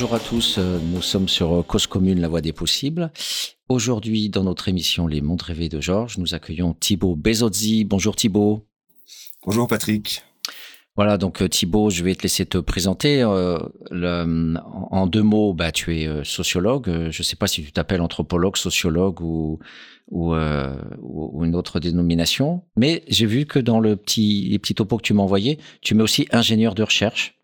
Bonjour 0.00 0.14
à 0.14 0.20
tous, 0.20 0.58
euh, 0.58 0.78
nous 0.78 1.02
sommes 1.02 1.28
sur 1.28 1.66
Cause 1.66 1.88
Commune, 1.88 2.20
la 2.20 2.28
voie 2.28 2.40
des 2.40 2.52
possibles. 2.52 3.10
Aujourd'hui, 3.68 4.28
dans 4.28 4.44
notre 4.44 4.68
émission 4.68 5.08
Les 5.08 5.20
Mondes 5.20 5.42
rêvés 5.42 5.68
de 5.68 5.80
Georges, 5.80 6.18
nous 6.18 6.36
accueillons 6.36 6.72
Thibaut 6.72 7.16
Bezozzi. 7.16 7.84
Bonjour 7.84 8.14
Thibaut. 8.14 8.64
Bonjour 9.44 9.66
Patrick. 9.66 10.22
Voilà, 10.94 11.18
donc 11.18 11.42
euh, 11.42 11.48
Thibaut, 11.48 11.90
je 11.90 12.04
vais 12.04 12.14
te 12.14 12.22
laisser 12.22 12.46
te 12.46 12.58
présenter. 12.58 13.22
Euh, 13.22 13.58
en 13.90 15.08
deux 15.08 15.24
mots, 15.24 15.52
bah, 15.52 15.72
tu 15.72 15.98
es 15.98 16.22
sociologue. 16.22 16.86
Je 16.86 17.18
ne 17.18 17.24
sais 17.24 17.34
pas 17.34 17.48
si 17.48 17.64
tu 17.64 17.72
t'appelles 17.72 18.00
anthropologue, 18.00 18.56
sociologue 18.56 19.20
ou, 19.20 19.58
ou, 20.12 20.32
une 20.32 21.56
autre 21.56 21.80
dénomination. 21.80 22.62
Mais 22.76 23.02
j'ai 23.08 23.26
vu 23.26 23.46
que 23.46 23.58
dans 23.58 23.80
le 23.80 23.96
petit, 23.96 24.46
les 24.48 24.60
petits 24.60 24.76
topos 24.76 24.98
que 24.98 25.02
tu 25.02 25.12
m'as 25.12 25.24
envoyés, 25.24 25.58
tu 25.80 25.96
mets 25.96 26.04
aussi 26.04 26.28
ingénieur 26.30 26.76
de 26.76 26.84
recherche. 26.84 27.37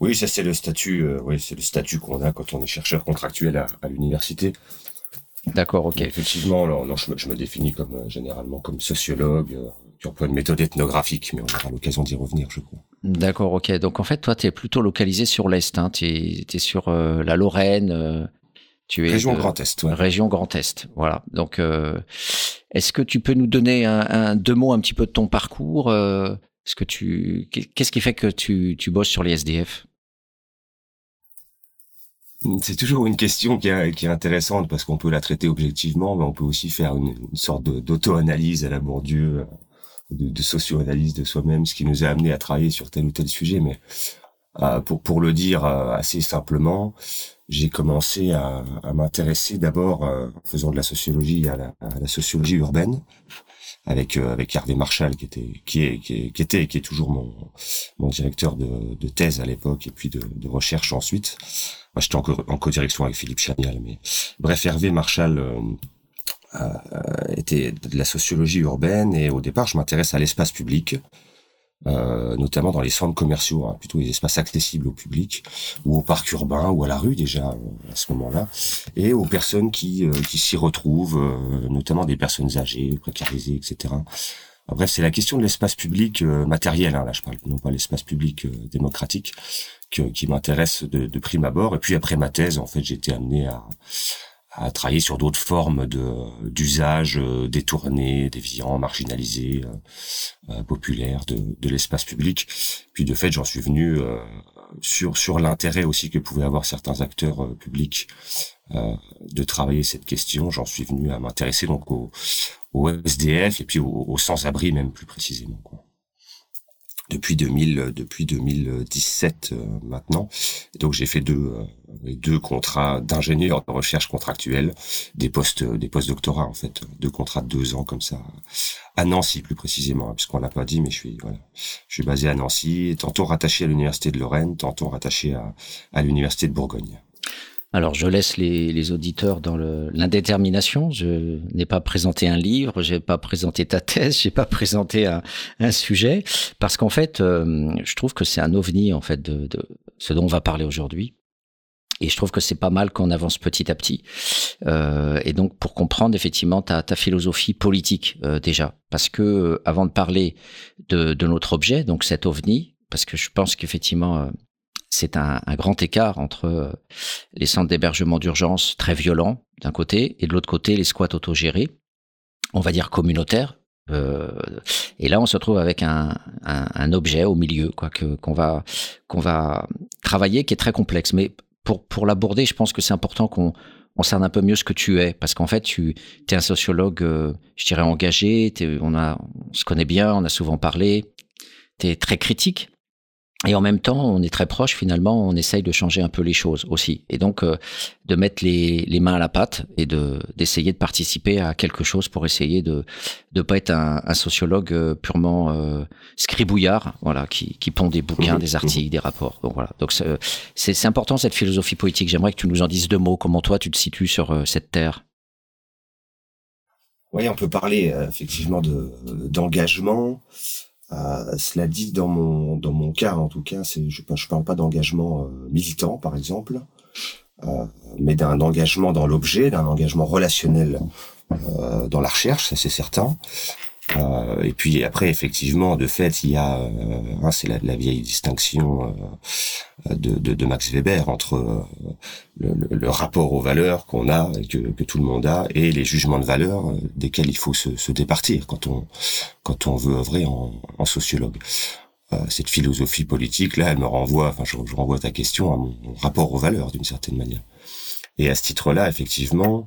Oui, 0.00 0.14
ça 0.14 0.26
c'est 0.26 0.42
le 0.42 0.54
statut. 0.54 1.02
Euh, 1.02 1.20
oui, 1.22 1.40
c'est 1.40 1.54
le 1.54 1.60
statut 1.60 1.98
qu'on 1.98 2.22
a 2.22 2.32
quand 2.32 2.54
on 2.54 2.62
est 2.62 2.66
chercheur 2.66 3.04
contractuel 3.04 3.56
à, 3.56 3.88
l'université. 3.88 4.52
D'accord, 5.46 5.86
ok. 5.86 6.00
effectivement, 6.00 6.64
alors, 6.64 6.84
non, 6.84 6.96
je, 6.96 7.28
me, 7.28 7.34
définis 7.34 7.72
comme 7.72 7.94
euh, 7.94 8.08
généralement 8.08 8.60
comme 8.60 8.80
sociologue 8.80 9.54
euh, 9.54 9.68
qui 9.98 10.06
emploie 10.06 10.26
une 10.26 10.34
méthode 10.34 10.60
ethnographique, 10.60 11.32
mais 11.32 11.40
on 11.40 11.56
aura 11.56 11.70
l'occasion 11.70 12.02
d'y 12.02 12.14
revenir, 12.14 12.48
je 12.50 12.60
crois. 12.60 12.78
D'accord, 13.02 13.52
ok. 13.54 13.72
Donc 13.78 13.98
en 13.98 14.04
fait, 14.04 14.18
toi, 14.18 14.34
tu 14.34 14.46
es 14.46 14.50
plutôt 14.50 14.82
localisé 14.82 15.24
sur 15.24 15.48
l'est. 15.48 15.78
Hein. 15.78 15.90
Tu 15.90 16.06
es, 16.06 16.58
sur 16.58 16.90
la 16.90 17.36
Lorraine. 17.36 18.28
tu 18.88 19.08
es 19.08 19.12
région 19.12 19.34
Grand 19.34 19.58
Est. 19.58 19.82
Ouais. 19.84 19.94
Région 19.94 20.26
Grand 20.28 20.54
Est. 20.54 20.88
Voilà. 20.96 21.24
Donc, 21.32 21.60
est-ce 22.72 22.92
que 22.92 23.02
tu 23.02 23.20
peux 23.20 23.34
nous 23.34 23.46
donner 23.46 23.86
un, 23.86 24.00
un, 24.00 24.36
deux 24.36 24.54
mots 24.54 24.72
un 24.72 24.80
petit 24.80 24.94
peu 24.94 25.06
de 25.06 25.12
ton 25.12 25.28
parcours 25.28 25.90
qu'est-ce 26.74 27.92
qui 27.92 28.00
fait 28.00 28.14
que 28.14 28.26
tu, 28.28 28.90
bosses 28.90 29.08
sur 29.08 29.22
les 29.22 29.32
SDF 29.32 29.86
c'est 32.62 32.76
toujours 32.76 33.06
une 33.06 33.16
question 33.16 33.58
qui 33.58 33.66
est, 33.66 34.04
intéressante 34.04 34.68
parce 34.68 34.84
qu'on 34.84 34.96
peut 34.96 35.10
la 35.10 35.20
traiter 35.20 35.48
objectivement, 35.48 36.14
mais 36.14 36.22
on 36.22 36.32
peut 36.32 36.44
aussi 36.44 36.70
faire 36.70 36.94
une, 36.94 37.16
sorte 37.34 37.64
d'auto-analyse 37.64 38.64
à 38.64 38.68
la 38.68 38.78
Bourdieu, 38.78 39.44
de, 40.10 40.42
socio-analyse 40.42 41.14
de 41.14 41.24
soi-même, 41.24 41.66
ce 41.66 41.74
qui 41.74 41.84
nous 41.84 42.04
a 42.04 42.08
amené 42.08 42.32
à 42.32 42.38
travailler 42.38 42.70
sur 42.70 42.90
tel 42.90 43.06
ou 43.06 43.10
tel 43.10 43.28
sujet. 43.28 43.58
Mais 43.58 43.80
euh, 44.60 44.80
pour, 44.80 45.20
le 45.20 45.32
dire 45.32 45.64
euh, 45.64 45.90
assez 45.90 46.20
simplement, 46.20 46.94
j'ai 47.48 47.70
commencé 47.70 48.30
à, 48.30 48.62
m'intéresser 48.94 49.58
d'abord, 49.58 50.04
euh, 50.04 50.28
en 50.28 50.48
faisant 50.48 50.70
de 50.70 50.76
la 50.76 50.84
sociologie, 50.84 51.48
à 51.48 51.56
la 51.56 52.06
sociologie 52.06 52.56
urbaine, 52.56 53.02
avec 53.88 54.18
euh, 54.18 54.32
avec 54.32 54.54
Hervé 54.54 54.74
Marchal 54.74 55.16
qui 55.16 55.24
était 55.24 55.50
qui 55.64 55.82
est 55.82 55.98
qui, 55.98 56.14
est, 56.14 56.40
était 56.40 56.66
qui 56.66 56.78
est 56.78 56.82
toujours 56.82 57.10
mon 57.10 57.34
mon 57.98 58.08
directeur 58.08 58.54
de, 58.54 58.94
de 58.94 59.08
thèse 59.08 59.40
à 59.40 59.46
l'époque 59.46 59.86
et 59.86 59.90
puis 59.90 60.10
de, 60.10 60.20
recherche 60.46 60.92
ensuite. 60.92 61.36
Moi, 61.94 62.02
j'étais 62.02 62.16
en, 62.16 62.22
co-direction 62.22 63.04
avec 63.04 63.16
Philippe 63.16 63.40
Chanial, 63.40 63.80
mais 63.82 63.98
bref, 64.38 64.64
Hervé 64.66 64.90
Marchal 64.90 65.38
euh, 65.38 65.60
euh, 66.54 66.72
était 67.36 67.72
de 67.72 67.96
la 67.96 68.04
sociologie 68.04 68.60
urbaine 68.60 69.14
et 69.14 69.30
au 69.30 69.40
départ, 69.40 69.66
je 69.66 69.76
m'intéresse 69.76 70.14
à 70.14 70.18
l'espace 70.18 70.52
public 70.52 70.96
euh, 71.86 72.36
notamment 72.36 72.72
dans 72.72 72.80
les 72.80 72.90
centres 72.90 73.14
commerciaux, 73.14 73.66
hein, 73.66 73.76
plutôt 73.78 73.98
les 73.98 74.10
espaces 74.10 74.36
accessibles 74.36 74.88
au 74.88 74.92
public, 74.92 75.44
ou 75.84 75.96
au 75.98 76.02
parc 76.02 76.32
urbain, 76.32 76.70
ou 76.70 76.82
à 76.82 76.88
la 76.88 76.98
rue 76.98 77.14
déjà 77.14 77.50
euh, 77.50 77.92
à 77.92 77.94
ce 77.94 78.12
moment-là, 78.12 78.48
et 78.96 79.12
aux 79.12 79.24
personnes 79.24 79.70
qui, 79.70 80.04
euh, 80.04 80.10
qui 80.28 80.38
s'y 80.38 80.56
retrouvent, 80.56 81.20
notamment 81.70 82.04
des 82.04 82.16
personnes 82.16 82.58
âgées, 82.58 82.98
précarisées, 83.00 83.54
etc. 83.54 83.94
bref, 84.66 84.90
c'est 84.90 85.02
la 85.02 85.12
question 85.12 85.38
de 85.38 85.42
l'espace 85.42 85.76
public 85.76 86.22
matériel, 86.22 86.96
hein, 86.96 87.04
là 87.04 87.12
je 87.12 87.22
parle 87.22 87.36
non 87.46 87.58
pas 87.58 87.70
l'espace 87.70 88.02
public 88.02 88.46
démocratique, 88.70 89.32
qui 89.90 90.26
m'intéresse 90.26 90.82
de, 90.82 91.06
de 91.06 91.18
prime 91.18 91.44
abord. 91.44 91.74
Et 91.74 91.78
puis 91.78 91.94
après 91.94 92.16
ma 92.16 92.28
thèse, 92.28 92.58
en 92.58 92.66
fait, 92.66 92.82
j'ai 92.82 92.96
été 92.96 93.12
amené 93.12 93.46
à, 93.46 93.64
à 94.50 94.70
travailler 94.70 95.00
sur 95.00 95.18
d'autres 95.18 95.38
formes 95.38 95.86
de 95.86 96.02
d'usage 96.48 97.18
euh, 97.18 97.48
détournés, 97.48 98.30
déviants, 98.30 98.78
marginalisés, 98.78 99.62
euh, 99.64 100.52
euh, 100.54 100.62
populaires 100.62 101.24
de, 101.26 101.36
de 101.58 101.68
l'espace 101.68 102.04
public. 102.04 102.48
Puis 102.92 103.04
de 103.04 103.14
fait, 103.14 103.30
j'en 103.30 103.44
suis 103.44 103.60
venu 103.60 103.98
sur 104.80 105.16
sur 105.16 105.38
l'intérêt 105.38 105.84
aussi 105.84 106.10
que 106.10 106.18
pouvaient 106.18 106.44
avoir 106.44 106.64
certains 106.64 107.00
acteurs 107.00 107.56
publics 107.56 108.08
de 108.70 109.44
travailler 109.44 109.82
cette 109.82 110.04
question. 110.04 110.50
J'en 110.50 110.64
suis 110.64 110.84
venu 110.84 111.10
à 111.10 111.18
m'intéresser 111.18 111.66
donc 111.66 111.90
au, 111.90 112.10
au 112.72 112.90
SDF 112.90 113.60
et 113.60 113.64
puis 113.64 113.78
au, 113.78 114.04
au 114.08 114.18
sans-abri 114.18 114.72
même 114.72 114.92
plus 114.92 115.06
précisément. 115.06 115.60
Quoi 115.64 115.87
depuis 117.08 117.36
2000, 117.36 117.92
depuis 117.94 118.26
2017 118.26 119.50
euh, 119.52 119.64
maintenant. 119.82 120.28
donc 120.78 120.92
j'ai 120.92 121.06
fait 121.06 121.20
deux, 121.20 121.54
euh, 121.54 121.64
deux 122.14 122.38
contrats 122.38 123.00
d'ingénieur 123.00 123.64
de 123.66 123.72
recherche 123.72 124.08
contractuelle, 124.08 124.74
des 125.14 125.30
postes, 125.30 125.64
des 125.64 125.88
postes 125.88 126.08
doctorats 126.08 126.46
en 126.46 126.54
fait, 126.54 126.82
deux 127.00 127.10
contrats 127.10 127.42
de 127.42 127.48
deux 127.48 127.74
ans 127.74 127.84
comme 127.84 128.00
ça, 128.00 128.22
à 128.96 129.04
Nancy 129.04 129.42
plus 129.42 129.54
précisément, 129.54 130.10
hein, 130.10 130.14
puisqu'on 130.14 130.38
l'a 130.38 130.48
pas 130.48 130.64
dit, 130.64 130.80
mais 130.80 130.90
je 130.90 130.96
suis, 130.96 131.18
voilà, 131.22 131.38
je 131.54 131.94
suis 131.94 132.02
basé 132.02 132.28
à 132.28 132.34
Nancy, 132.34 132.96
tantôt 132.98 133.24
rattaché 133.24 133.64
à 133.64 133.68
l'université 133.68 134.10
de 134.10 134.18
Lorraine, 134.18 134.56
tantôt 134.56 134.88
rattaché 134.88 135.34
à, 135.34 135.54
à 135.92 136.02
l'université 136.02 136.48
de 136.48 136.52
Bourgogne. 136.52 137.00
Alors, 137.78 137.94
je 137.94 138.08
laisse 138.08 138.36
les, 138.38 138.90
auditeurs 138.90 139.40
dans 139.40 139.56
l'indétermination. 139.56 140.90
Je 140.90 141.38
n'ai 141.54 141.64
pas 141.64 141.80
présenté 141.80 142.26
un 142.26 142.36
livre, 142.36 142.82
j'ai 142.82 142.98
pas 142.98 143.18
présenté 143.18 143.66
ta 143.66 143.80
thèse, 143.80 144.18
j'ai 144.20 144.32
pas 144.32 144.46
présenté 144.46 145.06
un, 145.06 145.70
sujet, 145.70 146.24
parce 146.58 146.76
qu'en 146.76 146.88
fait, 146.88 147.20
euh, 147.20 147.70
je 147.84 147.94
trouve 147.94 148.14
que 148.14 148.24
c'est 148.24 148.40
un 148.40 148.52
ovni 148.52 148.92
en 148.92 149.00
fait 149.00 149.22
de, 149.22 149.48
ce 149.96 150.12
dont 150.12 150.24
on 150.24 150.26
va 150.26 150.40
parler 150.40 150.64
aujourd'hui. 150.64 151.14
Et 152.00 152.08
je 152.08 152.16
trouve 152.16 152.32
que 152.32 152.40
c'est 152.40 152.56
pas 152.56 152.70
mal 152.70 152.90
qu'on 152.90 153.12
avance 153.12 153.38
petit 153.38 153.70
à 153.70 153.76
petit. 153.76 154.02
Euh, 154.66 155.20
et 155.24 155.32
donc, 155.32 155.56
pour 155.56 155.72
comprendre 155.72 156.16
effectivement 156.16 156.62
ta, 156.62 156.82
philosophie 156.96 157.54
politique 157.54 158.18
euh, 158.24 158.40
déjà, 158.40 158.74
parce 158.90 159.08
que 159.08 159.62
avant 159.64 159.86
de 159.86 159.92
parler 159.92 160.34
de, 160.88 161.14
de 161.14 161.26
notre 161.28 161.52
objet, 161.52 161.84
donc 161.84 162.02
cet 162.02 162.26
ovni, 162.26 162.74
parce 162.90 163.04
que 163.04 163.16
je 163.16 163.30
pense 163.32 163.54
qu'effectivement 163.54 164.32
c'est 164.90 165.16
un, 165.16 165.40
grand 165.56 165.80
écart 165.82 166.18
entre 166.18 166.46
euh, 166.46 166.72
les 167.34 167.46
centres 167.46 167.68
d'hébergement 167.68 168.18
d'urgence 168.18 168.76
très 168.76 168.94
violents 168.94 169.44
d'un 169.60 169.72
côté 169.72 170.16
et 170.20 170.26
de 170.26 170.32
l'autre 170.32 170.48
côté 170.48 170.76
les 170.76 170.84
squats 170.84 171.14
autogérés, 171.14 171.68
on 172.54 172.60
va 172.60 172.72
dire 172.72 172.90
communautaires. 172.90 173.58
Euh, 173.90 174.30
et 174.98 175.08
là, 175.08 175.20
on 175.20 175.26
se 175.26 175.36
retrouve 175.36 175.58
avec 175.58 175.82
un, 175.82 176.14
objet 176.92 177.24
au 177.24 177.34
milieu, 177.34 177.70
quoi, 177.70 177.90
qu'on 178.20 178.32
va 178.32 178.64
qu'on 179.06 179.20
va 179.20 179.66
travailler, 180.02 180.44
qui 180.44 180.54
est 180.54 180.58
très 180.58 180.72
complexe. 180.72 181.12
Mais 181.12 181.32
pour 181.64 181.86
pour 181.86 182.06
l'aborder, 182.06 182.44
je 182.44 182.54
pense 182.54 182.72
que 182.72 182.82
c'est 182.82 182.92
important 182.92 183.28
qu'on 183.28 183.52
on 183.96 184.02
cerne 184.02 184.22
un 184.22 184.28
peu 184.28 184.42
mieux 184.42 184.56
ce 184.56 184.64
que 184.64 184.74
tu 184.74 185.00
es, 185.00 185.12
parce 185.12 185.34
qu'en 185.34 185.46
fait, 185.46 185.62
tu 185.62 185.94
es 186.30 186.34
un 186.34 186.40
sociologue, 186.40 187.02
euh, 187.02 187.32
je 187.56 187.66
dirais 187.66 187.82
engagé. 187.82 188.52
on 188.80 188.94
a 188.94 189.18
on 189.50 189.52
se 189.54 189.64
connaît 189.64 189.86
bien, 189.86 190.14
on 190.14 190.24
a 190.24 190.28
souvent 190.28 190.58
parlé. 190.58 191.04
Tu 191.78 191.88
es 191.88 191.96
très 191.96 192.18
critique 192.18 192.70
et 193.46 193.54
en 193.54 193.60
même 193.60 193.78
temps, 193.78 194.04
on 194.04 194.20
est 194.20 194.32
très 194.32 194.46
proche 194.46 194.74
finalement, 194.74 195.28
on 195.28 195.36
essaye 195.36 195.62
de 195.62 195.70
changer 195.70 196.02
un 196.02 196.08
peu 196.08 196.22
les 196.22 196.32
choses 196.32 196.66
aussi. 196.70 197.04
Et 197.08 197.18
donc, 197.18 197.44
euh, 197.44 197.56
de 198.06 198.16
mettre 198.16 198.42
les, 198.44 198.84
les, 198.84 198.98
mains 198.98 199.14
à 199.14 199.18
la 199.20 199.28
pâte 199.28 199.64
et 199.76 199.86
de 199.86 200.18
d'essayer 200.34 200.72
de 200.72 200.76
participer 200.76 201.38
à 201.38 201.54
quelque 201.54 201.84
chose 201.84 202.08
pour 202.08 202.26
essayer 202.26 202.62
de 202.62 202.84
ne 203.36 203.42
pas 203.42 203.56
être 203.56 203.70
un, 203.70 204.02
un 204.04 204.14
sociologue 204.14 204.72
euh, 204.72 204.96
purement 204.96 205.52
euh, 205.52 205.84
scribouillard, 206.16 206.96
voilà, 207.00 207.28
qui, 207.28 207.56
qui 207.58 207.70
pond 207.70 207.88
des 207.88 208.02
bouquins, 208.02 208.36
mmh. 208.36 208.40
des 208.40 208.56
articles, 208.56 208.90
des 208.90 208.98
rapports. 208.98 209.38
Donc 209.44 209.54
voilà. 209.54 209.70
Donc 209.78 209.92
c'est 210.56 210.86
important 210.86 211.16
cette 211.16 211.34
philosophie 211.34 211.76
politique. 211.76 212.08
J'aimerais 212.08 212.32
que 212.32 212.40
tu 212.40 212.48
nous 212.48 212.62
en 212.62 212.66
dises 212.66 212.88
deux 212.88 212.98
mots. 212.98 213.16
Comment 213.16 213.40
toi 213.40 213.60
tu 213.60 213.70
te 213.70 213.78
situes 213.78 214.08
sur 214.08 214.32
euh, 214.32 214.44
cette 214.46 214.72
terre? 214.72 215.04
Oui, 217.12 217.28
on 217.28 217.36
peut 217.36 217.48
parler 217.48 217.94
effectivement 218.08 218.60
de 218.60 218.92
d'engagement. 219.28 220.20
Euh, 220.92 221.36
cela 221.36 221.66
dit, 221.66 221.92
dans 221.92 222.08
mon 222.08 222.56
dans 222.56 222.72
mon 222.72 222.92
cas 222.92 223.14
en 223.14 223.28
tout 223.28 223.42
cas, 223.42 223.62
je 223.62 224.26
parle 224.26 224.44
pas 224.44 224.54
d'engagement 224.54 225.24
euh, 225.24 225.48
militant 225.50 225.98
par 225.98 226.16
exemple, 226.16 226.60
euh, 227.44 227.66
mais 227.98 228.14
d'un 228.14 228.40
engagement 228.40 228.92
dans 228.92 229.06
l'objet, 229.06 229.50
d'un 229.50 229.66
engagement 229.66 230.06
relationnel 230.06 230.80
dans 231.90 232.00
la 232.00 232.08
recherche, 232.08 232.48
ça 232.48 232.56
c'est 232.56 232.70
certain. 232.70 233.18
Euh, 233.96 234.42
et 234.42 234.52
puis 234.52 234.84
après, 234.84 235.08
effectivement, 235.08 235.76
de 235.76 235.86
fait, 235.86 236.22
il 236.22 236.30
y 236.30 236.36
a, 236.36 236.58
euh, 236.58 237.02
hein, 237.22 237.30
c'est 237.30 237.48
la, 237.48 237.76
vieille 237.76 238.02
distinction 238.02 238.94
euh, 239.90 239.94
de, 239.94 240.46
Max 240.46 240.70
Weber 240.70 241.08
entre 241.08 241.66
le, 242.38 242.90
rapport 242.90 243.32
aux 243.32 243.40
valeurs 243.40 243.86
qu'on 243.86 244.08
a, 244.08 244.30
que, 244.48 244.58
que, 244.58 244.84
tout 244.84 244.98
le 244.98 245.04
monde 245.04 245.26
a, 245.26 245.46
et 245.54 245.72
les 245.72 245.84
jugements 245.84 246.18
de 246.18 246.24
valeur 246.24 246.72
desquels 246.96 247.28
il 247.28 247.36
faut 247.36 247.54
se, 247.54 247.92
départir 247.92 248.46
quand 248.46 248.66
on 248.66 248.86
quand 249.42 249.66
on 249.66 249.76
veut 249.76 249.96
œuvrer 249.96 250.26
en, 250.26 250.84
sociologue. 250.84 251.38
cette 252.28 252.50
philosophie 252.50 253.04
politique, 253.04 253.56
là, 253.56 253.70
elle 253.70 253.78
me 253.78 253.86
renvoie, 253.86 254.28
enfin, 254.28 254.44
je 254.44 254.56
renvoie 254.74 254.98
ta 254.98 255.10
question 255.10 255.52
à 255.52 255.56
mon 255.56 255.94
rapport 255.94 256.32
aux 256.32 256.38
valeurs 256.38 256.70
d'une 256.70 256.84
certaine 256.84 257.16
manière. 257.16 257.42
Et 258.18 258.28
à 258.30 258.34
ce 258.34 258.42
titre-là, 258.42 258.88
effectivement, 258.88 259.66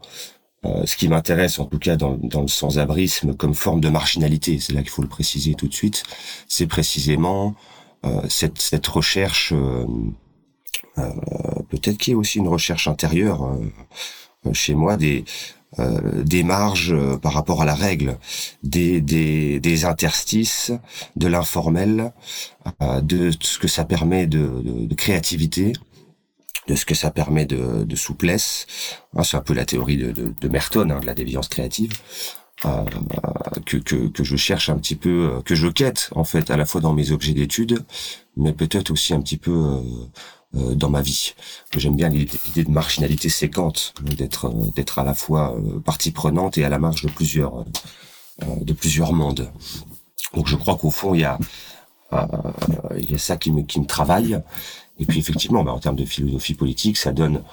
euh, 0.66 0.86
ce 0.86 0.96
qui 0.96 1.08
m'intéresse, 1.08 1.60
en 1.60 1.66
tout 1.66 1.80
cas 1.80 1.96
dans, 1.96 2.18
dans 2.18 2.42
le 2.42 2.48
sans-abrisme 2.48 3.36
comme 3.36 3.54
forme 3.56 3.82
de 3.82 3.90
marginalité, 3.90 4.60
c'est 4.60 4.74
là 4.74 4.82
qu'il 4.82 4.92
faut 4.92 5.02
le 5.02 5.08
préciser 5.08 5.56
tout 5.56 5.68
de 5.68 5.74
suite, 5.74 6.04
c'est 6.48 6.68
précisément 6.68 7.56
euh, 8.06 8.22
cette, 8.30 8.60
cette, 8.60 8.88
recherche 8.88 9.54
euh, 9.54 9.86
peut-être 11.70 11.98
qu'il 11.98 12.14
y 12.14 12.16
a 12.16 12.18
aussi 12.18 12.40
une 12.40 12.48
recherche 12.48 12.88
intérieure 12.88 13.58
chez 14.54 14.74
moi 14.76 14.98
des 14.98 15.24
euh, 15.80 16.24
des 16.24 16.44
marges 16.44 16.92
euh, 16.92 17.16
par 17.16 17.32
rapport 17.32 17.62
à 17.62 17.66
la 17.66 17.76
règle, 17.76 18.18
des, 18.62 19.00
des, 19.00 19.62
des 19.62 19.86
interstices, 19.86 20.74
de 21.16 21.28
l'informel, 21.28 22.12
euh, 22.82 23.00
de 23.00 23.32
ce 23.40 23.58
que 23.58 23.70
ça 23.70 23.86
permet 23.86 24.28
de, 24.28 24.52
de, 24.66 24.96
créativité, 24.96 25.72
de 26.72 26.76
ce 26.76 26.86
que 26.86 26.96
ça 26.96 27.12
permet 27.12 27.46
de, 27.46 27.96
souplesse. 27.96 28.66
Ah, 29.16 29.24
c'est 29.24 29.38
un 29.38 29.42
peu 29.42 29.54
la 29.54 29.66
théorie 29.66 29.98
de, 29.98 30.48
Merton, 30.48 30.90
hein, 30.90 31.00
de 31.00 31.06
la 31.06 31.14
déviance 31.14 31.48
créative. 31.48 31.94
que, 33.66 33.78
que, 33.78 34.08
que 34.08 34.24
je 34.24 34.36
cherche 34.36 34.70
un 34.70 34.78
petit 34.78 34.96
peu, 34.96 35.42
que 35.46 35.56
je 35.56 35.68
quête 35.68 36.10
en 36.16 36.24
fait 36.24 36.52
à 36.52 36.58
la 36.58 36.66
fois 36.66 36.82
dans 36.82 36.94
mes 36.94 37.12
objets 37.12 37.34
d'étude, 37.34 37.84
mais 38.38 38.54
peut-être 38.54 38.92
aussi 38.92 39.14
un 39.14 39.22
petit 39.22 39.38
peu 39.38 39.82
euh, 40.56 40.76
dans 40.76 40.90
ma 40.90 41.02
vie. 41.02 41.34
J'aime 41.78 41.96
bien 41.96 42.10
l'idée 42.10 42.66
de 42.66 42.72
marginalité 42.72 43.30
séquente, 43.30 43.94
d'être 44.02 44.48
euh, 44.48 44.72
d'être 44.76 45.00
à 45.00 45.06
la 45.06 45.14
fois 45.14 45.56
euh, 45.56 45.80
partie 45.80 46.12
prenante 46.12 46.58
et 46.58 46.66
à 46.66 46.70
la 46.70 46.78
marge 46.78 47.04
de 47.04 47.10
plusieurs 47.10 47.64
de 48.62 48.74
plusieurs 48.74 49.14
mondes. 49.14 49.50
Donc 50.34 50.48
je 50.48 50.58
crois 50.58 50.76
qu'au 50.76 50.92
fond 50.92 51.14
il 51.14 51.22
y 51.22 51.24
a 51.24 51.38
il 52.98 53.10
y 53.10 53.16
a 53.16 53.18
ça 53.18 53.38
qui 53.38 53.54
me 53.54 53.62
qui 53.62 53.80
me 53.80 53.86
travaille. 53.86 54.42
Et 55.00 55.06
puis 55.06 55.20
effectivement, 55.20 55.64
bah, 55.64 55.74
en 55.74 55.80
termes 55.80 55.96
de 55.96 56.06
philosophie 56.06 56.54
politique, 56.54 56.98
ça 56.98 57.12
donne 57.12 57.44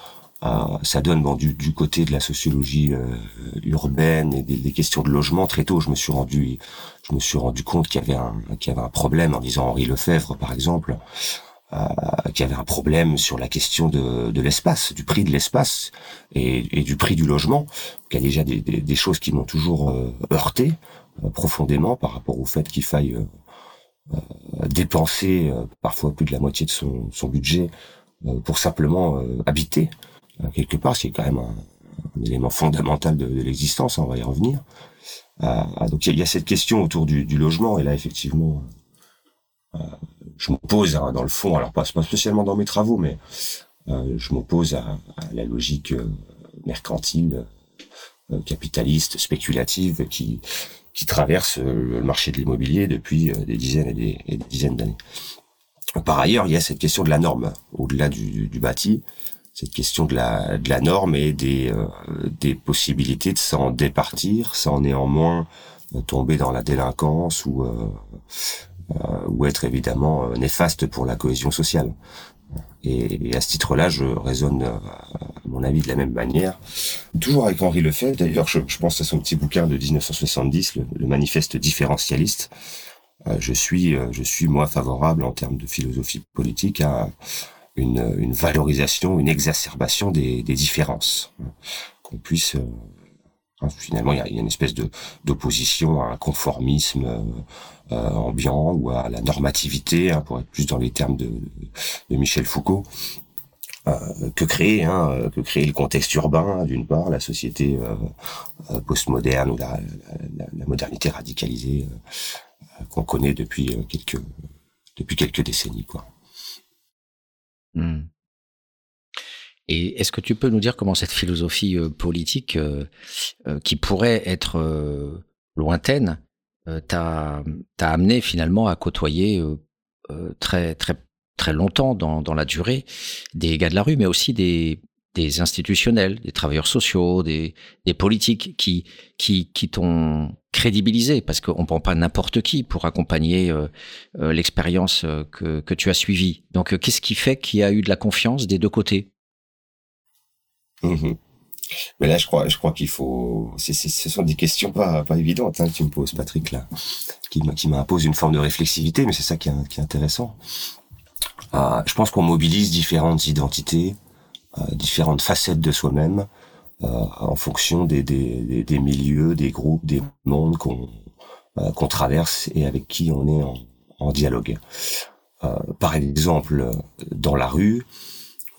ça 0.83 1.01
donne 1.01 1.21
bon, 1.21 1.35
du, 1.35 1.51
du, 1.51 1.73
côté 1.73 2.05
de 2.05 2.13
la 2.13 2.21
sociologie 2.21 2.93
urbaine 3.63 4.33
et 4.33 4.41
des, 4.41 4.55
des, 4.55 4.71
questions 4.71 5.01
de 5.01 5.09
logement. 5.09 5.47
Très 5.47 5.65
tôt, 5.65 5.81
je 5.81 5.89
me 5.89 5.95
suis 5.95 6.13
rendu, 6.13 6.59
je 7.03 7.13
me 7.13 7.19
suis 7.19 7.37
rendu 7.37 7.65
compte 7.65 7.89
qu'il 7.89 7.99
y 7.99 8.03
avait 8.05 8.15
un, 8.15 8.35
qu'il 8.57 8.73
y 8.73 8.77
avait 8.77 8.85
un 8.85 8.89
problème 8.89 9.35
en 9.35 9.41
disant 9.41 9.67
Henri 9.67 9.83
Lefebvre, 9.83 10.37
par 10.37 10.53
exemple, 10.53 10.97
euh, 11.71 11.85
qui 12.33 12.41
avait 12.41 12.55
un 12.55 12.63
problème 12.63 13.19
sur 13.19 13.37
la 13.37 13.47
question 13.47 13.89
de, 13.89 14.31
de 14.31 14.41
l'espace, 14.41 14.91
du 14.91 15.03
prix 15.03 15.23
de 15.23 15.29
l'espace 15.29 15.91
et, 16.33 16.79
et, 16.79 16.81
du 16.81 16.97
prix 16.97 17.15
du 17.15 17.27
logement, 17.27 17.67
qui 18.09 18.17
a 18.17 18.19
déjà 18.19 18.43
des, 18.43 18.59
des, 18.59 18.95
choses 18.95 19.19
qui 19.19 19.31
m'ont 19.31 19.43
toujours 19.43 19.91
euh, 19.91 20.11
heurté 20.33 20.73
euh, 21.23 21.29
profondément 21.29 21.95
par 21.95 22.13
rapport 22.13 22.39
au 22.39 22.45
fait 22.45 22.67
qu'il 22.67 22.83
faille 22.83 23.15
dépenser 24.67 25.51
parfois 25.81 26.11
plus 26.13 26.25
de 26.25 26.31
la 26.31 26.39
moitié 26.39 26.65
de 26.65 26.71
son, 26.71 27.27
budget 27.27 27.69
pour 28.43 28.57
simplement 28.57 29.21
habiter 29.45 29.89
quelque 30.53 30.77
part, 30.77 30.95
c'est 30.95 31.11
quand 31.11 31.23
même 31.23 31.37
un, 31.37 31.55
élément 32.23 32.49
fondamental 32.49 33.15
de, 33.15 33.25
l'existence, 33.25 33.99
hein, 33.99 34.03
on 34.05 34.09
va 34.09 34.17
y 34.17 34.23
revenir. 34.23 34.63
donc 35.89 36.07
il 36.07 36.17
y, 36.17 36.21
a 36.21 36.25
cette 36.25 36.45
question 36.45 36.83
autour 36.83 37.05
du, 37.05 37.37
logement, 37.37 37.77
et 37.77 37.83
là 37.83 37.93
effectivement, 37.93 38.63
je 40.37 40.51
m'oppose 40.51 40.93
dans 40.93 41.21
le 41.21 41.29
fond, 41.29 41.55
alors 41.55 41.71
pas, 41.71 41.83
pas 41.93 42.03
spécialement 42.03 42.43
dans 42.43 42.55
mes 42.55 42.65
travaux, 42.65 42.97
mais 42.97 43.17
euh, 43.89 44.13
je 44.17 44.33
m'oppose 44.33 44.75
à, 44.75 44.97
la 45.33 45.45
logique 45.45 45.93
euh, 45.93 46.09
mercantile, 46.65 47.45
euh, 48.31 48.39
capitaliste, 48.41 49.17
spéculative 49.17 50.07
qui 50.07 50.39
qui 50.93 51.05
traverse 51.05 51.57
le 51.59 52.01
marché 52.01 52.31
de 52.31 52.37
l'immobilier 52.37 52.87
depuis 52.87 53.31
des 53.31 53.57
dizaines 53.57 53.89
et 53.89 53.93
des, 53.93 54.37
dizaines 54.49 54.75
d'années. 54.75 54.97
Par 56.05 56.19
ailleurs, 56.19 56.45
il 56.47 56.53
y 56.53 56.57
a 56.57 56.61
cette 56.61 56.79
question 56.79 57.03
de 57.03 57.09
la 57.09 57.19
norme 57.19 57.53
au-delà 57.73 58.09
du, 58.09 58.47
du, 58.47 58.59
bâti, 58.59 59.03
cette 59.53 59.71
question 59.71 60.05
de 60.05 60.15
la 60.15 60.81
norme 60.81 61.15
et 61.15 61.33
des 61.33 61.71
des 62.39 62.55
possibilités 62.55 63.33
de 63.33 63.37
s'en 63.37 63.71
départir 63.71 64.55
sans 64.55 64.81
néanmoins 64.81 65.47
tomber 66.05 66.37
dans 66.37 66.51
la 66.51 66.63
délinquance 66.63 67.45
ou 67.45 67.65
euh, 68.95 69.27
ou 69.27 69.45
être 69.45 69.65
évidemment 69.65 70.23
euh, 70.23 70.35
néfaste 70.35 70.87
pour 70.87 71.05
la 71.05 71.15
cohésion 71.15 71.51
sociale. 71.51 71.93
Et, 72.83 73.35
à 73.35 73.41
ce 73.41 73.49
titre-là, 73.49 73.89
je 73.89 74.05
raisonne, 74.05 74.63
euh, 74.63 74.71
à 74.71 75.47
mon 75.47 75.63
avis, 75.63 75.81
de 75.81 75.87
la 75.87 75.95
même 75.95 76.13
manière. 76.13 76.59
Toujours 77.19 77.45
avec 77.45 77.61
Henri 77.61 77.81
Lefebvre, 77.81 78.15
d'ailleurs, 78.15 78.47
je, 78.47 78.59
pense 78.79 79.01
à 79.01 79.03
son 79.03 79.19
petit 79.19 79.35
bouquin 79.35 79.67
de 79.67 79.77
1970, 79.77 80.75
le, 80.75 81.07
manifeste 81.07 81.57
différentialiste. 81.57 82.49
je 83.39 83.53
suis, 83.53 83.97
je 84.11 84.23
suis 84.23 84.47
moi 84.47 84.65
favorable 84.65 85.23
en 85.23 85.31
termes 85.31 85.57
de 85.57 85.67
philosophie 85.67 86.23
politique 86.33 86.81
à 86.81 87.09
une, 87.75 88.31
valorisation, 88.31 89.19
une 89.19 89.27
exacerbation 89.27 90.11
des, 90.11 90.43
des 90.43 90.53
différences, 90.53 91.33
qu'on 92.01 92.17
puisse 92.17 92.55
finalement, 93.77 94.13
il 94.13 94.19
y 94.19 94.21
a, 94.21 94.27
une 94.27 94.47
espèce 94.47 94.73
de 94.73 94.89
d'opposition 95.25 96.01
à 96.01 96.07
un 96.07 96.17
conformisme 96.17 97.05
euh, 97.05 97.19
euh, 97.91 98.09
ambiant 98.09 98.73
ou 98.73 98.89
à 98.91 99.09
la 99.09 99.21
normativité, 99.21 100.11
hein, 100.11 100.21
pour 100.21 100.39
être 100.39 100.47
plus 100.47 100.65
dans 100.65 100.77
les 100.77 100.91
termes 100.91 101.17
de, 101.17 101.29
de 102.09 102.15
Michel 102.15 102.45
Foucault. 102.45 102.83
Euh, 103.87 104.29
que 104.35 104.45
créer, 104.45 104.83
hein, 104.83 105.31
que 105.33 105.41
créer 105.41 105.65
le 105.65 105.73
contexte 105.73 106.13
urbain 106.13 106.65
d'une 106.65 106.85
part, 106.85 107.09
la 107.09 107.19
société 107.19 107.79
euh, 107.79 108.81
postmoderne 108.81 109.49
ou 109.51 109.57
la, 109.57 109.79
la, 110.37 110.45
la, 110.51 110.65
modernité 110.65 111.09
radicalisée 111.09 111.87
qu'on 112.89 113.03
connaît 113.03 113.33
depuis 113.33 113.85
quelques 113.87 114.21
depuis 114.97 115.15
quelques 115.15 115.41
décennies, 115.41 115.85
quoi. 115.85 116.05
Hmm. 117.73 118.01
Et 119.69 120.01
est-ce 120.01 120.11
que 120.11 120.19
tu 120.19 120.33
peux 120.33 120.49
nous 120.49 120.59
dire 120.59 120.75
comment 120.75 120.95
cette 120.95 121.11
philosophie 121.11 121.77
euh, 121.77 121.89
politique, 121.89 122.55
euh, 122.55 122.85
euh, 123.47 123.59
qui 123.59 123.75
pourrait 123.75 124.23
être 124.25 125.23
lointaine, 125.55 126.19
t'a 126.87 127.43
amené 127.79 128.21
finalement 128.21 128.67
à 128.67 128.75
côtoyer 128.75 129.41
très 130.39 130.75
très 130.75 130.95
très 131.35 131.51
longtemps 131.51 131.95
dans, 131.95 132.21
dans 132.21 132.35
la 132.35 132.45
durée 132.45 132.85
des 133.33 133.57
gars 133.57 133.69
de 133.69 133.75
la 133.75 133.81
rue, 133.81 133.97
mais 133.97 134.05
aussi 134.05 134.33
des, 134.33 134.79
institutionnels, 135.41 136.19
des 136.19 136.31
travailleurs 136.31 136.67
sociaux, 136.67 137.23
des, 137.23 137.55
des 137.87 137.95
politiques 137.95 138.55
qui 138.55 138.85
qui, 139.17 139.51
qui 139.51 139.69
t'ont 139.69 140.35
crédibilisé? 140.51 141.21
Parce 141.21 141.41
qu'on 141.41 141.65
prend 141.65 141.79
pas 141.79 141.95
n'importe 141.95 142.41
qui 142.41 142.61
pour 142.61 142.85
accompagner 142.85 143.51
l'expérience 144.13 145.05
que, 145.31 145.59
que 145.61 145.73
tu 145.73 145.89
as 145.89 145.95
suivie. 145.95 146.43
Donc 146.51 146.77
qu'est-ce 146.77 147.01
qui 147.01 147.15
fait 147.15 147.37
qu'il 147.37 147.61
y 147.61 147.63
a 147.63 147.71
eu 147.71 147.81
de 147.81 147.89
la 147.89 147.95
confiance 147.95 148.45
des 148.45 148.59
deux 148.59 148.69
côtés? 148.69 149.11
Mhm. 150.83 151.15
Mais 151.99 152.07
là, 152.07 152.17
je 152.17 152.25
crois, 152.25 152.47
je 152.47 152.57
crois 152.57 152.71
qu'il 152.71 152.89
faut. 152.89 153.53
ce 153.57 154.09
sont 154.09 154.23
des 154.23 154.35
questions 154.35 154.71
pas 154.71 155.05
évidentes 155.11 155.61
hein, 155.61 155.67
que 155.67 155.73
tu 155.73 155.83
me 155.83 155.89
poses, 155.89 156.13
Patrick, 156.13 156.51
là, 156.51 156.67
qui 157.29 157.67
m'imposent 157.67 158.05
une 158.05 158.13
forme 158.13 158.33
de 158.33 158.39
réflexivité, 158.39 159.05
mais 159.05 159.13
c'est 159.13 159.23
ça 159.23 159.37
qui 159.37 159.49
est, 159.49 159.79
intéressant. 159.79 160.35
Euh, 161.53 161.81
je 161.85 161.93
pense 161.93 162.11
qu'on 162.11 162.21
mobilise 162.21 162.71
différentes 162.71 163.27
identités, 163.27 163.95
euh, 164.57 164.63
différentes 164.71 165.21
facettes 165.21 165.59
de 165.59 165.71
soi-même, 165.71 166.27
euh, 166.83 166.87
en 166.87 167.35
fonction 167.35 167.85
des, 167.85 168.03
milieux, 168.79 169.35
des 169.35 169.51
groupes, 169.51 169.85
des 169.85 170.01
mondes 170.25 170.57
qu'on 170.57 171.87
traverse 171.87 172.49
et 172.55 172.65
avec 172.65 172.87
qui 172.87 173.11
on 173.11 173.27
est 173.27 173.43
en, 173.99 174.11
dialogue. 174.11 174.57
Par 175.79 175.95
exemple, 175.95 176.71
dans 177.11 177.35
la 177.35 177.47
rue, 177.47 177.85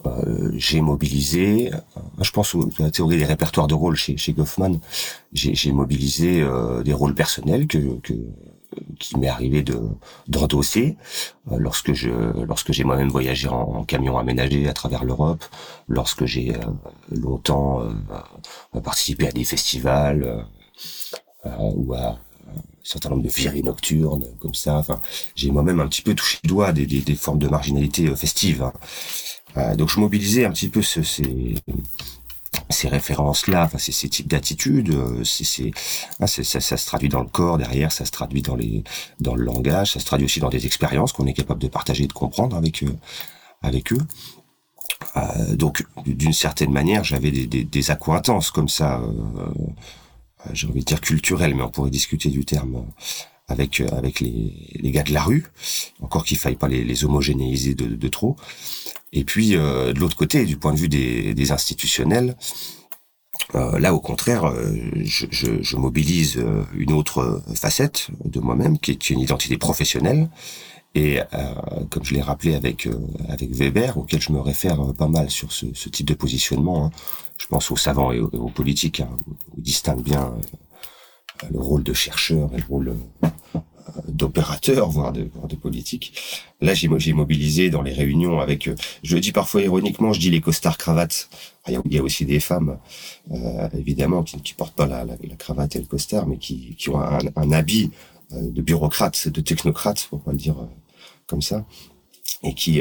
euh, 0.07 0.53
j'ai 0.55 0.81
mobilisé, 0.81 1.73
euh, 1.75 2.01
je 2.21 2.31
pense 2.31 2.55
à 2.55 2.83
la 2.83 2.91
théorie 2.91 3.19
des 3.19 3.27
répertoires 3.27 3.67
de 3.67 3.75
rôles 3.75 3.97
chez, 3.97 4.17
chez 4.17 4.33
Goffman, 4.33 4.81
j'ai 5.33 5.73
mobilisé 5.73 6.41
euh, 6.41 6.83
des 6.83 6.95
rôles 6.95 7.15
personnels 7.15 7.67
que, 7.67 7.99
que 8.01 8.15
qui 9.01 9.19
m'est 9.19 9.29
arrivé 9.29 9.63
de 9.63 9.81
d'endosser 10.29 10.97
lorsque 11.51 11.93
je 11.93 12.09
lorsque 12.45 12.73
j'ai 12.73 12.85
moi-même 12.85 13.09
voyagé 13.09 13.49
en, 13.49 13.83
camion 13.85 14.17
aménagé 14.17 14.69
à 14.69 14.73
travers 14.73 15.03
l'Europe, 15.05 15.45
lorsque 15.89 16.25
j'ai 16.25 16.55
longtemps 17.11 17.83
participé 18.85 19.27
à 19.27 19.33
des 19.33 19.43
festivals 19.43 20.47
ou 21.45 21.95
à 21.95 22.11
un 22.11 22.19
certain 22.85 23.11
nombre 23.11 23.25
de 23.25 23.29
virées 23.29 23.63
nocturnes 23.63 24.27
comme 24.39 24.55
ça. 24.55 24.77
Enfin, 24.77 25.01
j'ai 25.35 25.51
moi-même 25.51 25.81
un 25.81 25.89
petit 25.89 26.03
peu 26.03 26.15
touché 26.15 26.39
le 26.45 26.49
doigt 26.49 26.73
des, 26.73 26.87
des, 26.87 27.01
des 27.01 27.17
formes 27.17 27.41
de 27.41 27.49
marginalité 27.49 28.15
festive. 28.15 28.63
Hein. 28.63 28.73
Euh, 29.57 29.75
donc 29.77 29.91
je 29.91 30.01
mobilisais 30.01 30.45
un 30.45 30.51
petit 30.51 30.69
peu 30.69 30.83
ce, 30.83 31.03
ces, 31.03 31.57
ces 32.69 32.89
références-là, 32.89 33.65
enfin 33.65 33.79
ces, 33.79 34.09
types 34.09 34.29
d'attitudes, 34.29 34.91
euh, 34.91 35.25
c'est, 35.25 35.71
ah, 36.21 36.27
ça, 36.27 36.43
ça, 36.43 36.77
se 36.77 36.87
traduit 36.87 37.09
dans 37.09 37.21
le 37.21 37.29
corps 37.29 37.59
derrière, 37.59 37.93
ça 37.93 38.05
se 38.05 38.11
traduit 38.11 38.43
dans 38.43 38.57
les, 38.57 38.85
dans 39.21 39.35
le 39.35 39.45
langage, 39.45 39.93
ça 39.93 40.01
se 40.01 40.05
traduit 40.05 40.27
aussi 40.27 40.41
dans 40.41 40.49
des 40.49 40.67
expériences 40.67 41.13
qu'on 41.13 41.27
est 41.27 41.33
capable 41.33 41.61
de 41.61 41.69
partager 41.69 42.05
et 42.05 42.09
de 42.09 42.13
comprendre 42.13 42.57
avec 42.57 42.83
eux, 42.85 42.97
avec 43.63 43.93
eux. 43.93 44.01
Euh, 45.17 45.57
donc 45.57 45.85
d'une 46.07 46.33
certaine 46.33 46.73
manière, 46.73 47.05
j'avais 47.05 47.31
des, 47.31 47.47
des, 47.47 47.65
des 47.65 47.91
accointances 47.91 48.51
comme 48.51 48.69
ça, 48.69 49.01
euh, 49.01 49.47
j'ai 50.53 50.67
envie 50.67 50.81
de 50.81 50.85
dire 50.85 51.01
culturelles, 51.01 51.55
mais 51.55 51.63
on 51.63 51.71
pourrait 51.71 51.91
discuter 51.91 52.31
du 52.31 52.45
terme 52.45 52.87
avec 53.51 53.83
avec 53.93 54.21
les, 54.21 54.91
gars 54.91 55.03
de 55.03 55.13
la 55.13 55.23
rue, 55.23 55.47
encore 56.01 56.25
qu'il 56.25 56.39
faille 56.39 56.57
pas 56.57 56.69
les, 56.69 57.05
homogénéiser 57.05 57.75
de, 57.75 58.09
trop. 58.09 58.37
Et 59.13 59.25
puis 59.25 59.57
euh, 59.57 59.93
de 59.93 59.99
l'autre 60.01 60.17
côté, 60.17 60.45
du 60.47 60.57
point 60.57 60.73
de 60.73 60.79
vue 60.79 60.89
des, 60.89 61.53
institutionnels, 61.53 62.37
euh, 63.55 63.79
là 63.79 63.95
au 63.95 64.01
contraire, 64.01 64.45
euh, 64.45 64.75
je, 65.03 65.77
mobilise 65.77 66.43
une 66.75 66.93
autre 66.93 67.43
facette 67.55 68.09
de 68.25 68.41
moi-même, 68.41 68.79
qui 68.79 68.93
est 68.93 69.11
une 69.11 69.21
identité 69.21 69.57
professionnelle. 69.59 70.29
Et 70.97 71.21
comme 71.89 72.05
je 72.05 72.15
l'ai 72.15 72.21
rappelé 72.21 72.57
avec 72.57 72.89
Weber, 73.53 73.97
auquel 73.97 74.21
je 74.21 74.33
me 74.33 74.41
réfère 74.41 74.93
pas 74.95 75.07
mal 75.07 75.31
sur 75.31 75.53
ce, 75.53 75.67
ce 75.73 75.89
type 75.89 76.09
de 76.09 76.15
positionnement, 76.15 76.87
hein, 76.87 76.91
je 77.39 77.47
pense 77.47 77.71
aux 77.71 77.77
savants 77.77 78.11
et 78.11 78.19
aux, 78.19 78.51
politiques, 78.51 78.99
hein, 78.99 79.09
ils 79.57 79.63
distinguent 79.63 80.03
bien 80.03 80.35
le 81.51 81.59
rôle 81.59 81.83
de 81.83 81.93
chercheur 81.93 82.51
et 82.55 82.59
le 82.59 82.67
rôle 82.69 82.95
d'opérateurs, 84.09 84.89
voire 84.91 85.13
de, 85.13 85.29
politiques. 85.61 86.13
Là, 86.61 86.75
j'ai 86.75 87.13
mobilisé 87.13 87.71
dans 87.71 87.83
les 87.83 87.93
réunions 87.93 88.41
avec, 88.41 88.69
euh, 88.69 88.75
je 89.03 89.15
le 89.15 89.21
dis 89.21 89.33
parfois 89.33 89.63
ironiquement, 89.63 90.13
je 90.13 90.21
dis 90.21 90.31
les 90.31 90.41
costards 90.41 90.79
cravates. 90.79 91.29
Il 91.69 91.93
y 91.93 91.99
a 91.99 92.03
aussi 92.03 92.25
des 92.25 92.41
femmes, 92.41 92.79
euh, 93.33 93.69
évidemment, 93.77 94.23
qui 94.23 94.37
ne 94.37 94.57
portent 94.57 94.75
pas 94.75 94.87
la, 94.87 95.05
cravate 95.39 95.77
et 95.77 95.81
le 95.81 95.85
costard, 95.85 96.27
mais 96.27 96.39
qui, 96.39 96.77
ont 96.89 97.01
un, 97.01 97.53
habit 97.53 97.91
euh, 98.33 98.51
de 98.51 98.63
bureaucrate, 98.63 99.29
de 99.29 99.41
technocrate, 99.41 100.07
pour 100.09 100.21
pas 100.21 100.33
le 100.33 100.39
dire 100.39 100.57
comme 101.27 101.43
ça. 101.43 101.65
Et 102.43 102.55
qui, 102.55 102.81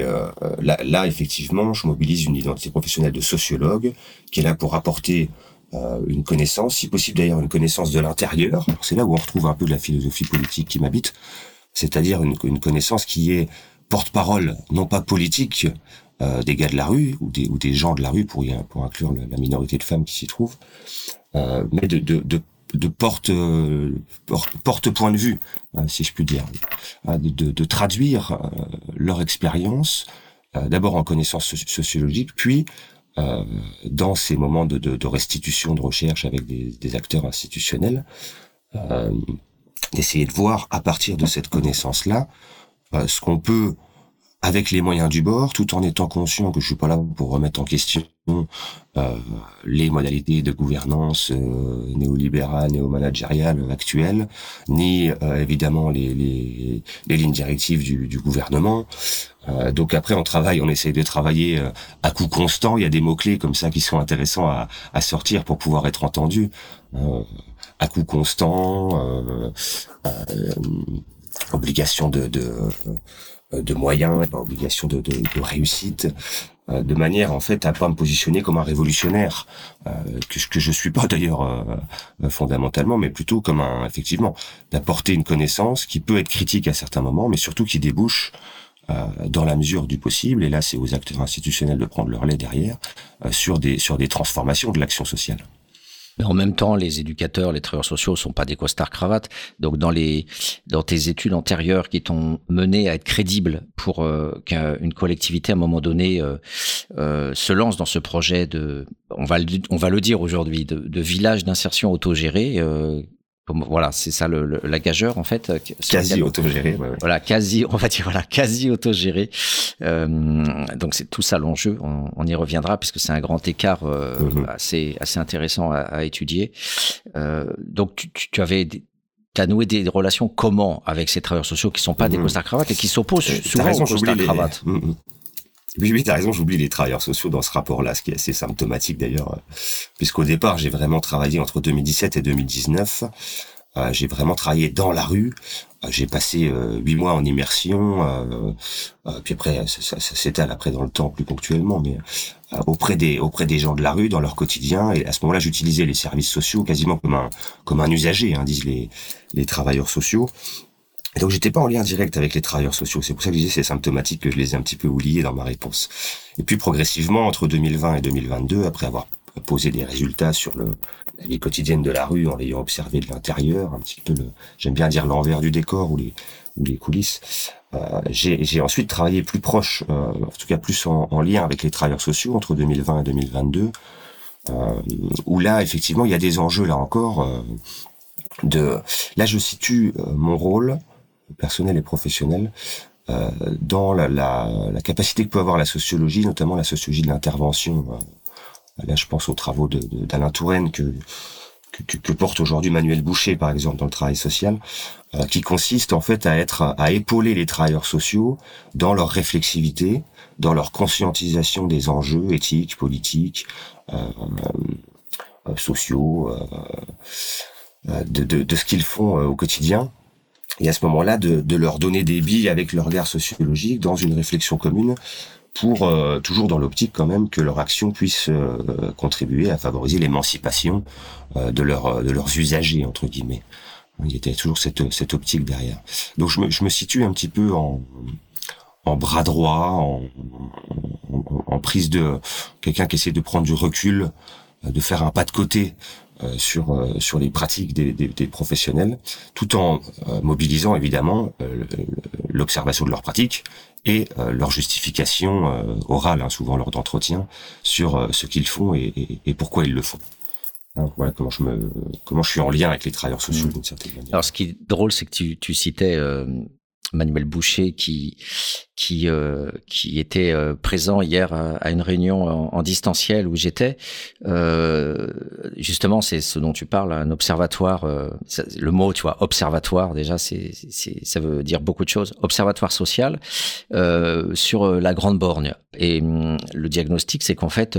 là, 0.61 1.07
effectivement, 1.07 1.73
je 1.73 1.87
mobilise 1.87 2.25
une 2.25 2.35
identité 2.35 2.69
professionnelle 2.69 3.11
de 3.11 3.19
sociologue 3.19 3.93
qui 4.31 4.39
est 4.39 4.43
là 4.43 4.55
pour 4.55 4.75
apporter 4.75 5.29
euh, 5.75 6.01
une 6.07 6.23
connaissance, 6.23 6.77
si 6.77 6.87
possible 6.87 7.19
d'ailleurs 7.19 7.39
une 7.39 7.47
connaissance 7.47 7.91
de 7.91 7.99
l'intérieur. 7.99 8.65
C'est 8.81 8.95
là 8.95 9.05
où 9.05 9.13
on 9.13 9.17
retrouve 9.17 9.45
un 9.45 9.53
peu 9.53 9.65
de 9.65 9.69
la 9.69 9.77
philosophie 9.77 10.25
politique 10.25 10.67
qui 10.67 10.79
m'habite, 10.79 11.13
c'est-à-dire 11.73 12.23
une, 12.23 12.35
une, 12.43 12.59
connaissance 12.59 13.05
qui 13.05 13.33
est 13.33 13.47
porte-parole, 13.87 14.57
non 14.71 14.87
pas 14.87 15.01
politique, 15.01 15.67
euh, 16.23 16.41
des 16.41 16.55
gars 16.55 16.69
de 16.69 16.75
la 16.75 16.87
rue 16.87 17.15
ou 17.19 17.29
des, 17.29 17.47
ou 17.49 17.59
des 17.59 17.73
gens 17.73 17.93
de 17.93 18.01
la 18.01 18.09
rue 18.09 18.25
pour, 18.25 18.43
y, 18.43 18.55
pour 18.67 18.83
inclure 18.83 19.13
la 19.13 19.37
minorité 19.37 19.77
de 19.77 19.83
femmes 19.83 20.05
qui 20.05 20.15
s'y 20.15 20.25
trouvent, 20.25 20.57
euh, 21.35 21.63
mais 21.71 21.87
de, 21.87 21.99
de, 21.99 22.17
de, 22.17 22.41
de 22.73 22.87
porte, 22.87 23.29
porte, 24.25 24.57
porte 24.63 24.89
point 24.89 25.11
de 25.11 25.17
vue, 25.17 25.39
hein, 25.77 25.87
si 25.87 26.03
je 26.03 26.13
puis 26.13 26.25
dire, 26.25 26.45
hein, 27.07 27.19
de, 27.19 27.29
de, 27.29 27.51
de 27.51 27.63
traduire 27.63 28.39
leur 28.95 29.21
expérience, 29.21 30.07
d'abord 30.55 30.95
en 30.95 31.03
connaissance 31.03 31.55
sociologique, 31.67 32.33
puis 32.35 32.65
euh, 33.19 33.43
dans 33.85 34.15
ces 34.15 34.37
moments 34.37 34.65
de, 34.65 35.07
restitution 35.07 35.75
de 35.75 35.81
recherche 35.81 36.23
avec 36.25 36.45
des, 36.45 36.71
des 36.79 36.95
acteurs 36.95 37.25
institutionnels, 37.25 38.05
euh, 38.75 39.11
d'essayer 39.93 40.25
de 40.25 40.31
voir 40.31 40.67
à 40.69 40.79
partir 40.79 41.17
de 41.17 41.25
cette 41.25 41.49
connaissance-là 41.49 42.27
euh, 42.93 43.07
ce 43.07 43.19
qu'on 43.19 43.39
peut 43.39 43.75
avec 44.41 44.71
les 44.71 44.81
moyens 44.81 45.09
du 45.09 45.21
bord, 45.21 45.51
tout 45.51 45.75
en 45.75 45.83
étant 45.83 46.07
conscient 46.07 46.51
que 46.51 46.59
je 46.61 46.67
suis 46.67 46.75
pas 46.75 46.87
là 46.87 46.97
pour 47.15 47.29
remettre 47.29 47.59
en 47.59 47.65
question 47.65 48.03
euh, 48.97 49.17
les 49.65 49.89
modalités 49.89 50.41
de 50.41 50.51
gouvernance 50.51 51.31
euh, 51.31 51.93
néolibérale, 51.95 52.71
néo-managériale 52.71 53.65
actuelles, 53.69 54.27
ni 54.67 55.09
euh, 55.09 55.41
évidemment 55.41 55.89
les, 55.89 56.13
les, 56.13 56.83
les, 57.07 57.17
lignes 57.17 57.33
directives 57.33 57.83
du, 57.83 58.07
du 58.07 58.19
gouvernement. 58.19 58.85
Euh, 59.49 59.71
donc 59.71 59.93
après, 59.93 60.13
on 60.13 60.23
travaille, 60.23 60.61
on 60.61 60.69
essaye 60.69 60.93
de 60.93 61.03
travailler 61.03 61.59
euh, 61.59 61.71
à 62.03 62.11
coup 62.11 62.27
constant. 62.27 62.77
Il 62.77 62.83
y 62.83 62.85
a 62.85 62.89
des 62.89 63.01
mots 63.01 63.15
clés 63.15 63.37
comme 63.37 63.55
ça 63.55 63.69
qui 63.69 63.81
sont 63.81 63.99
intéressants 63.99 64.47
à, 64.47 64.67
à 64.93 65.01
sortir 65.01 65.43
pour 65.43 65.57
pouvoir 65.57 65.85
être 65.87 66.03
entendus. 66.03 66.49
à 67.79 67.87
coup 67.87 68.03
constant, 68.03 69.51
obligation 71.53 72.09
de, 72.09 72.27
de 72.27 72.41
euh, 72.41 72.69
de 73.51 73.73
moyens, 73.73 74.27
pas 74.29 74.39
obligation 74.39 74.87
de, 74.87 75.01
réussite, 75.41 76.07
euh, 76.69 76.83
de 76.83 76.93
manière 76.95 77.33
en 77.33 77.39
fait 77.39 77.65
à 77.65 77.73
pas 77.73 77.89
me 77.89 77.95
positionner 77.95 78.41
comme 78.41 78.57
un 78.57 78.63
révolutionnaire, 78.63 79.47
euh, 79.87 79.91
que, 80.29 80.39
que 80.47 80.59
je 80.59 80.71
suis 80.71 80.91
pas 80.91 81.07
d'ailleurs 81.09 81.65
fondamentalement, 82.29 82.97
mais 82.97 83.09
plutôt 83.09 83.41
comme 83.41 83.61
un 83.61 83.85
effectivement 83.85 84.35
d'apporter 84.71 85.13
une 85.13 85.23
connaissance 85.23 85.85
qui 85.85 85.99
peut 85.99 86.17
être 86.17 86.29
critique 86.29 86.67
à 86.67 86.73
certains 86.73 87.01
moments, 87.01 87.29
mais 87.29 87.37
surtout 87.37 87.65
qui 87.65 87.79
débouche 87.79 88.31
dans 89.27 89.45
la 89.45 89.55
mesure 89.55 89.85
du 89.85 89.99
possible, 89.99 90.43
et 90.43 90.49
là 90.49 90.63
c'est 90.63 90.75
aux 90.75 90.95
acteurs 90.95 91.21
institutionnels 91.21 91.77
de 91.77 91.85
prendre 91.85 92.09
leur 92.09 92.25
lait 92.25 92.37
derrière, 92.37 92.77
sur 93.29 93.59
des 93.59 93.77
sur 93.77 93.99
des 93.99 94.07
transformations 94.07 94.71
de 94.71 94.79
l'action 94.79 95.05
sociale. 95.05 95.45
Mais 96.19 96.25
en 96.25 96.33
même 96.33 96.53
temps, 96.53 96.75
les 96.75 96.99
éducateurs, 96.99 97.53
les 97.53 97.61
travailleurs 97.61 97.85
sociaux 97.85 98.15
sont 98.17 98.33
pas 98.33 98.43
des 98.43 98.57
costards 98.57 98.89
cravates. 98.89 99.29
Donc, 99.59 99.77
dans 99.77 99.89
les, 99.89 100.25
dans 100.67 100.83
tes 100.83 101.07
études 101.07 101.33
antérieures 101.33 101.87
qui 101.87 102.01
t'ont 102.01 102.39
mené 102.49 102.89
à 102.89 102.95
être 102.95 103.05
crédible 103.05 103.61
pour 103.77 104.03
euh, 104.03 104.43
qu'une 104.45 104.93
collectivité 104.93 105.53
à 105.53 105.55
un 105.55 105.59
moment 105.59 105.79
donné 105.79 106.21
euh, 106.21 106.35
euh, 106.97 107.33
se 107.33 107.53
lance 107.53 107.77
dans 107.77 107.85
ce 107.85 107.99
projet 107.99 108.47
de, 108.47 108.85
on 109.09 109.23
va 109.23 109.39
le, 109.39 109.45
on 109.69 109.77
va 109.77 109.89
le 109.89 110.01
dire 110.01 110.19
aujourd'hui, 110.19 110.65
de, 110.65 110.99
village 110.99 111.45
d'insertion 111.45 111.91
autogéré, 111.93 112.61
voilà, 113.53 113.91
c'est 113.91 114.11
ça 114.11 114.27
le, 114.27 114.59
la 114.63 114.79
gageur 114.79 115.17
en 115.17 115.23
fait. 115.23 115.49
Euh, 115.49 115.59
quasi 115.89 116.21
autogéré. 116.21 116.77
Voilà, 116.99 117.19
quasi, 117.19 117.65
on 117.69 117.77
va 117.77 117.87
dire 117.87 118.05
voilà, 118.05 118.23
quasi 118.23 118.69
autogéré. 118.69 119.29
Euh, 119.81 120.43
donc 120.75 120.93
c'est 120.93 121.09
tout 121.09 121.21
ça 121.21 121.37
l'enjeu. 121.37 121.77
On, 121.81 122.09
on, 122.15 122.25
y 122.25 122.35
reviendra 122.35 122.77
puisque 122.77 122.99
c'est 122.99 123.11
un 123.11 123.19
grand 123.19 123.45
écart 123.47 123.83
euh, 123.83 124.19
mhm. 124.19 124.45
assez 124.47 124.95
assez 124.99 125.19
intéressant 125.19 125.71
à, 125.71 125.79
à 125.79 126.03
étudier. 126.03 126.51
Euh, 127.15 127.45
donc 127.57 127.95
tu, 127.95 128.09
tu, 128.31 128.41
avais 128.41 128.65
tu 128.65 129.41
as 129.41 129.47
noué 129.47 129.65
des 129.65 129.87
relations 129.87 130.27
comment 130.27 130.83
avec 130.85 131.09
ces 131.09 131.21
travailleurs 131.21 131.45
sociaux 131.45 131.71
qui 131.71 131.81
sont 131.81 131.93
pas 131.93 132.09
des 132.09 132.17
mhm. 132.17 132.23
costards 132.23 132.43
cravates 132.43 132.71
et 132.71 132.75
qui 132.75 132.87
s'opposent 132.87 133.29
euh, 133.29 133.41
souvent 133.43 133.71
aux 133.71 133.85
costards 133.85 134.17
cravates. 134.17 134.61
Mhm. 134.65 134.95
Oui, 135.81 135.93
oui, 135.93 136.03
t'as 136.03 136.15
raison, 136.15 136.33
j'oublie 136.33 136.57
les 136.57 136.67
travailleurs 136.67 137.01
sociaux 137.01 137.29
dans 137.29 137.41
ce 137.41 137.51
rapport-là, 137.51 137.95
ce 137.95 138.01
qui 138.01 138.11
est 138.11 138.15
assez 138.15 138.33
symptomatique 138.33 138.97
d'ailleurs, 138.97 139.39
puisqu'au 139.97 140.25
départ, 140.25 140.57
j'ai 140.57 140.69
vraiment 140.69 140.99
travaillé 140.99 141.39
entre 141.39 141.61
2017 141.61 142.17
et 142.17 142.21
2019. 142.21 143.03
Euh, 143.77 143.93
j'ai 143.93 144.07
vraiment 144.07 144.35
travaillé 144.35 144.69
dans 144.69 144.91
la 144.91 145.03
rue. 145.03 145.33
Euh, 145.85 145.87
j'ai 145.91 146.07
passé 146.07 146.49
euh, 146.49 146.79
huit 146.79 146.95
mois 146.95 147.13
en 147.13 147.23
immersion, 147.23 148.03
puis 149.23 149.35
après, 149.35 149.65
ça, 149.67 149.99
ça, 149.99 150.15
s'étale 150.15 150.51
après 150.51 150.71
dans 150.71 150.83
le 150.83 150.89
temps 150.89 151.09
plus 151.09 151.23
ponctuellement, 151.23 151.79
mais 151.79 151.97
auprès 152.67 152.95
des 152.97 153.19
auprès 153.19 153.45
des 153.45 153.59
gens 153.59 153.75
de 153.75 153.81
la 153.81 153.93
rue 153.93 154.09
dans 154.09 154.19
leur 154.19 154.35
quotidien. 154.35 154.91
Et 154.91 155.05
à 155.05 155.11
ce 155.13 155.19
moment-là, 155.23 155.39
j'utilisais 155.39 155.85
les 155.85 155.93
services 155.93 156.29
sociaux 156.29 156.63
quasiment 156.63 156.97
comme 156.97 157.13
un 157.13 157.29
comme 157.63 157.79
un 157.79 157.89
usager, 157.89 158.35
hein, 158.35 158.43
disent 158.43 158.65
les 158.65 158.89
les 159.33 159.45
travailleurs 159.45 159.89
sociaux. 159.89 160.27
Donc 161.17 161.31
j'étais 161.31 161.51
pas 161.51 161.59
en 161.59 161.67
lien 161.67 161.81
direct 161.81 162.17
avec 162.17 162.33
les 162.33 162.41
travailleurs 162.41 162.75
sociaux. 162.75 163.01
C'est 163.01 163.13
pour 163.13 163.23
ça 163.23 163.29
que 163.29 163.35
je 163.35 163.41
disais 163.41 163.53
c'est 163.53 163.63
symptomatique 163.63 164.21
que 164.21 164.31
je 164.31 164.37
les 164.37 164.53
ai 164.53 164.57
un 164.57 164.61
petit 164.61 164.75
peu 164.75 164.87
oubliés 164.87 165.23
dans 165.23 165.33
ma 165.33 165.43
réponse. 165.43 165.89
Et 166.37 166.43
puis 166.43 166.57
progressivement, 166.57 167.25
entre 167.27 167.47
2020 167.47 167.95
et 167.95 168.01
2022, 168.01 168.65
après 168.65 168.85
avoir 168.85 169.07
posé 169.45 169.71
des 169.71 169.83
résultats 169.83 170.33
sur 170.33 170.55
le, 170.57 170.75
la 171.19 171.27
vie 171.27 171.39
quotidienne 171.39 171.81
de 171.81 171.91
la 171.91 172.05
rue 172.05 172.27
en 172.27 172.35
l'ayant 172.35 172.59
observé 172.59 172.99
de 172.99 173.07
l'intérieur, 173.07 173.73
un 173.73 173.79
petit 173.79 174.01
peu 174.01 174.13
le, 174.13 174.25
j'aime 174.57 174.73
bien 174.73 174.87
dire 174.87 175.05
l'envers 175.05 175.41
du 175.41 175.51
décor 175.51 175.91
ou 175.91 175.97
les, 175.97 176.13
ou 176.57 176.63
les 176.63 176.77
coulisses. 176.77 177.21
Euh, 177.73 178.01
j'ai 178.09 178.61
ensuite 178.61 178.89
travaillé 178.89 179.23
plus 179.23 179.39
proche, 179.39 179.83
euh, 179.89 180.11
en 180.11 180.31
tout 180.37 180.47
cas 180.47 180.57
plus 180.57 180.85
en, 180.85 181.07
en, 181.11 181.21
lien 181.21 181.43
avec 181.43 181.63
les 181.63 181.69
travailleurs 181.69 182.01
sociaux 182.01 182.35
entre 182.35 182.55
2020 182.55 183.01
et 183.01 183.03
2022, 183.03 183.71
euh, 184.49 184.53
où 185.25 185.39
là 185.39 185.61
effectivement 185.61 186.05
il 186.05 186.11
y 186.11 186.15
a 186.15 186.19
des 186.19 186.39
enjeux 186.39 186.65
là 186.65 186.77
encore. 186.77 187.23
Euh, 187.23 187.41
de 188.43 188.77
là 189.17 189.25
je 189.25 189.37
situe 189.37 189.93
euh, 189.99 190.13
mon 190.13 190.37
rôle 190.37 190.79
personnel 191.37 191.77
et 191.77 191.81
professionnel 191.81 192.51
euh, 193.09 193.29
dans 193.61 193.93
la, 193.93 194.07
la, 194.07 194.49
la, 194.71 194.81
capacité 194.81 195.23
que 195.25 195.29
peut 195.29 195.39
avoir 195.39 195.57
la 195.57 195.65
sociologie, 195.65 196.25
notamment 196.25 196.55
la 196.55 196.63
sociologie 196.63 197.01
de 197.01 197.07
l'intervention. 197.07 197.85
Euh, 197.89 198.83
là, 198.85 198.95
je 198.95 199.05
pense 199.07 199.29
aux 199.29 199.33
travaux 199.33 199.67
d'Alain 199.67 200.29
Touraine 200.29 200.71
que, 200.71 200.93
que, 201.87 201.97
que 201.97 202.11
porte 202.11 202.39
aujourd'hui 202.39 202.71
Manuel 202.71 203.01
Boucher, 203.01 203.35
par 203.35 203.49
exemple, 203.51 203.77
dans 203.77 203.85
le 203.85 203.91
travail 203.91 204.15
social, 204.15 204.59
euh, 205.15 205.25
qui 205.25 205.41
consiste 205.41 205.93
en 205.93 206.01
fait 206.01 206.25
à 206.25 206.37
être, 206.37 206.75
à 206.77 206.91
épauler 206.91 207.33
les 207.33 207.45
travailleurs 207.45 207.85
sociaux 207.85 208.37
dans 208.75 208.93
leur 208.93 209.09
réflexivité, 209.09 210.03
dans 210.37 210.53
leur 210.53 210.71
conscientisation 210.71 211.65
des 211.65 211.89
enjeux 211.89 212.31
éthiques, 212.31 212.75
politiques, 212.75 213.47
euh, 213.91 214.07
euh 215.47 215.55
sociaux, 215.57 216.29
euh, 216.29 218.03
de, 218.03 218.23
de, 218.23 218.43
de, 218.43 218.55
ce 218.55 218.65
qu'ils 218.65 218.83
font 218.83 219.17
au 219.25 219.35
quotidien 219.35 219.91
et 220.59 220.69
à 220.69 220.73
ce 220.73 220.85
moment-là 220.85 221.17
de, 221.17 221.41
de, 221.41 221.55
leur 221.55 221.79
donner 221.79 222.03
des 222.03 222.21
billes 222.21 222.49
avec 222.49 222.73
leur 222.73 222.85
regard 222.85 223.07
sociologique 223.07 223.79
dans 223.79 223.95
une 223.95 224.13
réflexion 224.13 224.57
commune 224.57 224.95
pour 225.53 225.83
euh, 225.83 226.19
toujours 226.19 226.47
dans 226.47 226.57
l'optique 226.57 226.91
quand 226.93 227.05
même 227.05 227.29
que 227.29 227.41
leur 227.41 227.59
action 227.59 227.91
puisse 227.91 228.29
euh, 228.29 228.91
contribuer 228.97 229.49
à 229.49 229.57
favoriser 229.57 229.99
l'émancipation 229.99 230.83
euh, 231.35 231.51
de, 231.51 231.63
leur, 231.63 232.03
de 232.03 232.11
leurs 232.11 232.37
usagers 232.37 232.85
entre 232.85 233.07
guillemets. 233.07 233.43
Il 234.05 234.13
y 234.13 234.15
était 234.15 234.33
toujours 234.33 234.57
cette, 234.57 234.93
cette 234.93 235.13
optique 235.13 235.43
derrière. 235.43 235.77
Donc 236.17 236.29
je 236.29 236.39
me, 236.39 236.49
je 236.49 236.63
me 236.63 236.69
situe 236.69 237.03
un 237.03 237.11
petit 237.11 237.27
peu 237.27 237.53
en, 237.53 237.81
en 238.85 238.95
bras 238.95 239.23
droit, 239.23 239.71
en, 239.71 240.03
en, 241.11 241.43
en 241.45 241.59
prise 241.59 241.89
de 241.89 242.19
quelqu'un 242.61 242.85
qui 242.85 242.95
essaie 242.95 243.11
de 243.11 243.19
prendre 243.19 243.45
du 243.45 243.53
recul, 243.53 244.11
de 244.63 244.79
faire 244.79 245.03
un 245.03 245.11
pas 245.11 245.25
de 245.25 245.31
côté 245.31 245.73
euh, 245.73 246.08
sur 246.37 246.73
euh, 246.73 246.99
sur 246.99 247.19
les 247.19 247.29
pratiques 247.29 247.73
des, 247.73 247.93
des, 247.93 248.07
des 248.07 248.27
professionnels, 248.27 248.97
tout 249.33 249.55
en 249.55 249.81
euh, 250.07 250.21
mobilisant 250.21 250.75
évidemment 250.75 251.33
l'observation 252.29 252.85
de 252.85 252.91
leurs 252.91 253.01
pratiques 253.01 253.43
et 253.85 254.09
leur 254.31 254.51
justification 254.51 255.77
orale, 255.87 256.21
hein, 256.21 256.29
souvent 256.29 256.57
lors 256.57 256.69
d'entretien, 256.69 257.27
sur 257.63 258.09
ce 258.11 258.25
qu'ils 258.25 258.47
font 258.47 258.73
et, 258.73 258.93
et, 258.95 259.19
et, 259.25 259.33
pourquoi 259.33 259.63
ils 259.63 259.73
le 259.73 259.81
font. 259.81 259.99
Hein, 260.75 260.91
voilà 260.97 261.13
comment 261.13 261.29
je 261.29 261.43
me 261.43 261.71
comment 262.03 262.21
je 262.21 262.29
suis 262.29 262.41
en 262.41 262.49
lien 262.49 262.69
avec 262.69 262.83
les 262.83 262.91
travailleurs 262.91 263.21
sociaux 263.21 263.47
mmh. 263.47 263.53
d'une 263.53 263.63
certaine 263.63 263.93
manière. 263.93 264.13
Alors 264.13 264.25
ce 264.25 264.33
qui 264.33 264.43
est 264.43 264.57
drôle, 264.67 264.91
c'est 264.91 265.05
que 265.05 265.11
tu, 265.11 265.37
tu 265.37 265.53
citais 265.53 265.97
Manuel 266.93 267.25
Boucher 267.25 267.73
qui 267.73 268.17
qui 268.79 269.09
euh, 269.09 269.51
qui 269.67 269.99
était 269.99 270.31
euh, 270.31 270.55
présent 270.55 271.01
hier 271.01 271.33
à, 271.33 271.69
une 271.69 271.81
réunion 271.81 272.23
en, 272.23 272.63
distanciel 272.63 273.27
où 273.27 273.35
j'étais. 273.35 273.75
Euh, 274.25 275.07
justement, 275.57 275.99
c'est 276.01 276.21
ce 276.21 276.39
dont 276.39 276.53
tu 276.53 276.65
parles, 276.65 276.93
un 276.93 277.11
observatoire. 277.11 277.85
le 277.85 278.71
mot, 278.71 278.93
tu 278.93 279.01
vois, 279.01 279.21
observatoire 279.21 279.93
déjà, 279.93 280.17
c'est 280.17 280.51
ça 281.03 281.19
veut 281.19 281.43
dire 281.43 281.59
beaucoup 281.59 281.83
de 281.83 281.89
choses. 281.89 282.13
Observatoire 282.21 282.71
social 282.71 283.19
sur 284.33 284.79
la 284.79 284.93
Grande 284.93 285.19
Borgne. 285.19 285.53
Et 285.77 286.01
hum, 286.01 286.37
le 286.53 286.69
diagnostic, 286.69 287.23
c'est 287.23 287.35
qu'en 287.35 287.49
fait, 287.49 287.77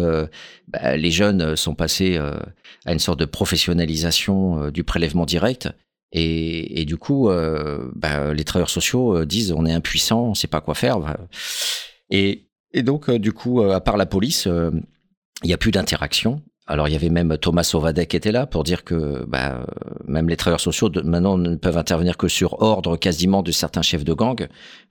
bah, 0.69 0.97
les 0.97 1.11
jeunes 1.11 1.57
sont 1.57 1.75
passés 1.75 2.19
à 2.19 2.93
une 2.93 2.99
sorte 2.99 3.21
de 3.21 3.25
professionnalisation 3.25 4.71
du 4.71 4.85
prélèvement 4.85 5.25
direct 5.25 5.71
et, 6.13 6.85
du 6.87 6.97
coup, 6.97 7.29
euh, 7.29 7.91
bah, 7.95 8.35
les 8.35 8.45
travailleurs 8.45 8.71
sociaux 8.71 9.17
euh, 9.17 9.27
disent 9.27 9.53
on 9.53 9.65
est 9.65 9.73
impuissant, 9.73 10.23
on 10.23 10.35
sait 10.35 10.49
pas 10.49 10.61
quoi 10.61 10.75
faire. 10.75 10.99
Et, 12.11 12.49
et 12.73 12.83
donc, 12.83 13.09
euh, 13.09 13.19
du 13.19 13.33
coup, 13.33 13.63
à 13.63 13.81
part 13.81 13.97
la 13.97 14.07
police, 14.07 14.47
il 14.47 15.47
n'y 15.47 15.53
a 15.53 15.59
plus 15.59 15.71
d'interaction. 15.71 16.43
Alors 16.71 16.87
il 16.87 16.93
y 16.93 16.95
avait 16.95 17.09
même 17.09 17.37
Thomas 17.37 17.65
Sauvadec 17.65 18.11
qui 18.11 18.17
était 18.17 18.31
là 18.31 18.47
pour 18.47 18.63
dire 18.63 18.85
que 18.85 19.25
bah, 19.27 19.67
même 20.07 20.29
les 20.29 20.37
travailleurs 20.37 20.61
sociaux 20.61 20.89
de, 20.89 21.01
maintenant 21.01 21.37
ne 21.37 21.57
peuvent 21.57 21.77
intervenir 21.77 22.17
que 22.17 22.29
sur 22.29 22.63
ordre 22.63 22.97
quasiment 22.97 23.43
de 23.43 23.51
certains 23.51 23.83
chefs 23.83 24.05
de 24.05 24.13
gang. 24.13 24.47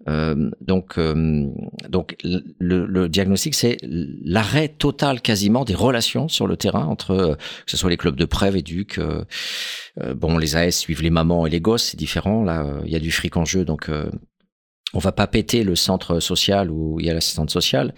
Euh, 0.09 0.51
donc 0.59 0.97
euh, 0.97 1.47
donc 1.87 2.17
le, 2.23 2.85
le 2.85 3.07
diagnostic 3.07 3.55
c'est 3.55 3.77
l'arrêt 3.81 4.67
total 4.67 5.21
quasiment 5.21 5.63
des 5.63 5.73
relations 5.73 6.27
sur 6.27 6.47
le 6.47 6.57
terrain 6.57 6.85
entre 6.85 7.11
euh, 7.11 7.35
que 7.35 7.71
ce 7.71 7.77
soit 7.77 7.89
les 7.89 7.97
clubs 7.97 8.17
de 8.17 8.25
prêve, 8.25 8.57
éduc. 8.57 8.97
Euh, 8.97 9.23
euh, 10.01 10.13
bon 10.13 10.37
les 10.37 10.57
AS 10.57 10.71
suivent 10.71 11.01
les 11.01 11.09
mamans 11.09 11.47
et 11.47 11.49
les 11.49 11.61
gosses, 11.61 11.83
c'est 11.83 11.97
différent 11.97 12.43
là. 12.43 12.65
Il 12.83 12.91
y 12.91 12.97
a 12.97 12.99
du 12.99 13.11
fric 13.11 13.37
en 13.37 13.45
jeu 13.45 13.63
donc 13.63 13.89
on 14.93 14.99
va 14.99 15.11
pas 15.11 15.27
péter 15.27 15.63
le 15.63 15.75
centre 15.75 16.19
social 16.19 16.71
où 16.71 16.99
il 16.99 17.05
y 17.05 17.09
a 17.09 17.13
l'assistante 17.13 17.51
sociale, 17.51 17.93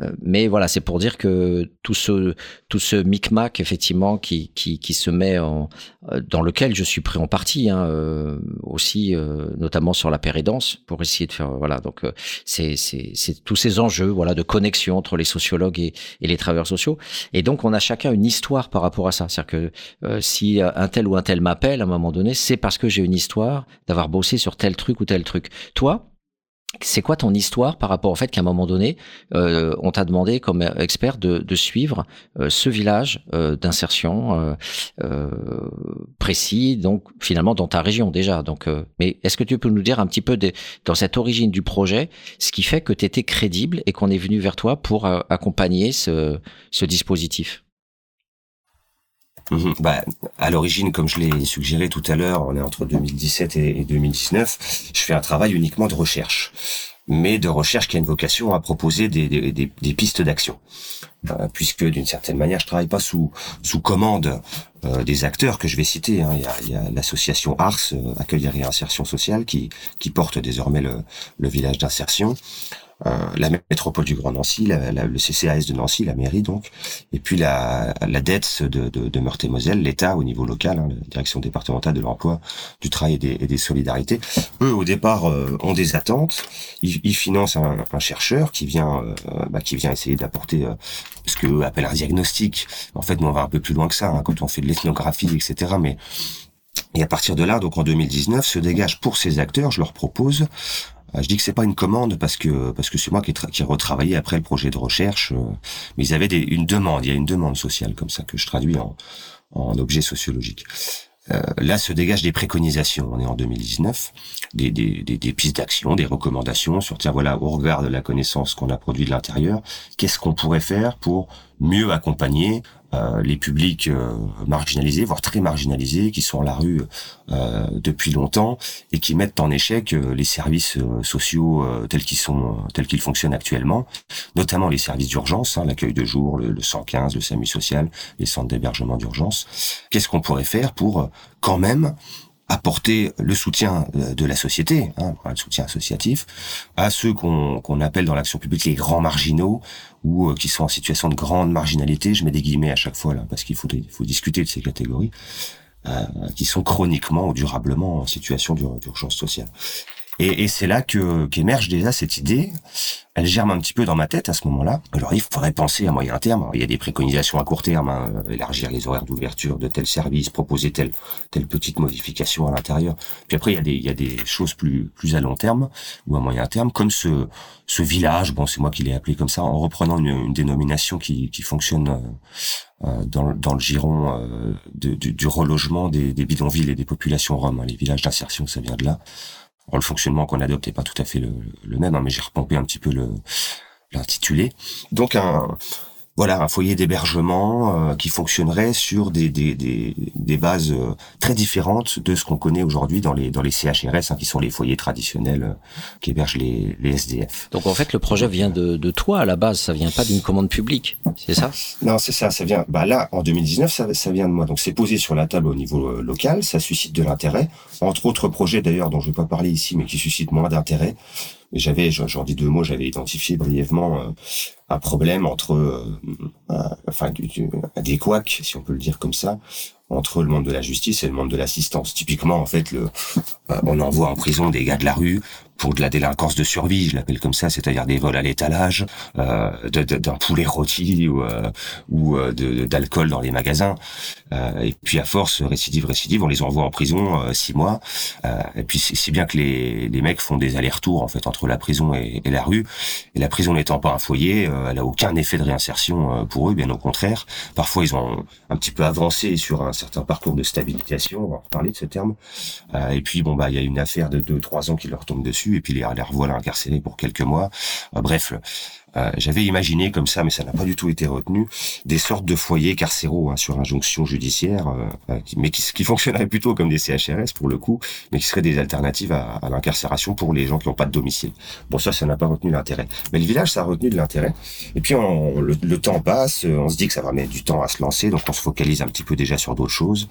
euh, 0.00 0.12
mais 0.22 0.46
voilà, 0.46 0.68
c'est 0.68 0.80
pour 0.80 0.98
dire 0.98 1.16
que 1.18 1.70
tout 1.82 1.94
ce 1.94 2.34
tout 2.68 2.78
ce 2.78 2.96
micmac 2.96 3.58
effectivement 3.60 4.16
qui 4.16 4.52
qui, 4.54 4.78
qui 4.78 4.94
se 4.94 5.10
met 5.10 5.38
en 5.38 5.68
euh, 6.12 6.20
dans 6.28 6.42
lequel 6.42 6.74
je 6.74 6.84
suis 6.84 7.00
pris 7.00 7.18
en 7.18 7.26
partie 7.26 7.68
hein, 7.68 7.86
euh, 7.86 8.38
aussi, 8.62 9.14
notamment 9.58 9.92
sur 9.92 10.10
la 10.10 10.18
pérédance 10.18 10.76
pour 10.86 11.02
essayer 11.02 11.26
de 11.26 11.32
faire 11.32 11.50
voilà. 11.50 11.80
Donc 11.80 12.02
c'est 12.44 12.76
c'est 12.76 13.10
c'est 13.14 13.44
tous 13.44 13.56
ces 13.56 13.80
enjeux 13.80 14.06
voilà 14.06 14.34
de 14.34 14.42
connexion 14.42 14.96
entre 14.96 15.16
les 15.16 15.24
sociologues 15.24 15.80
et, 15.80 15.94
et 16.20 16.26
les 16.28 16.36
travailleurs 16.36 16.66
sociaux. 16.66 16.98
Et 17.32 17.42
donc 17.42 17.64
on 17.64 17.72
a 17.72 17.78
chacun 17.78 18.12
une 18.12 18.24
histoire 18.24 18.70
par 18.70 18.82
rapport 18.82 19.08
à 19.08 19.12
ça, 19.12 19.28
c'est-à-dire 19.28 19.70
que 20.02 20.20
si 20.20 20.60
un 20.62 20.88
tel 20.88 21.06
ou 21.08 21.16
un 21.16 21.22
tel 21.22 21.40
m'appelle 21.40 21.80
à 21.80 21.84
un 21.84 21.88
moment 21.88 22.12
donné, 22.12 22.34
c'est 22.34 22.56
parce 22.56 22.78
que 22.78 22.88
j'ai 22.88 23.02
une 23.02 23.14
histoire 23.14 23.66
d'avoir 23.86 24.08
bossé 24.08 24.38
sur 24.38 24.56
tel 24.56 24.76
truc 24.76 25.00
ou 25.00 25.04
tel 25.04 25.24
truc. 25.24 25.48
Toi 25.74 26.06
c'est 26.82 27.02
quoi 27.02 27.16
ton 27.16 27.32
histoire 27.32 27.78
par 27.78 27.88
rapport 27.88 28.10
au 28.10 28.14
fait 28.14 28.28
qu'à 28.28 28.40
un 28.40 28.44
moment 28.44 28.66
donné, 28.66 28.96
euh, 29.34 29.74
on 29.80 29.92
t'a 29.92 30.04
demandé 30.04 30.40
comme 30.40 30.62
expert 30.62 31.16
de, 31.16 31.54
suivre 31.54 32.04
euh, 32.38 32.50
ce 32.50 32.68
village 32.68 33.24
euh, 33.34 33.56
d'insertion 33.56 34.56
précis, 36.18 36.76
donc 36.76 37.04
finalement 37.20 37.54
dans 37.54 37.68
ta 37.68 37.82
région 37.82 38.10
déjà? 38.10 38.42
Donc, 38.42 38.68
mais 38.98 39.18
est-ce 39.22 39.36
que 39.36 39.44
tu 39.44 39.58
peux 39.58 39.68
nous 39.68 39.82
dire 39.82 40.00
un 40.00 40.06
petit 40.06 40.20
peu 40.20 40.38
dans 40.84 40.94
cette 40.94 41.16
origine 41.16 41.50
du 41.50 41.62
projet, 41.62 42.10
ce 42.38 42.52
qui 42.52 42.62
fait 42.62 42.80
que 42.80 42.92
tu 42.92 43.04
étais 43.04 43.22
crédible 43.22 43.82
et 43.86 43.92
qu'on 43.92 44.10
est 44.10 44.18
venu 44.18 44.38
vers 44.38 44.56
toi 44.56 44.76
pour 44.76 45.06
accompagner 45.06 45.92
ce 45.92 46.40
dispositif? 46.82 47.65
Bah, 49.78 50.04
à 50.38 50.50
l'origine, 50.50 50.92
comme 50.92 51.08
je 51.08 51.20
l'ai 51.20 51.44
suggéré 51.44 51.88
tout 51.88 52.02
à 52.08 52.16
l'heure, 52.16 52.46
on 52.46 52.56
est 52.56 52.60
entre 52.60 52.84
2017 52.84 53.56
et 53.56 53.84
2019, 53.84 54.90
je 54.92 55.00
fais 55.00 55.14
un 55.14 55.20
travail 55.20 55.52
uniquement 55.52 55.86
de 55.86 55.94
recherche, 55.94 56.52
mais 57.06 57.38
de 57.38 57.48
recherche 57.48 57.86
qui 57.86 57.96
a 57.96 58.00
une 58.00 58.06
vocation 58.06 58.52
à 58.54 58.60
proposer 58.60 59.08
des, 59.08 59.94
pistes 59.96 60.22
d'action. 60.22 60.58
Euh, 61.30 61.48
puisque 61.52 61.84
d'une 61.84 62.06
certaine 62.06 62.36
manière, 62.36 62.60
je 62.60 62.66
travaille 62.66 62.88
pas 62.88 63.00
sous 63.00 63.30
commande 63.82 64.40
euh, 64.84 65.02
des 65.04 65.24
acteurs 65.24 65.58
que 65.58 65.68
je 65.68 65.76
vais 65.76 65.84
citer. 65.84 66.22
Hein. 66.22 66.38
Il 66.62 66.70
y 66.70 66.74
a, 66.74 66.90
l'association 66.90 67.56
ARS, 67.58 67.92
euh, 67.92 68.14
Accueil 68.18 68.46
et 68.46 68.48
Réinsertion 68.48 69.04
Sociale, 69.04 69.44
qui, 69.44 69.70
porte 70.14 70.38
désormais 70.38 70.80
le 70.80 71.48
village 71.48 71.78
d'insertion. 71.78 72.36
Euh, 73.04 73.10
la 73.36 73.50
métropole 73.50 74.06
du 74.06 74.14
Grand 74.14 74.32
Nancy, 74.32 74.66
le 74.66 75.18
CCAS 75.18 75.66
de 75.66 75.74
Nancy, 75.74 76.06
la 76.06 76.14
mairie 76.14 76.40
donc, 76.40 76.70
et 77.12 77.18
puis 77.18 77.36
la, 77.36 77.92
la 78.08 78.20
dette 78.22 78.62
de, 78.62 78.88
de, 78.88 79.08
de 79.10 79.20
Meurthe-et-Moselle, 79.20 79.82
l'État 79.82 80.16
au 80.16 80.24
niveau 80.24 80.46
local, 80.46 80.78
hein, 80.78 80.88
la 80.88 81.06
direction 81.06 81.40
départementale 81.40 81.92
de 81.92 82.00
l'emploi, 82.00 82.40
du 82.80 82.88
travail 82.88 83.14
et 83.14 83.18
des, 83.18 83.36
et 83.38 83.46
des, 83.46 83.58
solidarités. 83.58 84.18
Eux, 84.62 84.72
au 84.72 84.84
départ, 84.84 85.28
euh, 85.28 85.58
ont 85.60 85.74
des 85.74 85.94
attentes. 85.94 86.42
Ils, 86.80 87.00
ils 87.04 87.14
financent 87.14 87.56
un, 87.56 87.84
un, 87.92 87.98
chercheur 87.98 88.50
qui 88.50 88.64
vient, 88.64 89.02
euh, 89.04 89.44
bah, 89.50 89.60
qui 89.60 89.76
vient 89.76 89.92
essayer 89.92 90.16
d'apporter 90.16 90.66
ce 91.26 91.36
qu'eux 91.36 91.64
appellent 91.64 91.84
un 91.84 91.92
diagnostic. 91.92 92.66
En 92.94 93.02
fait, 93.02 93.20
nous 93.20 93.26
on 93.26 93.32
va 93.32 93.42
un 93.42 93.48
peu 93.48 93.60
plus 93.60 93.74
loin 93.74 93.88
que 93.88 93.94
ça 93.94 94.08
hein, 94.08 94.22
quand 94.24 94.40
on 94.40 94.48
fait 94.48 94.62
de 94.62 94.68
l'ethnographie, 94.68 95.28
etc. 95.34 95.74
Mais 95.78 95.98
et 96.94 97.02
à 97.02 97.06
partir 97.06 97.34
de 97.34 97.44
là, 97.44 97.58
donc 97.58 97.76
en 97.76 97.82
2019, 97.82 98.46
se 98.46 98.58
dégage 98.58 99.00
pour 99.00 99.16
ces 99.16 99.38
acteurs, 99.38 99.70
je 99.70 99.80
leur 99.80 99.92
propose 99.92 100.42
euh, 100.42 100.46
je 101.14 101.26
dis 101.28 101.36
que 101.36 101.42
c'est 101.42 101.52
pas 101.52 101.64
une 101.64 101.74
commande 101.74 102.18
parce 102.18 102.36
que 102.36 102.72
parce 102.72 102.90
que 102.90 102.98
c'est 102.98 103.10
moi 103.10 103.22
qui 103.22 103.32
ai, 103.32 103.64
retravaillé 103.64 104.16
après 104.16 104.36
le 104.36 104.42
projet 104.42 104.70
de 104.70 104.78
recherche, 104.78 105.32
euh, 105.32 105.44
mais 105.96 106.06
ils 106.06 106.14
avaient 106.14 106.28
des, 106.28 106.38
une 106.38 106.66
demande, 106.66 107.04
il 107.04 107.08
y 107.08 107.12
a 107.12 107.14
une 107.14 107.24
demande 107.24 107.56
sociale 107.56 107.94
comme 107.94 108.10
ça 108.10 108.22
que 108.22 108.36
je 108.36 108.46
traduis 108.46 108.78
en, 108.78 108.96
en 109.52 109.78
objet 109.78 110.00
sociologique. 110.02 110.64
Euh, 111.32 111.42
là 111.58 111.76
se 111.76 111.92
dégagent 111.92 112.22
des 112.22 112.32
préconisations. 112.32 113.10
On 113.12 113.18
est 113.18 113.26
en 113.26 113.34
2019, 113.34 114.12
des, 114.54 114.70
des, 114.70 115.32
pistes 115.32 115.56
d'action, 115.56 115.96
des 115.96 116.06
recommandations 116.06 116.80
sur 116.80 116.98
tiens 116.98 117.10
voilà 117.10 117.40
au 117.42 117.50
regard 117.50 117.82
de 117.82 117.88
la 117.88 118.00
connaissance 118.00 118.54
qu'on 118.54 118.70
a 118.70 118.76
produit 118.76 119.04
de 119.06 119.10
l'intérieur, 119.10 119.60
qu'est-ce 119.96 120.18
qu'on 120.20 120.34
pourrait 120.34 120.60
faire 120.60 120.96
pour 120.98 121.28
mieux 121.58 121.90
accompagner 121.90 122.62
les 123.22 123.36
publics 123.36 123.88
euh, 123.88 124.12
marginalisés, 124.46 125.04
voire 125.04 125.20
très 125.20 125.40
marginalisés, 125.40 126.10
qui 126.10 126.22
sont 126.22 126.40
à 126.40 126.44
la 126.44 126.54
rue 126.54 126.82
euh, 127.30 127.66
depuis 127.72 128.12
longtemps 128.12 128.58
et 128.92 128.98
qui 128.98 129.14
mettent 129.14 129.40
en 129.40 129.50
échec 129.50 129.92
les 129.92 130.24
services 130.24 130.78
sociaux 131.02 131.66
tels 131.88 132.04
qu'ils 132.04 132.18
sont, 132.18 132.58
tels 132.74 132.86
qu'ils 132.86 133.00
fonctionnent 133.00 133.34
actuellement, 133.34 133.86
notamment 134.34 134.68
les 134.68 134.78
services 134.78 135.08
d'urgence, 135.08 135.58
hein, 135.58 135.64
l'accueil 135.64 135.92
de 135.92 136.04
jour, 136.04 136.38
le, 136.38 136.50
le, 136.50 136.62
115, 136.62 137.14
le 137.14 137.20
SAMU 137.20 137.46
social, 137.46 137.88
les 138.18 138.26
centres 138.26 138.48
d'hébergement 138.48 138.96
d'urgence. 138.96 139.46
Qu'est-ce 139.90 140.08
qu'on 140.08 140.20
pourrait 140.20 140.44
faire 140.44 140.72
pour 140.72 141.10
quand 141.40 141.58
même 141.58 141.94
apporter 142.48 143.12
le 143.18 143.34
soutien 143.34 143.86
euh, 143.96 144.14
de 144.14 144.24
la 144.24 144.36
société, 144.36 144.92
hein, 144.98 145.14
le 145.28 145.36
soutien 145.36 145.64
associatif, 145.64 146.26
à 146.76 146.90
ceux 146.90 147.12
qu'on 147.12 147.80
appelle 147.80 148.04
dans 148.04 148.14
l'action 148.14 148.38
publique 148.38 148.64
les 148.64 148.74
grands 148.74 149.00
marginaux 149.00 149.60
ou 150.06 150.30
euh, 150.30 150.34
qui 150.34 150.48
sont 150.48 150.64
en 150.64 150.68
situation 150.68 151.08
de 151.08 151.16
grande 151.16 151.50
marginalité. 151.50 152.14
Je 152.14 152.24
mets 152.24 152.30
des 152.30 152.42
guillemets 152.42 152.70
à 152.70 152.76
chaque 152.76 152.96
fois 152.96 153.12
là 153.12 153.26
parce 153.28 153.42
qu'il 153.42 153.56
faut, 153.56 153.68
faut 153.90 154.04
discuter 154.04 154.42
de 154.42 154.48
ces 154.48 154.62
catégories 154.62 155.10
euh, 155.86 156.04
qui 156.36 156.44
sont 156.44 156.62
chroniquement 156.62 157.28
ou 157.28 157.32
durablement 157.32 158.02
en 158.02 158.06
situation 158.06 158.54
d'urgence 158.54 159.16
sociale. 159.16 159.48
Et, 160.18 160.44
et 160.44 160.48
c'est 160.48 160.66
là 160.66 160.82
que 160.82 161.26
qu'émerge 161.26 161.68
déjà 161.68 161.92
cette 161.92 162.16
idée. 162.16 162.52
Elle 163.16 163.24
germe 163.24 163.50
un 163.50 163.58
petit 163.58 163.72
peu 163.72 163.86
dans 163.86 163.96
ma 163.96 164.06
tête 164.06 164.28
à 164.28 164.34
ce 164.34 164.46
moment-là. 164.46 164.82
Alors 164.92 165.14
il 165.14 165.22
faudrait 165.22 165.52
penser 165.52 165.86
à 165.86 165.92
moyen 165.92 166.18
terme. 166.18 166.50
il 166.52 166.60
y 166.60 166.62
a 166.62 166.66
des 166.66 166.76
préconisations 166.76 167.38
à 167.38 167.44
court 167.44 167.62
terme, 167.62 167.88
hein, 167.88 168.12
élargir 168.28 168.70
les 168.70 168.86
horaires 168.86 169.06
d'ouverture 169.06 169.58
de 169.58 169.68
tel 169.68 169.86
service, 169.86 170.28
proposer 170.28 170.70
telle 170.70 170.90
telle 171.30 171.46
petite 171.46 171.78
modification 171.78 172.46
à 172.46 172.50
l'intérieur. 172.50 172.94
Puis 173.26 173.36
après 173.36 173.52
il 173.52 173.54
y 173.54 173.58
a 173.58 173.62
des 173.62 173.72
il 173.72 173.84
y 173.84 173.88
a 173.88 173.94
des 173.94 174.18
choses 174.26 174.52
plus 174.52 174.90
plus 174.94 175.16
à 175.16 175.22
long 175.22 175.34
terme 175.34 175.70
ou 176.06 176.16
à 176.16 176.20
moyen 176.20 176.46
terme, 176.46 176.70
comme 176.70 176.90
ce 176.90 177.26
ce 177.66 177.82
village. 177.82 178.34
Bon, 178.34 178.44
c'est 178.44 178.60
moi 178.60 178.70
qui 178.70 178.82
l'ai 178.82 178.92
appelé 178.92 179.16
comme 179.16 179.30
ça 179.30 179.42
en 179.42 179.58
reprenant 179.58 179.96
une, 179.98 180.08
une 180.08 180.34
dénomination 180.34 180.98
qui 180.98 181.30
qui 181.30 181.40
fonctionne. 181.42 181.88
Euh, 181.88 181.98
euh 182.84 183.04
dans, 183.06 183.32
dans 183.32 183.54
le 183.54 183.60
giron 183.60 184.20
euh, 184.20 184.52
du, 184.74 184.96
du, 184.96 185.26
relogement 185.26 185.88
des, 185.88 186.12
des, 186.12 186.26
bidonvilles 186.26 186.68
et 186.70 186.74
des 186.74 186.84
populations 186.84 187.38
roms. 187.38 187.60
Hein. 187.60 187.64
Les 187.66 187.76
villages 187.76 188.02
d'insertion, 188.02 188.46
ça 188.46 188.60
vient 188.60 188.76
de 188.76 188.84
là 188.84 188.98
le 189.72 189.80
fonctionnement 189.80 190.26
qu'on 190.26 190.40
adopte 190.40 190.66
n'est 190.66 190.72
pas 190.72 190.82
tout 190.82 191.00
à 191.00 191.04
fait 191.04 191.20
le, 191.20 191.78
même, 191.78 191.94
hein, 191.94 192.00
mais 192.02 192.10
j'ai 192.10 192.22
repompé 192.22 192.56
un 192.56 192.64
petit 192.64 192.78
peu 192.78 192.90
l'intitulé. 193.92 194.52
Donc 194.92 195.16
un 195.16 195.56
voilà 196.16 196.42
un 196.42 196.48
foyer 196.48 196.74
d'hébergement 196.74 197.90
euh, 197.90 197.94
qui 197.94 198.08
fonctionnerait 198.08 198.72
sur 198.72 199.10
des, 199.10 199.28
des, 199.28 199.54
des, 199.54 199.94
des 200.14 200.36
bases 200.38 200.72
euh, 200.72 200.94
très 201.20 201.34
différentes 201.34 201.98
de 201.98 202.14
ce 202.14 202.24
qu'on 202.24 202.38
connaît 202.38 202.62
aujourd'hui 202.62 203.00
dans 203.00 203.12
les 203.12 203.30
dans 203.30 203.42
les 203.42 203.50
CHRS 203.50 204.10
hein, 204.10 204.16
qui 204.18 204.24
sont 204.24 204.38
les 204.38 204.50
foyers 204.50 204.76
traditionnels 204.76 205.42
euh, 205.42 205.52
qui 206.00 206.10
hébergent 206.10 206.36
les, 206.36 206.76
les 206.80 206.94
SDF. 206.94 207.48
Donc 207.50 207.66
en 207.66 207.74
fait 207.74 207.92
le 207.92 207.98
projet 207.98 208.28
vient 208.28 208.48
de, 208.50 208.76
de 208.76 208.90
toi 208.90 209.20
à 209.20 209.24
la 209.24 209.36
base, 209.36 209.60
ça 209.60 209.72
vient 209.72 209.90
pas 209.90 210.04
d'une 210.04 210.22
commande 210.22 210.48
publique, 210.48 210.98
c'est 211.16 211.34
ça? 211.34 211.50
Non 211.82 211.98
c'est 211.98 212.12
ça, 212.12 212.30
ça 212.30 212.44
vient. 212.44 212.64
Bah 212.68 212.86
là 212.86 213.08
en 213.12 213.22
2019 213.22 213.70
ça, 213.70 213.92
ça 213.92 214.10
vient 214.10 214.28
de 214.28 214.32
moi, 214.32 214.46
donc 214.46 214.58
c'est 214.58 214.72
posé 214.72 214.96
sur 214.96 215.14
la 215.14 215.26
table 215.26 215.48
au 215.48 215.54
niveau 215.54 216.00
local, 216.00 216.42
ça 216.42 216.60
suscite 216.60 216.94
de 216.94 217.02
l'intérêt, 217.02 217.50
entre 217.80 218.06
autres 218.06 218.28
projets 218.28 218.62
d'ailleurs 218.62 218.88
dont 218.88 219.00
je 219.00 219.06
vais 219.10 219.14
pas 219.16 219.24
parler 219.26 219.50
ici 219.50 219.76
mais 219.76 219.84
qui 219.84 219.98
suscitent 219.98 220.32
moins 220.32 220.48
d'intérêt 220.48 220.96
j'avais, 221.58 221.90
j'en 221.90 222.24
dis 222.24 222.34
deux 222.34 222.48
mots, 222.48 222.64
j'avais 222.64 222.86
identifié 222.86 223.36
brièvement 223.36 224.00
euh, 224.00 224.10
un 224.68 224.78
problème 224.78 225.26
entre, 225.26 225.54
euh, 225.54 225.98
enfin, 226.88 227.10
du, 227.10 227.28
des 227.76 227.98
couacs, 227.98 228.40
si 228.42 228.56
on 228.56 228.62
peut 228.62 228.72
le 228.72 228.78
dire 228.78 228.98
comme 228.98 229.12
ça, 229.12 229.38
entre 229.88 230.22
le 230.22 230.28
monde 230.28 230.44
de 230.44 230.52
la 230.52 230.62
justice 230.62 231.04
et 231.04 231.06
le 231.06 231.12
monde 231.12 231.30
de 231.30 231.36
l'assistance. 231.36 231.94
Typiquement, 231.94 232.36
en 232.36 232.46
fait, 232.46 232.72
le, 232.72 232.88
euh, 233.50 233.60
on 233.64 233.80
envoie 233.80 234.08
en 234.08 234.16
prison 234.16 234.50
des 234.50 234.64
gars 234.64 234.76
de 234.76 234.84
la 234.84 234.94
rue 234.94 235.20
pour 235.56 235.74
de 235.74 235.80
la 235.80 235.88
délinquance 235.88 236.34
de 236.34 236.44
survie, 236.44 236.88
je 236.90 236.96
l'appelle 236.96 237.20
comme 237.20 237.32
ça, 237.32 237.50
c'est-à-dire 237.50 237.86
des 237.86 237.98
vols 237.98 238.16
à 238.16 238.22
l'étalage, 238.22 238.86
euh, 239.18 239.50
d'un 239.70 240.14
poulet 240.14 240.44
rôti 240.44 241.08
ou, 241.08 241.22
euh, 241.22 241.50
ou 241.88 242.16
euh, 242.16 242.32
d'alcool 242.32 243.08
dans 243.08 243.20
les 243.20 243.30
magasins. 243.30 243.74
Euh, 244.32 244.60
et 244.60 244.74
puis 244.84 244.98
à 244.98 245.04
force, 245.04 245.42
récidive, 245.42 245.86
récidive, 245.86 246.22
on 246.22 246.26
les 246.26 246.42
envoie 246.42 246.64
en 246.64 246.70
prison 246.70 247.20
euh, 247.20 247.32
six 247.32 247.54
mois. 247.54 247.80
Et 248.54 248.64
puis 248.64 248.78
c'est 248.78 249.10
bien 249.12 249.24
que 249.24 249.36
les, 249.36 249.88
les 249.88 250.02
mecs 250.02 250.20
font 250.20 250.36
des 250.36 250.56
allers-retours 250.56 251.02
en 251.02 251.08
fait 251.08 251.26
entre 251.26 251.46
la 251.46 251.58
prison 251.58 251.94
et, 251.94 252.20
et, 252.24 252.30
la 252.30 252.42
rue. 252.42 252.66
Et 253.14 253.20
la 253.20 253.28
prison 253.28 253.54
n'étant 253.54 253.78
pas 253.78 253.92
un 253.92 253.98
foyer, 253.98 254.48
elle 254.68 254.78
a 254.78 254.84
aucun 254.84 255.14
effet 255.16 255.38
de 255.38 255.42
réinsertion 255.42 256.26
pour 256.26 256.50
eux, 256.50 256.54
bien 256.54 256.68
au 256.70 256.76
contraire. 256.76 257.26
Parfois 257.54 257.84
ils 257.84 257.94
ont 257.94 258.24
un 258.50 258.56
petit 258.56 258.72
peu 258.72 258.84
avancé 258.84 259.36
sur 259.36 259.62
un 259.62 259.72
certain 259.76 260.02
parcours 260.02 260.34
de 260.34 260.42
stabilisation, 260.42 261.24
on 261.24 261.30
va 261.30 261.36
reparler 261.38 261.70
de 261.70 261.76
ce 261.76 261.86
terme. 261.86 262.14
et 262.90 263.00
puis 263.02 263.22
bon 263.22 263.34
bah 263.34 263.50
il 263.50 263.56
y 263.56 263.58
a 263.58 263.62
une 263.62 263.78
affaire 263.78 264.10
de 264.10 264.18
deux 264.18 264.40
trois 264.40 264.70
ans 264.70 264.76
qui 264.76 264.88
leur 264.88 265.04
tombe 265.04 265.24
dessus 265.24 265.56
et 265.56 265.60
puis 265.60 265.72
les, 265.72 265.86
les 265.94 266.02
revoilà 266.02 266.34
incarcérés 266.34 266.80
pour 266.80 266.96
quelques 266.96 267.22
mois. 267.22 267.50
bref, 267.92 268.32
euh, 268.96 269.10
j'avais 269.18 269.44
imaginé 269.44 269.90
comme 269.90 270.06
ça, 270.06 270.24
mais 270.24 270.30
ça 270.30 270.44
n'a 270.44 270.52
pas 270.52 270.64
du 270.64 270.74
tout 270.74 270.88
été 270.88 271.06
retenu, 271.06 271.46
des 271.84 271.98
sortes 271.98 272.24
de 272.24 272.34
foyers 272.34 272.74
carcéraux 272.76 273.30
hein, 273.30 273.36
sur 273.36 273.58
injonction 273.58 274.04
judiciaire, 274.04 274.68
euh, 274.68 274.86
euh, 275.10 275.20
mais 275.36 275.50
qui, 275.50 275.62
qui, 275.72 275.84
fonctionneraient 275.84 276.26
plutôt 276.26 276.54
comme 276.54 276.68
des 276.68 276.78
CHRS 276.78 277.32
pour 277.34 277.48
le 277.48 277.58
coup, 277.58 277.78
mais 278.12 278.18
qui 278.18 278.26
seraient 278.26 278.42
des 278.42 278.58
alternatives 278.58 279.12
à, 279.12 279.36
à 279.36 279.50
l'incarcération 279.50 280.14
pour 280.14 280.32
les 280.32 280.46
gens 280.46 280.58
qui 280.58 280.68
n'ont 280.68 280.74
pas 280.74 280.86
de 280.86 280.92
domicile. 280.92 281.32
Bon, 281.70 281.78
ça, 281.78 281.92
ça 281.92 282.06
n'a 282.06 282.16
pas 282.16 282.26
retenu 282.26 282.50
l'intérêt. 282.50 282.88
Mais 283.12 283.18
le 283.18 283.26
village, 283.26 283.52
ça 283.52 283.60
a 283.60 283.64
retenu 283.64 283.90
de 283.90 283.96
l'intérêt. 283.96 284.32
Et 284.74 284.80
puis, 284.80 284.94
on, 284.94 285.40
le, 285.40 285.56
le, 285.62 285.78
temps 285.78 286.00
passe, 286.00 286.44
on 286.44 286.68
se 286.68 286.76
dit 286.76 286.86
que 286.86 286.94
ça 286.94 287.02
va 287.02 287.12
mettre 287.12 287.30
du 287.30 287.44
temps 287.44 287.62
à 287.62 287.68
se 287.68 287.82
lancer, 287.82 288.10
donc 288.10 288.22
on 288.28 288.32
se 288.32 288.40
focalise 288.40 288.82
un 288.82 288.86
petit 288.86 289.02
peu 289.02 289.16
déjà 289.16 289.36
sur 289.36 289.54
d'autres 289.54 289.72
choses. 289.72 290.08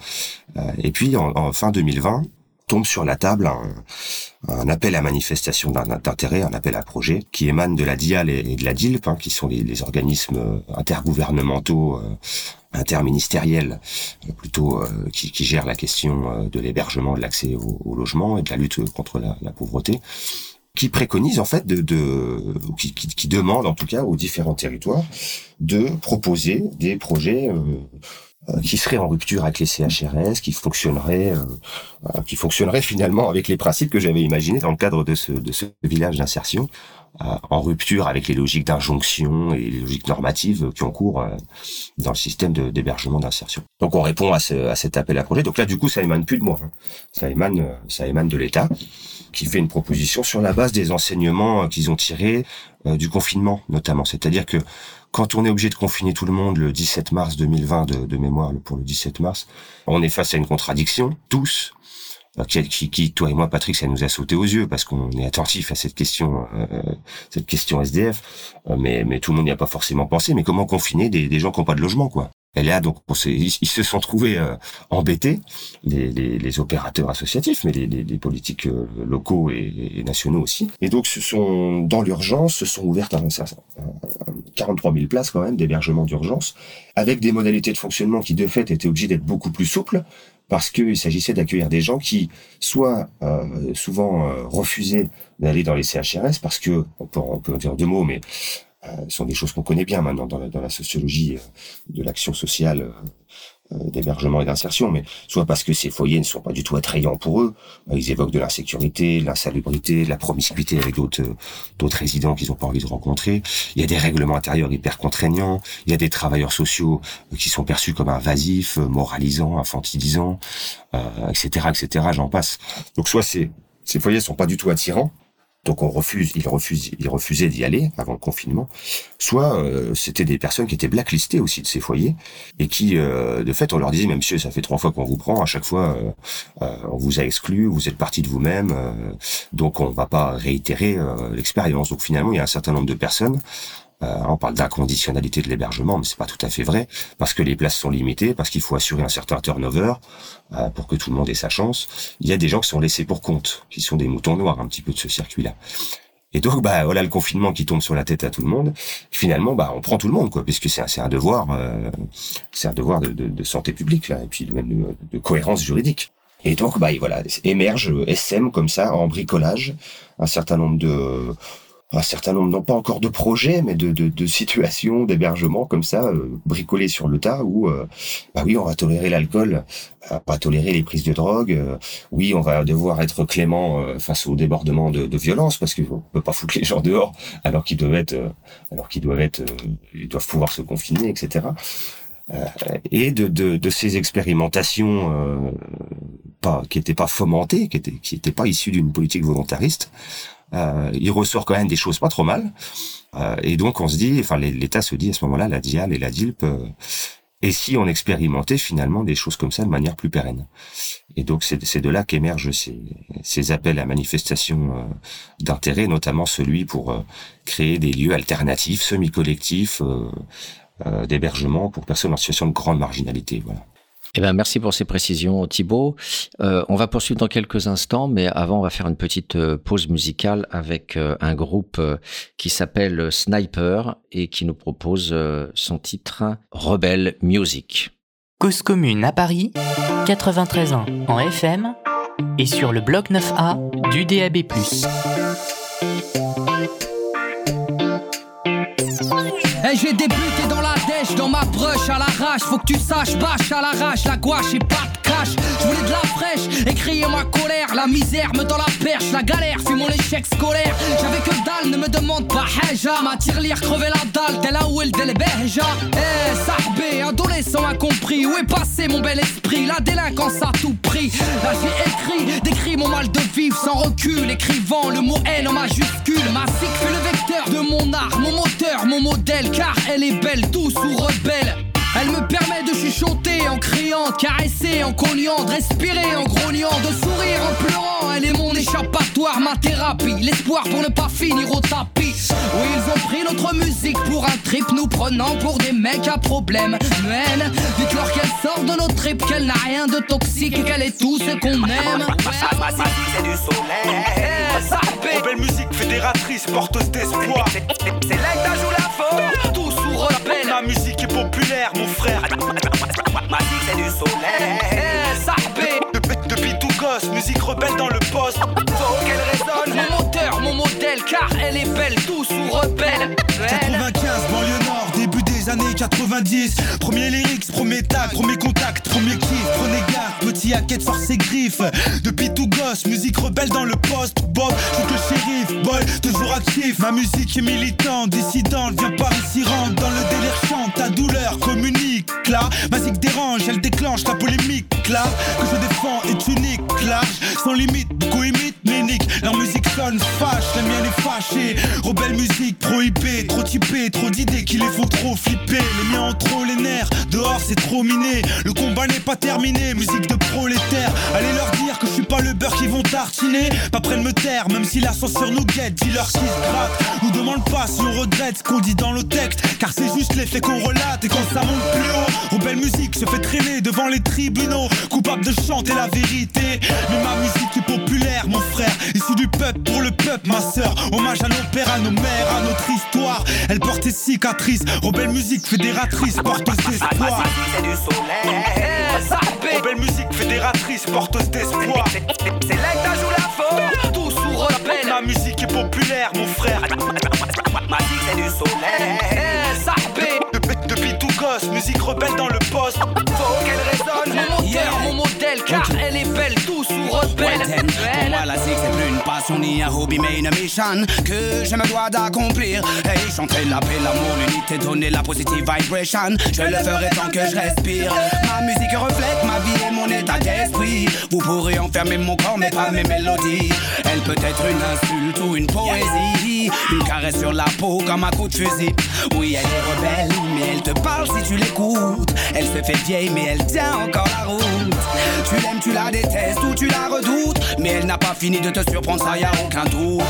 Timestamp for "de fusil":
428.27-428.73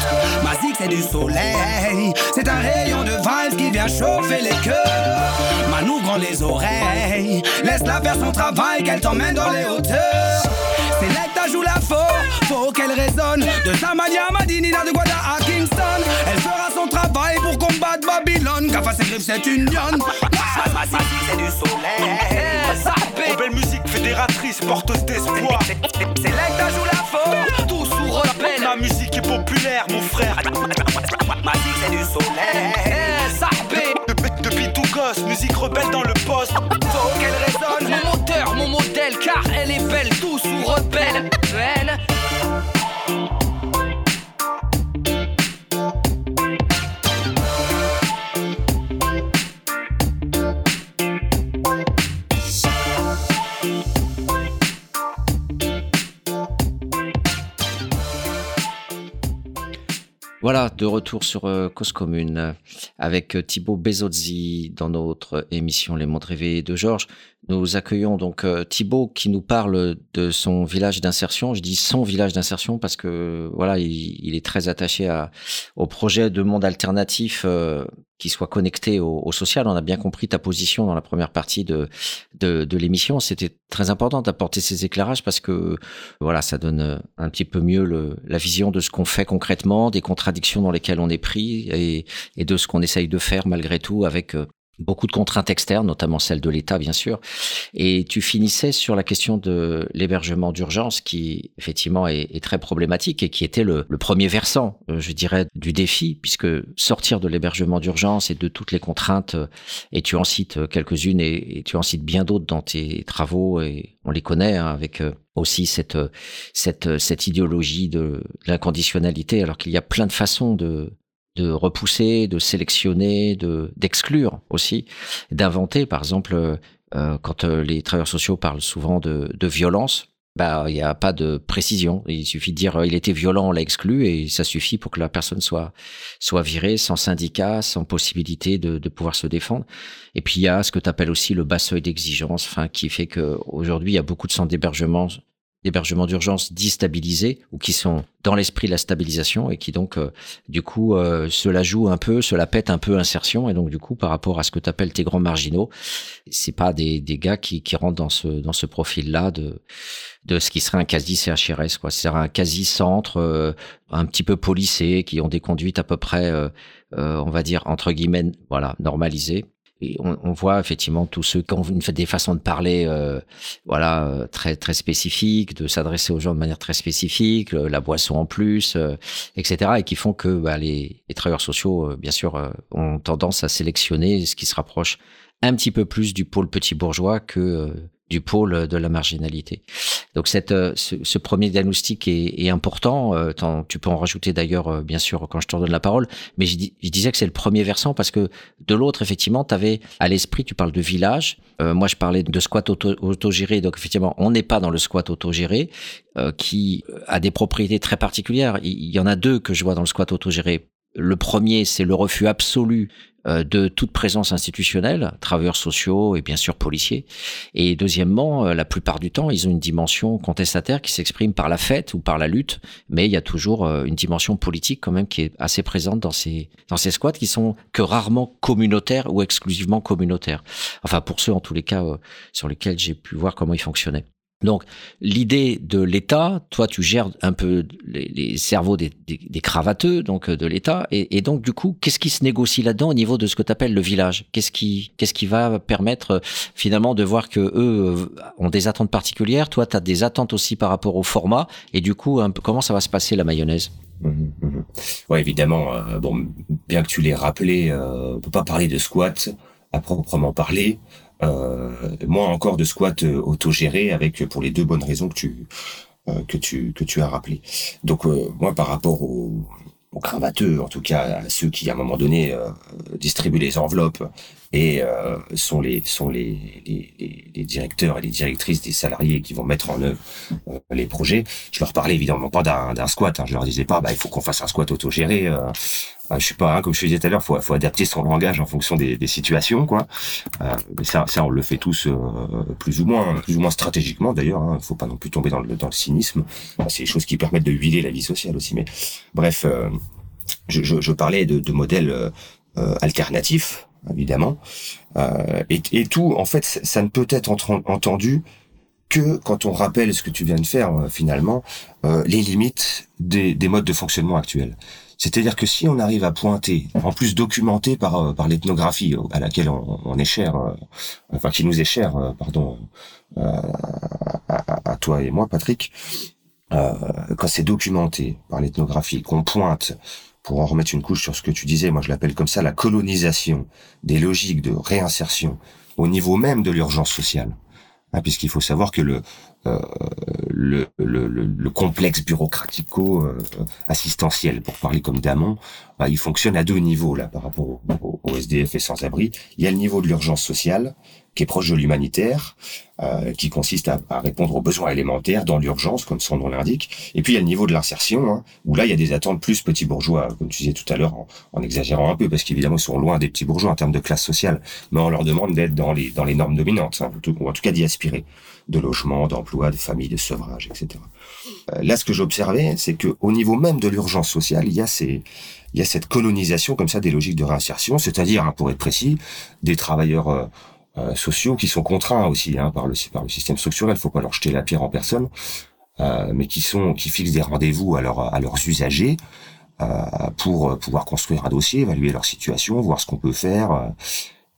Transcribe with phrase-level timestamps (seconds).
[0.44, 2.14] Ma zig, c'est du soleil.
[2.34, 5.34] C'est un rayon de vibes qui vient chauffer les cœurs.
[5.70, 7.42] Manou grand les oreilles.
[7.64, 10.44] Laisse-la faire son travail, qu'elle t'emmène dans les hauteurs.
[11.00, 11.96] C'est là que joue la faux,
[12.46, 13.46] faut qu'elle résonne.
[13.66, 16.02] De Samaria à Madinina, de Guada à Kingston.
[16.28, 18.72] Elle fera son travail pour combattre Babylone.
[18.72, 20.00] Car face ses griffes, c'est une lionne.
[21.28, 23.36] C'est du soleil.
[23.38, 25.60] Belle musique fédératrice, porteuse d'espoir.
[25.66, 25.76] C'est
[26.58, 28.62] t'as joué la faute, tout sous rebelle.
[28.62, 30.38] Ma musique est populaire, mon frère.
[31.44, 32.74] Ma c'est du soleil.
[34.42, 36.54] Depuis, tout gosse, musique rebelle dans le poste.
[36.54, 37.90] faut qu'elle résonne.
[37.90, 41.30] Mon moteur, mon modèle, car elle est belle, douce ou rebelle.
[41.58, 42.15] Elle.
[60.46, 62.54] Voilà, de retour sur euh, Cause Commune euh,
[63.00, 67.08] avec euh, Thibaut Bezozzi dans notre émission Les Mondes Rêvés de Georges.
[67.48, 71.54] Nous accueillons donc euh, Thibaut qui nous parle de son village d'insertion.
[71.54, 75.26] Je dis son village d'insertion parce que voilà, il, est très attaché
[75.76, 77.86] au projet de monde alternatif euh,
[78.18, 79.68] qui soit connecté au, social.
[79.68, 81.88] On a bien compris ta position dans la première partie de,
[82.40, 83.20] de, l'émission.
[83.20, 85.78] C'était très important d'apporter ces éclairages parce que
[86.20, 89.26] voilà, ça donne euh, un petit peu mieux le, la vision de ce qu'on fait
[89.26, 92.06] concrètement, des contradictions dans lesquelles on est pris et,
[92.38, 94.36] et de ce qu'on essaye de faire malgré tout avec
[94.80, 97.20] beaucoup de contraintes externes, notamment celles de l'État, bien sûr.
[97.74, 103.30] Et tu finissais sur la question de l'hébergement d'urgence, qui effectivement est, très problématique et
[103.30, 108.30] qui était le, premier versant, euh, je dirais, du défi, puisque sortir de l'hébergement d'urgence
[108.30, 109.48] et de toutes les contraintes, euh,
[109.92, 113.98] et tu en cites quelques-unes et, tu en cites bien d'autres dans tes travaux, et
[114.04, 115.98] on les connaît hein, avec euh, aussi cette,
[116.54, 120.94] cette, cette idéologie de l'inconditionnalité, alors qu'il y a plein de façons de,
[121.36, 124.86] de repousser, de sélectionner, de d'exclure aussi,
[125.32, 125.86] d'inventer.
[125.86, 126.60] Par exemple,
[126.96, 130.94] euh, quand euh, les travailleurs sociaux parlent souvent de, de violence, bah il n'y a
[130.96, 132.04] pas de précision.
[132.08, 134.92] Il suffit de dire euh, il était violent, on l'a exclu et ça suffit pour
[134.92, 135.74] que la personne soit
[136.20, 139.66] soit virée sans syndicat, sans possibilité de, de pouvoir se défendre.
[140.14, 142.68] Et puis il y a ce que tu appelles aussi le bas seuil d'exigence, enfin
[142.68, 145.08] qui fait que aujourd'hui il y a beaucoup de centres d'hébergement
[145.66, 150.12] d'hébergement d'urgence déstabilisés ou qui sont dans l'esprit de la stabilisation et qui donc euh,
[150.48, 153.50] du coup euh, cela joue un peu, cela pète un peu insertion.
[153.50, 155.70] Et donc du coup par rapport à ce que tu appelles tes grands marginaux,
[156.30, 159.62] c'est pas des, des gars qui, qui rentrent dans ce dans ce profil là de
[160.26, 163.54] de ce qui serait un quasi CHRS quoi, c'est un quasi centre euh,
[163.90, 166.50] un petit peu policé qui ont des conduites à peu près euh,
[166.98, 169.46] euh, on va dire entre guillemets voilà normalisées
[169.82, 173.20] et on, on, voit effectivement tous ceux qui ont une, des façons de parler, euh,
[173.66, 177.82] voilà, euh, très très spécifiques, de s'adresser aux gens de manière très spécifique, euh, la
[177.82, 178.96] boisson en plus, euh,
[179.36, 179.72] etc.
[179.80, 183.44] Et qui font que bah, les, les, travailleurs sociaux, euh, bien sûr, euh, ont tendance
[183.44, 184.98] à sélectionner ce qui se rapproche
[185.42, 187.74] un petit peu plus du pôle petit bourgeois que
[188.10, 189.62] du pôle de la marginalité.
[190.14, 193.14] Donc cette, ce, ce premier diagnostic est, est important.
[193.68, 196.08] tu peux en rajouter d'ailleurs, bien sûr, quand je te redonne la parole.
[196.38, 196.58] Mais je,
[196.90, 198.30] disais que c'est le premier versant parce que
[198.66, 201.38] de l'autre, effectivement, tu avais à l'esprit, tu parles de village.
[201.62, 203.62] Euh, moi, je parlais de squat auto, autogéré.
[203.62, 205.70] Donc effectivement, on n'est pas dans le squat autogéré
[206.18, 208.60] euh, qui a des propriétés très particulières.
[208.64, 210.70] Il, il y en a deux que je vois dans le squat autogéré.
[210.96, 216.36] Le premier, c'est le refus absolu euh, de toute présence institutionnelle, travailleurs sociaux et bien
[216.36, 217.06] sûr policiers.
[217.54, 221.50] Et deuxièmement, euh, la plupart du temps, ils ont une dimension contestataire qui s'exprime par
[221.50, 222.60] la fête ou par la lutte,
[222.90, 226.00] mais il y a toujours euh, une dimension politique quand même qui est assez présente
[226.00, 230.44] dans ces dans ces squats qui sont que rarement communautaires ou exclusivement communautaires.
[230.84, 231.84] Enfin pour ceux en tous les cas
[232.34, 234.06] sur lesquels j'ai pu voir comment ils fonctionnaient.
[234.46, 234.64] Donc
[235.02, 238.92] l'idée de l'État, toi tu gères un peu les, cerveaux des,
[239.42, 243.18] cravateux donc de l'État et, donc du coup qu'est-ce qui se négocie là-dedans au niveau
[243.18, 244.26] de ce que tu appelles le village?
[244.32, 246.22] Qu'est-ce qui qu'est-ce qui va permettre
[246.56, 250.56] finalement de voir que eux ont des attentes particulières, toi tu as des attentes aussi
[250.56, 253.72] par rapport au format et du coup comment ça va se passer la mayonnaise?
[254.02, 254.10] Mmh,
[254.42, 254.64] mmh.
[255.10, 255.74] Ouais, évidemment.
[255.74, 256.28] Euh, bon,
[256.68, 259.30] bien que tu l'aies rappelé, euh, on peut pas parler de squat
[259.72, 260.80] à proprement parler.
[261.24, 265.48] Euh, moins encore de squat euh, autogéré avec pour les deux bonnes raisons que tu
[266.10, 267.42] euh, que tu que tu as rappelé.
[267.84, 269.32] Donc euh, moi par rapport aux,
[270.04, 272.50] cravateux, en tout cas à ceux qui à un moment donné euh,
[273.00, 274.04] distribuent les enveloppes
[274.52, 279.34] et euh, sont les sont les, les, les, directeurs et les directrices des salariés qui
[279.34, 279.98] vont mettre en œuvre
[280.50, 281.24] euh, les projets.
[281.52, 283.18] Je leur parlais évidemment pas d'un squat.
[283.22, 283.26] Hein.
[283.26, 285.34] Je leur disais pas, bah il faut qu'on fasse un squat autogéré.
[286.12, 287.86] Euh, je suis pas, hein, comme je te disais tout à l'heure, faut faut adapter
[287.86, 289.88] son langage en fonction des, des situations, quoi.
[290.42, 291.96] Euh, mais ça, ça on le fait tous euh,
[292.60, 294.42] plus ou moins, plus ou moins stratégiquement d'ailleurs.
[294.42, 294.60] Hein.
[294.62, 296.24] Faut pas non plus tomber dans le dans le cynisme.
[296.68, 298.56] C'est des choses qui permettent de huiler la vie sociale aussi.
[298.56, 298.66] Mais
[299.14, 299.70] bref, euh,
[300.48, 301.90] je, je, je, parlais de, de modèles
[302.58, 304.38] euh, alternatifs évidemment.
[304.98, 308.24] Euh, et, et, tout, en fait, ça ne peut être entendu
[308.90, 311.44] que quand on rappelle ce que tu viens de faire, euh, finalement,
[311.86, 314.56] euh, les limites des, des, modes de fonctionnement actuels.
[314.98, 319.20] C'est-à-dire que si on arrive à pointer, en plus documenté par euh, par l'ethnographie à
[319.20, 320.54] laquelle on, on, est cher, euh,
[321.14, 322.58] enfin qui nous est cher, pardon,
[323.18, 323.42] à,
[324.28, 325.72] à, à, toi et moi, Patrick,
[326.50, 329.78] quand c'est documenté par l'ethnographie, qu'on pointe
[330.24, 332.42] pour en remettre une couche sur ce que tu disais, moi je l'appelle comme ça
[332.42, 333.46] la colonisation
[333.84, 335.38] des logiques de réinsertion
[335.78, 337.36] au niveau même de l'urgence sociale.
[337.94, 339.02] Hein, Puisqu'il faut savoir que le,
[339.48, 339.60] euh,
[340.30, 345.38] le, le, le, le, complexe bureaucratico-assistentiel, pour parler comme Damon,
[345.78, 349.12] bah, il fonctionne à deux niveaux là par rapport au, au, au SDF et sans-abri.
[349.38, 350.76] Il y a le niveau de l'urgence sociale,
[351.16, 352.36] qui est proche de l'humanitaire,
[352.82, 356.92] euh, qui consiste à, à, répondre aux besoins élémentaires dans l'urgence, comme son nom l'indique.
[356.94, 358.78] Et puis il y a le niveau de l'insertion, hein, où là il y a
[358.78, 361.96] des attentes plus petits bourgeois, comme tu disais tout à l'heure, en, en, exagérant un
[361.96, 364.42] peu, parce qu'évidemment ils sont loin des petits bourgeois en termes de classe sociale,
[364.72, 367.42] mais on leur demande d'être dans les dans les normes dominantes, hein, ou en tout
[367.42, 368.04] cas d'y aspirer,
[368.48, 370.80] de logement, d'emploi, de famille, de sevrage, etc.
[371.54, 374.62] Euh, là, ce que j'observais, c'est que au niveau même de l'urgence sociale, il y
[374.62, 375.04] a ces
[375.54, 378.58] il y a cette colonisation comme ça des logiques de réinsertion, c'est-à-dire, hein, pour être
[378.58, 378.98] précis,
[379.42, 380.26] des travailleurs euh,
[380.78, 383.78] euh, sociaux qui sont contraints aussi hein, par le par le système structurel.
[383.78, 385.08] Il faut pas leur jeter la pierre en personne,
[385.80, 388.98] euh, mais qui sont qui fixent des rendez-vous à, leur, à leurs usagers
[389.62, 389.66] euh,
[390.18, 393.72] pour pouvoir construire un dossier, évaluer leur situation, voir ce qu'on peut faire.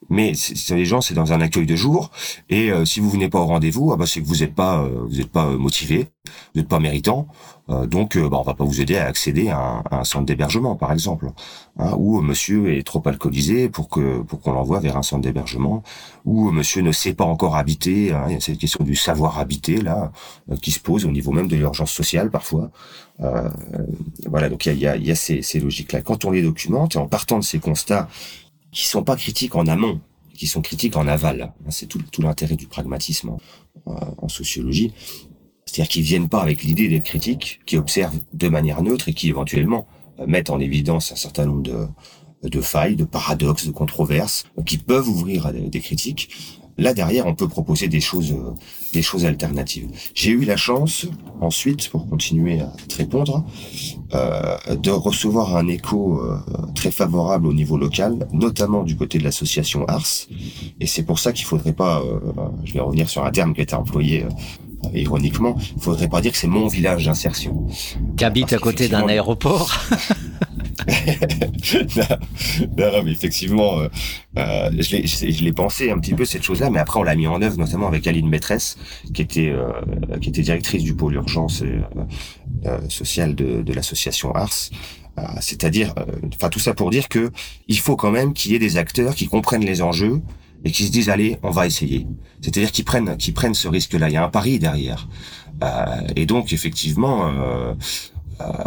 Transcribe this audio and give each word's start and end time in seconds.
Mais 0.10 0.34
c'est 0.36 0.76
les 0.76 0.86
gens, 0.86 1.02
c'est 1.02 1.14
dans 1.14 1.34
un 1.34 1.42
accueil 1.42 1.66
de 1.66 1.76
jour. 1.76 2.12
Et 2.50 2.72
euh, 2.72 2.86
si 2.86 3.00
vous 3.00 3.10
venez 3.10 3.30
pas 3.30 3.40
au 3.40 3.46
rendez-vous, 3.46 3.92
ah 3.92 3.98
bah, 3.98 4.06
c'est 4.08 4.22
que 4.22 4.28
vous 4.28 4.38
n'êtes 4.38 4.56
pas, 4.56 4.82
euh, 4.82 5.06
vous 5.08 5.20
êtes 5.20 5.32
pas 5.32 5.48
euh, 5.48 5.58
motivé, 5.58 6.08
vous 6.26 6.62
n'êtes 6.62 6.70
pas 6.70 6.80
méritant. 6.80 7.28
donc, 7.68 8.18
bah, 8.18 8.38
on 8.40 8.44
va 8.44 8.54
pas 8.54 8.64
vous 8.64 8.80
aider 8.80 8.98
à 8.98 9.06
accéder 9.06 9.50
à 9.50 9.84
un, 9.92 10.04
centre 10.06 10.26
d'hébergement, 10.26 10.76
par 10.76 10.94
exemple, 10.94 11.32
hein, 11.78 11.94
ou 11.98 12.22
Monsieur 12.22 12.78
est 12.78 12.84
trop 12.84 13.02
alcoolisé 13.06 13.68
pour 13.68 13.90
que 13.90 14.22
pour 14.22 14.40
qu'on 14.40 14.54
l'envoie 14.54 14.80
vers 14.80 14.96
un 14.96 15.04
centre 15.04 15.24
d'hébergement, 15.24 15.84
ou 16.24 16.52
Monsieur 16.52 16.82
ne 16.82 16.94
sait 16.94 17.14
pas 17.14 17.26
encore 17.26 17.58
habiter. 17.58 18.14
Hein, 18.14 18.26
il 18.28 18.34
y 18.34 18.38
a 18.38 18.40
cette 18.40 18.58
question 18.58 18.86
du 18.86 18.96
savoir 18.96 19.40
habiter 19.40 19.82
là 19.82 20.12
qui 20.62 20.72
se 20.72 20.80
pose 20.80 21.04
au 21.06 21.12
niveau 21.12 21.34
même 21.34 21.50
de 21.50 21.58
l'urgence 21.58 21.92
sociale 21.92 22.30
parfois. 22.32 22.72
voilà, 24.30 24.50
donc 24.50 24.66
il 24.66 24.78
y 24.80 24.88
a, 24.88 24.96
y 24.96 25.12
a, 25.12 25.16
ces, 25.16 25.42
ces 25.42 25.60
logiques-là. 25.60 26.02
Quand 26.02 26.24
on 26.24 26.32
les 26.32 26.44
documente 26.44 26.96
en 26.96 27.08
partant 27.08 27.40
de 27.40 27.44
ces 27.44 27.60
constats 27.60 28.08
qui 28.78 28.86
sont 28.86 29.02
pas 29.02 29.16
critiques 29.16 29.56
en 29.56 29.66
amont, 29.66 30.02
qui 30.36 30.46
sont 30.46 30.62
critiques 30.62 30.98
en 30.98 31.08
aval. 31.08 31.52
C'est 31.70 31.88
tout, 31.88 32.00
l'intérêt 32.20 32.56
du 32.56 32.68
pragmatisme 32.68 33.38
en, 33.88 34.30
sociologie. 34.30 34.94
C'est-à-dire 35.66 35.88
qu'ils 35.88 36.04
viennent 36.04 36.30
pas 36.30 36.44
avec 36.44 36.62
l'idée 36.62 36.88
d'être 36.88 37.06
critiques, 37.06 37.60
qui 37.66 37.76
observent 37.76 38.20
de 38.34 38.48
manière 38.50 38.84
neutre 38.84 39.10
et 39.10 39.16
qui 39.16 39.30
éventuellement 39.30 39.88
euh, 40.20 40.28
mettent 40.28 40.52
en 40.52 40.60
évidence 40.60 41.12
un 41.12 41.16
certain 41.16 41.48
nombre 41.48 41.64
de, 41.64 41.88
de 42.44 42.62
failles, 42.62 42.96
de 42.96 43.04
paradoxes, 43.04 43.66
de 43.66 43.72
controverses, 43.72 44.44
qui 44.64 44.78
peuvent 44.78 45.10
ouvrir 45.10 45.48
à 45.48 45.54
des 45.54 45.80
critiques, 45.80 46.30
Là 46.78 46.94
derrière, 46.94 47.26
on 47.26 47.34
peut 47.34 47.48
proposer 47.48 47.88
des 47.88 48.00
choses, 48.00 48.34
euh, 48.34 48.54
des 48.98 49.04
choses 49.04 49.26
alternatives. 49.26 49.88
J'ai 50.16 50.32
eu 50.32 50.44
la 50.44 50.58
chance 50.58 51.06
ensuite, 51.40 51.88
pour 51.90 52.10
continuer 52.10 52.62
à 52.62 52.72
te 52.90 52.96
répondre, 52.96 53.46
euh, 54.16 54.58
de 54.76 54.90
recevoir 54.90 55.56
un 55.56 55.68
écho 55.68 56.20
euh, 56.20 56.40
très 56.74 56.90
favorable 56.90 57.46
au 57.46 57.54
niveau 57.54 57.78
local, 57.78 58.28
notamment 58.34 58.82
du 58.82 58.96
côté 58.96 59.20
de 59.20 59.24
l'association 59.24 59.86
Ars. 59.86 60.28
Et 60.80 60.88
c'est 60.88 61.04
pour 61.04 61.20
ça 61.20 61.32
qu'il 61.32 61.46
faudrait 61.46 61.74
pas, 61.74 62.02
euh, 62.02 62.20
je 62.66 62.74
vais 62.74 62.80
revenir 62.80 63.08
sur 63.08 63.24
un 63.24 63.30
terme 63.30 63.54
qui 63.54 63.60
a 63.60 63.64
été 63.64 63.76
employé 63.76 64.26
ironiquement, 64.96 65.56
il 65.76 65.82
faudrait 65.82 66.08
pas 66.08 66.22
dire 66.22 66.32
que 66.32 66.38
c'est 66.40 66.48
mon 66.48 66.68
village 66.68 67.06
d'insertion. 67.06 67.68
Qu'habite 68.16 68.54
à 68.54 68.58
côté 68.58 68.88
d'un 68.88 69.06
aéroport 69.08 69.70
non, 72.78 73.04
mais 73.04 73.12
effectivement, 73.12 73.80
euh, 73.80 73.88
euh 74.38 74.70
je 74.80 75.44
l'ai 75.44 75.54
pensé 75.54 75.92
un 75.92 76.00
petit 76.00 76.14
peu 76.14 76.26
cette 76.26 76.44
chose-là, 76.44 76.70
mais 76.70 76.80
après 76.80 77.00
on 77.00 77.04
l'a 77.04 77.16
mis 77.16 77.28
en 77.28 77.42
œuvre, 77.42 77.58
notamment 77.58 77.88
avec 77.88 78.06
Aline 78.08 78.30
Maîtresse, 78.30 78.78
qui 79.14 79.22
était 79.22 79.50
euh, 79.50 79.72
qui 80.22 80.30
était 80.30 80.42
directrice 80.42 80.84
du 80.84 80.94
pôle 80.94 81.16
urgence 81.16 81.64
euh, 81.64 81.82
euh 82.66 82.80
sociale 82.90 83.36
de, 83.36 83.62
de 83.62 83.74
l'association 83.74 84.34
Ars. 84.34 84.70
C'est-à-dire, 85.40 85.96
enfin 86.36 86.50
tout 86.50 86.60
ça 86.60 86.76
pour 86.76 86.92
dire 86.92 87.10
que 87.10 87.32
il 87.68 87.80
faut 87.80 87.96
quand 87.96 88.12
même 88.12 88.34
qu'il 88.34 88.52
y 88.52 88.56
ait 88.56 88.60
des 88.60 88.78
acteurs 88.78 89.16
qui 89.16 89.26
comprennent 89.26 89.66
les 89.66 89.82
enjeux 89.82 90.22
et 90.64 90.70
qui 90.72 90.84
se 90.86 90.92
disent 90.92 91.10
allez, 91.10 91.40
on 91.42 91.50
va 91.50 91.66
essayer. 91.66 92.06
C'est-à-dire 92.40 92.72
qu'ils 92.72 92.86
prennent 92.86 93.18
qu'ils 93.18 93.34
prennent 93.34 93.56
ce 93.56 93.68
risque-là. 93.68 94.10
Il 94.10 94.14
y 94.14 94.18
a 94.18 94.24
un 94.24 94.30
pari 94.30 94.60
derrière. 94.60 95.08
et 96.16 96.28
donc 96.28 96.54
effectivement. 96.54 97.30
Euh, 97.30 97.74
euh, 98.17 98.17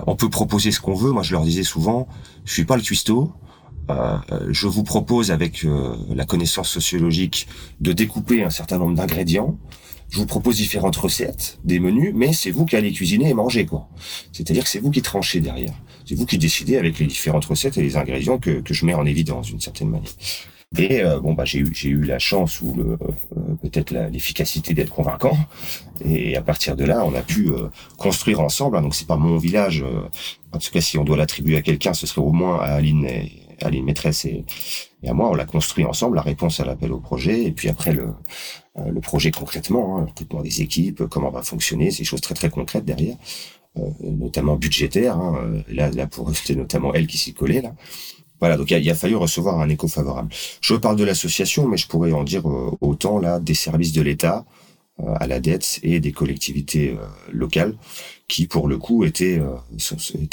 on 0.07 0.17
peut 0.17 0.29
proposer 0.29 0.73
ce 0.73 0.81
qu'on 0.81 0.95
veut. 0.95 1.13
Moi, 1.13 1.23
je 1.23 1.33
leur 1.33 1.43
disais 1.43 1.63
souvent, 1.63 2.09
je 2.45 2.53
suis 2.53 2.65
pas 2.65 2.77
le 2.77 2.83
cuistot. 2.83 3.33
Euh, 3.91 4.19
je 4.51 4.67
vous 4.67 4.85
propose 4.85 5.31
avec 5.31 5.65
euh, 5.65 5.97
la 6.15 6.25
connaissance 6.25 6.69
sociologique 6.69 7.49
de 7.81 7.93
découper 7.93 8.45
un 8.45 8.51
certain 8.51 8.79
nombre 8.79 8.97
d'ingrédients. 8.97 9.59
Je 10.11 10.19
vous 10.19 10.27
propose 10.27 10.57
différentes 10.57 10.97
recettes, 10.97 11.59
des 11.65 11.79
menus, 11.79 12.13
mais 12.15 12.33
c'est 12.33 12.51
vous 12.51 12.67
qui 12.67 12.77
allez 12.77 12.93
cuisiner 12.93 13.31
et 13.31 13.35
manger 13.35 13.65
quoi. 13.65 13.89
C'est-à-dire 14.33 14.65
que 14.65 14.69
c'est 14.69 14.81
vous 14.81 14.91
qui 14.91 15.03
tranchez 15.03 15.41
derrière. 15.41 15.73
C'est 16.05 16.17
vous 16.17 16.27
qui 16.27 16.37
décidez 16.37 16.77
avec 16.77 16.99
les 16.99 17.07
différentes 17.07 17.45
recettes 17.45 17.79
et 17.79 17.83
les 17.83 17.97
ingrédients 17.97 18.39
que, 18.39 18.61
que 18.61 18.75
je 18.75 18.85
mets 18.85 18.95
en 18.95 19.07
évidence 19.07 19.47
d'une 19.47 19.61
certaine 19.61 19.89
manière. 19.89 20.11
Et 20.79 21.03
euh, 21.03 21.19
bon 21.19 21.35
bah 21.35 21.45
j'ai 21.45 21.59
eu 21.59 21.75
j'ai 21.75 21.89
eu 21.89 22.03
la 22.03 22.21
chance 22.21 22.61
ou 22.61 22.75
le 22.77 22.93
euh, 22.93 23.55
peut-être 23.61 23.91
l'efficacité 23.91 24.73
d'être 24.73 24.93
convaincant. 24.93 25.37
Et 26.05 26.37
à 26.37 26.43
partir 26.43 26.77
de 26.77 26.85
là, 26.85 27.05
on 27.05 27.13
a 27.15 27.23
pu 27.23 27.49
euh, 27.49 27.69
construire 27.97 28.39
ensemble. 28.39 28.77
Hein, 28.77 28.83
donc 28.83 28.95
c'est 28.95 29.07
pas 29.07 29.17
mon 29.17 29.37
village. 29.37 29.85
en 30.53 30.59
tout 30.59 30.71
cas, 30.71 30.81
si 30.81 30.97
on 30.97 31.03
doit 31.03 31.17
l'attribuer 31.17 31.57
à 31.57 31.63
quelqu'un, 31.63 31.93
ce 31.93 32.07
serait 32.07 32.21
au 32.21 32.31
moins 32.31 32.61
à 32.61 32.75
Aline, 32.75 33.05
et, 33.05 33.33
Aline 33.63 33.85
maîtresse 33.85 34.25
et, 34.25 34.45
et 35.03 35.09
à 35.09 35.13
moi. 35.13 35.31
On 35.31 35.35
l'a 35.35 35.45
construit 35.45 35.85
ensemble. 35.85 36.15
La 36.17 36.23
réponse 36.23 36.61
à 36.61 36.65
l'appel 36.65 36.93
au 36.93 37.01
projet. 37.01 37.45
Et 37.47 37.53
puis 37.53 37.69
après 37.69 37.93
le 37.93 38.09
le 38.87 39.01
projet 39.01 39.31
concrètement, 39.33 39.99
hein, 39.99 40.07
recrutement 40.07 40.43
des 40.43 40.63
équipes, 40.63 41.03
comment 41.07 41.31
va 41.31 41.43
fonctionner, 41.43 41.91
ces 41.91 42.05
choses 42.05 42.21
très 42.21 42.35
très 42.35 42.49
concrètes 42.49 42.85
derrière. 42.85 43.17
notamment 44.03 44.57
budgétaires. 44.57 45.17
Hein, 45.17 45.63
là, 45.69 45.91
là 45.91 46.07
pour 46.07 46.35
c'était 46.35 46.55
notamment 46.55 46.95
elle 46.95 47.09
qui 47.09 47.19
s'y 47.19 47.35
collait 47.35 47.61
là. 47.61 47.75
Voilà, 48.41 48.57
donc 48.57 48.71
il 48.71 48.91
a, 48.91 48.95
fallu 48.95 49.17
recevoir 49.17 49.61
un 49.61 49.69
écho 49.69 49.87
favorable. 49.87 50.31
Je 50.63 50.75
parle 50.75 50.97
de 50.97 51.05
l'association, 51.05 51.69
mais 51.69 51.77
je 51.77 51.87
pourrais 51.87 52.13
en 52.13 52.25
dire 52.25 52.49
euh, 52.49 52.77
autant 52.81 53.19
là 53.19 53.39
des 53.39 53.55
services 53.55 53.93
de 53.93 54.01
l'État 54.01 54.47
euh, 55.01 55.15
à 55.21 55.27
la 55.27 55.41
dette 55.41 55.79
et 55.83 56.01
des 56.01 56.13
collectivités 56.13 56.91
euh, 56.99 57.07
locales 57.31 57.77
qui, 58.29 58.47
pour 58.47 58.67
le 58.67 58.79
coup, 58.79 59.05
étaient, 59.05 59.41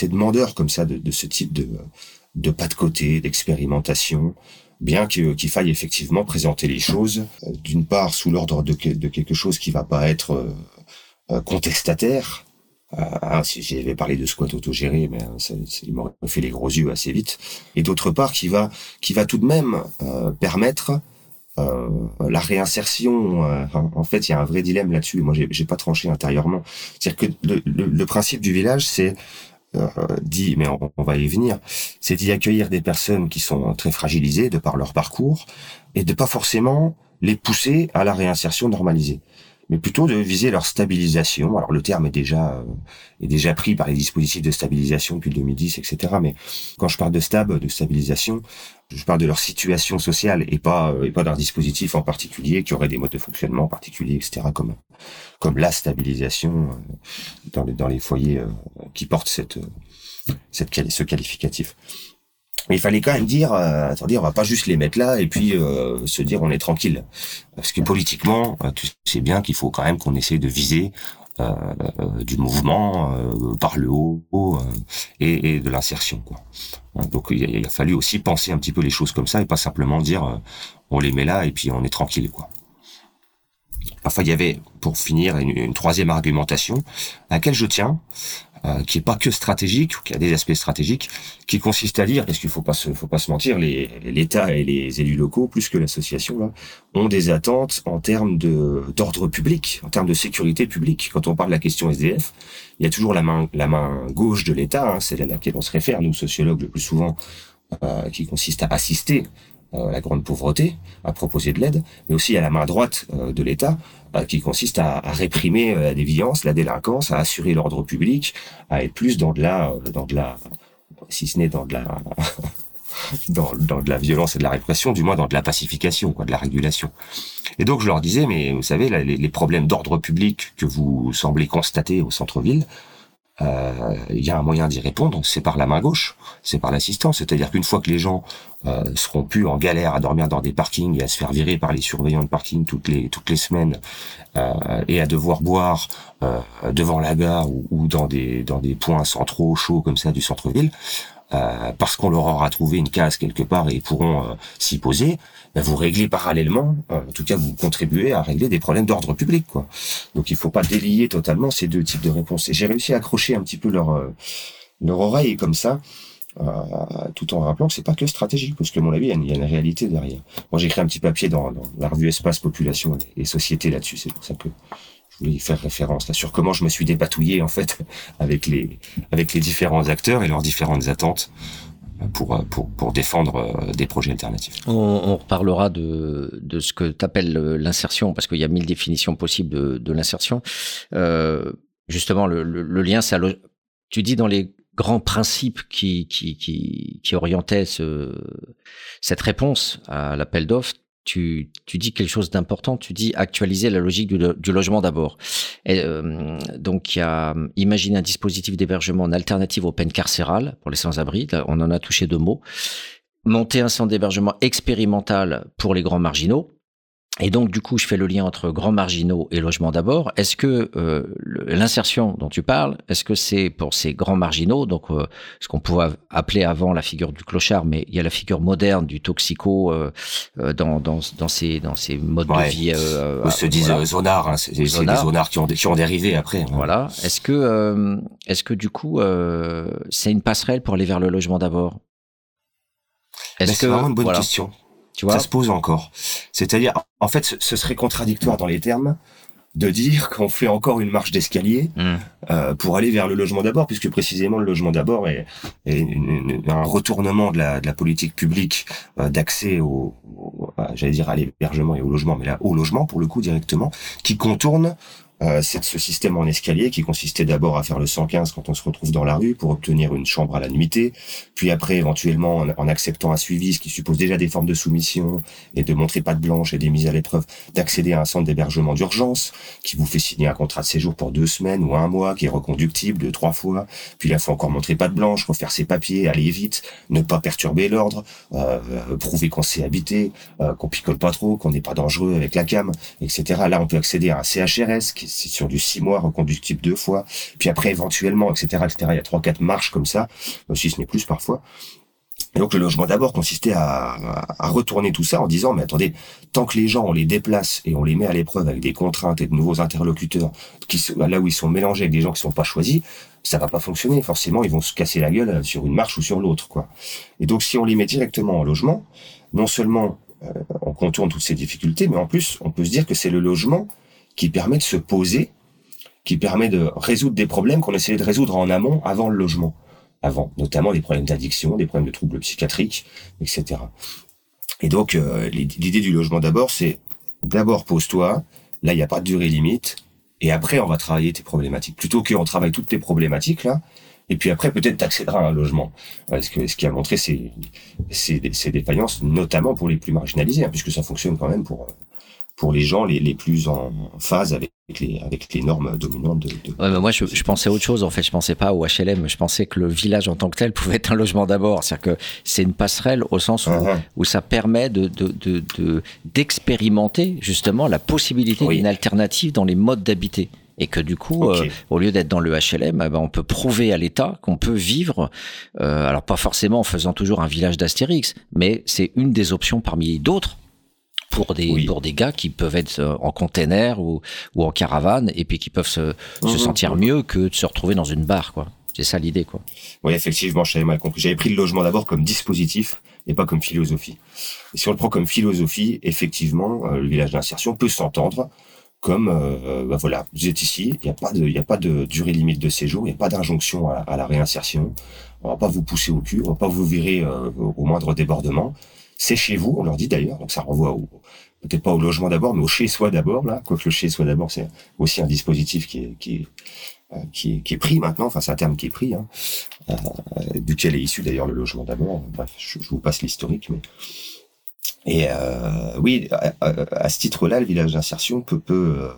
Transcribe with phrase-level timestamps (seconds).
[0.03, 4.35] demandeurs comme ça de, ce type de, pas de côté, d'expérimentation,
[4.79, 7.25] bien qu'il faille effectivement présenter les choses,
[7.63, 10.55] d'une part sous l'ordre de, de, quelque chose qui va pas être
[11.45, 12.45] contestataire,
[12.91, 16.69] ah, si j'avais parlé de squat autogéré, mais ça, ça, il m'aurait fait les gros
[16.69, 17.37] yeux assez vite.
[17.75, 18.69] Et d'autre part, qui va,
[19.01, 21.01] qui va tout de même euh, permettre
[21.59, 23.43] euh, la réinsertion.
[23.45, 25.21] Euh, en fait, il y a un vrai dilemme là-dessus.
[25.21, 26.63] Moi, j'ai pas tranché intérieurement.
[26.99, 29.15] C'est-à-dire que le, le, principe du village, c'est
[29.75, 29.87] euh,
[30.21, 31.59] dit, mais on, va y venir,
[31.99, 35.45] c'est d'y accueillir des personnes qui sont très fragilisées de par leur parcours
[35.95, 39.19] et de pas forcément les pousser à la réinsertion normalisée
[39.69, 41.57] mais plutôt de viser leur stabilisation.
[41.57, 42.63] Alors le terme est déjà euh,
[43.21, 46.15] est déjà pris par les dispositifs de stabilisation depuis 2010, etc.
[46.21, 46.35] Mais
[46.77, 48.41] quand je parle de stab, de stabilisation,
[48.89, 52.63] je parle de leur situation sociale et pas euh, et pas d'un dispositif en particulier
[52.63, 54.47] qui aurait des modes de fonctionnement particuliers, etc.
[54.53, 54.75] Comme
[55.39, 56.93] comme la stabilisation euh,
[57.53, 58.41] dans les dans les foyers
[58.93, 59.59] qui portent cette
[60.51, 61.75] cette ce qualificatif.
[62.69, 65.19] Mais il fallait quand même dire, euh, attendez, on va pas juste les mettre là
[65.19, 67.03] et puis euh, se dire on est tranquille.
[67.55, 70.91] Parce que politiquement, euh, tu sais bien qu'il faut quand même qu'on essaye de viser
[71.39, 71.53] euh,
[72.23, 73.15] du mouvement
[73.59, 74.59] par le haut
[75.19, 76.19] et, et, de l'insertion.
[76.19, 76.37] Quoi.
[76.95, 79.27] Hein, donc il a, il a, fallu aussi penser un petit peu les choses comme
[79.27, 80.41] ça et pas simplement dire
[80.89, 82.31] on les met là et puis on est tranquille.
[82.31, 82.49] quoi.
[84.03, 86.83] Enfin, il y avait, pour finir, une, une troisième argumentation
[87.29, 87.99] à laquelle je tiens,
[88.65, 91.09] euh, qui est pas que stratégique, ou qui a des aspects stratégiques,
[91.47, 94.63] qui consiste à dire, parce qu'il faut pas se, faut pas se mentir, l'État et
[94.63, 96.51] les élus locaux, plus que l'association là,
[96.93, 101.09] ont des attentes en termes de d'ordre public, en termes de sécurité publique.
[101.13, 102.33] Quand on parle de la question SDF,
[102.79, 105.55] il y a toujours la main la main gauche de l'État, hein, c'est à laquelle
[105.55, 107.15] on se réfère nous sociologues le plus souvent,
[107.83, 109.23] euh, qui consiste à assister
[109.73, 113.33] euh, la grande pauvreté, à proposer de l'aide, mais aussi à la main droite euh,
[113.33, 113.77] de l'État,
[114.27, 118.33] qui consiste à, réprimer la déviance, la délinquance, à assurer l'ordre public,
[118.69, 120.37] à être plus dans de la, dans de la,
[121.09, 121.83] si ce n'est dans de la,
[123.29, 126.31] dans, de la violence et de la répression, du moins dans de la pacification, de
[126.31, 126.91] la régulation.
[127.59, 131.47] Et donc je leur disais, mais vous savez, les, problèmes d'ordre public que vous semblez
[131.47, 132.96] constater au centre-ville, euh,
[133.39, 137.19] il y a un moyen d'y répondre, c'est par la main gauche, c'est par l'assistance.
[137.19, 138.23] C'est-à-dire qu'une fois que les gens
[138.65, 141.59] euh, seront plus en galère à dormir dans des parkings et à se faire virer
[141.59, 143.77] par les surveillants de parking toutes les toutes les semaines
[144.35, 145.87] euh, et à devoir boire
[146.23, 146.39] euh,
[146.71, 150.21] devant la gare ou, ou, dans des dans des points centraux chauds comme ça du
[150.21, 150.71] centre-ville,
[151.33, 154.77] euh, parce qu'on leur aura trouvé une case quelque part et ils pourront euh, s'y
[154.77, 155.17] poser,
[155.53, 159.13] ben vous réglez parallèlement, euh, en tout cas vous contribuez à régler des problèmes d'ordre
[159.13, 159.45] public.
[159.45, 159.67] Quoi.
[160.15, 162.47] Donc il faut pas délier totalement ces deux types de réponses.
[162.47, 164.01] Et j'ai réussi à accrocher un petit peu leur,
[164.79, 165.81] leur oreille comme ça,
[167.15, 169.31] tout en rappelant que c'est pas que stratégique, parce que à mon avis, il y,
[169.31, 170.21] a une, réalité derrière.
[170.51, 173.97] Moi j'ai écrit un petit papier dans, dans la revue Espace, Population et Société là-dessus,
[173.97, 174.47] c'est pour ça que
[175.19, 177.79] je voulais faire référence là sur comment je me suis dépatouillé en fait
[178.19, 178.79] avec les
[179.11, 181.31] avec les différents acteurs et leurs différentes attentes
[182.13, 184.55] pour pour pour défendre euh, des projets alternatifs.
[184.67, 188.65] On, on reparlera de de ce que tu appelles l'insertion parce qu'il y a mille
[188.65, 190.41] définitions possibles de, de l'insertion.
[190.93, 191.51] Euh,
[191.87, 193.19] justement, le, le, le lien, ça,
[193.89, 198.13] tu dis dans les grands principes qui qui qui, qui orientaient ce,
[199.01, 200.75] cette réponse à l'appel d'offres
[201.07, 202.77] tu, tu dis quelque chose d'important.
[202.77, 205.17] Tu dis actualiser la logique du, logement d'abord.
[205.69, 210.75] Euh, donc, il a imaginer un dispositif d'hébergement en alternative aux peines carcérales pour les
[210.75, 211.27] sans-abri.
[211.47, 212.41] On en a touché deux mots.
[213.23, 216.56] Monter un centre d'hébergement expérimental pour les grands marginaux.
[217.19, 220.11] Et donc, du coup, je fais le lien entre grands marginaux et logement d'abord.
[220.17, 221.03] Est-ce que euh,
[221.47, 225.07] l'insertion dont tu parles, est-ce que c'est pour ces grands marginaux, donc euh,
[225.39, 228.39] ce qu'on pouvait appeler avant la figure du clochard, mais il y a la figure
[228.39, 229.91] moderne du toxico euh,
[230.39, 232.45] euh dans, dans, dans, ces, dans ces modes ouais.
[232.45, 232.71] de vie.
[232.75, 233.85] Euh, se disent voilà.
[233.85, 236.41] zonards, hein, c'est des zonards qui ont, qui ont dérivé après.
[236.41, 236.47] Hein.
[236.51, 236.87] Voilà.
[237.03, 238.99] Est-ce que, est-ce que du coup,
[239.89, 241.79] c'est une passerelle pour aller vers le logement d'abord?
[243.39, 244.19] Est-ce que c'est vraiment une bonne voilà.
[244.19, 244.51] question
[244.97, 245.91] tu vois ça se pose encore.
[246.33, 248.97] C'est-à-dire, en fait, ce serait contradictoire dans les termes
[249.55, 251.95] de dire qu'on fait encore une marche d'escalier mmh.
[252.29, 255.25] euh, pour aller vers le logement d'abord, puisque précisément le logement d'abord est,
[255.65, 258.65] est une, une, un retournement de la, de la politique publique
[258.99, 262.85] euh, d'accès au, au j'allais dire à l'hébergement et au logement, mais là au logement
[262.85, 263.71] pour le coup directement,
[264.03, 264.75] qui contourne
[265.21, 268.53] euh, c'est ce système en escalier qui consistait d'abord à faire le 115 quand on
[268.53, 270.93] se retrouve dans la rue pour obtenir une chambre à la nuitée,
[271.33, 275.23] puis après éventuellement en, acceptant un suivi, ce qui suppose déjà des formes de soumission
[275.55, 278.75] et de montrer patte blanche et des mises à l'épreuve, d'accéder à un centre d'hébergement
[278.75, 279.31] d'urgence
[279.63, 282.25] qui vous fait signer un contrat de séjour pour deux semaines ou un mois qui
[282.25, 283.65] est reconductible de trois fois,
[283.97, 286.61] puis là faut encore montrer patte blanche, refaire ses papiers, aller vite,
[286.91, 288.03] ne pas perturber l'ordre,
[288.33, 288.59] euh,
[288.99, 290.11] prouver qu'on sait habiter,
[290.41, 293.41] euh, qu'on picole pas trop, qu'on n'est pas dangereux avec la cam, etc.
[293.49, 296.75] Là on peut accéder à un CHRS qui c'est sur du six mois reconductible deux
[296.75, 297.05] fois,
[297.39, 298.75] puis après éventuellement, etc., etc.
[298.89, 300.07] Il y a trois, quatre marches comme ça,
[300.53, 301.41] si ce n'est plus parfois.
[302.35, 305.93] Et donc le logement d'abord consistait à, retourner tout ça en disant mais attendez
[306.33, 308.73] tant que les gens on les déplace et on les met à l'épreuve avec des
[308.73, 310.31] contraintes et de nouveaux interlocuteurs
[310.67, 312.81] qui là où ils sont mélangés avec des gens qui sont pas choisis
[313.23, 316.01] ça va pas fonctionner forcément ils vont se casser la gueule sur une marche ou
[316.01, 316.67] sur l'autre quoi
[317.19, 318.83] et donc si on les met directement en logement
[319.33, 320.31] non seulement euh,
[320.61, 323.19] on contourne toutes ces difficultés mais en plus on peut se dire que c'est le
[323.19, 323.67] logement
[324.17, 325.29] qui permet de se poser,
[326.03, 329.55] qui permet de résoudre des problèmes qu'on essayait de résoudre en amont avant le logement.
[330.01, 332.85] Avant, notamment des problèmes d'addiction, des problèmes de troubles psychiatriques,
[333.21, 333.61] etc.
[334.61, 336.79] Et donc, euh, l'idée du logement d'abord, c'est
[337.23, 338.23] d'abord pose-toi,
[338.63, 339.77] là, il n'y a pas de durée limite,
[340.21, 341.75] et après, on va travailler tes problématiques.
[341.75, 343.61] Plutôt qu'on travaille toutes tes problématiques, là,
[344.09, 345.71] et puis après, peut-être t'accéderas à un logement.
[346.09, 347.31] Que ce qui a montré ces,
[347.89, 351.67] ces, ces défaillances, notamment pour les plus marginalisés, hein, puisque ça fonctionne quand même pour
[352.37, 356.29] pour les gens les, les plus en phase avec les, avec les normes dominantes de.
[356.29, 357.83] de ouais, mais moi, je, je, pensais à autre chose.
[357.83, 359.09] En fait, je pensais pas au HLM.
[359.09, 361.63] Je pensais que le village en tant que tel pouvait être un logement d'abord.
[361.63, 363.79] C'est-à-dire que c'est une passerelle au sens où, uh -huh.
[363.97, 368.57] où ça permet de, de, de, de d'expérimenter justement la possibilité oui.
[368.57, 370.29] d'une alternative dans les modes d'habiter
[370.59, 371.47] et que du coup, okay.
[371.47, 374.37] euh, au lieu d'être dans le HLM, eh ben, on peut prouver à l'État qu'on
[374.37, 375.11] peut vivre,
[375.61, 379.61] euh, alors pas forcément en faisant toujours un village d'Astérix, mais c'est une des options
[379.61, 380.37] parmi d'autres
[381.09, 381.65] pour des oui.
[381.65, 384.01] pour des gars qui peuvent être en container ou
[384.35, 385.93] ou en caravane et puis qui peuvent se,
[386.23, 386.79] mmh, se sentir mmh.
[386.79, 388.47] mieux que de se retrouver dans une barre quoi.
[388.77, 389.39] C'est ça l'idée quoi.
[389.83, 391.01] Oui, effectivement, j'avais mal compris.
[391.01, 393.97] J'avais pris le logement d'abord comme dispositif et pas comme philosophie.
[394.53, 398.29] Et si on le prend comme philosophie, effectivement, euh, le village d'insertion peut s'entendre
[398.79, 401.43] comme euh, bah voilà, vous êtes ici, il n'y a pas de, il y a
[401.43, 404.73] pas de durée limite de séjour, il n'y a pas d'injonction à, à, la réinsertion.
[405.23, 407.95] On va pas vous pousser au cul, on va pas vous virer euh, au moindre
[407.95, 408.53] débordement.
[408.97, 410.89] C'est chez vous, on leur dit d'ailleurs, donc ça renvoie au,
[411.41, 413.41] peut-être pas au logement d'abord, mais au chez soi d'abord là.
[413.45, 414.47] Quoique le chez soi d'abord, c'est
[414.79, 416.27] aussi un dispositif qui est, qui est,
[416.93, 418.05] euh, qui est, qui est pris maintenant.
[418.05, 419.07] Enfin, c'est un terme qui est pris, hein,
[419.69, 419.75] euh,
[420.35, 421.99] duquel est issu d'ailleurs le logement d'abord.
[422.13, 423.61] Bref, je, vous passe l'historique, mais
[424.85, 426.07] et euh, oui,
[426.39, 428.89] à, ce titre-là, le village d'insertion peut, peut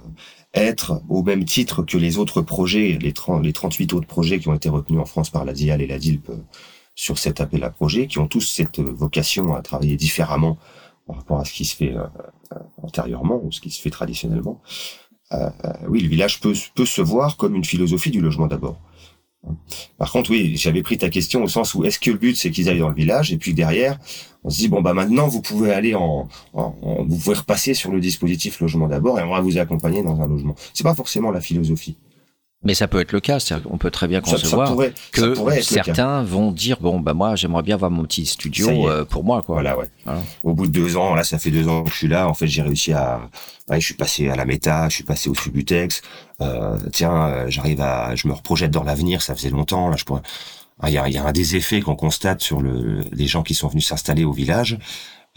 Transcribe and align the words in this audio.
être 0.53 1.01
au 1.09 1.23
même 1.23 1.45
titre 1.45 1.83
que 1.83 1.97
les 1.97 2.17
autres 2.17 2.41
projets, 2.41 2.97
les, 2.99 3.13
30, 3.13 3.43
les 3.43 3.53
38 3.53 3.93
autres 3.93 4.07
projets 4.07 4.39
qui 4.39 4.47
ont 4.47 4.53
été 4.53 4.69
retenus 4.69 4.99
en 4.99 5.05
France 5.05 5.29
par 5.29 5.45
la 5.45 5.53
DIAL 5.53 5.81
et 5.81 5.87
la 5.87 5.99
DILP 5.99 6.29
euh, 6.29 6.37
sur 6.99 7.17
cet 7.17 7.39
appel 7.39 7.63
à 7.63 7.69
projet, 7.69 8.07
qui 8.07 8.19
ont 8.19 8.27
tous 8.27 8.41
cette 8.41 8.81
vocation 8.81 9.55
à 9.55 9.61
travailler 9.61 9.95
différemment 9.95 10.57
par 11.07 11.15
rapport 11.15 11.39
à 11.39 11.45
ce 11.45 11.53
qui 11.53 11.63
se 11.63 11.73
fait 11.73 11.95
euh, 11.95 12.03
antérieurement 12.83 13.39
ou 13.41 13.53
ce 13.53 13.61
qui 13.61 13.71
se 13.71 13.81
fait 13.81 13.89
traditionnellement. 13.89 14.59
Euh, 15.31 15.49
oui, 15.87 16.01
le 16.01 16.09
village 16.09 16.41
peut, 16.41 16.53
se 16.53 17.01
voir 17.01 17.37
comme 17.37 17.55
une 17.55 17.63
philosophie 17.63 18.11
du 18.11 18.19
logement 18.19 18.47
d'abord. 18.47 18.81
Par 19.97 20.11
contre, 20.11 20.31
oui, 20.31 20.57
j'avais 20.57 20.83
pris 20.83 20.97
ta 20.97 21.09
question 21.09 21.41
au 21.41 21.47
sens 21.47 21.73
où 21.73 21.85
est-ce 21.85 21.99
que 21.99 22.11
le 22.11 22.17
but 22.17 22.35
c'est 22.35 22.51
qu'ils 22.51 22.67
aillent 22.67 22.79
dans 22.79 22.89
le 22.89 22.95
village 22.95 23.31
et 23.31 23.37
puis 23.37 23.53
derrière, 23.53 23.97
on 24.43 24.49
se 24.49 24.57
dit 24.57 24.67
bon 24.67 24.81
bah 24.81 24.93
maintenant 24.93 25.29
vous 25.29 25.41
pouvez 25.41 25.71
aller 25.71 25.95
en, 25.95 26.27
vous 26.53 27.17
pouvez 27.17 27.37
repasser 27.37 27.73
sur 27.73 27.93
le 27.93 28.01
dispositif 28.01 28.59
logement 28.59 28.89
d'abord 28.89 29.17
et 29.21 29.23
on 29.23 29.29
va 29.29 29.39
vous 29.39 29.57
accompagner 29.57 30.03
dans 30.03 30.19
un 30.19 30.27
logement. 30.27 30.55
C'est 30.73 30.83
pas 30.83 30.95
forcément 30.95 31.31
la 31.31 31.39
philosophie. 31.39 31.95
Mais 32.61 32.73
ça 32.73 32.89
peut 32.89 32.99
être 32.99 33.13
le 33.13 33.21
cas, 33.21 33.37
on 33.69 33.77
peut 33.77 33.89
très 33.89 34.09
bien 34.09 34.19
concevoir 34.19 34.75
que 35.13 35.61
certains 35.61 36.23
vont 36.23 36.51
dire 36.51 36.77
bon 36.81 36.99
bah 36.99 37.13
moi 37.13 37.37
j'aimerais 37.37 37.63
bien 37.63 37.75
avoir 37.75 37.89
mon 37.89 38.03
petit 38.03 38.25
studio 38.25 38.89
euh, 38.89 39.05
pour 39.05 39.23
moi 39.23 39.41
quoi. 39.43 39.55
Voilà 39.55 39.77
ouais. 39.77 39.85
Au 40.43 40.53
bout 40.53 40.67
de 40.67 40.73
deux 40.73 40.97
ans, 40.97 41.15
là 41.15 41.23
ça 41.23 41.39
fait 41.39 41.51
deux 41.51 41.69
ans 41.69 41.83
que 41.83 41.89
je 41.89 41.95
suis 41.95 42.09
là, 42.09 42.27
en 42.27 42.33
fait 42.33 42.47
j'ai 42.47 42.61
réussi 42.61 42.91
à, 42.91 43.21
ouais, 43.69 43.79
je 43.79 43.85
suis 43.85 43.93
passé 43.93 44.27
à 44.27 44.35
la 44.35 44.43
méta, 44.43 44.89
je 44.89 44.95
suis 44.95 45.03
passé 45.05 45.29
au 45.29 45.35
Subutex. 45.35 46.01
Euh, 46.41 46.77
tiens, 46.91 47.27
euh, 47.27 47.45
j'arrive 47.47 47.79
à, 47.79 48.13
je 48.15 48.27
me 48.27 48.33
reprojette 48.33 48.71
dans 48.71 48.83
l'avenir, 48.83 49.21
ça 49.21 49.35
faisait 49.35 49.51
longtemps 49.51 49.87
là 49.87 49.95
je 49.95 50.03
pourrais. 50.03 50.21
Ah, 50.81 50.89
il 50.89 50.93
y 50.93 50.97
a, 50.97 51.07
y 51.07 51.17
a 51.17 51.25
un 51.25 51.31
des 51.31 51.55
effets 51.55 51.79
qu'on 51.79 51.95
constate 51.95 52.41
sur 52.41 52.61
le, 52.61 53.03
les 53.11 53.27
gens 53.27 53.43
qui 53.43 53.53
sont 53.53 53.69
venus 53.69 53.87
s'installer 53.87 54.25
au 54.25 54.31
village, 54.33 54.79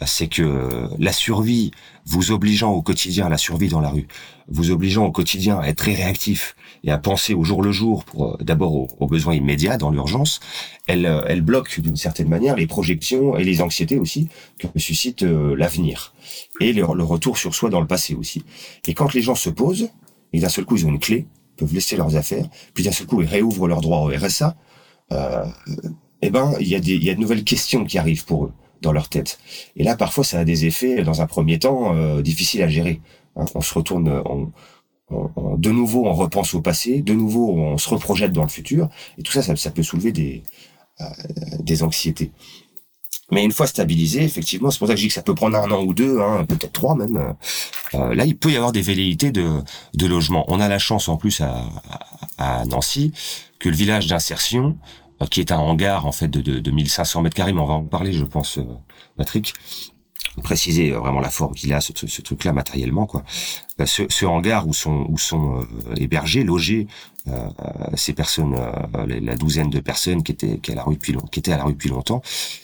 c'est 0.05 0.27
que 0.27 0.87
la 0.99 1.13
survie, 1.13 1.71
vous 2.05 2.31
obligeant 2.31 2.71
au 2.71 2.81
quotidien, 2.81 3.29
la 3.29 3.37
survie 3.37 3.69
dans 3.69 3.79
la 3.79 3.89
rue, 3.89 4.07
vous 4.47 4.71
obligeant 4.71 5.05
au 5.05 5.11
quotidien 5.11 5.59
à 5.59 5.67
être 5.67 5.77
très 5.77 5.93
réactif 5.93 6.55
et 6.83 6.91
à 6.91 6.97
penser 6.97 7.33
au 7.33 7.43
jour 7.43 7.61
le 7.61 7.71
jour, 7.71 8.03
pour 8.03 8.25
euh, 8.25 8.37
d'abord 8.41 9.01
aux, 9.01 9.07
besoins 9.07 9.35
immédiats 9.35 9.77
dans 9.77 9.89
l'urgence, 9.89 10.39
elle, 10.87 11.05
euh, 11.05 11.23
elle 11.27 11.41
bloque 11.41 11.79
d'une 11.79 11.95
certaine 11.95 12.27
manière 12.27 12.55
les 12.55 12.67
projections 12.67 13.37
et 13.37 13.43
les 13.43 13.61
anxiétés 13.61 13.97
aussi 13.97 14.27
que 14.59 14.67
suscite 14.77 15.23
euh, 15.23 15.55
l'avenir 15.55 16.13
et 16.59 16.73
le, 16.73 16.83
retour 16.85 17.37
sur 17.37 17.55
soi 17.55 17.69
dans 17.69 17.81
le 17.81 17.87
passé 17.87 18.15
aussi. 18.15 18.43
Et 18.87 18.93
quand 18.93 19.13
les 19.13 19.21
gens 19.21 19.35
se 19.35 19.49
posent, 19.49 19.89
et 20.33 20.39
d'un 20.39 20.49
seul 20.49 20.65
coup 20.65 20.75
ils 20.75 20.85
ont 20.85 20.89
une 20.89 20.99
clé, 20.99 21.25
peuvent 21.57 21.73
laisser 21.73 21.95
leurs 21.95 22.15
affaires, 22.15 22.47
puis 22.73 22.83
d'un 22.83 22.91
seul 22.91 23.07
coup 23.07 23.21
ils 23.21 23.27
réouvrent 23.27 23.67
leurs 23.67 23.81
droits 23.81 23.99
au 23.99 24.07
RSA, 24.07 24.55
eh 26.21 26.29
ben 26.31 26.53
il 26.59 26.67
y 26.67 26.71
y 26.71 27.09
a 27.09 27.15
de 27.15 27.19
nouvelles 27.19 27.43
questions 27.43 27.85
qui 27.85 27.99
arrivent 27.99 28.25
pour 28.25 28.45
eux 28.45 28.53
dans 28.83 28.91
leur 28.91 29.09
tête. 29.09 29.39
Et 29.75 29.83
là, 29.83 29.95
parfois, 29.95 30.23
ça 30.23 30.39
a 30.39 30.45
des 30.45 30.65
effets, 30.65 31.03
dans 31.03 31.21
un 31.21 31.25
premier 31.25 31.57
temps, 31.57 31.95
euh, 31.95 32.21
difficiles 32.21 32.61
à 32.61 32.67
gérer. 32.67 33.01
Hein. 33.35 33.45
on 33.55 33.61
se 33.61 33.73
retourne, 33.73 34.21
on, 34.25 34.51
de 35.57 35.69
nouveau, 35.71 36.05
on 36.05 36.13
repense 36.13 36.53
au 36.53 36.61
passé, 36.61 37.01
de 37.01 37.13
nouveau, 37.13 37.53
on 37.53 37.77
se 37.77 37.89
reprojette 37.89 38.31
dans 38.31 38.43
le 38.43 38.49
futur, 38.49 38.89
et 39.17 39.23
tout 39.23 39.31
ça, 39.31 39.41
ça, 39.55 39.71
peut 39.71 39.83
soulever 39.83 40.11
des, 40.11 40.43
euh, 41.01 41.05
des 41.59 41.83
anxiétés. 41.83 42.31
Mais 43.31 43.43
une 43.43 43.51
fois 43.51 43.67
stabilisé, 43.67 44.23
effectivement, 44.23 44.69
c'est 44.69 44.79
pour 44.79 44.87
ça 44.87 44.93
que 44.93 44.99
je 44.99 45.05
dis 45.05 45.07
que 45.07 45.13
ça 45.13 45.23
peut 45.23 45.33
prendre 45.33 45.57
un 45.57 45.71
an 45.71 45.83
ou 45.83 45.93
deux, 45.93 46.19
hein, 46.19 46.45
peut-être 46.47 46.71
trois 46.71 46.95
même. 46.95 47.35
Euh, 47.95 48.13
là, 48.13 48.25
il 48.25 48.37
peut 48.37 48.51
y 48.51 48.55
avoir 48.55 48.71
des 48.71 48.81
velléités 48.81 49.31
de, 49.31 49.63
logement. 50.05 50.45
On 50.49 50.59
a 50.59 50.67
la 50.67 50.79
chance 50.79 51.07
en 51.07 51.17
plus 51.17 51.41
à, 51.41 52.65
Nancy 52.65 53.13
que 53.59 53.69
le 53.69 53.75
village 53.75 54.07
d'insertion 54.07 54.75
euh, 54.75 55.02
qui 55.29 55.39
est 55.39 55.51
un 55.51 55.57
hangar 55.57 56.05
en 56.05 56.11
fait 56.11 56.27
de, 56.27 56.41
de, 56.41 56.59
de 56.59 56.71
1500 56.71 57.21
mètres 57.21 57.35
carrés, 57.35 57.53
mais 57.53 57.61
on 57.61 57.65
va 57.65 57.73
en 57.75 57.83
parler, 57.83 58.13
je 58.13 58.23
pense, 58.23 58.57
euh, 58.57 58.63
Patrick. 59.17 59.53
Préciser 60.41 60.91
euh, 60.91 60.99
vraiment 60.99 61.19
la 61.19 61.29
forme 61.29 61.53
qu'il 61.53 61.71
a 61.73 61.81
ce, 61.81 61.91
ce 61.95 62.21
truc-là 62.21 62.53
matériellement, 62.53 63.05
quoi. 63.05 63.23
Ce, 63.85 64.03
ce, 64.09 64.25
hangar 64.25 64.67
où 64.67 64.73
sont 64.73 65.05
où 65.09 65.17
sont 65.17 65.65
hébergés, 65.97 66.43
logés 66.43 66.87
ces 67.95 68.13
personnes, 68.13 68.55
la 69.07 69.35
douzaine 69.35 69.69
de 69.69 69.79
personnes 69.79 70.21
qui 70.23 70.31
étaient 70.31 70.59
qui, 70.59 70.71
à 70.71 70.75
la 70.75 70.83
rue 70.83 70.95
depuis 70.95 71.15
étaient 71.35 71.51
à 71.51 71.57
la 71.57 71.63
rue 71.63 71.73
depuis 71.73 71.89
longtemps, 71.89 72.21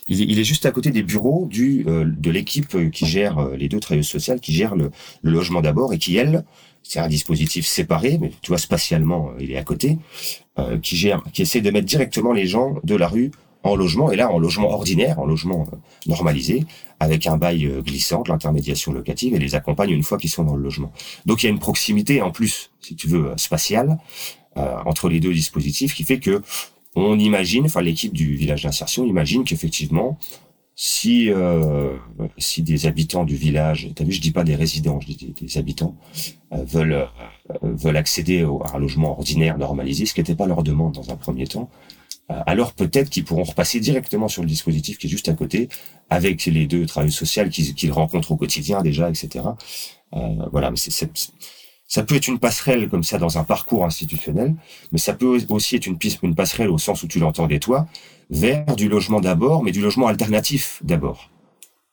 il, 0.07 0.19
il 0.29 0.37
est 0.39 0.43
juste 0.43 0.65
à 0.65 0.71
côté 0.71 0.91
des 0.91 1.01
bureaux 1.01 1.47
du 1.49 1.83
de 1.83 2.31
l'équipe 2.31 2.91
qui 2.91 3.05
gère 3.07 3.49
les 3.49 3.69
deux 3.69 3.79
travailleuses 3.79 4.07
sociales 4.07 4.39
qui 4.39 4.53
gèrent 4.53 4.75
le, 4.75 4.91
le 5.23 5.31
logement 5.31 5.61
d'abord 5.61 5.93
et 5.93 5.97
qui 5.97 6.15
elle 6.17 6.45
c'est 6.83 6.99
un 6.99 7.07
dispositif 7.07 7.65
séparé, 7.67 8.17
mais 8.19 8.31
tu 8.41 8.49
vois 8.49 8.57
spatialement 8.57 9.31
il 9.39 9.51
est 9.51 9.57
à 9.57 9.63
côté. 9.63 9.97
Euh, 10.59 10.77
qui 10.79 10.95
gère, 10.97 11.23
qui 11.31 11.43
essaie 11.43 11.61
de 11.61 11.71
mettre 11.71 11.85
directement 11.85 12.33
les 12.33 12.45
gens 12.45 12.75
de 12.83 12.95
la 12.95 13.07
rue 13.07 13.31
en 13.63 13.75
logement, 13.75 14.11
et 14.11 14.15
là 14.15 14.31
en 14.31 14.39
logement 14.39 14.69
ordinaire, 14.69 15.19
en 15.19 15.25
logement 15.25 15.67
euh, 15.71 15.75
normalisé, 16.07 16.65
avec 16.99 17.27
un 17.27 17.37
bail 17.37 17.65
euh, 17.65 17.81
glissant, 17.81 18.23
de 18.23 18.29
l'intermédiation 18.29 18.91
locative, 18.91 19.35
et 19.35 19.39
les 19.39 19.55
accompagne 19.55 19.91
une 19.91 20.03
fois 20.03 20.17
qu'ils 20.17 20.29
sont 20.29 20.43
dans 20.43 20.55
le 20.55 20.63
logement. 20.63 20.91
Donc 21.25 21.43
il 21.43 21.45
y 21.45 21.49
a 21.49 21.51
une 21.51 21.59
proximité 21.59 22.21
en 22.21 22.31
plus, 22.31 22.71
si 22.81 22.95
tu 22.95 23.07
veux, 23.07 23.31
spatiale 23.37 23.97
entre 24.55 25.07
les 25.07 25.21
deux 25.21 25.31
dispositifs, 25.31 25.93
qui 25.93 26.03
fait 26.03 26.19
que 26.19 26.41
on 26.95 27.17
imagine, 27.17 27.65
enfin 27.65 27.81
l'équipe 27.81 28.11
du 28.11 28.35
village 28.35 28.63
d'insertion 28.63 29.05
imagine 29.05 29.45
qu'effectivement 29.45 30.17
si 30.81 31.29
euh, 31.29 31.97
si 32.37 32.63
des 32.63 32.85
habitants 32.85 33.25
du 33.25 33.35
village, 33.35 33.89
t'as 33.95 34.05
vu, 34.05 34.13
je 34.13 34.21
dis 34.21 34.31
pas 34.31 34.45
des 34.45 34.55
résidents, 34.55 35.01
je 35.01 35.07
dis 35.07 35.35
des, 35.37 35.57
habitants 35.57 35.97
euh, 36.53 36.63
veulent 36.63 36.93
euh, 36.93 37.57
veulent 37.63 37.97
accéder 37.97 38.45
au, 38.45 38.63
à 38.63 38.77
un 38.77 38.79
logement 38.79 39.11
ordinaire 39.11 39.57
normalisé, 39.57 40.05
ce 40.05 40.13
qui 40.13 40.21
n'était 40.21 40.35
pas 40.35 40.47
leur 40.47 40.63
demande 40.63 40.93
dans 40.93 41.11
un 41.11 41.17
premier 41.17 41.47
temps, 41.47 41.69
alors 42.29 42.71
peut-être 42.71 43.09
qu'ils 43.09 43.25
pourront 43.25 43.43
repasser 43.43 43.81
directement 43.81 44.29
sur 44.29 44.41
le 44.41 44.47
dispositif 44.47 44.99
qui 44.99 45.07
est 45.07 45.09
juste 45.09 45.27
à 45.27 45.33
côté, 45.33 45.67
avec 46.09 46.45
les 46.45 46.65
deux 46.65 46.85
travailleurs 46.85 47.13
sociaux 47.13 47.49
qu'ils 47.49 47.91
rencontrent 47.91 48.31
au 48.31 48.37
quotidien 48.37 48.81
déjà, 48.81 49.09
etc. 49.09 49.43
voilà, 50.13 50.71
mais 50.71 50.77
c'est 50.77 51.11
ça 51.89 52.03
peut 52.03 52.15
être 52.15 52.27
une 52.27 52.39
passerelle 52.39 52.87
comme 52.87 53.03
ça 53.03 53.17
dans 53.17 53.37
un 53.37 53.43
parcours 53.43 53.83
institutionnel, 53.83 54.55
mais 54.93 54.99
ça 54.99 55.13
peut 55.13 55.43
aussi 55.49 55.75
être 55.75 55.87
une 55.87 55.97
piste, 55.97 56.19
une 56.21 56.35
passerelle 56.35 56.69
au 56.69 56.77
sens 56.77 57.03
où 57.03 57.07
tu 57.07 57.19
l'entendais 57.19 57.59
toi, 57.59 57.87
vers 58.29 58.75
du 58.75 58.89
logement 58.89 59.21
d'abord, 59.21 59.63
mais 59.63 59.71
du 59.71 59.81
logement 59.81 60.07
alternatif 60.07 60.79
d'abord. 60.83 61.29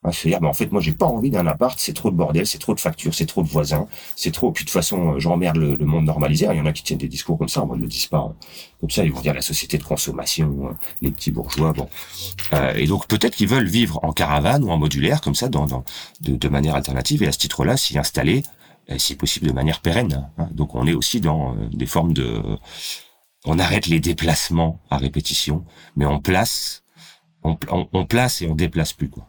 Hein, 0.06 0.12
c'est-à-dire, 0.12 0.48
en 0.48 0.52
fait, 0.52 0.70
moi, 0.70 0.80
j'ai 0.80 0.92
pas 0.92 1.06
envie 1.06 1.30
d'un 1.30 1.46
appart, 1.46 1.78
c'est 1.78 1.92
trop 1.92 2.10
de 2.10 2.16
bordel, 2.16 2.46
c'est 2.46 2.58
trop 2.58 2.74
de 2.74 2.80
factures, 2.80 3.14
c'est 3.14 3.26
trop 3.26 3.42
de 3.42 3.48
voisins, 3.48 3.88
c'est 4.14 4.30
trop. 4.30 4.52
Puis 4.52 4.64
de 4.64 4.68
toute 4.68 4.74
façon, 4.74 5.14
euh, 5.14 5.18
j'emmerde 5.18 5.56
le, 5.56 5.74
le, 5.74 5.84
monde 5.84 6.04
normalisé. 6.04 6.46
Il 6.50 6.56
y 6.56 6.60
en 6.60 6.66
a 6.66 6.72
qui 6.72 6.84
tiennent 6.84 6.98
des 6.98 7.08
discours 7.08 7.38
comme 7.38 7.48
ça, 7.48 7.64
moi, 7.64 7.76
ils 7.76 7.82
le 7.82 7.88
disent 7.88 8.06
pas 8.06 8.18
hein. 8.18 8.34
comme 8.80 8.90
ça. 8.90 9.04
Ils 9.04 9.12
vont 9.12 9.20
dire 9.20 9.34
la 9.34 9.42
société 9.42 9.78
de 9.78 9.82
consommation, 9.82 10.68
hein, 10.70 10.76
les 11.02 11.10
petits 11.10 11.32
bourgeois. 11.32 11.72
Bon, 11.72 11.88
euh, 12.52 12.74
et 12.74 12.86
donc 12.86 13.08
peut-être 13.08 13.34
qu'ils 13.34 13.48
veulent 13.48 13.68
vivre 13.68 13.98
en 14.04 14.12
caravane 14.12 14.62
ou 14.62 14.70
en 14.70 14.78
modulaire, 14.78 15.20
comme 15.20 15.34
ça, 15.34 15.48
dans, 15.48 15.66
de, 16.20 16.48
manière 16.48 16.76
alternative, 16.76 17.22
et 17.22 17.26
à 17.26 17.32
ce 17.32 17.38
titre-là, 17.38 17.76
s'y 17.76 17.98
installer, 17.98 18.44
euh, 18.90 18.98
si 18.98 19.16
possible, 19.16 19.48
de 19.48 19.52
manière 19.52 19.80
pérenne. 19.80 20.30
Donc, 20.52 20.74
on 20.74 20.86
est 20.86 20.94
aussi 20.94 21.20
dans 21.20 21.56
des 21.72 21.86
formes 21.86 22.12
de 22.12 22.40
on 23.46 23.58
arrête 23.58 23.86
les 23.86 24.00
déplacements 24.00 24.80
à 24.90 24.98
répétition, 24.98 25.64
mais 25.94 26.04
on 26.04 26.20
place, 26.20 26.84
on, 27.42 27.56
on, 27.70 28.04
place 28.04 28.42
et 28.42 28.48
on 28.48 28.54
déplace 28.54 28.92
plus 28.92 29.08
quoi. 29.08 29.26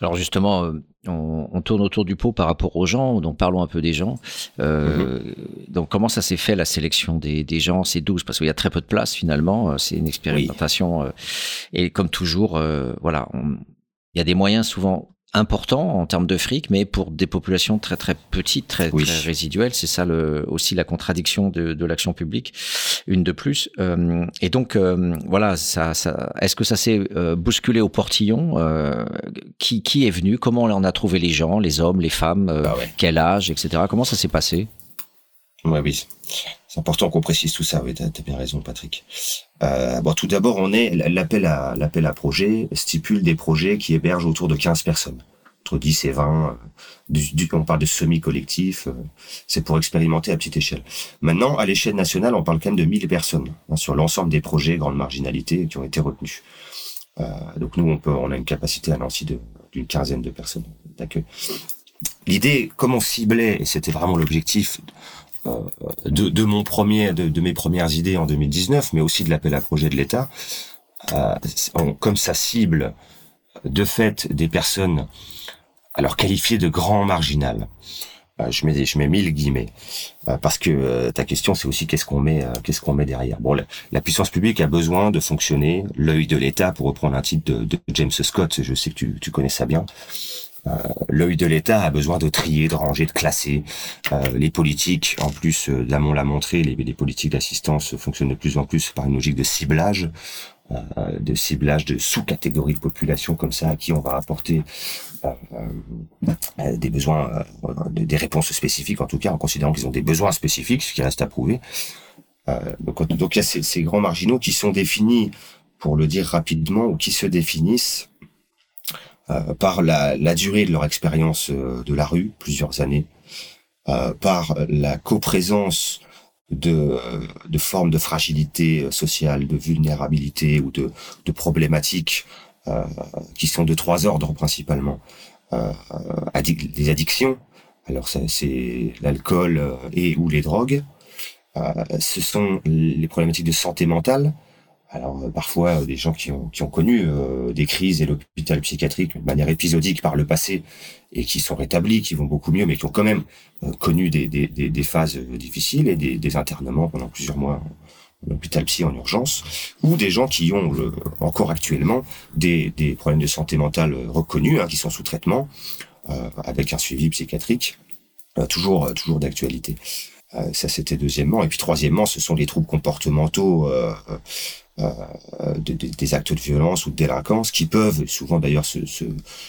Alors 0.00 0.14
justement, 0.14 0.62
euh, 0.62 0.84
on, 1.08 1.48
on, 1.52 1.60
tourne 1.60 1.82
autour 1.82 2.04
du 2.04 2.14
pot 2.14 2.32
par 2.32 2.46
rapport 2.46 2.76
aux 2.76 2.86
gens, 2.86 3.20
donc 3.20 3.36
parlons 3.36 3.62
un 3.62 3.66
peu 3.66 3.82
des 3.82 3.92
gens. 3.92 4.14
Euh, 4.60 5.18
mm-hmm. 5.18 5.72
Donc 5.72 5.88
comment 5.88 6.08
ça 6.08 6.22
s'est 6.22 6.36
fait 6.36 6.54
la 6.54 6.64
sélection 6.64 7.18
des, 7.18 7.42
des 7.42 7.58
gens 7.58 7.82
C'est 7.82 8.00
12 8.00 8.22
parce 8.22 8.38
qu'il 8.38 8.46
y 8.46 8.50
a 8.50 8.54
très 8.54 8.70
peu 8.70 8.80
de 8.80 8.86
place 8.86 9.12
finalement, 9.14 9.76
c'est 9.76 9.96
une 9.96 10.06
expérimentation. 10.06 11.02
Euh, 11.02 11.10
et 11.72 11.90
comme 11.90 12.10
toujours, 12.10 12.56
euh, 12.56 12.92
voilà, 13.00 13.28
il 13.34 14.18
y 14.18 14.20
a 14.20 14.24
des 14.24 14.34
moyens 14.34 14.68
souvent 14.68 15.08
important 15.34 16.00
en 16.00 16.06
termes 16.06 16.26
de 16.26 16.38
fric, 16.38 16.70
mais 16.70 16.84
pour 16.84 17.10
des 17.10 17.26
populations 17.26 17.78
très 17.78 17.96
très 17.96 18.14
petites, 18.30 18.66
très, 18.66 18.90
très 18.90 19.18
résiduelles. 19.20 19.74
C'est 19.74 19.86
ça 19.86 20.04
le, 20.04 20.44
aussi 20.48 20.74
la 20.74 20.84
contradiction 20.84 21.50
de, 21.50 21.74
de 21.74 21.84
l'action 21.84 22.12
publique, 22.14 22.54
une 23.06 23.24
de 23.24 23.32
plus. 23.32 23.68
Euh, 23.78 24.24
et 24.40 24.48
donc 24.48 24.74
euh, 24.74 25.16
voilà, 25.26 25.56
ça, 25.56 25.92
ça 25.94 26.32
est-ce 26.40 26.56
que 26.56 26.64
ça 26.64 26.76
s'est 26.76 27.00
euh, 27.14 27.36
bousculé 27.36 27.80
au 27.80 27.88
portillon 27.88 28.58
euh, 28.58 29.04
qui, 29.58 29.82
qui 29.82 30.06
est 30.06 30.10
venu? 30.10 30.38
Comment 30.38 30.62
on 30.62 30.84
a 30.84 30.92
trouvé 30.92 31.18
les 31.18 31.30
gens, 31.30 31.58
les 31.58 31.80
hommes, 31.80 32.00
les 32.00 32.08
femmes 32.10 32.48
euh, 32.48 32.64
ah 32.66 32.76
ouais. 32.76 32.88
Quel 32.96 33.18
âge, 33.18 33.50
etc. 33.50 33.82
Comment 33.88 34.04
ça 34.04 34.16
s'est 34.16 34.28
passé? 34.28 34.66
Ouais, 35.64 35.80
oui. 35.80 36.06
C'est 36.68 36.80
important 36.80 37.08
qu'on 37.08 37.22
précise 37.22 37.54
tout 37.54 37.64
ça. 37.64 37.82
Oui, 37.82 37.94
t'as 37.94 38.04
as 38.04 38.22
bien 38.22 38.36
raison, 38.36 38.60
Patrick. 38.60 39.04
Euh, 39.62 40.02
bon, 40.02 40.12
tout 40.12 40.26
d'abord, 40.26 40.58
on 40.58 40.74
est 40.74 40.90
l'appel 41.08 41.46
à 41.46 41.74
l'appel 41.74 42.04
à 42.04 42.12
projet 42.12 42.68
stipule 42.72 43.22
des 43.22 43.34
projets 43.34 43.78
qui 43.78 43.94
hébergent 43.94 44.26
autour 44.26 44.48
de 44.48 44.54
15 44.54 44.82
personnes, 44.82 45.24
entre 45.62 45.78
10 45.78 46.04
et 46.04 46.12
20. 46.12 46.58
Euh, 47.14 47.48
on 47.54 47.64
parle 47.64 47.78
de 47.78 47.86
semi-collectif. 47.86 48.86
Euh, 48.86 48.92
c'est 49.46 49.64
pour 49.64 49.78
expérimenter 49.78 50.30
à 50.30 50.36
petite 50.36 50.58
échelle. 50.58 50.84
Maintenant, 51.22 51.56
à 51.56 51.64
l'échelle 51.64 51.94
nationale, 51.94 52.34
on 52.34 52.42
parle 52.42 52.60
quand 52.60 52.68
même 52.68 52.76
de 52.76 52.84
1000 52.84 53.08
personnes 53.08 53.48
hein, 53.70 53.76
sur 53.76 53.94
l'ensemble 53.94 54.28
des 54.28 54.42
projets 54.42 54.76
grande 54.76 54.96
marginalité 54.96 55.66
qui 55.68 55.78
ont 55.78 55.84
été 55.84 56.00
retenus. 56.00 56.42
Donc 57.56 57.76
nous, 57.76 57.90
on 57.90 57.98
peut, 57.98 58.12
on 58.12 58.30
a 58.30 58.36
une 58.36 58.44
capacité 58.44 58.92
à 58.92 58.96
Nancy 58.96 59.26
d'une 59.72 59.86
quinzaine 59.88 60.22
de 60.22 60.30
personnes 60.30 60.62
d'accueil. 60.96 61.24
L'idée, 62.26 62.70
comme 62.76 62.94
on 62.94 63.00
ciblait, 63.00 63.56
et 63.60 63.64
c'était 63.64 63.90
vraiment 63.90 64.16
l'objectif, 64.16 64.80
de, 66.04 66.28
de, 66.28 66.44
mon 66.44 66.64
premier, 66.64 67.12
de, 67.12 67.40
mes 67.40 67.54
premières 67.54 67.92
idées 67.92 68.16
en 68.16 68.26
2019, 68.26 68.92
mais 68.92 69.00
aussi 69.00 69.24
de 69.24 69.30
l'appel 69.30 69.54
à 69.54 69.60
projet 69.60 69.88
de 69.88 69.96
l'État, 69.96 70.28
euh, 71.12 71.34
comme 72.00 72.16
ça 72.16 72.34
cible 72.34 72.94
de 73.64 73.84
fait 73.84 74.32
des 74.32 74.48
personnes 74.48 75.06
alors 75.94 76.16
qualifiées 76.16 76.58
de 76.58 76.68
grands 76.68 77.04
marginales, 77.04 77.66
Euh, 78.40 78.50
je 78.50 78.66
mets 78.66 78.84
je 78.84 78.98
mets 78.98 79.08
mille 79.08 79.32
guillemets 79.32 79.66
euh, 80.28 80.36
parce 80.38 80.58
que 80.58 80.70
euh, 80.70 81.10
ta 81.10 81.24
question 81.24 81.54
c'est 81.54 81.66
aussi 81.66 81.86
qu'est-ce 81.86 82.04
qu'on 82.04 82.20
met 82.20 82.46
qu'est-ce 82.62 82.80
qu'on 82.80 82.94
met 82.94 83.04
derrière. 83.04 83.40
Bon, 83.40 83.56
la, 83.92 84.00
puissance 84.00 84.30
publique 84.30 84.60
a 84.60 84.66
besoin 84.66 85.10
de 85.10 85.20
fonctionner, 85.20 85.84
l'œil 85.96 86.26
de 86.26 86.36
l'État 86.36 86.72
pour 86.72 86.86
reprendre 86.86 87.16
un 87.16 87.22
titre 87.22 87.52
de, 87.52 87.64
de, 87.64 87.78
James 87.92 88.10
Scott, 88.10 88.60
je 88.62 88.74
sais 88.74 88.90
que 88.90 88.94
tu, 88.94 89.18
tu 89.20 89.30
connais 89.30 89.48
ça 89.48 89.66
bien. 89.66 89.84
Euh, 90.68 90.76
l'œil 91.08 91.36
de 91.36 91.46
l'État 91.46 91.82
a 91.82 91.90
besoin 91.90 92.18
de 92.18 92.28
trier, 92.28 92.68
de 92.68 92.74
ranger, 92.74 93.06
de 93.06 93.12
classer. 93.12 93.64
Euh, 94.12 94.22
les 94.34 94.50
politiques, 94.50 95.16
en 95.20 95.30
plus, 95.30 95.68
euh, 95.68 95.84
Lamont 95.88 96.12
l'a 96.12 96.24
montré, 96.24 96.62
les, 96.62 96.94
politiques 96.94 97.32
d'assistance 97.32 97.96
fonctionnent 97.96 98.28
de 98.28 98.34
plus 98.34 98.58
en 98.58 98.64
plus 98.64 98.90
par 98.90 99.06
une 99.06 99.14
logique 99.14 99.36
de 99.36 99.42
ciblage, 99.42 100.10
de 101.20 101.34
ciblage 101.34 101.84
de 101.86 101.96
sous-catégories 101.96 102.74
de 102.74 102.80
population 102.80 103.36
comme 103.36 103.52
ça 103.52 103.70
à 103.70 103.76
qui 103.76 103.92
on 103.92 104.00
va 104.00 104.16
apporter 104.16 104.62
des 106.58 106.90
besoins, 106.90 107.44
des 107.90 108.16
réponses 108.16 108.52
spécifiques 108.52 109.00
en 109.00 109.06
tout 109.06 109.18
cas, 109.18 109.32
en 109.32 109.38
considérant 109.38 109.72
qu'ils 109.72 109.86
ont 109.86 109.90
des 109.90 110.02
besoins 110.02 110.32
spécifiques, 110.32 110.82
ce 110.82 110.92
qui 110.92 111.02
reste 111.02 111.22
à 111.22 111.26
prouver. 111.26 111.60
donc, 112.80 113.06
donc 113.06 113.36
il 113.36 113.38
y 113.38 113.40
a 113.40 113.44
ces, 113.44 113.82
grands 113.82 114.00
marginaux 114.00 114.38
qui 114.38 114.52
sont 114.52 114.70
définis, 114.70 115.30
pour 115.78 115.96
le 115.96 116.06
dire 116.06 116.26
rapidement, 116.26 116.84
ou 116.86 116.96
qui 116.96 117.12
se 117.12 117.26
définissent 117.26 118.07
par 119.58 119.82
la, 119.82 120.34
durée 120.34 120.64
de 120.64 120.72
leur 120.72 120.84
expérience 120.84 121.50
euh, 121.50 121.82
de 121.84 121.94
la 121.94 122.06
rue, 122.06 122.32
plusieurs 122.38 122.80
années, 122.80 123.06
euh, 123.88 124.14
par 124.14 124.54
la 124.68 124.96
coprésence 124.98 126.00
de, 126.50 126.98
formes 127.58 127.90
de 127.90 127.98
fragilité 127.98 128.90
sociale, 128.90 129.46
de 129.46 129.56
vulnérabilité 129.56 130.60
ou 130.60 130.70
de, 130.70 130.90
problématiques 131.32 132.24
euh, 132.66 132.84
qui 133.34 133.46
sont 133.46 133.64
de 133.64 133.74
trois 133.74 134.06
ordres 134.06 134.32
principalement. 134.32 135.00
Euh, 135.52 135.72
addic 136.34 136.76
les 136.76 136.90
addictions, 136.90 137.38
alors 137.86 138.08
c'est 138.08 138.92
l'alcool 139.00 139.78
et 139.92 140.16
ou 140.16 140.28
les 140.28 140.42
drogues. 140.42 140.84
Euh, 141.56 141.72
ce 141.98 142.20
sont 142.20 142.60
les 142.64 143.08
problématiques 143.08 143.46
de 143.46 143.52
santé 143.52 143.86
mentale, 143.86 144.34
alors 144.90 145.22
euh, 145.22 145.30
parfois 145.30 145.80
euh, 145.80 145.84
des 145.84 145.96
gens 145.96 146.12
qui 146.12 146.32
ont, 146.32 146.48
qui 146.48 146.62
ont 146.62 146.70
connu 146.70 147.02
euh, 147.04 147.52
des 147.52 147.66
crises 147.66 148.00
et 148.00 148.06
l'hôpital 148.06 148.60
psychiatrique 148.60 149.16
de 149.18 149.24
manière 149.24 149.48
épisodique 149.48 150.00
par 150.02 150.16
le 150.16 150.26
passé 150.26 150.62
et 151.12 151.24
qui 151.24 151.40
sont 151.40 151.54
rétablis, 151.54 152.02
qui 152.02 152.14
vont 152.14 152.24
beaucoup 152.24 152.52
mieux, 152.52 152.66
mais 152.66 152.76
qui 152.76 152.84
ont 152.84 152.90
quand 152.90 153.04
même 153.04 153.24
connu 153.78 154.10
des, 154.10 154.28
des, 154.28 154.46
des, 154.46 154.68
des, 154.68 154.82
phases 154.82 155.16
difficiles 155.16 155.88
et 155.88 155.96
des, 155.96 156.36
internements 156.36 156.88
pendant 156.88 157.08
plusieurs 157.08 157.38
mois 157.38 157.62
en 158.26 158.34
hôpital 158.34 158.64
psy 158.66 158.84
en 158.84 158.94
urgence, 158.94 159.72
ou 159.82 159.96
des 159.96 160.10
gens 160.10 160.26
qui 160.26 160.52
ont 160.52 160.70
encore 161.20 161.50
actuellement 161.50 162.02
des, 162.34 162.70
des 162.76 162.92
problèmes 162.92 163.20
de 163.20 163.26
santé 163.26 163.56
mentale 163.56 163.94
reconnus, 164.06 164.60
hein, 164.60 164.66
qui 164.66 164.76
sont 164.76 164.90
sous 164.90 165.02
traitement, 165.02 165.48
euh, 166.10 166.28
avec 166.44 166.74
un 166.74 166.78
suivi 166.78 167.08
psychiatrique, 167.08 167.78
toujours, 168.50 168.92
toujours 168.92 169.18
d'actualité. 169.18 169.76
ça, 170.52 170.68
c'était 170.68 170.98
deuxièmement. 170.98 171.42
Et 171.42 171.48
puis 171.48 171.58
troisièmement, 171.58 172.04
ce 172.04 172.20
sont 172.20 172.34
les 172.34 172.44
troubles 172.44 172.66
comportementaux 172.66 173.66
euh, 173.66 173.94
euh, 174.80 175.54
des 175.58 176.14
actes 176.14 176.32
de 176.32 176.40
violence 176.40 176.86
ou 176.86 176.90
de 176.90 176.96
délinquance 176.96 177.50
qui 177.50 177.66
peuvent, 177.66 178.06
souvent 178.06 178.38
d'ailleurs 178.38 178.64
se, 178.64 178.86
se, 178.86 179.04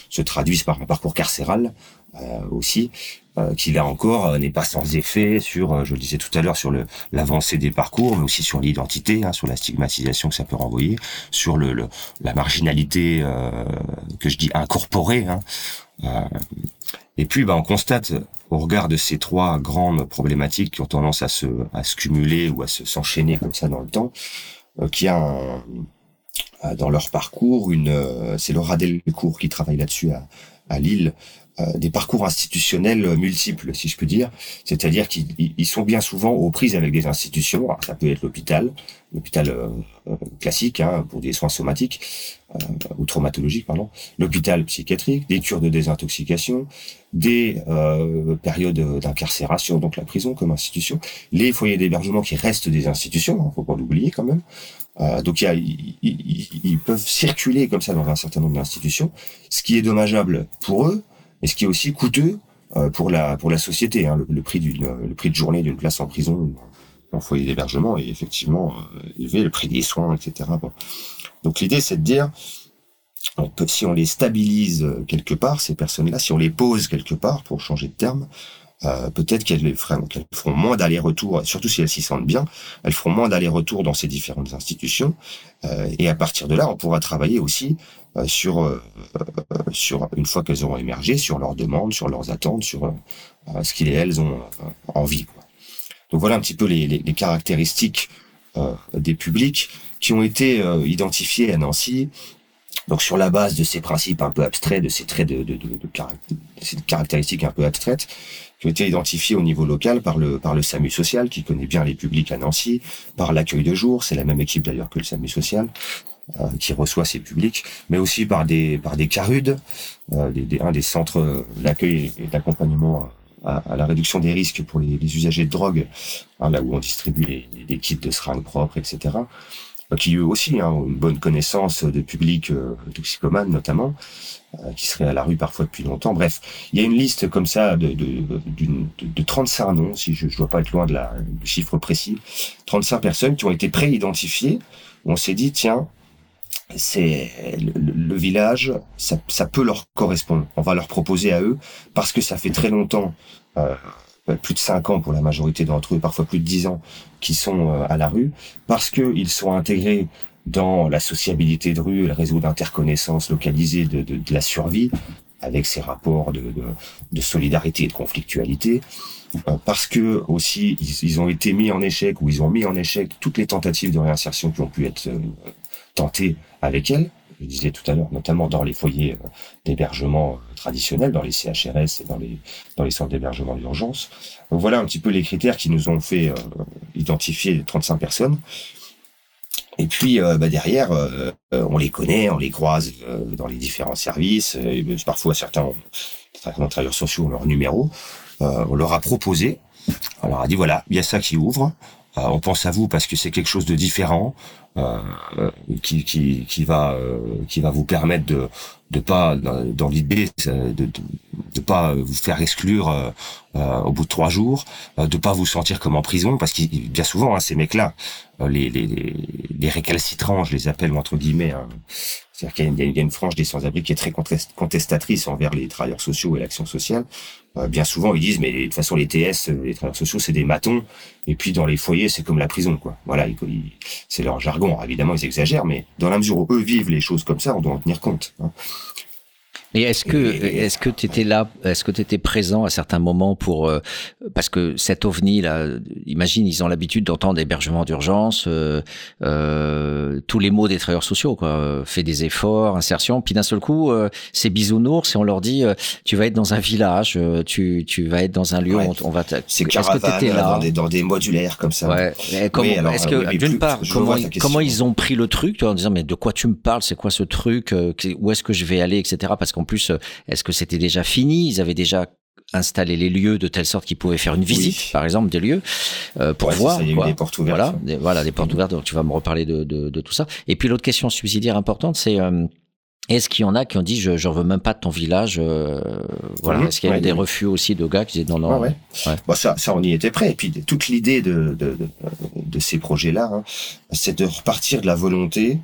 se 0.08 0.22
traduisent 0.22 0.64
par 0.64 0.80
un 0.80 0.86
parcours 0.86 1.14
carcéral 1.14 1.72
euh, 2.14 2.40
aussi, 2.50 2.90
euh, 3.38 3.54
qui 3.54 3.70
là 3.70 3.84
encore 3.84 4.26
euh, 4.26 4.38
n'est 4.38 4.50
pas 4.50 4.64
sans 4.64 4.96
effet 4.96 5.38
sur, 5.38 5.72
euh, 5.72 5.84
je 5.84 5.94
le 5.94 6.00
disais 6.00 6.18
tout 6.18 6.36
à 6.36 6.42
l'heure, 6.42 6.56
sur 6.56 6.72
l'avancée 7.12 7.58
des 7.58 7.70
parcours, 7.70 8.16
mais 8.16 8.24
aussi 8.24 8.42
sur 8.42 8.60
l'identité, 8.60 9.24
hein, 9.24 9.32
sur 9.32 9.46
la 9.46 9.54
stigmatisation 9.54 10.28
que 10.28 10.34
ça 10.34 10.42
peut 10.42 10.56
renvoyer, 10.56 10.96
sur 11.30 11.56
le, 11.56 11.72
le 11.72 11.88
la 12.22 12.34
marginalité 12.34 13.24
que 14.18 14.28
je 14.28 14.36
dis 14.36 14.50
incorporée. 14.52 15.26
Hein. 15.26 16.28
et 17.16 17.24
puis, 17.24 17.44
bah, 17.44 17.54
on 17.54 17.62
constate 17.62 18.12
au 18.50 18.58
regard 18.58 18.88
de 18.88 18.96
ces 18.96 19.18
trois 19.18 19.58
grandes 19.60 20.08
problématiques 20.08 20.74
qui 20.74 20.80
ont 20.80 20.86
tendance 20.86 21.22
à 21.22 21.28
se, 21.28 21.46
à 21.72 21.84
se 21.84 21.94
cumuler 21.94 22.48
ou 22.48 22.62
à 22.62 22.66
se 22.66 22.84
s'enchaîner 22.84 23.38
comme 23.38 23.54
ça 23.54 23.68
dans 23.68 23.80
le 23.80 23.88
temps, 23.88 24.12
qui 24.88 25.08
a 25.08 25.62
dans 26.76 26.90
leur 26.90 27.10
parcours 27.10 27.72
une, 27.72 27.88
euh, 27.88 28.38
c'est 28.38 28.52
Laura 28.52 28.76
Delcourt 28.76 29.38
qui 29.38 29.48
travaille 29.48 29.76
là-dessus 29.76 30.10
à, 30.12 30.78
Lille, 30.78 31.08
euh, 31.08 31.12
des 31.76 31.90
parcours 31.90 32.24
institutionnels 32.24 33.16
multiples, 33.16 33.74
si 33.74 33.88
je 33.88 33.96
peux 33.96 34.06
dire. 34.06 34.30
C'est-à-dire 34.64 35.08
qu'ils 35.08 35.66
sont 35.66 35.82
bien 35.82 36.00
souvent 36.00 36.30
aux 36.30 36.50
prises 36.50 36.76
avec 36.76 36.92
des 36.92 37.06
institutions. 37.06 37.68
ça 37.84 37.94
peut 37.94 38.10
être 38.10 38.22
l'hôpital, 38.22 38.72
l'hôpital 39.12 39.48
euh, 39.48 39.68
classique 40.40 40.80
hein, 40.80 41.06
pour 41.08 41.20
des 41.20 41.32
soins 41.32 41.48
somatiques 41.48 42.00
euh, 42.54 42.58
ou 42.98 43.06
traumatologiques, 43.06 43.66
pardon, 43.66 43.90
l'hôpital 44.18 44.64
psychiatrique, 44.64 45.28
des 45.28 45.40
cures 45.40 45.60
de 45.60 45.68
désintoxication, 45.68 46.66
des 47.12 47.60
périodes 48.42 49.00
d'incarcération, 49.00 49.78
donc 49.78 49.96
la 49.96 50.04
prison 50.04 50.34
comme 50.34 50.52
institution, 50.52 51.00
les 51.32 51.52
foyers 51.52 51.76
d'hébergement 51.76 52.22
qui 52.22 52.36
restent 52.36 52.68
des 52.68 52.86
institutions, 52.86 53.40
hein, 53.40 53.52
faut 53.54 53.64
pas 53.64 53.74
l'oublier 53.74 54.10
quand 54.12 54.22
même. 54.22 54.42
Euh, 55.00 55.22
donc 55.22 55.40
il 55.40 55.96
ils, 56.02 56.78
peuvent 56.78 56.98
circuler 56.98 57.68
comme 57.68 57.80
ça 57.80 57.94
dans 57.94 58.08
un 58.08 58.16
certain 58.16 58.40
nombre 58.40 58.56
d'institutions, 58.56 59.10
ce 59.48 59.62
qui 59.62 59.78
est 59.78 59.82
dommageable 59.82 60.46
pour 60.60 60.86
eux, 60.86 61.02
et 61.42 61.46
ce 61.46 61.54
qui 61.54 61.64
est 61.64 61.68
aussi 61.68 61.92
coûteux 61.92 62.38
euh, 62.76 62.90
pour 62.90 63.10
la 63.10 63.36
pour 63.36 63.50
la 63.50 63.58
société. 63.58 64.06
Hein. 64.06 64.24
Le, 64.28 64.42
prix 64.42 64.60
d'une 64.60 64.86
le 65.08 65.14
prix 65.14 65.30
de 65.30 65.34
journée 65.34 65.62
d'une 65.62 65.76
place 65.76 66.00
en 66.00 66.06
prison 66.06 66.34
ou 66.34 66.56
en 67.12 67.20
foyer 67.20 67.44
d'hébergement 67.44 67.96
est 67.98 68.08
effectivement 68.08 68.74
euh, 68.94 69.08
élevé, 69.18 69.42
le 69.42 69.50
prix 69.50 69.68
des 69.68 69.82
soins, 69.82 70.14
etc. 70.14 70.50
Donc 71.42 71.60
l'idée 71.60 71.80
c'est 71.80 71.96
de 71.96 72.02
dire 72.02 72.30
si 73.66 73.86
on 73.86 73.92
les 73.92 74.06
stabilise 74.06 74.86
quelque 75.06 75.34
part, 75.34 75.60
ces 75.60 75.74
personnes-là, 75.74 76.18
si 76.18 76.32
on 76.32 76.38
les 76.38 76.50
pose 76.50 76.88
quelque 76.88 77.14
part, 77.14 77.42
pour 77.42 77.60
changer 77.60 77.88
de 77.88 77.92
terme, 77.92 78.28
euh, 78.84 79.10
peut-être 79.10 79.44
qu'elles 79.44 79.76
feront 79.76 80.56
moins 80.56 80.76
d'aller-retour, 80.76 81.42
surtout 81.44 81.68
si 81.68 81.82
elles 81.82 81.88
s'y 81.88 82.00
sentent 82.00 82.26
bien, 82.26 82.46
elles 82.82 82.94
feront 82.94 83.10
moins 83.10 83.28
d'aller-retour 83.28 83.82
dans 83.82 83.92
ces 83.92 84.08
différentes 84.08 84.54
institutions. 84.54 85.14
Euh, 85.64 85.90
et 85.98 86.08
à 86.08 86.14
partir 86.14 86.48
de 86.48 86.54
là, 86.54 86.68
on 86.68 86.76
pourra 86.76 86.98
travailler 86.98 87.38
aussi 87.38 87.76
euh, 87.76 87.99
sur, 88.26 88.62
euh, 88.62 88.82
sur 89.72 90.08
une 90.16 90.26
fois 90.26 90.42
qu'elles 90.42 90.64
auront 90.64 90.76
émergé, 90.76 91.16
sur 91.16 91.38
leurs 91.38 91.54
demandes, 91.54 91.92
sur 91.92 92.08
leurs 92.08 92.30
attentes, 92.30 92.64
sur 92.64 92.92
ce 93.62 93.74
qu'ils 93.74 93.88
et 93.88 93.92
elles 93.92 94.20
ont 94.20 94.40
envie. 94.94 95.26
Donc 96.10 96.20
voilà 96.20 96.36
un 96.36 96.40
petit 96.40 96.54
peu 96.54 96.66
les, 96.66 96.86
les, 96.86 97.12
caractéristiques 97.12 98.08
des 98.92 99.14
publics 99.14 99.70
qui 100.00 100.12
ont 100.12 100.22
été 100.22 100.62
identifiés 100.84 101.52
à 101.52 101.56
Nancy. 101.56 102.08
Donc 102.88 103.02
sur 103.02 103.16
la 103.16 103.30
base 103.30 103.54
de 103.54 103.64
ces 103.64 103.80
principes 103.80 104.22
un 104.22 104.30
peu 104.30 104.42
abstraits, 104.42 104.82
de 104.82 104.88
ces 104.88 105.04
traits 105.04 105.28
de, 105.28 105.44
de, 105.44 105.54
de, 105.54 105.78
caractéristiques 106.86 107.44
un 107.44 107.52
peu 107.52 107.64
abstraites, 107.64 108.08
qui 108.60 108.66
ont 108.66 108.70
été 108.70 108.86
identifiés 108.86 109.36
au 109.36 109.42
niveau 109.42 109.64
local 109.64 110.02
par 110.02 110.18
le 110.18 110.38
par 110.38 110.54
le 110.54 110.62
SAMU 110.62 110.90
social, 110.90 111.28
qui 111.28 111.42
connaît 111.42 111.66
bien 111.66 111.84
les 111.84 111.94
publics 111.94 112.30
à 112.30 112.36
Nancy, 112.36 112.82
par 113.16 113.32
l'accueil 113.32 113.62
de 113.62 113.74
jour, 113.74 114.04
c'est 114.04 114.14
la 114.14 114.24
même 114.24 114.40
équipe 114.40 114.64
d'ailleurs 114.64 114.90
que 114.90 114.98
le 114.98 115.04
SAMU 115.04 115.28
social, 115.28 115.68
euh, 115.68 116.09
qui 116.58 116.72
reçoit 116.72 117.04
ces 117.04 117.20
publics, 117.20 117.64
mais 117.88 117.98
aussi 117.98 118.26
par 118.26 118.44
des 118.44 118.78
par 118.78 118.96
des 118.96 119.08
CARUD, 119.08 119.58
euh, 120.12 120.30
des, 120.30 120.60
un 120.60 120.72
des 120.72 120.82
centres 120.82 121.44
d'accueil 121.56 122.12
et 122.18 122.26
d'accompagnement 122.26 123.08
à, 123.44 123.58
à, 123.70 123.76
la 123.76 123.86
réduction 123.86 124.18
des 124.20 124.32
risques 124.32 124.62
pour 124.62 124.80
les, 124.80 124.98
les 124.98 125.16
usagers 125.16 125.46
de 125.46 125.50
drogue, 125.50 125.86
hein, 126.40 126.50
là 126.50 126.62
où 126.62 126.74
on 126.74 126.78
distribue 126.78 127.24
les, 127.24 127.48
les 127.68 127.78
kits 127.78 127.96
de 127.96 128.10
seringues 128.10 128.44
propres, 128.44 128.78
etc 128.78 129.10
qui 129.96 130.16
eux 130.16 130.24
aussi 130.24 130.60
ont 130.62 130.86
une 130.86 130.96
bonne 130.96 131.18
connaissance 131.18 131.84
de 131.84 132.00
public 132.00 132.50
euh, 132.50 132.76
toxicomane 132.94 133.50
notamment, 133.50 133.94
euh, 134.60 134.72
qui 134.76 134.86
serait 134.86 135.06
à 135.06 135.12
la 135.12 135.24
rue 135.24 135.36
parfois 135.36 135.64
depuis 135.64 135.82
longtemps. 135.82 136.14
Bref, 136.14 136.40
il 136.72 136.80
y 136.80 136.82
a 136.82 136.86
une 136.86 136.94
liste 136.94 137.28
comme 137.28 137.46
ça 137.46 137.76
de, 137.76 137.88
de, 137.88 138.20
de, 138.20 138.86
de 139.02 139.22
35 139.22 139.72
noms, 139.72 139.94
si 139.94 140.14
je 140.14 140.26
ne 140.26 140.30
dois 140.30 140.48
pas 140.48 140.60
être 140.60 140.70
loin 140.72 140.86
de 140.86 140.92
la, 140.92 141.12
du 141.20 141.46
chiffre 141.46 141.76
précis, 141.78 142.18
35 142.66 143.00
personnes 143.00 143.36
qui 143.36 143.44
ont 143.44 143.50
été 143.50 143.68
pré-identifiées, 143.68 144.60
on 145.04 145.16
s'est 145.16 145.34
dit, 145.34 145.52
tiens, 145.52 145.88
c'est 146.76 147.30
le, 147.58 148.14
village, 148.14 148.72
ça, 148.96 149.18
ça, 149.28 149.46
peut 149.46 149.62
leur 149.62 149.84
correspondre. 149.94 150.46
On 150.56 150.62
va 150.62 150.74
leur 150.74 150.88
proposer 150.88 151.32
à 151.32 151.40
eux, 151.40 151.58
parce 151.94 152.12
que 152.12 152.20
ça 152.20 152.36
fait 152.36 152.50
très 152.50 152.70
longtemps 152.70 153.14
euh, 153.56 153.74
plus 154.42 154.54
de 154.54 154.58
5 154.58 154.90
ans 154.90 155.00
pour 155.00 155.12
la 155.12 155.20
majorité 155.20 155.64
d'entre 155.64 155.94
eux, 155.94 155.98
parfois 155.98 156.24
plus 156.24 156.38
de 156.38 156.44
10 156.44 156.66
ans, 156.66 156.80
qui 157.20 157.34
sont 157.34 157.70
euh, 157.70 157.86
à 157.88 157.96
la 157.96 158.08
rue, 158.08 158.30
parce 158.66 158.90
qu'ils 158.90 159.28
sont 159.28 159.52
intégrés 159.52 160.06
dans 160.46 160.88
la 160.88 161.00
sociabilité 161.00 161.72
de 161.72 161.80
rue, 161.80 162.06
le 162.06 162.12
réseau 162.12 162.40
d'interconnaissance 162.40 163.30
localisé 163.30 163.84
de, 163.84 164.02
de, 164.02 164.16
de, 164.16 164.34
la 164.34 164.40
survie, 164.40 164.90
avec 165.42 165.66
ces 165.66 165.80
rapports 165.80 166.32
de, 166.32 166.52
de 167.12 167.20
solidarité 167.20 167.84
et 167.84 167.88
de 167.88 167.92
conflictualité, 167.92 168.80
euh, 169.48 169.56
parce 169.64 169.86
que 169.86 170.22
aussi 170.28 170.76
ils, 170.80 171.08
ils, 171.08 171.20
ont 171.20 171.28
été 171.28 171.52
mis 171.52 171.70
en 171.70 171.80
échec 171.82 172.20
ou 172.20 172.28
ils 172.28 172.42
ont 172.42 172.50
mis 172.50 172.64
en 172.64 172.74
échec 172.74 173.12
toutes 173.20 173.38
les 173.38 173.46
tentatives 173.46 173.92
de 173.92 173.98
réinsertion 173.98 174.50
qui 174.50 174.60
ont 174.60 174.66
pu 174.66 174.86
être 174.86 175.06
euh, 175.06 175.18
tentées 175.94 176.36
avec 176.62 176.90
elles, 176.90 177.10
je 177.40 177.46
disais 177.46 177.70
tout 177.70 177.88
à 177.90 177.94
l'heure, 177.94 178.08
notamment 178.12 178.48
dans 178.48 178.62
les 178.62 178.72
foyers 178.72 179.12
euh, 179.12 179.28
d'hébergement 179.64 180.34
euh, 180.34 180.54
traditionnels, 180.54 181.10
dans 181.10 181.22
les 181.22 181.32
CHRS 181.32 182.02
et 182.02 182.04
dans 182.04 182.18
les, 182.84 182.90
centres 182.90 183.10
d'hébergement 183.10 183.56
d'urgence. 183.56 184.10
Voilà 184.50 184.78
un 184.78 184.84
petit 184.84 184.98
peu 184.98 185.10
les 185.10 185.22
critères 185.22 185.56
qui 185.56 185.70
nous 185.70 185.88
ont 185.88 186.00
fait 186.00 186.28
euh, 186.28 186.34
identifier 186.94 187.62
35 187.64 187.96
personnes. 187.96 188.38
Et 189.78 189.86
puis 189.86 190.20
bah 190.20 190.50
derrière, 190.50 190.90
on 191.52 191.78
les 191.78 191.88
connaît, 191.88 192.28
on 192.28 192.36
les 192.36 192.50
croise 192.50 192.92
dans 193.32 193.46
les 193.46 193.56
différents 193.56 193.94
services. 193.94 194.58
Parfois, 195.06 195.32
certains 195.32 195.70
les 196.44 196.68
travailleurs 196.68 196.92
sociaux 196.92 197.24
ont 197.24 197.28
leur 197.30 197.46
numéro, 197.46 197.88
on 198.40 198.74
leur 198.74 198.92
a 198.92 199.00
proposé, 199.00 199.58
on 200.22 200.28
leur 200.28 200.40
a 200.40 200.48
dit 200.48 200.56
voilà, 200.56 200.84
il 200.90 200.96
y 200.96 200.98
a 200.98 201.02
ça 201.02 201.18
qui 201.18 201.38
ouvre, 201.38 201.72
euh, 202.18 202.22
on 202.22 202.40
pense 202.40 202.66
à 202.66 202.70
vous 202.70 202.88
parce 202.88 203.06
que 203.06 203.16
c'est 203.16 203.30
quelque 203.30 203.48
chose 203.48 203.66
de 203.66 203.74
différent, 203.74 204.34
euh, 204.76 205.00
qui, 205.82 206.04
qui, 206.04 206.44
qui 206.48 206.64
va 206.64 206.96
qui 207.48 207.60
va 207.60 207.70
vous 207.70 207.84
permettre 207.84 208.24
de 208.24 208.48
de 208.92 209.00
pas 209.00 209.36
dans 209.36 209.88
l'idée 209.88 210.28
de, 210.46 210.70
de, 210.72 210.88
de 211.54 211.60
pas 211.60 211.94
vous 211.94 212.14
faire 212.14 212.40
exclure 212.40 213.12
au 213.54 213.92
bout 213.92 214.04
de 214.04 214.08
trois 214.08 214.28
jours, 214.28 214.64
de 214.96 215.16
pas 215.16 215.32
vous 215.32 215.46
sentir 215.46 215.80
comme 215.80 215.96
en 215.96 216.02
prison 216.02 216.38
parce 216.38 216.52
qu'il 216.52 216.88
bien 216.88 217.02
souvent 217.02 217.34
hein, 217.34 217.40
ces 217.40 217.56
mecs-là, 217.56 217.94
les, 218.48 218.70
les, 218.70 218.86
les, 218.86 219.68
récalcitrants, 219.68 220.44
je 220.44 220.52
les 220.52 220.68
appelle 220.68 220.92
entre 220.96 221.16
guillemets, 221.16 221.50
hein, 221.50 221.68
c'est-à-dire 222.40 222.76
qu'il 222.76 222.96
y, 222.96 222.98
a 222.98 223.02
une 223.02 223.10
frange 223.10 223.34
des 223.34 223.44
sans-abri 223.44 223.82
qui 223.82 223.92
est 223.92 223.96
très 223.96 224.12
contestatrice 224.56 225.28
envers 225.28 225.50
les 225.50 225.68
travailleurs 225.68 226.00
sociaux 226.00 226.36
et 226.36 226.40
l'action 226.40 226.64
sociale. 226.64 227.04
Euh, 227.56 227.66
bien 227.66 227.84
souvent, 227.84 228.14
ils 228.14 228.20
disent, 228.20 228.38
mais 228.38 228.52
de 228.52 228.64
toute 228.64 228.74
façon, 228.74 228.94
les 228.94 229.08
TS, 229.08 229.48
euh, 229.48 229.64
les 229.64 229.74
travailleurs 229.74 229.96
sociaux, 229.96 230.18
c'est 230.18 230.32
des 230.32 230.44
matons. 230.44 230.84
Et 231.26 231.34
puis, 231.34 231.52
dans 231.52 231.66
les 231.66 231.76
foyers, 231.76 232.08
c'est 232.08 232.22
comme 232.22 232.38
la 232.38 232.46
prison, 232.46 232.76
quoi. 232.76 232.96
Voilà, 233.06 233.26
c'est 234.08 234.22
leur 234.22 234.38
jargon. 234.38 234.80
évidemment, 234.82 235.14
ils 235.14 235.24
exagèrent, 235.24 235.64
mais 235.64 235.84
dans 235.98 236.10
la 236.10 236.18
mesure 236.18 236.38
où 236.38 236.46
eux 236.50 236.60
vivent 236.60 236.90
les 236.90 237.00
choses 237.00 237.24
comme 237.24 237.40
ça, 237.40 237.56
on 237.56 237.60
doit 237.60 237.72
en 237.72 237.78
tenir 237.78 238.00
compte. 238.00 238.34
Hein. 238.40 238.52
Et 239.74 239.82
est-ce 239.82 240.04
que 240.04 240.16
est-ce 240.16 240.78
que 240.78 240.90
tu 240.90 241.06
étais 241.06 241.22
là, 241.22 241.48
est-ce 241.62 241.84
que 241.84 241.92
tu 241.92 242.00
étais 242.00 242.18
présent 242.18 242.64
à 242.64 242.70
certains 242.70 242.98
moments 242.98 243.36
pour 243.36 243.68
euh, 243.68 243.78
parce 244.34 244.48
que 244.48 244.76
cet 244.76 245.04
ovni 245.04 245.40
là, 245.42 245.66
imagine 246.06 246.44
ils 246.46 246.64
ont 246.64 246.68
l'habitude 246.68 247.04
d'entendre 247.04 247.38
hébergement 247.38 247.84
d'urgence, 247.84 248.46
euh, 248.48 248.82
euh, 249.22 250.20
tous 250.26 250.40
les 250.40 250.50
mots 250.50 250.66
des 250.66 250.78
travailleurs 250.78 251.04
sociaux 251.04 251.36
quoi, 251.36 251.82
fait 251.84 252.02
des 252.02 252.24
efforts, 252.24 252.76
insertion, 252.76 253.22
puis 253.22 253.32
d'un 253.32 253.44
seul 253.44 253.60
coup 253.60 253.92
euh, 253.92 254.08
c'est 254.32 254.50
bisounours 254.50 255.14
et 255.14 255.18
on 255.18 255.22
leur 255.22 255.40
dit 255.40 255.62
tu 256.04 256.16
vas 256.16 256.26
être 256.26 256.34
dans 256.34 256.52
un 256.52 256.58
village, 256.58 257.18
tu 257.46 257.84
tu 257.86 258.08
vas 258.08 258.24
être 258.24 258.32
dans 258.32 258.56
un 258.56 258.60
lieu, 258.60 258.76
on, 258.76 258.92
on, 259.04 259.10
va. 259.10 259.24
C'est 259.46 259.64
Est-ce 259.72 259.90
que 259.90 259.98
tu 259.98 260.16
étais 260.16 260.34
là 260.34 260.42
dans 260.42 260.58
des, 260.58 260.72
dans 260.72 260.88
des 260.88 261.04
modulaires 261.04 261.58
comme 261.58 261.72
ça 261.72 261.88
Ouais. 261.88 262.12
Est-ce 262.32 263.06
que 263.06 263.36
d'une 263.36 263.58
part 263.58 263.80
comment 263.92 264.16
comment 264.40 264.60
ils 264.60 264.82
ont 264.82 264.94
pris 264.94 265.14
le 265.14 265.28
truc, 265.28 265.58
tu 265.58 265.64
vois, 265.64 265.72
en 265.72 265.76
disant 265.76 265.90
mais 265.90 266.02
de 266.02 266.14
quoi 266.14 266.32
tu 266.32 266.48
me 266.48 266.54
parles, 266.54 266.82
c'est 266.82 266.96
quoi 266.96 267.12
ce 267.12 267.22
truc, 267.22 267.72
où 268.18 268.32
est-ce 268.32 268.42
que 268.42 268.52
je 268.52 268.64
vais 268.64 268.80
aller, 268.80 268.98
etc. 268.98 269.34
Parce 269.38 269.52
en 269.60 269.64
plus, 269.64 269.90
euh, 269.90 269.98
est-ce 270.28 270.42
que 270.42 270.52
c'était 270.52 270.78
déjà 270.78 271.04
fini? 271.04 271.48
Ils 271.48 271.60
avaient 271.60 271.74
déjà 271.74 272.06
installé 272.52 272.96
les 272.96 273.10
lieux 273.10 273.38
de 273.38 273.46
telle 273.46 273.66
sorte 273.66 273.84
qu'ils 273.84 273.96
pouvaient 273.96 274.18
faire 274.18 274.34
une 274.34 274.42
visite, 274.42 274.90
par 274.92 275.04
exemple, 275.04 275.28
des 275.28 275.38
lieux 275.38 275.62
euh, 276.18 276.34
pour 276.34 276.50
voir. 276.50 276.78
Ça, 276.78 276.82
il 276.82 276.88
y 276.88 277.00
a 277.00 277.04
eu 277.04 277.08
des 277.08 277.14
portes 277.14 277.38
ouvertes. 277.38 277.56
Voilà, 277.56 277.74
des, 277.82 277.96
voilà, 277.96 278.24
des 278.24 278.32
portes 278.32 278.52
ouvertes. 278.52 278.72
Donc 278.72 278.84
tu 278.84 278.94
vas 278.94 279.04
me 279.04 279.12
reparler 279.12 279.44
de, 279.44 279.62
de, 279.62 279.88
de 279.88 280.00
tout 280.00 280.12
ça. 280.12 280.26
Et 280.48 280.56
puis 280.56 280.68
l'autre 280.68 280.82
question 280.82 281.10
subsidiaire 281.10 281.56
importante, 281.56 281.96
c'est 281.96 282.18
euh, 282.18 282.46
est-ce 283.08 283.28
qu'il 283.28 283.42
y 283.42 283.46
en 283.46 283.54
a 283.54 283.64
qui 283.66 283.78
ont 283.78 283.82
dit 283.82 284.00
je 284.00 284.10
ne 284.10 284.34
veux 284.34 284.42
même 284.42 284.60
pas 284.60 284.74
de 284.74 284.80
ton 284.80 284.90
village 284.90 285.40
Voilà. 286.42 286.60
Mhm. 286.60 286.66
Est-ce 286.66 286.80
qu'il 286.80 286.90
y 286.90 286.92
a 286.92 286.98
eu 286.98 287.00
des 287.00 287.12
refus 287.12 287.46
aussi 287.46 287.74
de 287.76 287.86
gars 287.86 288.04
qui 288.04 288.18
disaient 288.18 288.32
non 288.32 288.40
non. 288.40 288.58
Ouais, 288.58 288.74
Bon, 289.26 289.34
ça, 289.34 289.54
ça, 289.56 289.74
on 289.74 289.82
y 289.82 289.92
était 289.92 290.10
prêt. 290.10 290.30
Et 290.30 290.34
puis 290.34 290.50
toute 290.50 290.88
l'idée 290.88 291.22
de, 291.22 291.56
ces 292.58 292.78
projets-là, 292.78 293.30
hein, 293.32 293.44
c'est 293.92 294.18
de 294.18 294.24
repartir 294.24 294.80
de 294.80 294.86
la 294.86 294.96
volonté 294.96 295.58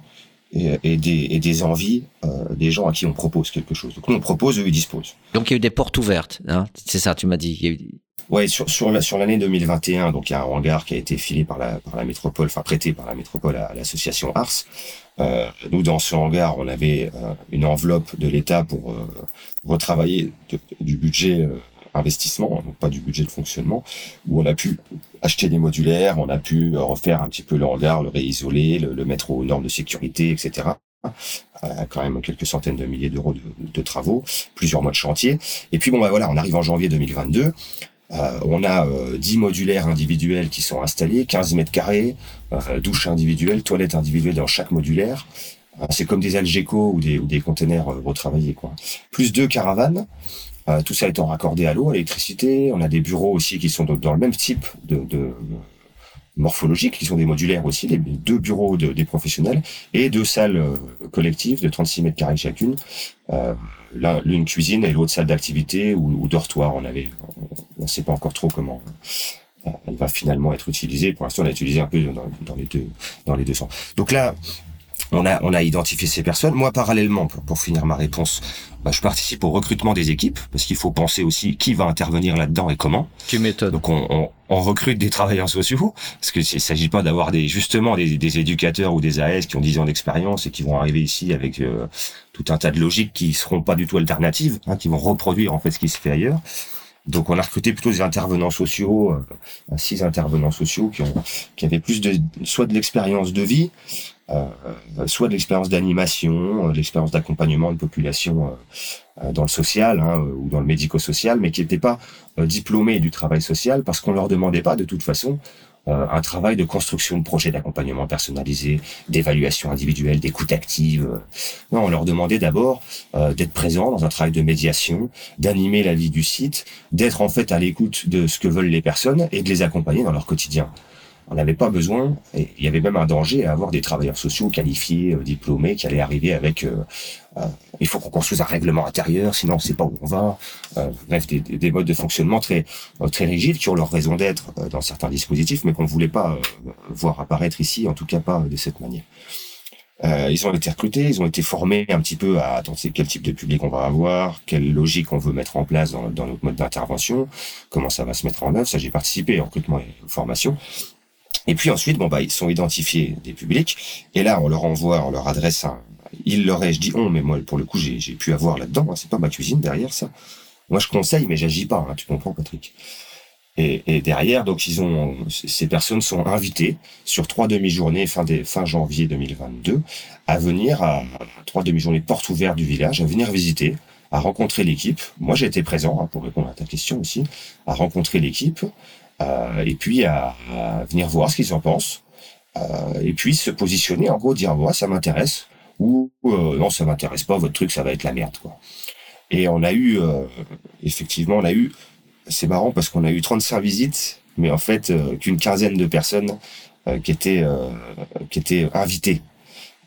et, 0.82 0.96
des, 0.96 1.28
et 1.30 1.38
des 1.38 1.62
envies 1.62 2.04
euh, 2.24 2.54
des 2.54 2.70
gens 2.70 2.86
à 2.86 2.92
qui 2.92 3.07
on 3.07 3.12
propose 3.12 3.50
quelque 3.50 3.74
chose. 3.74 3.94
Donc 3.94 4.09
nous 4.09 4.16
on 4.16 4.20
propose, 4.20 4.59
eux 4.59 4.66
ils 4.66 4.72
disposent. 4.72 5.14
Donc 5.34 5.50
il 5.50 5.52
y 5.52 5.54
a 5.54 5.57
eu 5.57 5.61
des 5.61 5.70
portes 5.70 5.96
ouvertes, 5.98 6.40
hein 6.48 6.66
c'est 6.74 6.98
ça, 6.98 7.14
tu 7.14 7.26
m'as 7.26 7.36
dit. 7.36 7.57
Il 7.61 7.66
y 7.66 7.68
a 7.68 7.72
eu... 7.72 7.78
Ouais, 8.28 8.48
sur 8.48 8.68
sur 8.68 8.90
la 8.90 9.00
sur 9.00 9.18
l'année 9.18 9.38
2021, 9.38 10.11
donc 10.11 10.30
il 10.30 10.32
y 10.32 10.36
a 10.36 10.42
un 10.42 10.44
hangar 10.44 10.84
qui 10.84 10.94
a 10.94 10.96
été 10.96 11.16
filé 11.16 11.44
par 11.44 11.59
la 11.59 11.78
par 11.78 11.94
la 11.94 12.04
métropole, 12.04 12.46
enfin 12.46 12.62
prêté 12.62 12.92
par 12.92 13.07
la 13.07 13.14
métropole 13.14 13.57
à, 13.57 13.72
l'association 13.74 14.32
Ars. 14.34 14.64
Euh, 15.20 15.46
nous 15.70 15.82
dans 15.82 16.00
ce 16.00 16.14
hangar, 16.16 16.59
on 16.59 16.66
avait 16.66 17.11
euh, 17.14 17.34
une 17.52 17.64
enveloppe 17.64 18.18
de 18.18 18.26
l'État 18.26 18.64
pour 18.64 18.90
euh, 18.90 19.09
retravailler 19.64 20.32
du 20.80 20.96
budget 20.96 21.42
euh, 21.42 21.61
investissement, 21.97 22.62
donc 22.64 22.76
pas 22.76 22.88
du 22.88 23.01
budget 23.01 23.24
de 23.24 23.30
fonctionnement, 23.30 23.84
où 24.28 24.40
on 24.40 24.47
a 24.47 24.55
pu 24.55 24.78
acheter 25.22 25.49
des 25.49 25.59
modulaires, 25.59 26.18
on 26.18 26.28
a 26.28 26.38
pu 26.38 26.76
refaire 26.76 27.22
un 27.22 27.28
petit 27.28 27.42
peu 27.42 27.57
le 27.57 27.66
hangar, 27.66 28.03
le 28.03 28.09
réisoler, 28.09 28.78
le, 28.78 29.05
mettre 29.05 29.30
aux 29.30 29.44
normes 29.44 29.64
de 29.64 29.68
sécurité, 29.68 30.30
etc. 30.30 30.68
Euh, 31.05 31.68
quand 31.88 32.03
même 32.03 32.20
quelques 32.20 32.47
centaines 32.47 32.76
de 32.76 32.84
milliers 32.84 33.11
d'euros 33.11 33.34
de, 33.59 33.82
travaux, 33.82 34.24
plusieurs 34.55 34.82
mois 34.82 34.90
de 34.90 34.97
chantier. 34.97 35.38
Et 35.72 35.78
puis 35.78 35.90
bon 35.90 36.01
bah 36.01 36.11
voilà, 36.11 36.28
on 36.30 36.36
arrive 36.36 36.57
en 36.57 36.62
janvier 36.62 36.88
2022. 36.88 37.53
Euh, 38.12 38.38
on 38.44 38.62
a 38.62 38.86
euh, 38.86 39.18
10 39.18 39.38
modulaires 39.38 39.88
individuels 39.88 40.49
qui 40.49 40.62
sont 40.62 40.82
installés, 40.82 41.26
15 41.26 41.55
mètres 41.55 41.72
carrés, 41.72 42.16
euh, 42.53 42.80
douche 42.80 43.07
individuelle, 43.07 43.62
toilette 43.62 43.94
individuelle 43.94 44.36
dans 44.36 44.47
chaque 44.47 44.70
modulaire. 44.70 45.26
Euh, 45.80 45.86
c'est 45.90 46.05
comme 46.05 46.20
des 46.20 46.36
Algeco 46.36 46.92
ou 46.94 47.01
des, 47.01 47.18
ou 47.18 47.28
containers 47.40 47.86
retravaillés. 47.86 48.55
Quoi. 48.55 48.72
Plus 49.11 49.32
deux 49.32 49.47
caravanes, 49.47 50.07
euh, 50.68 50.82
tout 50.82 50.94
ça 50.94 51.08
étant 51.08 51.26
raccordé 51.26 51.66
à 51.66 51.74
l'eau, 51.74 51.90
à 51.90 51.92
l'électricité. 51.92 52.72
On 52.72 52.80
a 52.80 52.88
des 52.88 53.00
bureaux 53.00 53.32
aussi 53.32 53.58
qui 53.58 53.70
sont 53.70 53.84
dans 53.84 54.12
le 54.12 54.18
même 54.18 54.34
type 54.34 54.66
de, 54.84 54.96
de 54.96 55.32
morphologique, 56.36 56.98
qui 56.98 57.06
sont 57.06 57.16
des 57.16 57.24
modulaires 57.24 57.64
aussi, 57.64 57.86
les 57.86 57.98
deux 57.98 58.38
bureaux 58.38 58.76
de, 58.76 58.92
des 58.92 59.04
professionnels 59.04 59.62
et 59.94 60.10
deux 60.10 60.24
salles 60.24 60.56
euh, 60.56 60.76
collectives 61.10 61.62
de 61.62 61.68
36 61.68 62.02
mètres 62.02 62.16
carrés 62.16 62.36
chacune. 62.36 62.76
Euh, 63.30 63.54
L'une 64.24 64.44
cuisine 64.44 64.84
et 64.84 64.92
l'autre 64.92 65.10
salle 65.12 65.26
d'activité 65.26 65.94
ou, 65.94 66.28
dortoir. 66.28 66.74
On 66.74 66.84
avait, 66.84 67.08
on 67.78 67.84
ne 67.84 67.86
sait 67.86 68.02
pas 68.02 68.12
encore 68.12 68.34
trop 68.34 68.48
comment 68.48 68.82
elle 69.86 69.94
va 69.94 70.08
finalement 70.08 70.52
être 70.52 70.68
utilisée. 70.68 71.14
Pour 71.14 71.24
l'instant, 71.24 71.42
on 71.42 71.44
l'a 71.46 71.52
utilisée 71.52 71.80
un 71.80 71.86
peu 71.86 72.02
dans, 72.02 72.30
dans, 72.42 72.56
les 72.56 72.64
deux 72.64 72.86
dans 73.24 73.36
les 73.36 73.44
deux 73.44 73.54
sens. 73.54 73.72
Donc 73.96 74.12
là, 74.12 74.34
on 75.12 75.24
a, 75.26 75.42
on 75.42 75.55
a 75.55 75.62
identifié 75.62 76.09
ces 76.09 76.22
personnes. 76.22 76.55
Moi, 76.55 76.72
parallèlement, 76.72 77.26
pour, 77.26 77.42
pour 77.42 77.61
finir 77.61 77.86
ma 77.86 77.94
réponse, 77.94 78.40
bah, 78.84 78.90
je 78.92 79.01
participe 79.01 79.44
au 79.44 79.51
recrutement 79.51 79.94
des 79.94 80.11
équipes 80.11 80.38
parce 80.53 80.64
qu'il 80.64 80.76
faut 80.76 80.90
penser 80.90 81.22
aussi 81.22 81.57
qui 81.57 81.74
va 81.74 81.84
intervenir 81.84 82.36
là-dedans 82.36 82.70
et 82.70 82.76
comment. 82.76 83.09
Tu 83.26 83.38
m'étonnes. 83.38 83.70
Donc, 83.70 83.88
on, 83.88 84.07
on, 84.11 84.30
on, 84.49 84.61
recrute 84.61 84.99
des 84.99 85.11
travailleurs 85.11 85.49
sociaux 85.49 85.94
parce 86.20 86.30
que 86.30 86.40
il 86.40 86.61
s'agit 86.61 86.88
pas 86.88 87.03
d'avoir 87.03 87.30
des 87.30 87.49
justement 87.49 87.97
des, 87.97 88.18
des, 88.18 88.38
éducateurs 88.38 88.94
ou 88.94 89.01
des 89.01 89.20
AS 89.20 89.47
qui 89.47 89.57
ont 89.57 89.61
10 89.61 89.78
ans 89.78 89.84
d'expérience 89.84 90.47
et 90.47 90.51
qui 90.51 90.62
vont 90.62 90.78
arriver 90.78 91.03
ici 91.03 91.32
avec 91.32 91.61
euh, 91.61 91.86
tout 92.32 92.44
un 92.49 92.59
tas 92.59 92.70
de 92.70 92.78
logiques 92.78 93.12
qui 93.12 93.32
seront 93.32 93.62
pas 93.62 93.74
du 93.74 93.86
tout 93.86 93.97
alternatives, 93.97 94.59
hein, 94.66 94.76
qui 94.76 94.88
vont 94.88 94.99
reproduire 94.99 95.53
en 95.55 95.59
fait 95.59 95.70
ce 95.70 95.78
qui 95.78 95.88
se 95.88 95.99
fait 95.99 96.11
ailleurs. 96.11 96.40
Donc 97.07 97.30
on 97.30 97.38
a 97.38 97.42
recruté 97.42 97.72
plutôt 97.72 97.90
des 97.90 98.00
intervenants 98.00 98.50
sociaux, 98.50 99.12
euh, 99.12 99.76
six 99.76 100.02
intervenants 100.02 100.50
sociaux 100.50 100.90
qui 101.57 101.64
avaient 101.64 101.80
plus 101.80 102.00
de 102.00 102.16
soit 102.44 102.66
de 102.66 102.74
l'expérience 102.74 103.32
de 103.32 103.42
vie, 103.42 103.70
euh, 104.28 104.44
soit 105.07 105.28
de 105.28 105.34
l'expérience 105.34 105.68
d'animation, 105.68 106.66
euh, 106.66 106.72
de 106.72 106.76
l'expérience 106.76 107.12
d'accompagnement 107.12 107.70
de 107.70 107.78
population 107.78 108.57
euh, 109.22 109.30
dans 109.32 109.42
le 109.42 109.48
social 109.48 110.00
hein, 110.00 110.18
ou 110.18 110.48
dans 110.48 110.59
le 110.59 110.66
médico-social, 110.66 111.38
mais 111.38 111.52
qui 111.52 111.61
n'étaient 111.61 111.78
pas 111.78 112.00
diplômés 112.36 112.98
du 112.98 113.12
travail 113.12 113.40
social 113.40 113.84
parce 113.84 114.00
qu'on 114.00 114.12
leur 114.12 114.26
demandait 114.26 114.62
pas 114.62 114.74
de 114.74 114.84
toute 114.84 115.02
façon 115.02 115.38
un 115.87 116.20
travail 116.20 116.57
de 116.57 116.64
construction 116.64 117.18
de 117.18 117.22
projets 117.22 117.51
d'accompagnement 117.51 118.07
personnalisé, 118.07 118.80
d'évaluation 119.09 119.70
individuelle, 119.70 120.20
d'écoute 120.20 120.53
active. 120.53 121.09
Non, 121.70 121.84
on 121.84 121.89
leur 121.89 122.05
demandait 122.05 122.39
d'abord 122.39 122.82
d'être 123.14 123.53
présent 123.53 123.91
dans 123.91 124.05
un 124.05 124.09
travail 124.09 124.32
de 124.32 124.43
médiation, 124.43 125.11
d'animer 125.39 125.82
la 125.82 125.95
vie 125.95 126.11
du 126.11 126.22
site, 126.22 126.64
d'être 126.93 127.20
en 127.20 127.28
fait 127.28 127.53
à 127.53 127.59
l'écoute 127.59 128.09
de 128.09 128.26
ce 128.26 128.39
que 128.39 128.49
veulent 128.49 128.66
les 128.66 128.82
personnes 128.82 129.28
et 129.32 129.43
de 129.43 129.49
les 129.49 129.62
accompagner 129.62 130.03
dans 130.03 130.12
leur 130.12 130.26
quotidien 130.26 130.70
on 131.28 131.34
n'avait 131.34 131.55
pas 131.55 131.70
besoin, 131.70 132.16
et 132.34 132.49
il 132.59 132.64
y 132.64 132.68
avait 132.68 132.80
même 132.80 132.97
un 132.97 133.07
danger 133.07 133.47
à 133.47 133.53
avoir 133.53 133.70
des 133.70 133.80
travailleurs 133.80 134.16
sociaux 134.16 134.49
qualifiés, 134.49 135.14
euh, 135.14 135.22
diplômés, 135.22 135.74
qui 135.74 135.87
allaient 135.87 136.01
arriver 136.01 136.32
avec 136.32 136.62
euh, 136.62 136.76
euh, 136.76 137.26
il 137.80 137.87
faut 137.87 137.99
qu'on 137.99 138.11
construise 138.11 138.41
un 138.41 138.45
règlement 138.45 138.87
intérieur, 138.87 139.34
sinon 139.34 139.55
on 139.55 139.57
ne 139.57 139.62
sait 139.62 139.74
pas 139.74 139.84
où 139.84 139.99
on 140.01 140.07
va. 140.07 140.39
bref, 141.09 141.26
des, 141.26 141.41
des, 141.41 141.70
modes 141.70 141.87
de 141.87 141.95
fonctionnement 141.95 142.41
très 142.41 142.64
très 143.12 143.26
rigides 143.26 143.59
qui 143.59 143.68
ont 143.68 143.74
leur 143.74 143.91
raison 143.91 144.16
d'être 144.16 144.53
dans 144.70 144.80
certains 144.80 145.11
dispositifs, 145.11 145.64
mais 145.64 145.72
qu'on 145.72 145.82
ne 145.84 145.89
voulait 145.89 146.09
pas 146.09 146.39
voir 146.89 147.20
apparaître 147.20 147.61
ici, 147.61 147.87
en 147.89 147.95
tout 147.95 148.07
cas 148.07 148.20
pas 148.20 148.41
de 148.41 148.57
cette 148.57 148.80
manière. 148.80 149.05
Euh, 150.05 150.28
ils 150.30 150.47
ont 150.47 150.53
été 150.53 150.68
recrutés, 150.68 151.09
ils 151.09 151.22
ont 151.22 151.26
été 151.26 151.41
formés 151.41 151.87
un 151.89 152.01
petit 152.01 152.16
peu 152.16 152.39
à 152.39 152.57
attendre 152.57 152.78
quel 152.93 153.07
type 153.07 153.22
de 153.22 153.32
public 153.32 153.62
on 153.64 153.68
va 153.68 153.84
avoir, 153.84 154.43
quelle 154.45 154.72
logique 154.74 155.12
on 155.12 155.18
veut 155.18 155.32
mettre 155.32 155.57
en 155.57 155.64
place 155.64 155.93
dans, 155.93 156.11
notre 156.11 156.45
mode 156.45 156.57
d'intervention, 156.57 157.28
comment 157.70 157.89
ça 157.89 158.05
va 158.05 158.12
se 158.12 158.26
mettre 158.26 158.43
en 158.43 158.55
œuvre. 158.55 158.68
Ça, 158.68 158.76
j'ai 158.76 158.91
participé 158.91 159.41
en 159.41 159.47
recrutement 159.47 159.78
et 159.78 159.95
formation. 160.07 160.59
Et 161.47 161.55
puis 161.55 161.70
ensuite, 161.70 161.97
bon 161.97 162.09
bah 162.09 162.20
ils 162.20 162.30
sont 162.30 162.51
identifiés 162.51 163.16
des 163.22 163.32
publics, 163.32 164.07
et 164.14 164.22
là 164.22 164.41
on 164.43 164.49
leur 164.49 164.64
envoie, 164.64 165.07
on 165.07 165.11
leur 165.12 165.28
adresse 165.28 165.64
un. 165.64 165.80
Il 166.24 166.46
leur 166.46 166.62
est, 166.64 166.72
je 166.72 166.80
dis 166.80 166.92
on, 166.94 167.10
mais 167.10 167.22
moi 167.22 167.38
pour 167.46 167.58
le 167.58 167.64
coup 167.64 167.78
j'ai 167.78 168.14
pu 168.14 168.32
avoir 168.32 168.58
là-dedans. 168.58 168.86
Hein, 168.90 168.96
c'est 168.96 169.10
pas 169.10 169.18
ma 169.18 169.28
cuisine 169.28 169.60
derrière 169.60 169.92
ça. 169.92 170.10
Moi 170.68 170.80
je 170.80 170.88
conseille, 170.88 171.26
mais 171.26 171.36
j'agis 171.36 171.66
pas. 171.66 171.86
Hein, 171.88 171.94
tu 171.96 172.06
comprends, 172.06 172.32
Patrick 172.32 172.74
et, 173.58 174.02
derrière, 174.02 174.44
donc 174.44 174.66
ils 174.66 174.82
ont 174.82 175.16
ces 175.28 175.66
personnes 175.66 176.02
sont 176.02 176.26
invitées 176.26 176.76
sur 177.04 177.26
trois 177.26 177.48
demi-journées 177.48 178.06
fin 178.06 178.64
janvier 178.64 179.06
2022 179.06 179.80
à 180.26 180.38
venir 180.38 180.82
à 180.82 181.04
trois 181.46 181.62
demi-journées 181.62 182.00
de 182.00 182.04
porte 182.04 182.28
ouverte 182.28 182.56
du 182.56 182.64
village, 182.64 183.00
à 183.00 183.06
venir 183.06 183.30
visiter, 183.30 183.76
à 184.10 184.20
rencontrer 184.20 184.62
l'équipe. 184.62 185.00
Moi 185.20 185.36
j'ai 185.36 185.46
été 185.46 185.62
présent 185.62 185.98
hein, 186.00 186.08
pour 186.12 186.24
répondre 186.24 186.48
à 186.48 186.54
ta 186.54 186.64
question 186.64 187.00
aussi, 187.00 187.24
à 187.66 187.72
rencontrer 187.72 188.20
l'équipe, 188.20 188.62
euh, 189.22 189.64
et 189.64 189.74
puis 189.74 190.04
à, 190.04 190.36
venir 190.90 191.08
voir 191.08 191.30
ce 191.30 191.36
qu'ils 191.36 191.54
en 191.54 191.60
pensent, 191.60 192.02
euh, 192.58 192.60
et 193.02 193.14
puis 193.14 193.34
se 193.34 193.50
positionner 193.50 194.10
en 194.10 194.18
gros, 194.18 194.34
dire 194.34 194.54
ça 194.74 194.86
m'intéresse 194.86 195.46
ou 195.79 196.11
euh, 196.24 196.57
non 196.59 196.70
ça 196.70 196.85
m'intéresse 196.85 197.24
pas, 197.24 197.39
votre 197.39 197.55
truc 197.55 197.70
ça 197.70 197.83
va 197.83 197.93
être 197.93 198.03
la 198.05 198.12
merde 198.12 198.37
quoi. 198.43 198.59
Et 199.31 199.49
on 199.49 199.62
a 199.62 199.72
eu, 199.72 199.99
euh, 199.99 200.24
effectivement, 200.83 201.37
on 201.37 201.45
a 201.45 201.53
eu, 201.53 201.72
c'est 202.29 202.47
marrant 202.47 202.70
parce 202.70 202.89
qu'on 202.89 203.05
a 203.05 203.11
eu 203.11 203.20
35 203.20 203.61
visites, 203.61 204.20
mais 204.39 204.51
en 204.51 204.59
fait, 204.59 204.91
euh, 204.91 205.16
qu'une 205.16 205.39
quinzaine 205.39 205.77
de 205.77 205.87
personnes 205.87 206.39
euh, 206.87 206.99
qui 207.01 207.11
étaient 207.11 207.45
qui 208.31 208.39
étaient 208.39 208.68
invitées. 208.74 209.22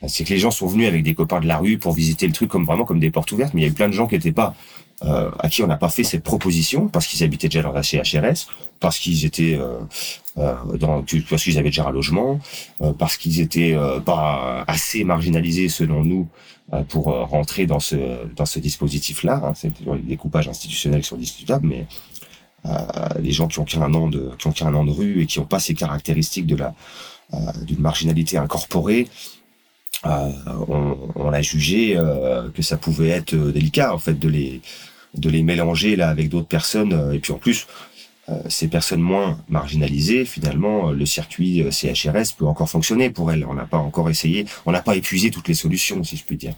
C'est 0.08 0.24
que 0.24 0.30
les 0.30 0.40
gens 0.40 0.52
sont 0.52 0.68
venus 0.68 0.88
avec 0.88 1.04
des 1.04 1.14
copains 1.14 1.42
de 1.42 1.48
la 1.48 1.58
rue 1.58 1.78
pour 1.78 1.92
visiter 1.92 2.26
le 2.26 2.32
truc 2.32 2.50
comme 2.50 2.66
vraiment 2.66 2.86
comme 2.86 3.02
des 3.02 3.12
portes 3.12 3.32
ouvertes, 3.34 3.54
mais 3.54 3.62
il 3.62 3.64
y 3.66 3.68
a 3.68 3.70
eu 3.70 3.74
plein 3.74 3.90
de 3.90 3.94
gens 3.94 4.08
qui 4.08 4.16
étaient 4.16 4.32
pas 4.32 4.56
euh, 5.06 5.32
à 5.40 5.48
qui 5.48 5.64
on 5.64 5.68
n'a 5.68 5.78
pas 5.78 5.88
fait 5.88 6.04
cette 6.04 6.24
proposition 6.24 6.90
parce 6.90 7.08
qu'ils 7.08 7.24
habitaient 7.24 7.48
déjà 7.48 7.64
dans 7.64 7.72
la 7.72 7.84
CHRS, 7.84 8.48
parce 8.82 9.00
qu'ils 9.00 9.24
étaient 9.24 9.56
euh, 9.58 9.80
dans, 10.78 11.04
parce 11.30 11.44
qu'ils 11.44 11.58
avaient 11.58 11.70
déjà 11.70 11.88
un 11.88 11.92
logement, 11.92 12.40
euh, 12.82 12.94
parce 12.94 13.18
qu'ils 13.18 13.40
étaient 13.40 13.74
euh, 13.74 14.00
pas 14.00 14.64
assez 14.68 15.04
marginalisés 15.04 15.70
selon 15.70 16.04
nous 16.04 16.28
euh, 16.74 16.84
pour 16.84 17.10
euh, 17.10 17.24
rentrer 17.24 17.66
dans 17.66 17.80
ce 17.80 17.96
dans 18.36 18.46
ce 18.46 18.60
dispositif-là. 18.60 19.42
Hein. 19.44 19.54
C'est 19.56 19.74
des 19.82 20.00
découpages 20.02 20.48
institutionnels 20.48 21.02
qui 21.02 21.08
sont 21.08 21.18
discutables, 21.18 21.68
mais 21.68 21.88
euh, 22.66 22.70
les 23.20 23.32
gens 23.32 23.48
qui 23.48 23.60
ont 23.60 23.66
qu'un 23.66 23.94
an 23.94 24.08
de 24.08 24.32
qui 24.38 24.48
ont 24.48 24.52
qu'un 24.52 24.74
an 24.74 24.86
de 24.86 24.92
rue 24.92 25.22
et 25.22 25.26
qui 25.26 25.40
n'ont 25.40 25.46
pas 25.46 25.60
ces 25.60 25.74
caractéristiques 25.74 26.46
de 26.46 26.56
la 26.56 26.76
euh, 27.34 27.38
d'une 27.66 27.80
marginalité 27.80 28.38
incorporée. 28.38 29.08
Euh, 30.06 30.32
on, 31.16 31.34
a 31.34 31.42
jugé 31.42 31.98
euh, 31.98 32.50
que 32.52 32.62
ça 32.62 32.78
pouvait 32.78 33.10
être 33.10 33.34
euh, 33.34 33.52
délicat 33.52 33.94
en 33.94 34.00
fait 34.00 34.18
de 34.18 34.30
les 34.30 34.62
de 35.16 35.30
les 35.30 35.44
mélanger 35.44 35.96
là 35.96 36.10
avec 36.10 36.30
d'autres 36.30 36.48
personnes 36.48 36.94
euh, 36.94 37.12
et 37.12 37.20
puis 37.20 37.34
en 37.34 37.38
plus 37.38 37.68
euh, 37.68 37.89
ces 38.48 38.68
personnes 38.68 39.02
moins 39.02 39.40
marginalisées 39.50 40.26
finalement 40.26 40.90
euh, 40.90 40.94
le 40.94 41.06
circuit 41.06 41.62
euh, 41.62 41.72
CHRS 41.72 42.36
peut 42.38 42.46
encore 42.46 42.70
fonctionner 42.70 43.10
pour 43.10 43.32
elles. 43.32 43.46
On 43.46 43.54
n'a 43.54 43.66
pas 43.66 43.78
encore 43.78 44.10
essayé 44.10 44.46
on 44.66 44.72
n'a 44.72 44.82
pas 44.82 44.96
épuisé 44.96 45.32
toutes 45.32 45.48
les 45.48 45.54
solutions 45.54 46.04
si 46.04 46.18
je 46.18 46.24
puis 46.24 46.38
dire. 46.38 46.54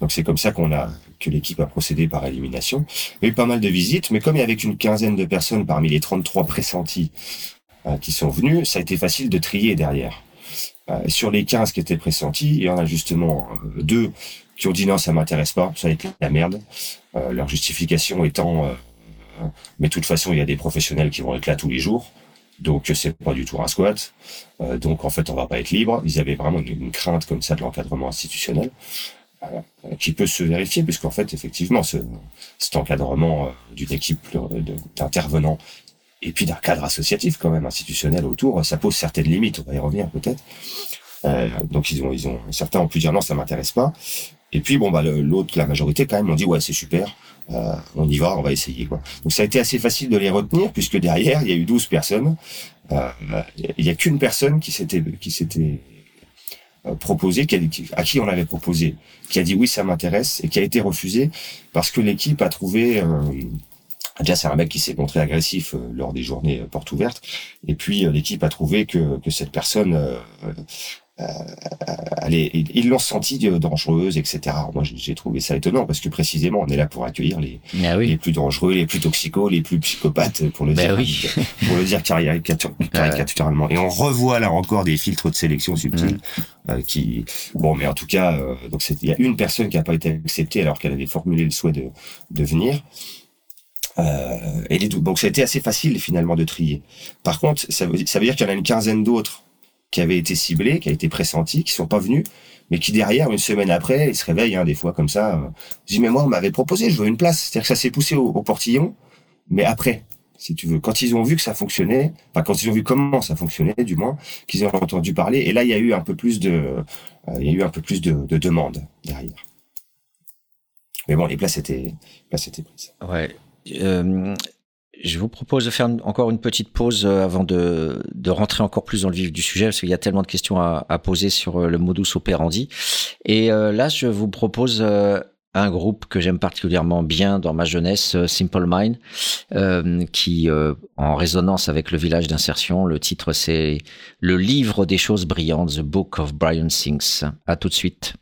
Donc 0.00 0.12
c'est 0.12 0.22
comme 0.22 0.38
ça 0.38 0.52
qu'on 0.52 0.72
a 0.72 0.90
que 1.18 1.30
l'équipe 1.30 1.60
a 1.60 1.66
procédé 1.66 2.08
par 2.08 2.24
élimination. 2.26 2.84
Il 3.20 3.26
y 3.26 3.28
a 3.28 3.30
eu 3.30 3.34
pas 3.34 3.46
mal 3.46 3.60
de 3.60 3.68
visites 3.68 4.10
mais 4.10 4.20
comme 4.20 4.36
il 4.36 4.40
y 4.40 4.42
avait 4.42 4.56
qu'une 4.56 4.76
quinzaine 4.76 5.16
de 5.16 5.24
personnes 5.24 5.66
parmi 5.66 5.88
les 5.88 6.00
33 6.00 6.44
pressentis 6.44 7.10
euh, 7.86 7.96
qui 7.98 8.12
sont 8.12 8.28
venus 8.28 8.68
ça 8.68 8.78
a 8.78 8.82
été 8.82 8.96
facile 8.96 9.28
de 9.28 9.38
trier 9.38 9.74
derrière. 9.74 10.22
Euh, 10.90 11.00
sur 11.08 11.30
les 11.30 11.44
15 11.44 11.72
qui 11.72 11.80
étaient 11.80 11.98
pressentis, 11.98 12.48
il 12.48 12.62
y 12.62 12.70
en 12.70 12.78
a 12.78 12.86
justement 12.86 13.48
euh, 13.52 13.82
deux 13.82 14.10
qui 14.58 14.66
ont 14.66 14.72
dit 14.72 14.86
non, 14.86 14.98
ça 14.98 15.12
m'intéresse 15.12 15.52
pas, 15.52 15.72
ça 15.76 15.88
va 15.88 15.94
être 15.94 16.06
la 16.20 16.30
merde. 16.30 16.60
Euh, 17.14 17.32
leur 17.32 17.48
justification 17.48 18.24
étant, 18.24 18.66
euh, 18.66 18.72
mais 19.78 19.88
de 19.88 19.92
toute 19.92 20.06
façon, 20.06 20.32
il 20.32 20.38
y 20.38 20.42
a 20.42 20.44
des 20.44 20.56
professionnels 20.56 21.10
qui 21.10 21.22
vont 21.22 21.34
être 21.34 21.46
là 21.46 21.56
tous 21.56 21.68
les 21.68 21.78
jours, 21.78 22.10
donc 22.58 22.90
c'est 22.94 23.16
pas 23.16 23.34
du 23.34 23.44
tout 23.44 23.60
un 23.60 23.68
squat. 23.68 24.12
Euh, 24.60 24.78
donc 24.78 25.04
en 25.04 25.10
fait, 25.10 25.30
on 25.30 25.34
va 25.34 25.46
pas 25.46 25.58
être 25.60 25.70
libre. 25.70 26.02
Ils 26.04 26.18
avaient 26.18 26.34
vraiment 26.34 26.58
une, 26.58 26.90
crainte 26.90 27.26
comme 27.26 27.42
ça 27.42 27.54
de 27.54 27.60
l'encadrement 27.60 28.08
institutionnel 28.08 28.70
euh, 29.44 29.60
qui 29.98 30.12
peut 30.12 30.26
se 30.26 30.42
vérifier, 30.42 30.82
puisqu'en 30.82 31.10
fait, 31.10 31.32
effectivement, 31.34 31.82
ce, 31.82 31.98
cet 32.58 32.76
encadrement 32.76 33.46
euh, 33.46 33.50
d'une 33.74 33.92
équipe 33.92 34.36
d'intervenants 34.96 35.58
et 36.20 36.32
puis 36.32 36.46
d'un 36.46 36.56
cadre 36.56 36.82
associatif 36.82 37.38
quand 37.38 37.50
même 37.50 37.64
institutionnel 37.64 38.24
autour, 38.24 38.64
ça 38.64 38.76
pose 38.76 38.96
certaines 38.96 39.26
limites. 39.26 39.60
On 39.60 39.70
va 39.70 39.74
y 39.74 39.78
revenir 39.78 40.08
peut-être. 40.10 40.42
Donc 41.64 41.90
ils 41.90 42.28
ont, 42.28 42.40
certains 42.50 42.80
ont 42.80 42.88
pu 42.88 42.98
dire 42.98 43.12
non, 43.12 43.20
ça 43.20 43.34
m'intéresse 43.34 43.72
pas. 43.72 43.92
Et 44.52 44.60
puis 44.60 44.78
bon 44.78 44.90
bah 44.90 45.02
l'autre, 45.02 45.56
la 45.56 45.66
majorité 45.66 46.06
quand 46.06 46.16
même, 46.16 46.30
ont 46.30 46.34
dit 46.34 46.44
ouais 46.44 46.60
c'est 46.60 46.72
super, 46.72 47.14
euh, 47.50 47.74
on 47.96 48.08
y 48.08 48.18
va, 48.18 48.36
on 48.36 48.42
va 48.42 48.52
essayer 48.52 48.86
quoi. 48.86 49.00
Donc 49.22 49.32
ça 49.32 49.42
a 49.42 49.46
été 49.46 49.58
assez 49.58 49.78
facile 49.78 50.10
de 50.10 50.18
les 50.18 50.30
retenir 50.30 50.72
puisque 50.72 50.98
derrière 50.98 51.42
il 51.42 51.48
y 51.48 51.52
a 51.52 51.56
eu 51.56 51.64
12 51.64 51.86
personnes. 51.86 52.36
Euh, 52.92 53.10
il 53.76 53.84
y 53.84 53.90
a 53.90 53.94
qu'une 53.94 54.18
personne 54.18 54.60
qui 54.60 54.72
s'était 54.72 55.02
qui 55.20 55.80
euh, 56.86 56.94
proposé, 56.94 57.46
à 57.92 58.02
qui 58.02 58.20
on 58.20 58.28
avait 58.28 58.44
proposé, 58.44 58.96
qui 59.28 59.38
a 59.38 59.42
dit 59.42 59.54
oui 59.54 59.68
ça 59.68 59.82
m'intéresse 59.82 60.40
et 60.44 60.48
qui 60.48 60.58
a 60.58 60.62
été 60.62 60.80
refusé 60.80 61.30
parce 61.72 61.90
que 61.90 62.00
l'équipe 62.00 62.40
a 62.42 62.48
trouvé 62.48 63.00
euh, 63.00 63.06
Déjà, 64.20 64.34
c'est 64.34 64.48
un 64.48 64.56
mec 64.56 64.68
qui 64.68 64.80
s'est 64.80 64.96
montré 64.96 65.20
agressif 65.20 65.76
lors 65.94 66.12
des 66.12 66.24
journées 66.24 66.64
portes 66.68 66.90
ouvertes. 66.90 67.22
Et 67.68 67.76
puis, 67.76 68.04
l'équipe 68.10 68.42
a 68.42 68.48
trouvé 68.48 68.84
que, 68.84 69.16
que 69.20 69.30
cette 69.30 69.52
personne, 69.52 69.96
euh, 71.20 71.24
euh, 71.88 72.28
ils 72.30 72.88
l'ont 72.88 72.98
senti 72.98 73.38
euh, 73.48 73.58
dangereuse, 73.58 74.18
etc. 74.18 74.54
Moi, 74.74 74.84
j'ai- 74.84 75.14
trouvé 75.14 75.40
ça 75.40 75.56
étonnant 75.56 75.84
parce 75.86 76.00
que 76.00 76.08
précisément, 76.08 76.60
on 76.60 76.66
est 76.68 76.76
là 76.76 76.86
pour 76.86 77.04
accueillir 77.04 77.40
les, 77.40 77.60
Ah 77.84 77.96
les 77.96 78.16
plus 78.16 78.32
dangereux, 78.32 78.72
les 78.74 78.86
plus 78.86 79.00
toxicos, 79.00 79.50
les 79.50 79.62
plus 79.62 79.80
psychopathes, 79.80 80.48
pour 80.50 80.64
le 80.66 80.74
Ben 80.74 80.94
dire, 80.96 80.96
oui. 80.98 81.44
pour 81.66 81.76
le 81.76 81.84
dire 81.84 82.02
caricatur- 82.02 82.72
caricaturalement. 82.92 83.68
Et 83.70 83.78
on 83.78 83.88
revoit 83.88 84.38
là 84.38 84.52
encore 84.52 84.84
des 84.84 84.96
filtres 84.96 85.30
de 85.30 85.34
sélection 85.34 85.74
subtils 85.76 86.18
euh, 86.68 86.80
qui, 86.82 87.24
bon, 87.54 87.74
mais 87.74 87.86
en 87.86 87.94
tout 87.94 88.06
cas, 88.06 88.34
euh, 88.38 88.54
donc 88.70 88.82
c'est- 88.82 89.02
il 89.02 89.08
y 89.08 89.12
a 89.12 89.16
une 89.18 89.36
personne 89.36 89.68
qui 89.68 89.76
n'a 89.76 89.82
pas 89.82 89.94
été 89.94 90.10
acceptée 90.10 90.60
alors 90.62 90.78
qu'elle 90.78 90.92
avait 90.92 91.06
formulé 91.06 91.44
le 91.44 91.50
souhait 91.50 91.72
de, 91.72 91.84
de 92.30 92.44
venir. 92.44 92.80
Euh, 93.98 94.62
et 94.70 94.78
les 94.78 94.88
donc 94.88 95.18
ça 95.18 95.26
a 95.26 95.30
été 95.30 95.42
assez 95.42 95.60
facile 95.60 95.98
finalement 95.98 96.36
de 96.36 96.44
trier. 96.44 96.82
Par 97.24 97.40
contre, 97.40 97.66
ça 97.68 97.86
veut, 97.86 97.98
ça 98.06 98.20
veut 98.20 98.26
dire 98.26 98.36
qu'il 98.36 98.46
y 98.46 98.48
en 98.48 98.52
a 98.52 98.54
une 98.56 98.62
quinzaine 98.62 99.02
d'autres 99.02 99.42
qui 99.90 100.00
avaient 100.00 100.18
été 100.18 100.34
ciblés, 100.34 100.80
qui 100.80 100.88
a 100.88 100.92
été 100.92 101.08
pressentis, 101.08 101.64
qui 101.64 101.72
sont 101.72 101.86
pas 101.86 101.98
venus, 101.98 102.24
mais 102.70 102.78
qui 102.78 102.92
derrière, 102.92 103.30
une 103.30 103.38
semaine 103.38 103.70
après, 103.70 104.10
ils 104.10 104.16
se 104.16 104.24
réveillent 104.24 104.56
hein, 104.56 104.64
des 104.64 104.74
fois 104.74 104.92
comme 104.92 105.08
ça. 105.08 105.36
Euh, 105.36 105.48
disent 105.86 106.00
mais 106.00 106.10
moi 106.10 106.24
on 106.24 106.28
m'avait 106.28 106.50
proposé, 106.50 106.90
je 106.90 107.00
veux 107.00 107.08
une 107.08 107.16
place. 107.16 107.40
C'est-à-dire 107.40 107.62
que 107.62 107.68
ça 107.68 107.76
s'est 107.76 107.90
poussé 107.90 108.14
au, 108.14 108.42
portillon, 108.42 108.94
mais 109.50 109.64
après, 109.64 110.04
si 110.36 110.54
tu 110.54 110.66
veux, 110.66 110.78
quand 110.78 111.02
ils 111.02 111.16
ont 111.16 111.22
vu 111.22 111.36
que 111.36 111.42
ça 111.42 111.54
fonctionnait, 111.54 112.12
enfin 112.30 112.42
quand 112.42 112.62
ils 112.62 112.70
ont 112.70 112.72
vu 112.72 112.82
comment 112.82 113.22
ça 113.22 113.36
fonctionnait, 113.36 113.84
du 113.84 113.96
moins, 113.96 114.16
qu'ils 114.46 114.64
ont 114.64 114.74
entendu 114.74 115.14
parler, 115.14 115.40
et 115.40 115.52
là 115.52 115.64
il 115.64 115.70
y 115.70 115.74
a 115.74 115.78
eu 115.78 115.92
un 115.92 116.00
peu 116.00 116.14
plus 116.14 116.40
de, 116.40 116.50
euh, 116.50 116.82
il 117.40 117.46
y 117.46 117.50
a 117.50 117.52
eu 117.52 117.62
un 117.62 117.70
peu 117.70 117.80
plus 117.80 118.00
de, 118.00 118.12
de 118.12 118.38
demandes 118.38 118.86
derrière. 119.04 119.44
Mais 121.08 121.16
bon, 121.16 121.26
les 121.26 121.38
places 121.38 121.56
étaient, 121.56 121.94
les 121.94 121.96
places 122.28 122.48
étaient 122.48 122.62
prises. 122.62 122.92
Ouais. 123.08 123.34
Euh, 123.80 124.34
je 125.02 125.18
vous 125.18 125.28
propose 125.28 125.64
de 125.64 125.70
faire 125.70 125.88
encore 126.04 126.30
une 126.30 126.40
petite 126.40 126.72
pause 126.72 127.04
euh, 127.04 127.24
avant 127.24 127.44
de, 127.44 128.02
de 128.14 128.30
rentrer 128.30 128.62
encore 128.62 128.84
plus 128.84 129.02
dans 129.02 129.10
le 129.10 129.14
vif 129.14 129.32
du 129.32 129.42
sujet, 129.42 129.66
parce 129.66 129.80
qu'il 129.80 129.88
y 129.88 129.94
a 129.94 129.98
tellement 129.98 130.22
de 130.22 130.26
questions 130.26 130.60
à, 130.60 130.86
à 130.88 130.98
poser 130.98 131.30
sur 131.30 131.62
euh, 131.62 131.68
le 131.68 131.78
modus 131.78 132.16
operandi. 132.16 132.68
Et 133.24 133.50
euh, 133.52 133.72
là, 133.72 133.88
je 133.88 134.06
vous 134.06 134.28
propose 134.28 134.82
un 135.54 135.70
groupe 135.70 136.06
que 136.06 136.20
j'aime 136.20 136.38
particulièrement 136.38 137.02
bien 137.02 137.38
dans 137.38 137.54
ma 137.54 137.64
jeunesse, 137.64 138.16
Simple 138.26 138.66
Mind, 138.68 138.98
qui, 140.12 140.48
en 140.96 141.14
résonance 141.16 141.68
avec 141.68 141.90
le 141.90 141.98
village 141.98 142.28
d'insertion, 142.28 142.84
le 142.84 143.00
titre 143.00 143.32
c'est 143.32 143.78
Le 144.20 144.36
livre 144.36 144.86
des 144.86 144.98
choses 144.98 145.24
brillantes, 145.26 145.76
The 145.76 145.80
Book 145.80 146.18
of 146.18 146.34
Brian 146.34 146.68
Things. 146.68 147.24
À 147.46 147.56
tout 147.56 147.68
de 147.68 147.74
suite. 147.74 148.14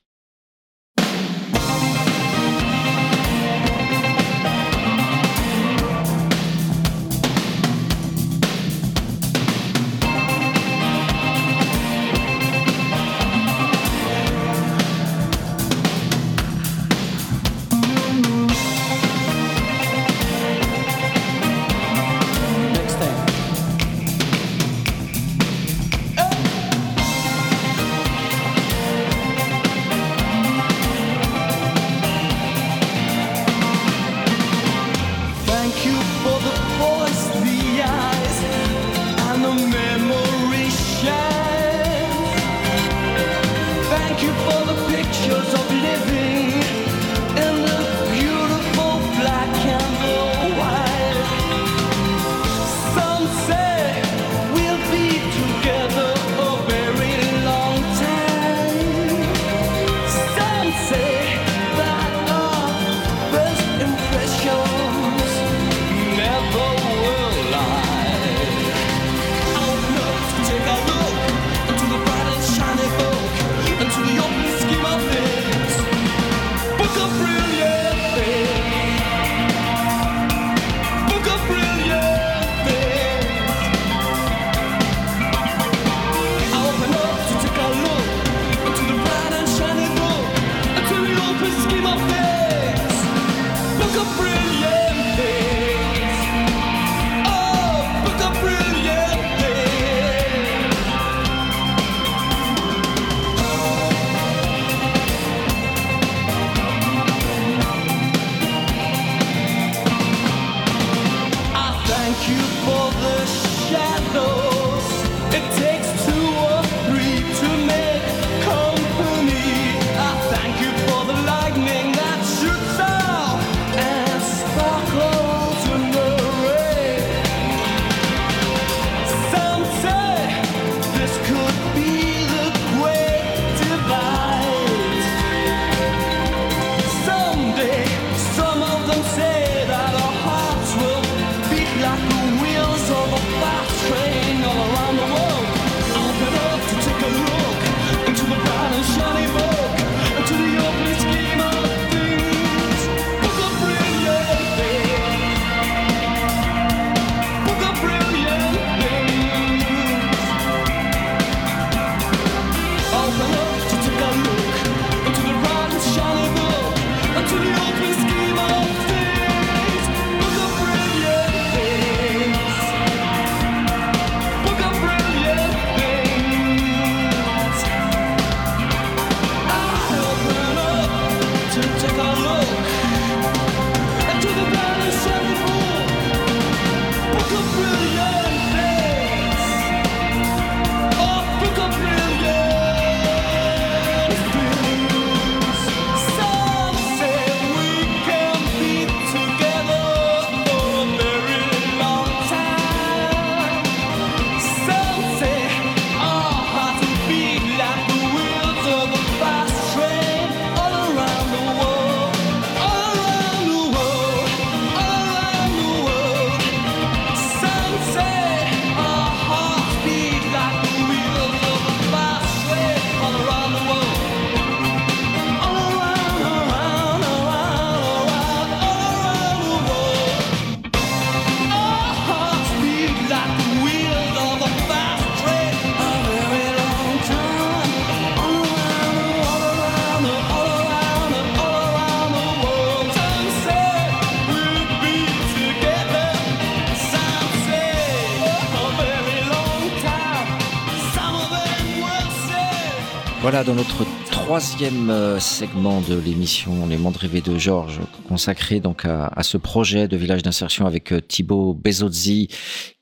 Dans 253.46 253.54
notre 253.54 253.86
troisième 254.10 254.90
euh, 254.90 255.20
segment 255.20 255.80
de 255.80 255.94
l'émission 255.94 256.66
Les 256.66 256.76
Mondes 256.76 256.96
rêvés 256.96 257.20
de 257.20 257.38
Georges, 257.38 257.78
consacré 258.08 258.58
donc 258.58 258.84
à, 258.84 259.22
ce 259.22 259.36
projet 259.36 259.86
de 259.86 259.96
village 259.96 260.22
d'insertion 260.22 260.66
avec 260.66 260.92
euh, 260.92 261.00
Thibaut 261.00 261.54
Bezozzi, 261.54 262.28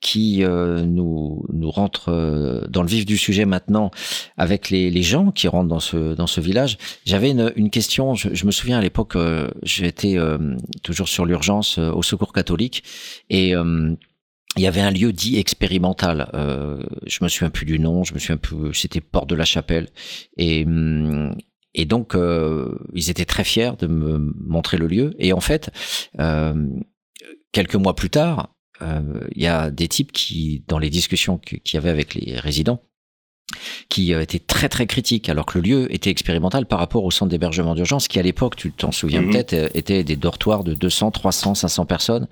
qui 0.00 0.42
euh, 0.42 0.82
nous, 0.82 1.44
rentre 1.64 2.66
dans 2.68 2.82
le 2.82 2.88
vif 2.88 3.04
du 3.04 3.18
sujet 3.18 3.44
maintenant 3.44 3.90
avec 4.38 4.70
les, 4.70 5.02
gens 5.02 5.32
qui 5.32 5.48
rentrent 5.48 5.68
dans 5.68 5.80
ce, 5.80 6.14
dans 6.14 6.26
ce 6.26 6.40
village. 6.40 6.78
J'avais 7.04 7.30
une, 7.30 7.70
question, 7.70 8.14
je, 8.14 8.46
me 8.46 8.50
souviens 8.50 8.78
à 8.78 8.80
l'époque, 8.80 9.16
j'étais 9.62 10.16
toujours 10.82 11.08
sur 11.08 11.24
l'urgence 11.24 11.78
au 11.78 12.02
secours 12.02 12.32
catholique 12.32 12.84
et 13.30 13.54
il 14.56 14.62
y 14.62 14.66
avait 14.66 14.80
un 14.80 14.90
lieu 14.90 15.12
dit 15.12 15.38
expérimental. 15.38 16.30
Euh, 16.34 16.82
je 17.06 17.22
me 17.22 17.28
souviens 17.28 17.50
plus 17.50 17.66
du 17.66 17.78
nom. 17.78 18.04
Je 18.04 18.14
me 18.14 18.18
souviens 18.18 18.36
plus. 18.36 18.72
C'était 18.74 19.00
Porte 19.00 19.28
de 19.28 19.34
la 19.34 19.44
Chapelle. 19.44 19.88
Et 20.36 20.64
et 21.74 21.84
donc 21.84 22.14
euh, 22.14 22.78
ils 22.94 23.10
étaient 23.10 23.24
très 23.24 23.44
fiers 23.44 23.72
de 23.78 23.86
me 23.86 24.32
montrer 24.40 24.76
le 24.76 24.86
lieu. 24.86 25.14
Et 25.18 25.32
en 25.32 25.40
fait, 25.40 25.70
euh, 26.20 26.68
quelques 27.52 27.74
mois 27.74 27.94
plus 27.94 28.10
tard, 28.10 28.54
euh, 28.82 29.26
il 29.34 29.42
y 29.42 29.46
a 29.46 29.70
des 29.70 29.88
types 29.88 30.12
qui, 30.12 30.64
dans 30.68 30.78
les 30.78 30.90
discussions 30.90 31.38
qu'il 31.38 31.60
y 31.74 31.76
avait 31.76 31.90
avec 31.90 32.14
les 32.14 32.38
résidents, 32.38 32.82
qui 33.88 34.12
euh, 34.14 34.20
étaient 34.22 34.38
très 34.38 34.68
très 34.68 34.86
critiques, 34.86 35.28
alors 35.28 35.46
que 35.46 35.58
le 35.58 35.64
lieu 35.64 35.94
était 35.94 36.10
expérimental 36.10 36.66
par 36.66 36.78
rapport 36.78 37.04
au 37.04 37.10
centre 37.10 37.30
d'hébergement 37.30 37.74
d'urgence, 37.74 38.08
qui 38.08 38.18
à 38.18 38.22
l'époque, 38.22 38.56
tu 38.56 38.72
t'en 38.72 38.90
souviens 38.92 39.20
Mhm. 39.22 39.30
peut-être, 39.30 39.52
euh, 39.52 39.68
était 39.74 40.02
des 40.04 40.16
dortoirs 40.16 40.64
de 40.64 40.74
200, 40.74 41.10
300, 41.10 41.54
500 41.54 41.84
personnes. 41.86 42.26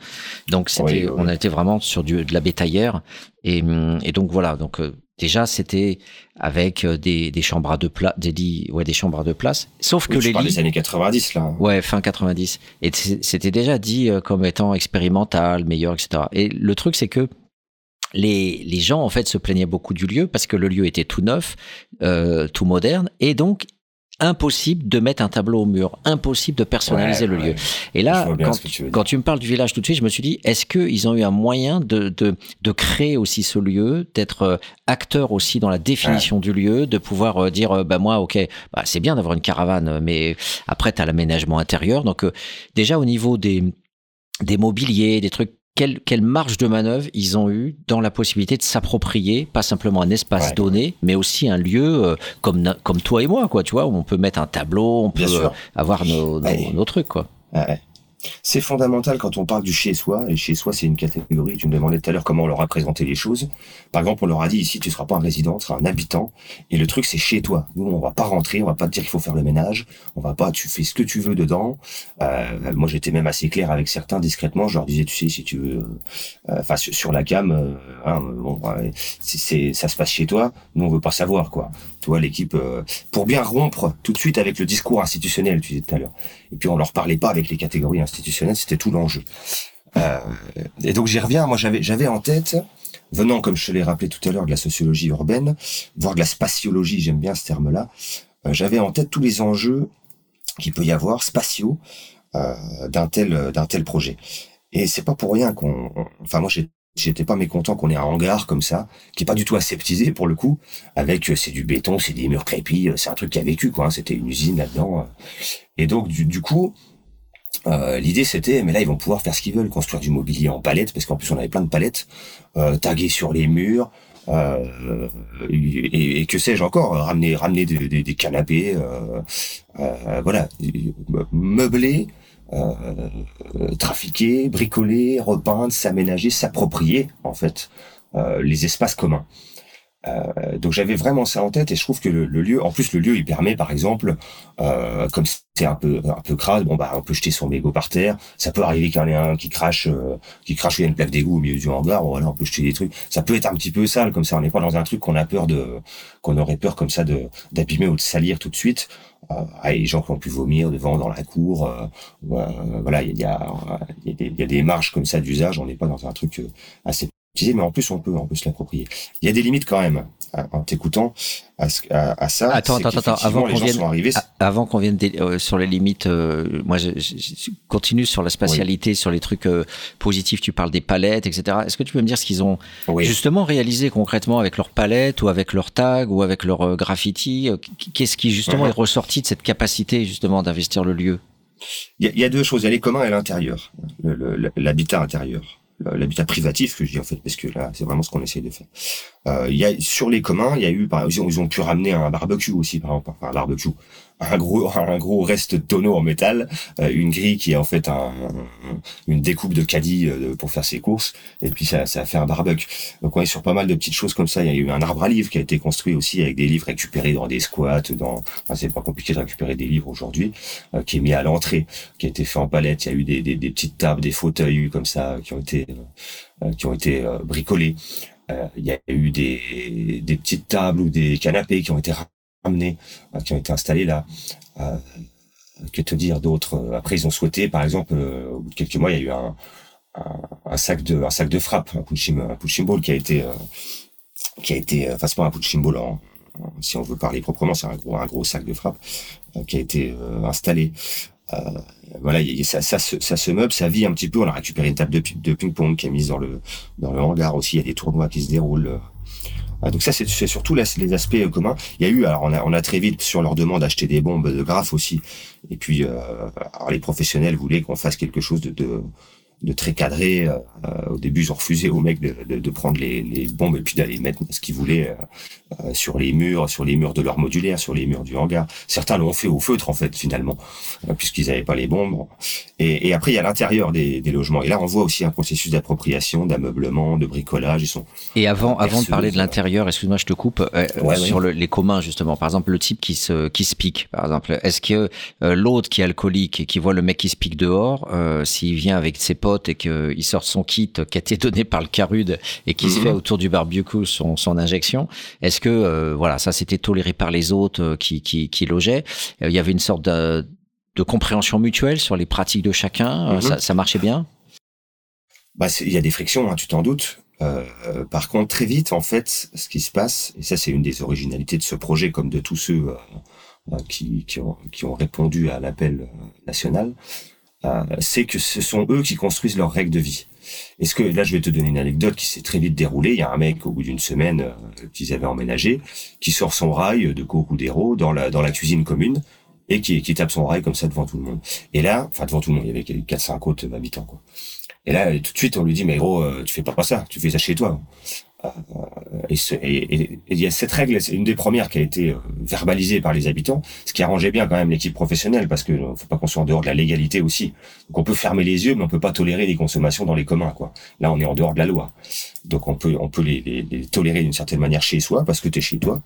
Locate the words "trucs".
45.30-45.54, 56.84-57.08, 152.72-152.92, 179.20-179.46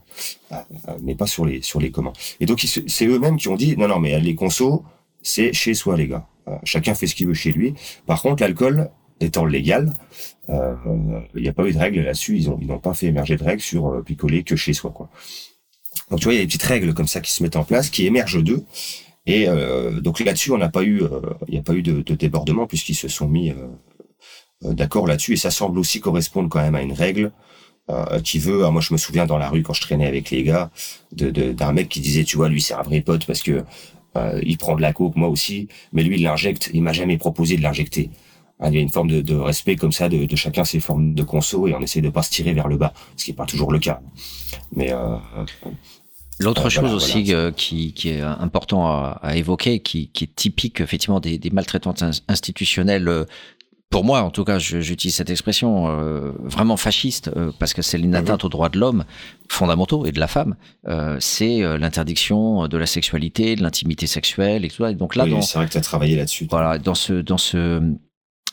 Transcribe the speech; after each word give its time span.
euh, 0.53 0.57
mais 1.03 1.15
pas 1.15 1.27
sur 1.27 1.47
les 1.47 1.63
sur 1.63 1.81
les 1.81 1.91
communs. 1.91 2.13
Et 2.41 2.47
donc 2.47 2.61
c'est 2.61 3.07
eux-mêmes 3.07 3.37
qui 3.37 3.49
ont 3.49 3.57
dit 3.57 3.77
non 3.77 3.89
non 3.89 3.99
mais 3.99 4.19
les 4.21 4.35
consos, 4.35 4.83
c'est 5.23 5.53
chez 5.53 5.75
soi 5.75 5.97
les 5.97 6.09
gars. 6.09 6.27
Chacun 6.63 6.95
fait 6.95 7.09
ce 7.09 7.17
qu'il 7.17 7.27
veut 7.27 7.35
chez 7.35 7.51
lui. 7.51 7.75
Par 8.07 8.23
contre, 8.23 8.41
l'alcool 8.41 8.91
étant 9.21 9.45
légal, 9.45 9.89
euh, 9.89 10.36
il 10.49 11.43
n'y 11.43 11.49
a 11.49 11.53
pas 11.53 11.67
eu 11.67 11.73
de 11.73 11.79
règles 11.79 12.01
là-dessus. 12.01 12.37
Ils 12.37 12.51
ont 12.51 12.59
ils 12.61 12.69
n'ont 12.69 12.79
pas 12.79 12.95
fait 12.95 13.07
émerger 13.07 13.37
de 13.37 13.45
règles 13.45 13.63
sur 13.63 13.89
euh, 13.89 14.03
picoler 14.03 14.43
que 14.43 14.57
chez 14.57 14.73
soi, 14.73 14.91
quoi. 14.91 15.09
Donc 16.11 16.21
tu 16.21 16.25
vois, 16.25 16.35
il 16.35 16.37
y 16.37 16.41
a 16.41 16.43
des 16.43 16.47
petites 16.47 16.63
règles 16.63 16.95
comme 16.95 17.09
ça 17.09 17.21
qui 17.21 17.33
se 17.33 17.43
mettent 17.43 17.57
en 17.57 17.65
place, 17.65 17.91
qui 17.91 18.07
émergent 18.07 18.43
d'eux. 18.43 18.65
Et 19.27 19.49
euh, 19.49 20.01
donc 20.01 20.21
là-dessus, 20.21 20.53
on 20.53 20.59
n'a 20.59 20.69
pas 20.69 20.85
eu, 20.85 21.03
il 21.49 21.53
n'y 21.53 21.59
a 21.59 21.63
pas 21.63 21.75
eu 21.75 21.83
de, 21.83 22.01
de 22.03 22.15
débordement 22.15 22.67
puisqu'ils 22.67 22.95
se 22.95 23.09
sont 23.09 23.29
mis 23.29 23.53
d'accord 24.63 25.07
là-dessus. 25.07 25.33
Et 25.33 25.37
ça 25.37 25.51
semble 25.51 25.79
aussi 25.81 26.01
correspondre 26.01 26.49
quand 26.49 26.61
même 26.61 26.77
à 26.77 26.83
une 26.83 26.93
règle 26.93 27.33
qui 28.23 28.39
veut. 28.39 28.69
moi, 28.71 28.81
je 28.81 28.93
me 28.93 28.99
souviens 28.99 29.27
dans 29.27 29.39
la 29.39 29.49
rue 29.49 29.63
quand 29.63 29.73
je 29.73 29.81
traînais 29.81 30.07
avec 30.07 30.31
les 30.31 30.45
gars, 30.45 30.71
d'un 31.13 31.31
de, 31.31 31.53
d'un 31.53 31.73
mec 31.73 31.89
qui 31.89 32.01
disait, 32.01 32.25
tu 32.25 32.37
vois, 32.37 32.49
lui, 32.49 32.61
c'est 32.61 32.75
un 32.75 32.83
vrai 32.83 33.01
pote 33.01 33.27
parce 33.27 33.43
que 33.43 33.65
il 34.43 34.59
prend 34.59 34.77
de 34.77 34.83
la 34.83 34.93
coke, 34.93 35.17
moi 35.17 35.29
aussi, 35.29 35.67
mais 35.93 36.05
lui, 36.05 36.17
il 36.17 36.23
l'injecte. 36.23 36.71
Il 36.73 36.83
m'a 36.83 36.93
jamais 36.93 37.19
proposé 37.19 37.57
de 37.57 37.63
l'injecter. 37.63 38.11
Il 38.65 38.75
y 38.75 38.79
a 38.79 38.81
une 38.81 38.89
forme 38.89 39.09
de, 39.11 39.21
de 39.21 39.35
respect 39.35 39.77
comme 39.77 39.93
ça 39.93 40.09
de, 40.09 40.25
de, 40.25 40.37
chacun 40.37 40.65
ses 40.65 40.81
formes 40.81 41.13
de 41.15 41.23
conso 41.23 41.67
et 41.67 41.75
on 41.75 41.81
essaie 41.81 42.01
de 42.01 42.09
pas 42.09 42.23
se 42.23 42.31
tirer 42.31 42.55
vers 42.55 42.69
le 42.69 42.79
bas, 42.79 42.95
ce 43.17 43.25
qui 43.25 43.33
est 43.33 43.35
pas 43.35 43.45
toujours 43.45 43.71
le 43.71 43.79
cas. 43.79 44.01
Mais 44.75 44.93
euh, 44.93 45.17
L'autre 46.39 46.67
euh, 46.67 46.71
chose 46.71 46.93
aussi 46.95 47.35
euh, 47.35 47.51
qui, 47.51 47.93
qui, 47.93 48.09
est 48.09 48.23
important 48.23 48.87
à, 48.87 49.21
à 49.23 49.37
évoquer, 49.37 49.81
qui, 49.81 50.09
qui, 50.09 50.25
est 50.25 50.35
typique 50.35 50.81
effectivement 50.81 51.21
des, 51.21 51.39
des 51.39 51.51
maltraitances 51.51 52.03
institutionnelles 52.29 53.27
pour 53.89 54.05
moi, 54.05 54.23
en 54.23 54.31
tout 54.31 54.45
cas, 54.45 54.59
j'utilise 54.59 55.15
cette 55.15 55.31
expression 55.31 55.89
euh, 55.89 56.33
vraiment 56.41 56.77
fasciste 56.77 57.31
euh, 57.37 57.53
parce 57.59 57.73
que 57.73 57.83
c'est 57.83 57.99
une 57.99 58.09
mhm. 58.09 58.17
atteinte 58.17 58.45
aux 58.45 58.49
droits 58.49 58.69
de 58.69 58.79
l'homme 58.79 59.05
fondamentaux 59.49 60.07
et 60.07 60.13
de 60.13 60.19
la 60.19 60.27
femme. 60.27 60.57
Euh, 60.89 61.17
c'est 61.21 61.61
l'interdiction 61.79 62.67
de 62.67 62.77
la 62.77 62.87
sexualité, 62.87 63.55
de 63.55 63.63
l'intimité 63.63 64.07
sexuelle 64.07 64.65
et 64.65 64.69
tout 64.69 64.85
ça. 64.85 64.93
donc 64.93 65.15
là, 65.15 65.25
oui, 65.25 65.41
c'est 65.43 65.59
vrai 65.59 65.67
que 65.67 65.73
tu 65.73 65.79
as 65.79 65.83
travaillé 65.83 66.17
là-dessus. 66.17 66.49
Voilà, 66.51 66.79
dans 66.79 66.97
ce 66.97 67.15
dans 67.15 67.39
ce 67.39 67.81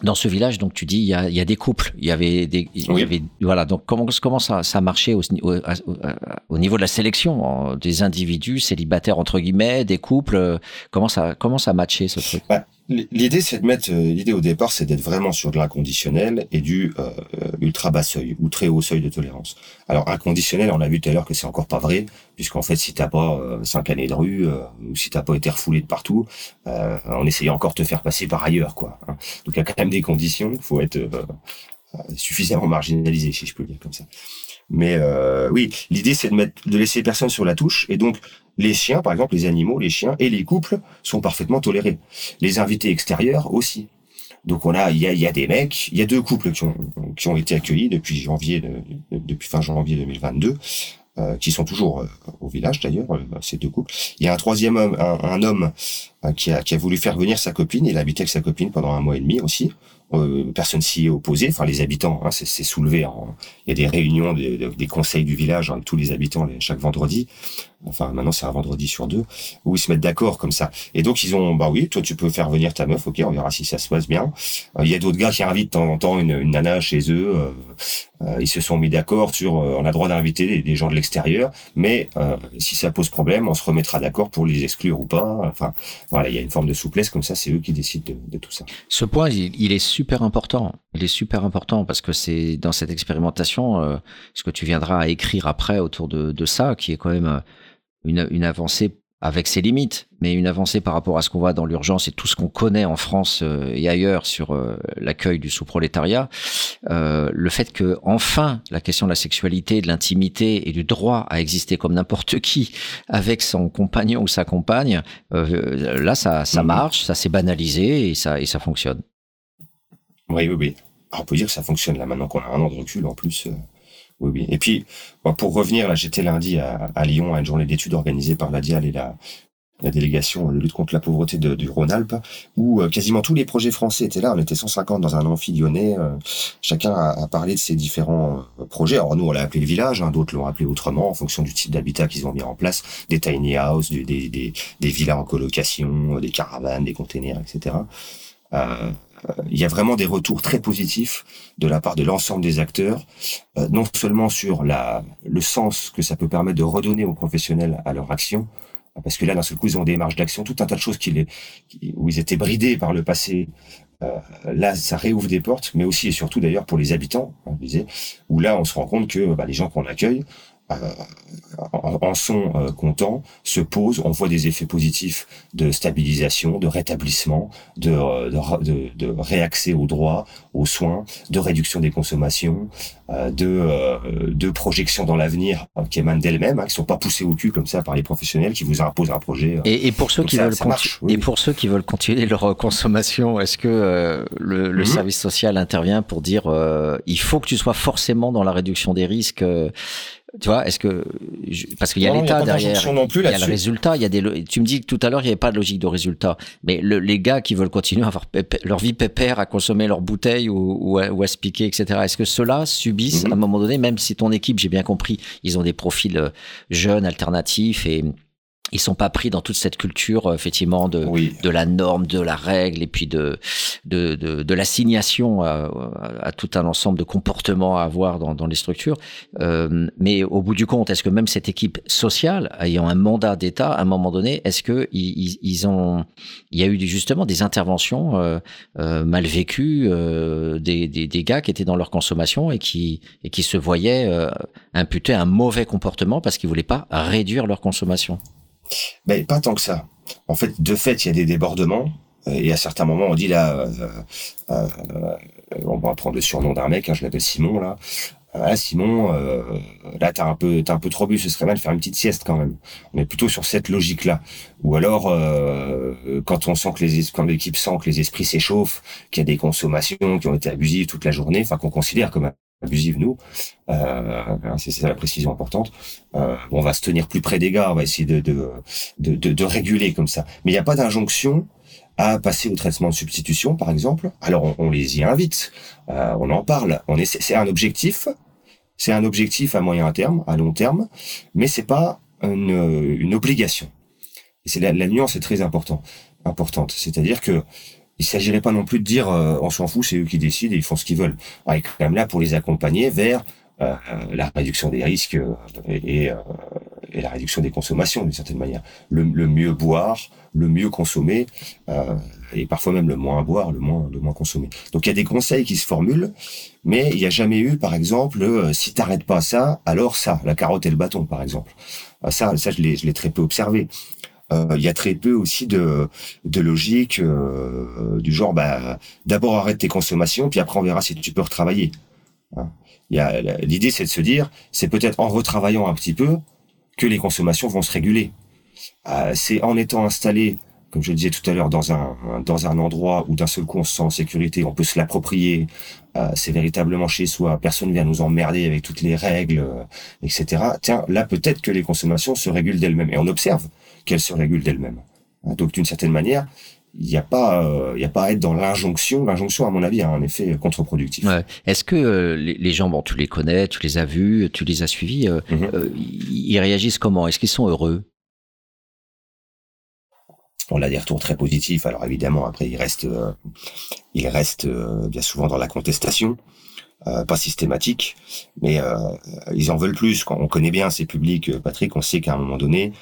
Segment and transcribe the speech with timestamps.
[0.01, 2.05] dans ce village, donc tu dis, il y a, il y a des couples, il
[2.05, 3.63] y avait des, il y avait, voilà.
[3.65, 5.55] Donc comment comment ça ça marchait au, au,
[6.49, 10.59] au niveau de la sélection des individus célibataires entre guillemets, des couples,
[10.91, 12.43] comment ça comment ça matchait ce truc?
[12.49, 16.47] Bah, L'idée, c'est de mettre euh, l'idée au départ, c'est d'être vraiment sur de l'inconditionnel
[16.51, 17.11] et du euh,
[17.61, 19.55] ultra bas seuil ou très haut seuil de tolérance.
[19.87, 22.05] Alors inconditionnel, on a vu tout à l'heure que c'est encore pas vrai,
[22.35, 25.49] puisqu'en fait, si t'as pas euh, cinq années de rue ou si t'as pas été
[25.49, 26.25] refoulé de partout,
[26.65, 28.99] on essayait encore de te faire passer par ailleurs, quoi.
[29.07, 29.15] Hein.
[29.45, 30.51] Donc il y a quand même des conditions.
[30.53, 30.99] Il faut être
[32.15, 34.03] suffisamment marginalisé, si je peux le dire comme ça.
[34.73, 34.99] Mais
[35.51, 38.17] oui, l'idée, c'est de mettre, de laisser personne sur la touche et donc
[38.57, 41.99] les chiens, par exemple, les animaux, les chiens et les couples sont parfaitement tolérés.
[42.41, 43.87] Les invités extérieurs aussi.
[44.45, 46.75] Donc on a, il y a, des mecs, il y a deux couples qui ont,
[47.15, 48.61] qui ont été accueillis depuis janvier,
[49.11, 50.57] depuis fin janvier 2022,
[51.17, 52.07] euh, qui sont toujours euh,
[52.41, 53.93] au village d'ailleurs, euh, ces deux couples.
[54.19, 55.71] Il y a un troisième homme, un, homme
[56.35, 58.71] qui, a, qui a voulu faire venir sa copine, il a habité avec sa copine
[58.71, 59.71] pendant un mois et demi aussi.
[60.13, 63.05] Euh, personne s'y est opposé, enfin les habitants, hein, c'est soulevé.
[63.05, 63.35] En...
[63.65, 67.27] Il y a des réunions des conseils du village avec tous les habitants chaque vendredi.
[67.85, 69.23] Enfin maintenant c'est un vendredi sur deux
[69.65, 70.71] où ils se mettent d'accord comme ça.
[70.93, 73.31] Et donc ils ont, bah oui, toi tu peux faire venir ta meuf, ok, on
[73.31, 74.31] verra si ça se passe bien.
[74.77, 77.11] Euh, il y a d'autres gars qui invitent de temps en temps une, nana chez
[77.11, 77.33] eux.
[77.35, 77.49] Euh,
[78.21, 81.51] euh ils se sont mis d'accord sur, on a droit d'inviter des, gens de l'extérieur,
[81.75, 82.09] mais
[82.57, 85.41] si ça pose problème, on se remettra d'accord pour les exclure ou pas.
[85.43, 85.73] Enfin
[86.09, 88.37] voilà, il y a une forme de souplesse comme ça, c'est eux qui décident de,
[88.37, 88.65] tout ça.
[88.87, 90.73] Ce point, il, est super important.
[90.93, 93.99] Il est super important parce que c'est dans cette expérimentation,
[94.33, 97.41] ce que tu viendras à écrire après autour de, ça, qui est quand même
[98.03, 101.53] une, une avancée avec ses limites, mais une avancée par rapport à ce qu'on voit
[101.53, 105.39] dans l'urgence et tout ce qu'on connaît en France euh, et ailleurs sur euh, l'accueil
[105.39, 106.27] du sous-prolétariat,
[106.89, 111.25] euh, le fait que enfin la question de la sexualité, de l'intimité et du droit
[111.29, 112.75] à exister comme n'importe qui
[113.07, 115.01] avec son compagnon ou sa compagne,
[115.31, 116.67] là ça, ça mhm.
[116.67, 119.01] marche, ça s'est banalisé et ça et ça fonctionne.
[120.27, 120.75] Oui, oui, oui.
[121.17, 123.15] on peut dire que ça fonctionne là maintenant qu'on a un an de recul en
[123.15, 123.47] plus.
[124.23, 124.45] Oui, oui.
[124.47, 124.85] Et puis,
[125.37, 128.85] pour revenir, là, j'étais lundi à, Lyon à une journée d'études organisée par la DIAL
[128.85, 129.15] et la,
[129.81, 132.15] délégation de lutte contre la pauvreté du Rhône-Alpes,
[132.55, 134.33] où euh, quasiment tous les projets français étaient là.
[134.33, 135.61] On était 150 dans un amphi.
[135.61, 136.15] Euh,
[136.61, 138.95] chacun a, parlé de ses différents euh, projets.
[138.95, 141.53] Alors nous, on l'a appelé le village, hein, d'autres l'ont appelé autrement, en fonction du
[141.53, 144.53] type d'habitat qu'ils ont mis en place, des tiny houses, des, des
[144.87, 147.75] villas en colocation, des caravanes, des containers, etc.
[149.49, 151.25] Il y a vraiment des retours très positifs
[151.57, 153.05] de la part de l'ensemble des acteurs,
[153.57, 157.81] euh, non seulement sur la, le sens que ça peut permettre de redonner aux professionnels
[157.85, 158.47] à leur action,
[159.01, 160.79] parce que là, d'un seul coup, ils ont des marges d'action, tout un tas de
[160.79, 161.27] choses qui les,
[161.95, 163.49] où ils étaient bridés par le passé.
[164.03, 167.53] Euh, là, ça réouvre des portes, mais aussi et surtout d'ailleurs pour les habitants, on
[167.53, 167.85] disait,
[168.29, 170.25] où là, on se rend compte que bah, les gens qu'on accueille,
[171.71, 177.49] en, sont euh, contents, se posent, on voit des effets positifs de stabilisation, de rétablissement,
[177.77, 182.69] de, euh, de, de, réaccès aux droits, aux soins, de réduction des consommations,
[183.09, 187.51] de, de projection dans l'avenir qui émanent d'elles-mêmes, hein, qui sont pas poussées au cul
[187.51, 189.59] comme ça par les professionnels qui vous imposent un projet.
[189.65, 190.55] Et, et pour ceux qui veulent
[191.09, 194.85] et pour ceux qui veulent continuer leur consommation, est-ce que le, le mhm.
[194.85, 196.43] service social intervient pour dire
[197.05, 199.43] il faut que tu sois forcément dans la réduction des risques
[200.41, 201.03] tu vois, est-ce que
[201.77, 204.05] parce qu'il y a l'État derrière, non plus il y a le résultat, il y
[204.05, 204.43] a des.
[204.45, 206.37] Tu me dis que tout à l'heure il n'y avait pas de logique de résultat,
[206.63, 208.25] mais le, les gars qui veulent continuer à avoir
[208.63, 211.99] leur vie pépère, à consommer leurs bouteilles ou, ou, à, ou à, se piquer, etc.
[212.03, 213.31] Est-ce que ceux-là subissent mhm.
[213.31, 216.17] à un moment donné, même si ton équipe, j'ai bien compris, ils ont des profils
[216.17, 216.29] euh,
[216.71, 218.03] jeunes, alternatifs et
[218.73, 221.05] ils sont pas pris dans toute cette culture euh, effectivement de
[221.41, 223.37] de la norme, de la règle et puis de
[223.85, 225.69] de de, de l'assignation à,
[226.21, 228.97] à, tout un ensemble de comportements à avoir dans, dans les structures.
[229.39, 233.35] Euh, mais au bout du compte, est-ce que même cette équipe sociale ayant un mandat
[233.35, 236.05] d'État, à un moment donné, est-ce que ils, ils, ont
[236.51, 238.39] il y a eu justement des interventions euh,
[238.79, 243.01] euh, mal vécues euh, des, des, des gars qui étaient dans leur consommation et qui
[243.23, 244.29] et qui se voyaient euh,
[244.73, 248.19] imputer un mauvais comportement parce qu'ils voulaient pas réduire leur consommation?
[249.05, 249.87] Ben, pas tant que ça.
[250.27, 251.91] En fait, de fait, il y a des débordements.
[252.25, 253.67] Et à certains moments, on dit là, euh,
[254.49, 254.67] euh,
[255.65, 257.75] on va prendre le surnom d'un mec, hein, je l'appelle Simon là.
[258.35, 259.43] Ah, Simon, euh,
[259.99, 261.95] là t'as un peu, un peu trop bu, ce serait mal de faire une petite
[261.95, 262.57] sieste quand même.
[262.93, 264.21] On est plutôt sur cette logique-là.
[264.63, 265.93] Ou alors, euh,
[266.25, 268.81] quand on sent que les, quand l'équipe sent que les esprits s'échauffent,
[269.11, 272.09] qu'il y a des consommations qui ont été abusives toute la journée, enfin qu'on considère
[272.09, 272.31] comme
[272.63, 273.17] abusive nous,
[273.69, 275.71] euh, c'est la précision importante.
[276.15, 280.07] Euh, on va se tenir plus près des gars, on va essayer de réguler comme
[280.07, 280.25] ça.
[280.43, 281.47] Mais il n'y a pas d'injonction
[281.97, 284.11] à passer au traitement de substitution, par exemple.
[284.21, 285.51] Alors on, les y invite,
[285.89, 286.81] euh, on en parle.
[286.87, 288.07] On est, c'est un objectif,
[288.77, 290.87] c'est un objectif à moyen terme, à long terme,
[291.35, 293.69] mais c'est pas une, obligation.
[294.45, 295.81] Et c'est la, la nuance est très important,
[296.25, 296.71] importante.
[296.71, 297.43] C'est-à-dire que
[298.03, 300.53] il s'agirait pas non plus de dire euh, on s'en fout, c'est eux qui décident
[300.53, 301.15] et ils font ce qu'ils veulent.
[301.45, 303.23] On est quand même là pour les accompagner vers
[303.61, 303.75] euh,
[304.11, 305.35] la réduction des risques euh,
[305.67, 306.15] et, euh,
[306.91, 308.61] et, la réduction des consommations d'une certaine manière.
[308.89, 309.97] Le, mieux boire,
[310.33, 311.27] le mieux consommer
[311.69, 311.95] euh,
[312.33, 314.49] et parfois même le moins boire, le moins le moins consommer.
[314.73, 316.13] Donc il y a des conseils qui se formulent,
[316.65, 320.35] mais il n'y a jamais eu, par exemple, si t'arrêtes pas ça, alors ça, la
[320.35, 321.53] carotte et le bâton, par exemple.
[322.09, 323.67] Ça, ça je l'ai très peu observé.
[324.33, 325.87] Euh, il y a très peu aussi de,
[326.25, 330.95] de logique euh, du genre bah, d'abord arrête tes consommations puis après on verra si
[330.95, 331.71] tu peux retravailler.
[332.35, 332.49] Hein.
[333.41, 336.17] L'idée c'est de se dire c'est peut-être en retravaillant un petit peu
[336.77, 338.11] que les consommations vont se réguler.
[338.87, 340.37] Euh, c'est en étant installé
[340.71, 341.95] comme je le disais tout à l'heure, dans un
[342.25, 344.79] dans un endroit où d'un seul coup on se sent en sécurité, on peut se
[344.79, 345.45] l'approprier,
[346.15, 349.45] c'est véritablement chez soi, personne vient nous emmerder avec toutes les règles,
[350.01, 350.43] etc.
[350.63, 353.47] Tiens, là peut-être que les consommations se régulent d'elles-mêmes, et on observe
[353.85, 354.81] qu'elles se régulent d'elles-mêmes.
[355.25, 356.27] Hein, donc d'une certaine manière,
[356.75, 359.05] il n'y a pas, euh, y a pas à être dans l'injonction.
[359.05, 361.05] L'injonction, à mon avis, a un effet contre-productif.
[361.05, 361.23] Ouais.
[361.45, 364.43] Est-ce que euh, les, les, gens, bon, tu les connais, tu les as vus, tu
[364.43, 365.71] les as suivis, euh, mm-hmm.
[365.75, 367.07] ils réagissent comment?
[367.07, 367.83] Est-ce qu'ils sont heureux?
[370.49, 371.65] On a des retours très positifs.
[371.65, 373.11] Alors évidemment, après, il reste, euh,
[373.93, 376.17] il reste euh, bien souvent dans la contestation,
[377.07, 377.95] pas systématique,
[378.41, 378.59] mais
[379.33, 380.03] ils en veulent plus.
[380.03, 382.73] Quand on connaît bien ces publics, Patrick, on sait qu'à un moment donné,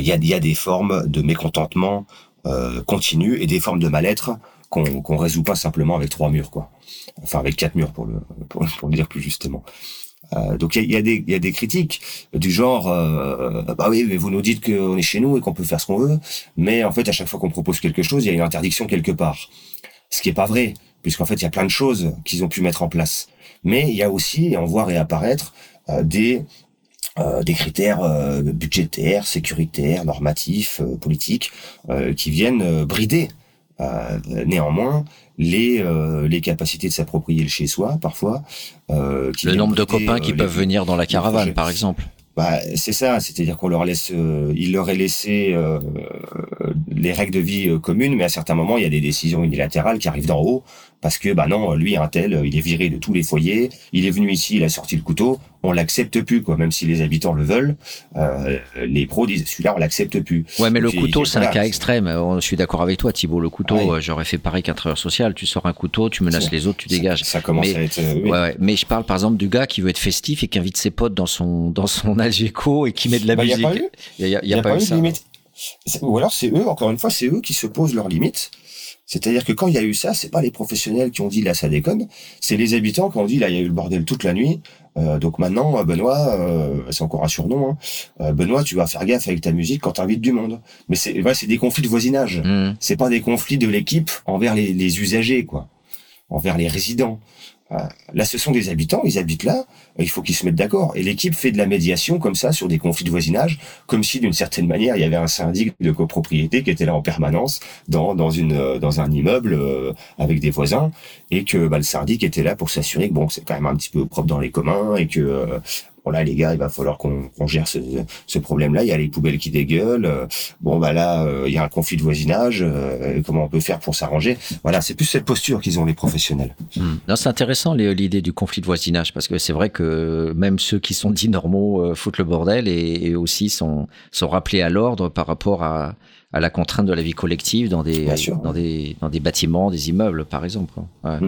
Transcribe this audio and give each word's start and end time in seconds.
il 0.00 0.06
y 0.06 0.34
a, 0.34 0.40
des 0.40 0.54
formes 0.54 1.06
de 1.06 1.22
mécontentement 1.22 2.06
continu 2.86 3.40
et 3.40 3.46
des 3.46 3.60
formes 3.60 3.78
de 3.78 3.88
mal-être 3.88 4.38
qu'on 4.68 5.16
résout 5.16 5.42
pas 5.42 5.54
simplement 5.54 5.96
avec 5.96 6.08
trois 6.08 6.30
murs, 6.30 6.50
quoi. 6.50 6.70
Enfin, 7.22 7.38
avec 7.38 7.56
quatre 7.56 7.74
murs 7.74 7.92
pour 7.92 8.06
le 8.06 8.20
pour, 8.48 8.88
dire 8.88 9.06
plus 9.06 9.20
justement. 9.20 9.64
Euh, 10.34 10.56
donc 10.56 10.76
il 10.76 10.90
y 10.90 10.94
a, 10.94 10.98
y 10.98 11.00
a 11.00 11.02
des 11.02 11.24
y 11.26 11.34
a 11.34 11.38
des 11.38 11.52
critiques 11.52 12.00
du 12.32 12.50
genre 12.50 12.88
euh, 12.88 13.62
bah 13.74 13.88
oui 13.90 14.06
mais 14.08 14.16
vous 14.16 14.30
nous 14.30 14.40
dites 14.40 14.64
qu'on 14.64 14.96
est 14.96 15.02
chez 15.02 15.20
nous 15.20 15.36
et 15.36 15.40
qu'on 15.40 15.52
peut 15.52 15.64
faire 15.64 15.80
ce 15.80 15.86
qu'on 15.86 15.98
veut 15.98 16.18
mais 16.56 16.84
en 16.84 16.92
fait 16.92 17.06
à 17.08 17.12
chaque 17.12 17.26
fois 17.26 17.38
qu'on 17.38 17.50
propose 17.50 17.80
quelque 17.80 18.02
chose 18.02 18.24
il 18.24 18.28
y 18.28 18.30
a 18.30 18.32
une 18.32 18.40
interdiction 18.40 18.86
quelque 18.86 19.12
part 19.12 19.50
ce 20.08 20.22
qui 20.22 20.30
est 20.30 20.32
pas 20.32 20.46
vrai 20.46 20.74
puisqu'en 21.02 21.26
fait 21.26 21.34
il 21.34 21.42
y 21.42 21.46
a 21.46 21.50
plein 21.50 21.64
de 21.64 21.70
choses 21.70 22.14
qu'ils 22.24 22.44
ont 22.44 22.48
pu 22.48 22.62
mettre 22.62 22.82
en 22.82 22.88
place 22.88 23.28
mais 23.64 23.90
il 23.90 23.94
y 23.96 24.02
a 24.02 24.10
aussi 24.10 24.52
et 24.52 24.56
on 24.56 24.64
voit 24.64 24.84
réapparaître 24.84 25.52
euh, 25.88 26.02
des 26.02 26.44
euh, 27.18 27.42
des 27.42 27.54
critères 27.54 28.02
euh, 28.02 28.42
budgétaires, 28.42 29.26
sécuritaires, 29.26 30.04
normatifs, 30.04 30.80
euh, 30.80 30.96
politiques, 30.96 31.50
euh, 31.90 32.14
qui 32.14 32.30
viennent 32.30 32.62
euh, 32.62 32.84
brider 32.86 33.28
euh, 33.80 34.18
néanmoins 34.46 35.04
les 35.38 35.80
euh, 35.80 36.28
les 36.28 36.40
capacités 36.40 36.88
de 36.88 36.92
s'approprier 36.92 37.42
le 37.42 37.48
chez 37.48 37.66
soi 37.66 37.98
parfois. 38.00 38.42
euh, 38.90 39.32
qui 39.32 39.46
Le 39.46 39.54
nombre 39.54 39.74
de 39.74 39.84
copains 39.84 40.20
qui 40.20 40.32
peuvent 40.34 40.54
venir 40.54 40.86
dans 40.86 40.96
la 40.96 41.06
caravane, 41.06 41.52
par 41.54 41.68
exemple. 41.68 42.04
Bah, 42.34 42.60
c'est 42.76 42.92
ça, 42.94 43.20
c'est-à-dire 43.20 43.58
qu'on 43.58 43.68
leur 43.68 43.84
laisse, 43.84 44.10
euh, 44.14 44.54
il 44.56 44.72
leur 44.72 44.88
est 44.88 44.94
laissé 44.94 45.52
euh, 45.52 45.80
les 46.96 47.12
règles 47.12 47.32
de 47.34 47.40
vie 47.40 47.68
euh, 47.68 47.78
communes, 47.78 48.14
mais 48.16 48.24
à 48.24 48.28
certains 48.28 48.54
moments, 48.54 48.76
il 48.78 48.82
y 48.82 48.86
a 48.86 48.90
des 48.90 49.00
décisions 49.00 49.42
unilatérales 49.44 49.98
qui 49.98 50.08
arrivent 50.08 50.26
d'en 50.26 50.40
haut, 50.40 50.62
parce 51.00 51.18
que 51.18 51.32
bah 51.32 51.46
non, 51.48 51.74
lui 51.74 51.96
un 51.96 52.06
tel, 52.08 52.34
euh, 52.34 52.46
il 52.46 52.56
est 52.56 52.60
viré 52.60 52.88
de 52.88 52.96
tous 52.96 53.12
les 53.12 53.22
foyers, 53.22 53.70
il 53.92 54.06
est 54.06 54.10
venu 54.10 54.30
ici, 54.30 54.56
il 54.56 54.64
a 54.64 54.68
sorti 54.68 54.96
le 54.96 55.02
couteau, 55.02 55.40
on 55.64 55.72
l'accepte 55.72 56.20
plus 56.22 56.42
quoi, 56.42 56.56
même 56.56 56.72
si 56.72 56.86
les 56.86 57.02
habitants 57.02 57.32
le 57.32 57.42
veulent, 57.44 57.76
euh, 58.16 58.58
les 58.84 59.06
pros 59.06 59.26
disent 59.26 59.44
celui-là 59.46 59.74
on 59.76 59.78
l'accepte 59.78 60.20
plus. 60.20 60.44
Ouais, 60.58 60.70
mais 60.70 60.80
le 60.80 60.90
couteau, 60.90 61.24
c'est 61.24 61.38
un 61.38 61.46
cas 61.46 61.64
extrême. 61.64 62.06
Je 62.36 62.40
suis 62.40 62.56
d'accord 62.56 62.82
avec 62.82 62.98
toi, 62.98 63.12
Thibault. 63.12 63.40
Le 63.40 63.48
couteau, 63.48 63.76
Ouais. 63.76 64.00
j'aurais 64.00 64.24
fait 64.24 64.38
pareil 64.38 64.62
qu'un 64.62 64.74
travailleur 64.74 64.98
social. 64.98 65.34
Tu 65.34 65.46
sors 65.46 65.66
un 65.66 65.72
couteau, 65.72 66.08
tu 66.10 66.22
menaces 66.24 66.50
les 66.50 66.66
autres, 66.66 66.78
tu 66.78 66.88
ça- 66.88 66.96
dégages. 66.96 67.22
Ça, 67.24 67.40
commence 67.40 67.66
Mais- 67.68 67.76
à 67.76 67.82
être. 67.82 67.98
euh, 68.00 68.14
oui. 68.22 68.30
Ouais, 68.30 68.38
ouais. 68.40 68.56
Mais 68.58 68.76
je 68.76 68.86
parle 68.86 69.04
par 69.04 69.16
exemple 69.16 69.36
du 69.36 69.48
gars 69.48 69.66
qui 69.66 69.80
veut 69.80 69.90
être 69.90 69.98
festif 69.98 70.42
et 70.42 70.48
qui 70.48 70.58
invite 70.58 70.76
ses 70.76 70.90
potes 70.90 71.14
dans 71.14 71.26
son 71.26 71.70
dans 71.70 71.86
son 71.86 72.18
Algeco 72.18 72.86
et 72.86 72.92
qui 72.92 73.08
met 73.08 73.18
de 73.20 73.26
la 73.28 73.36
Bah, 73.36 73.42
a 73.42 73.46
musique. 73.46 73.62
pas 73.62 73.76
eu 73.76 73.84
Il 74.18 74.28
y 74.28 74.36
a, 74.36 74.40
il 74.42 74.48
y 74.50 74.54
a 74.54 74.62
pas, 74.62 74.76
eu 74.76 74.80
ça. 74.80 74.94
limite. 74.96 75.24
Ou 76.02 76.18
alors 76.18 76.32
c'est 76.32 76.50
eux, 76.50 76.68
encore 76.68 76.90
une 76.90 76.98
fois, 76.98 77.10
c'est 77.10 77.26
eux 77.26 77.40
qui 77.40 77.54
se 77.54 77.66
posent 77.66 77.94
leurs 77.94 78.08
limites. 78.08 78.50
C'est-à-dire 79.06 79.44
que 79.44 79.52
quand 79.52 79.66
il 79.66 79.74
y 79.74 79.78
a 79.78 79.82
eu 79.82 79.94
ça, 79.94 80.14
c'est 80.14 80.30
pas 80.30 80.40
les 80.40 80.50
professionnels 80.50 81.10
qui 81.10 81.20
ont 81.20 81.28
dit 81.28 81.42
là 81.42 81.54
ça 81.54 81.68
déconne, 81.68 82.08
c'est 82.40 82.56
les 82.56 82.74
habitants 82.74 83.10
qui 83.10 83.18
ont 83.18 83.26
dit 83.26 83.38
là 83.38 83.48
il 83.48 83.54
y 83.54 83.58
a 83.58 83.60
eu 83.60 83.66
le 83.66 83.72
bordel 83.72 84.04
toute 84.04 84.24
la 84.24 84.32
nuit. 84.32 84.60
Euh, 84.96 85.18
donc 85.18 85.38
maintenant 85.38 85.78
euh, 85.78 85.84
Benoît, 85.84 86.34
euh, 86.38 86.80
c'est 86.90 87.02
encore 87.02 87.24
un 87.24 87.28
surnom. 87.28 87.76
Hein. 88.20 88.32
Benoît, 88.32 88.62
tu 88.62 88.74
vas 88.74 88.86
faire 88.86 89.04
gaffe 89.04 89.28
avec 89.28 89.40
ta 89.40 89.52
musique 89.52 89.82
quand 89.82 89.92
t'invites 89.92 90.20
du 90.20 90.32
monde. 90.32 90.60
Mais 90.88 90.96
c'est 90.96 91.20
ouais, 91.20 91.34
c'est 91.34 91.46
des 91.46 91.58
conflits 91.58 91.82
de 91.82 91.88
voisinage. 91.88 92.40
Mmh. 92.42 92.76
C'est 92.80 92.96
pas 92.96 93.08
des 93.08 93.20
conflits 93.20 93.58
de 93.58 93.68
l'équipe 93.68 94.10
envers 94.24 94.54
les, 94.54 94.72
les 94.72 95.00
usagers 95.00 95.44
quoi, 95.44 95.68
envers 96.30 96.56
les 96.56 96.68
résidents. 96.68 97.18
Euh, 97.72 97.78
là, 98.12 98.24
ce 98.24 98.38
sont 98.38 98.52
des 98.52 98.68
habitants, 98.68 99.02
ils 99.04 99.18
habitent 99.18 99.44
là, 99.44 99.64
il 99.98 100.08
faut 100.08 100.22
qu'ils 100.22 100.34
se 100.34 100.44
mettent 100.44 100.54
d'accord. 100.54 100.92
Et 100.94 101.02
l'équipe 101.02 101.34
fait 101.34 101.52
de 101.52 101.58
la 101.58 101.66
médiation 101.66 102.18
comme 102.18 102.34
ça 102.34 102.52
sur 102.52 102.68
des 102.68 102.78
conflits 102.78 103.04
de 103.04 103.10
voisinage, 103.10 103.58
comme 103.86 104.04
si 104.04 104.20
d'une 104.20 104.32
certaine 104.32 104.66
manière 104.66 104.96
il 104.96 105.00
y 105.00 105.04
avait 105.04 105.16
un 105.16 105.26
syndic 105.26 105.74
de 105.80 105.90
copropriété 105.92 106.62
qui 106.62 106.70
était 106.70 106.86
là 106.86 106.94
en 106.94 107.02
permanence 107.02 107.60
dans 107.88 108.14
dans 108.14 108.30
une 108.30 108.52
euh, 108.52 108.78
dans 108.78 109.00
un 109.00 109.10
immeuble 109.10 109.54
euh, 109.54 109.92
avec 110.18 110.40
des 110.40 110.50
voisins 110.50 110.90
et 111.30 111.44
que 111.44 111.66
bah, 111.66 111.78
le 111.78 111.82
syndic 111.82 112.22
était 112.24 112.42
là 112.42 112.56
pour 112.56 112.70
s'assurer 112.70 113.08
que 113.08 113.14
bon 113.14 113.28
c'est 113.28 113.44
quand 113.44 113.54
même 113.54 113.66
un 113.66 113.76
petit 113.76 113.90
peu 113.90 114.06
propre 114.06 114.28
dans 114.28 114.38
les 114.38 114.50
communs 114.50 114.96
et 114.96 115.06
que 115.06 115.20
euh, 115.20 115.58
bon 116.04 116.10
là 116.10 116.24
les 116.24 116.34
gars 116.34 116.52
il 116.52 116.58
va 116.58 116.68
falloir 116.68 116.98
qu'on 116.98 117.46
gère 117.46 117.68
ce, 117.68 117.78
ce 118.26 118.38
problème 118.38 118.74
là 118.74 118.82
il 118.82 118.88
y 118.88 118.92
a 118.92 118.96
les 118.96 119.08
poubelles 119.08 119.38
qui 119.38 119.50
dégueulent 119.50 120.26
bon 120.60 120.78
bah 120.78 120.92
là 120.92 121.24
euh, 121.24 121.44
il 121.46 121.52
y 121.54 121.58
a 121.58 121.64
un 121.64 121.68
conflit 121.68 121.96
de 121.96 122.02
voisinage 122.02 122.58
euh, 122.62 123.20
comment 123.24 123.44
on 123.44 123.48
peut 123.48 123.60
faire 123.60 123.78
pour 123.78 123.94
s'arranger? 123.94 124.36
Voilà 124.64 124.80
c'est 124.80 124.94
plus 124.94 125.04
cette 125.04 125.24
posture 125.24 125.60
qu'ils 125.60 125.78
ont 125.78 125.84
les 125.84 125.94
professionnels. 125.94 126.54
Non, 127.08 127.16
c'est 127.16 127.28
intéressant 127.28 127.74
l'idée 127.74 128.22
du 128.22 128.32
conflit 128.32 128.60
de 128.60 128.66
voisinage 128.66 129.12
parce 129.14 129.28
que 129.28 129.38
c'est 129.38 129.52
vrai 129.52 129.70
que 129.70 130.32
même 130.36 130.58
ceux 130.58 130.78
qui 130.78 130.94
sont 130.94 131.10
dits 131.10 131.28
normaux 131.28 131.80
euh, 131.82 131.94
foutent 131.94 132.18
le 132.18 132.24
bordel 132.24 132.68
et, 132.68 133.06
et 133.06 133.14
aussi 133.14 133.48
sont 133.48 133.86
sont 134.10 134.28
rappelés 134.28 134.62
à 134.62 134.70
l'ordre 134.70 135.08
par 135.08 135.26
rapport 135.26 135.62
à, 135.62 135.94
à 136.32 136.40
la 136.40 136.50
contrainte 136.50 136.86
de 136.86 136.92
la 136.92 137.02
vie 137.02 137.12
collective 137.12 137.68
dans 137.68 137.82
des 137.82 138.04
Bien 138.04 138.16
sûr. 138.16 138.36
dans 138.38 138.52
des 138.52 138.96
dans 139.00 139.08
des 139.08 139.20
bâtiments, 139.20 139.70
des 139.70 139.88
immeubles 139.90 140.24
par 140.24 140.44
exemple. 140.44 140.74
Ouais. 141.04 141.18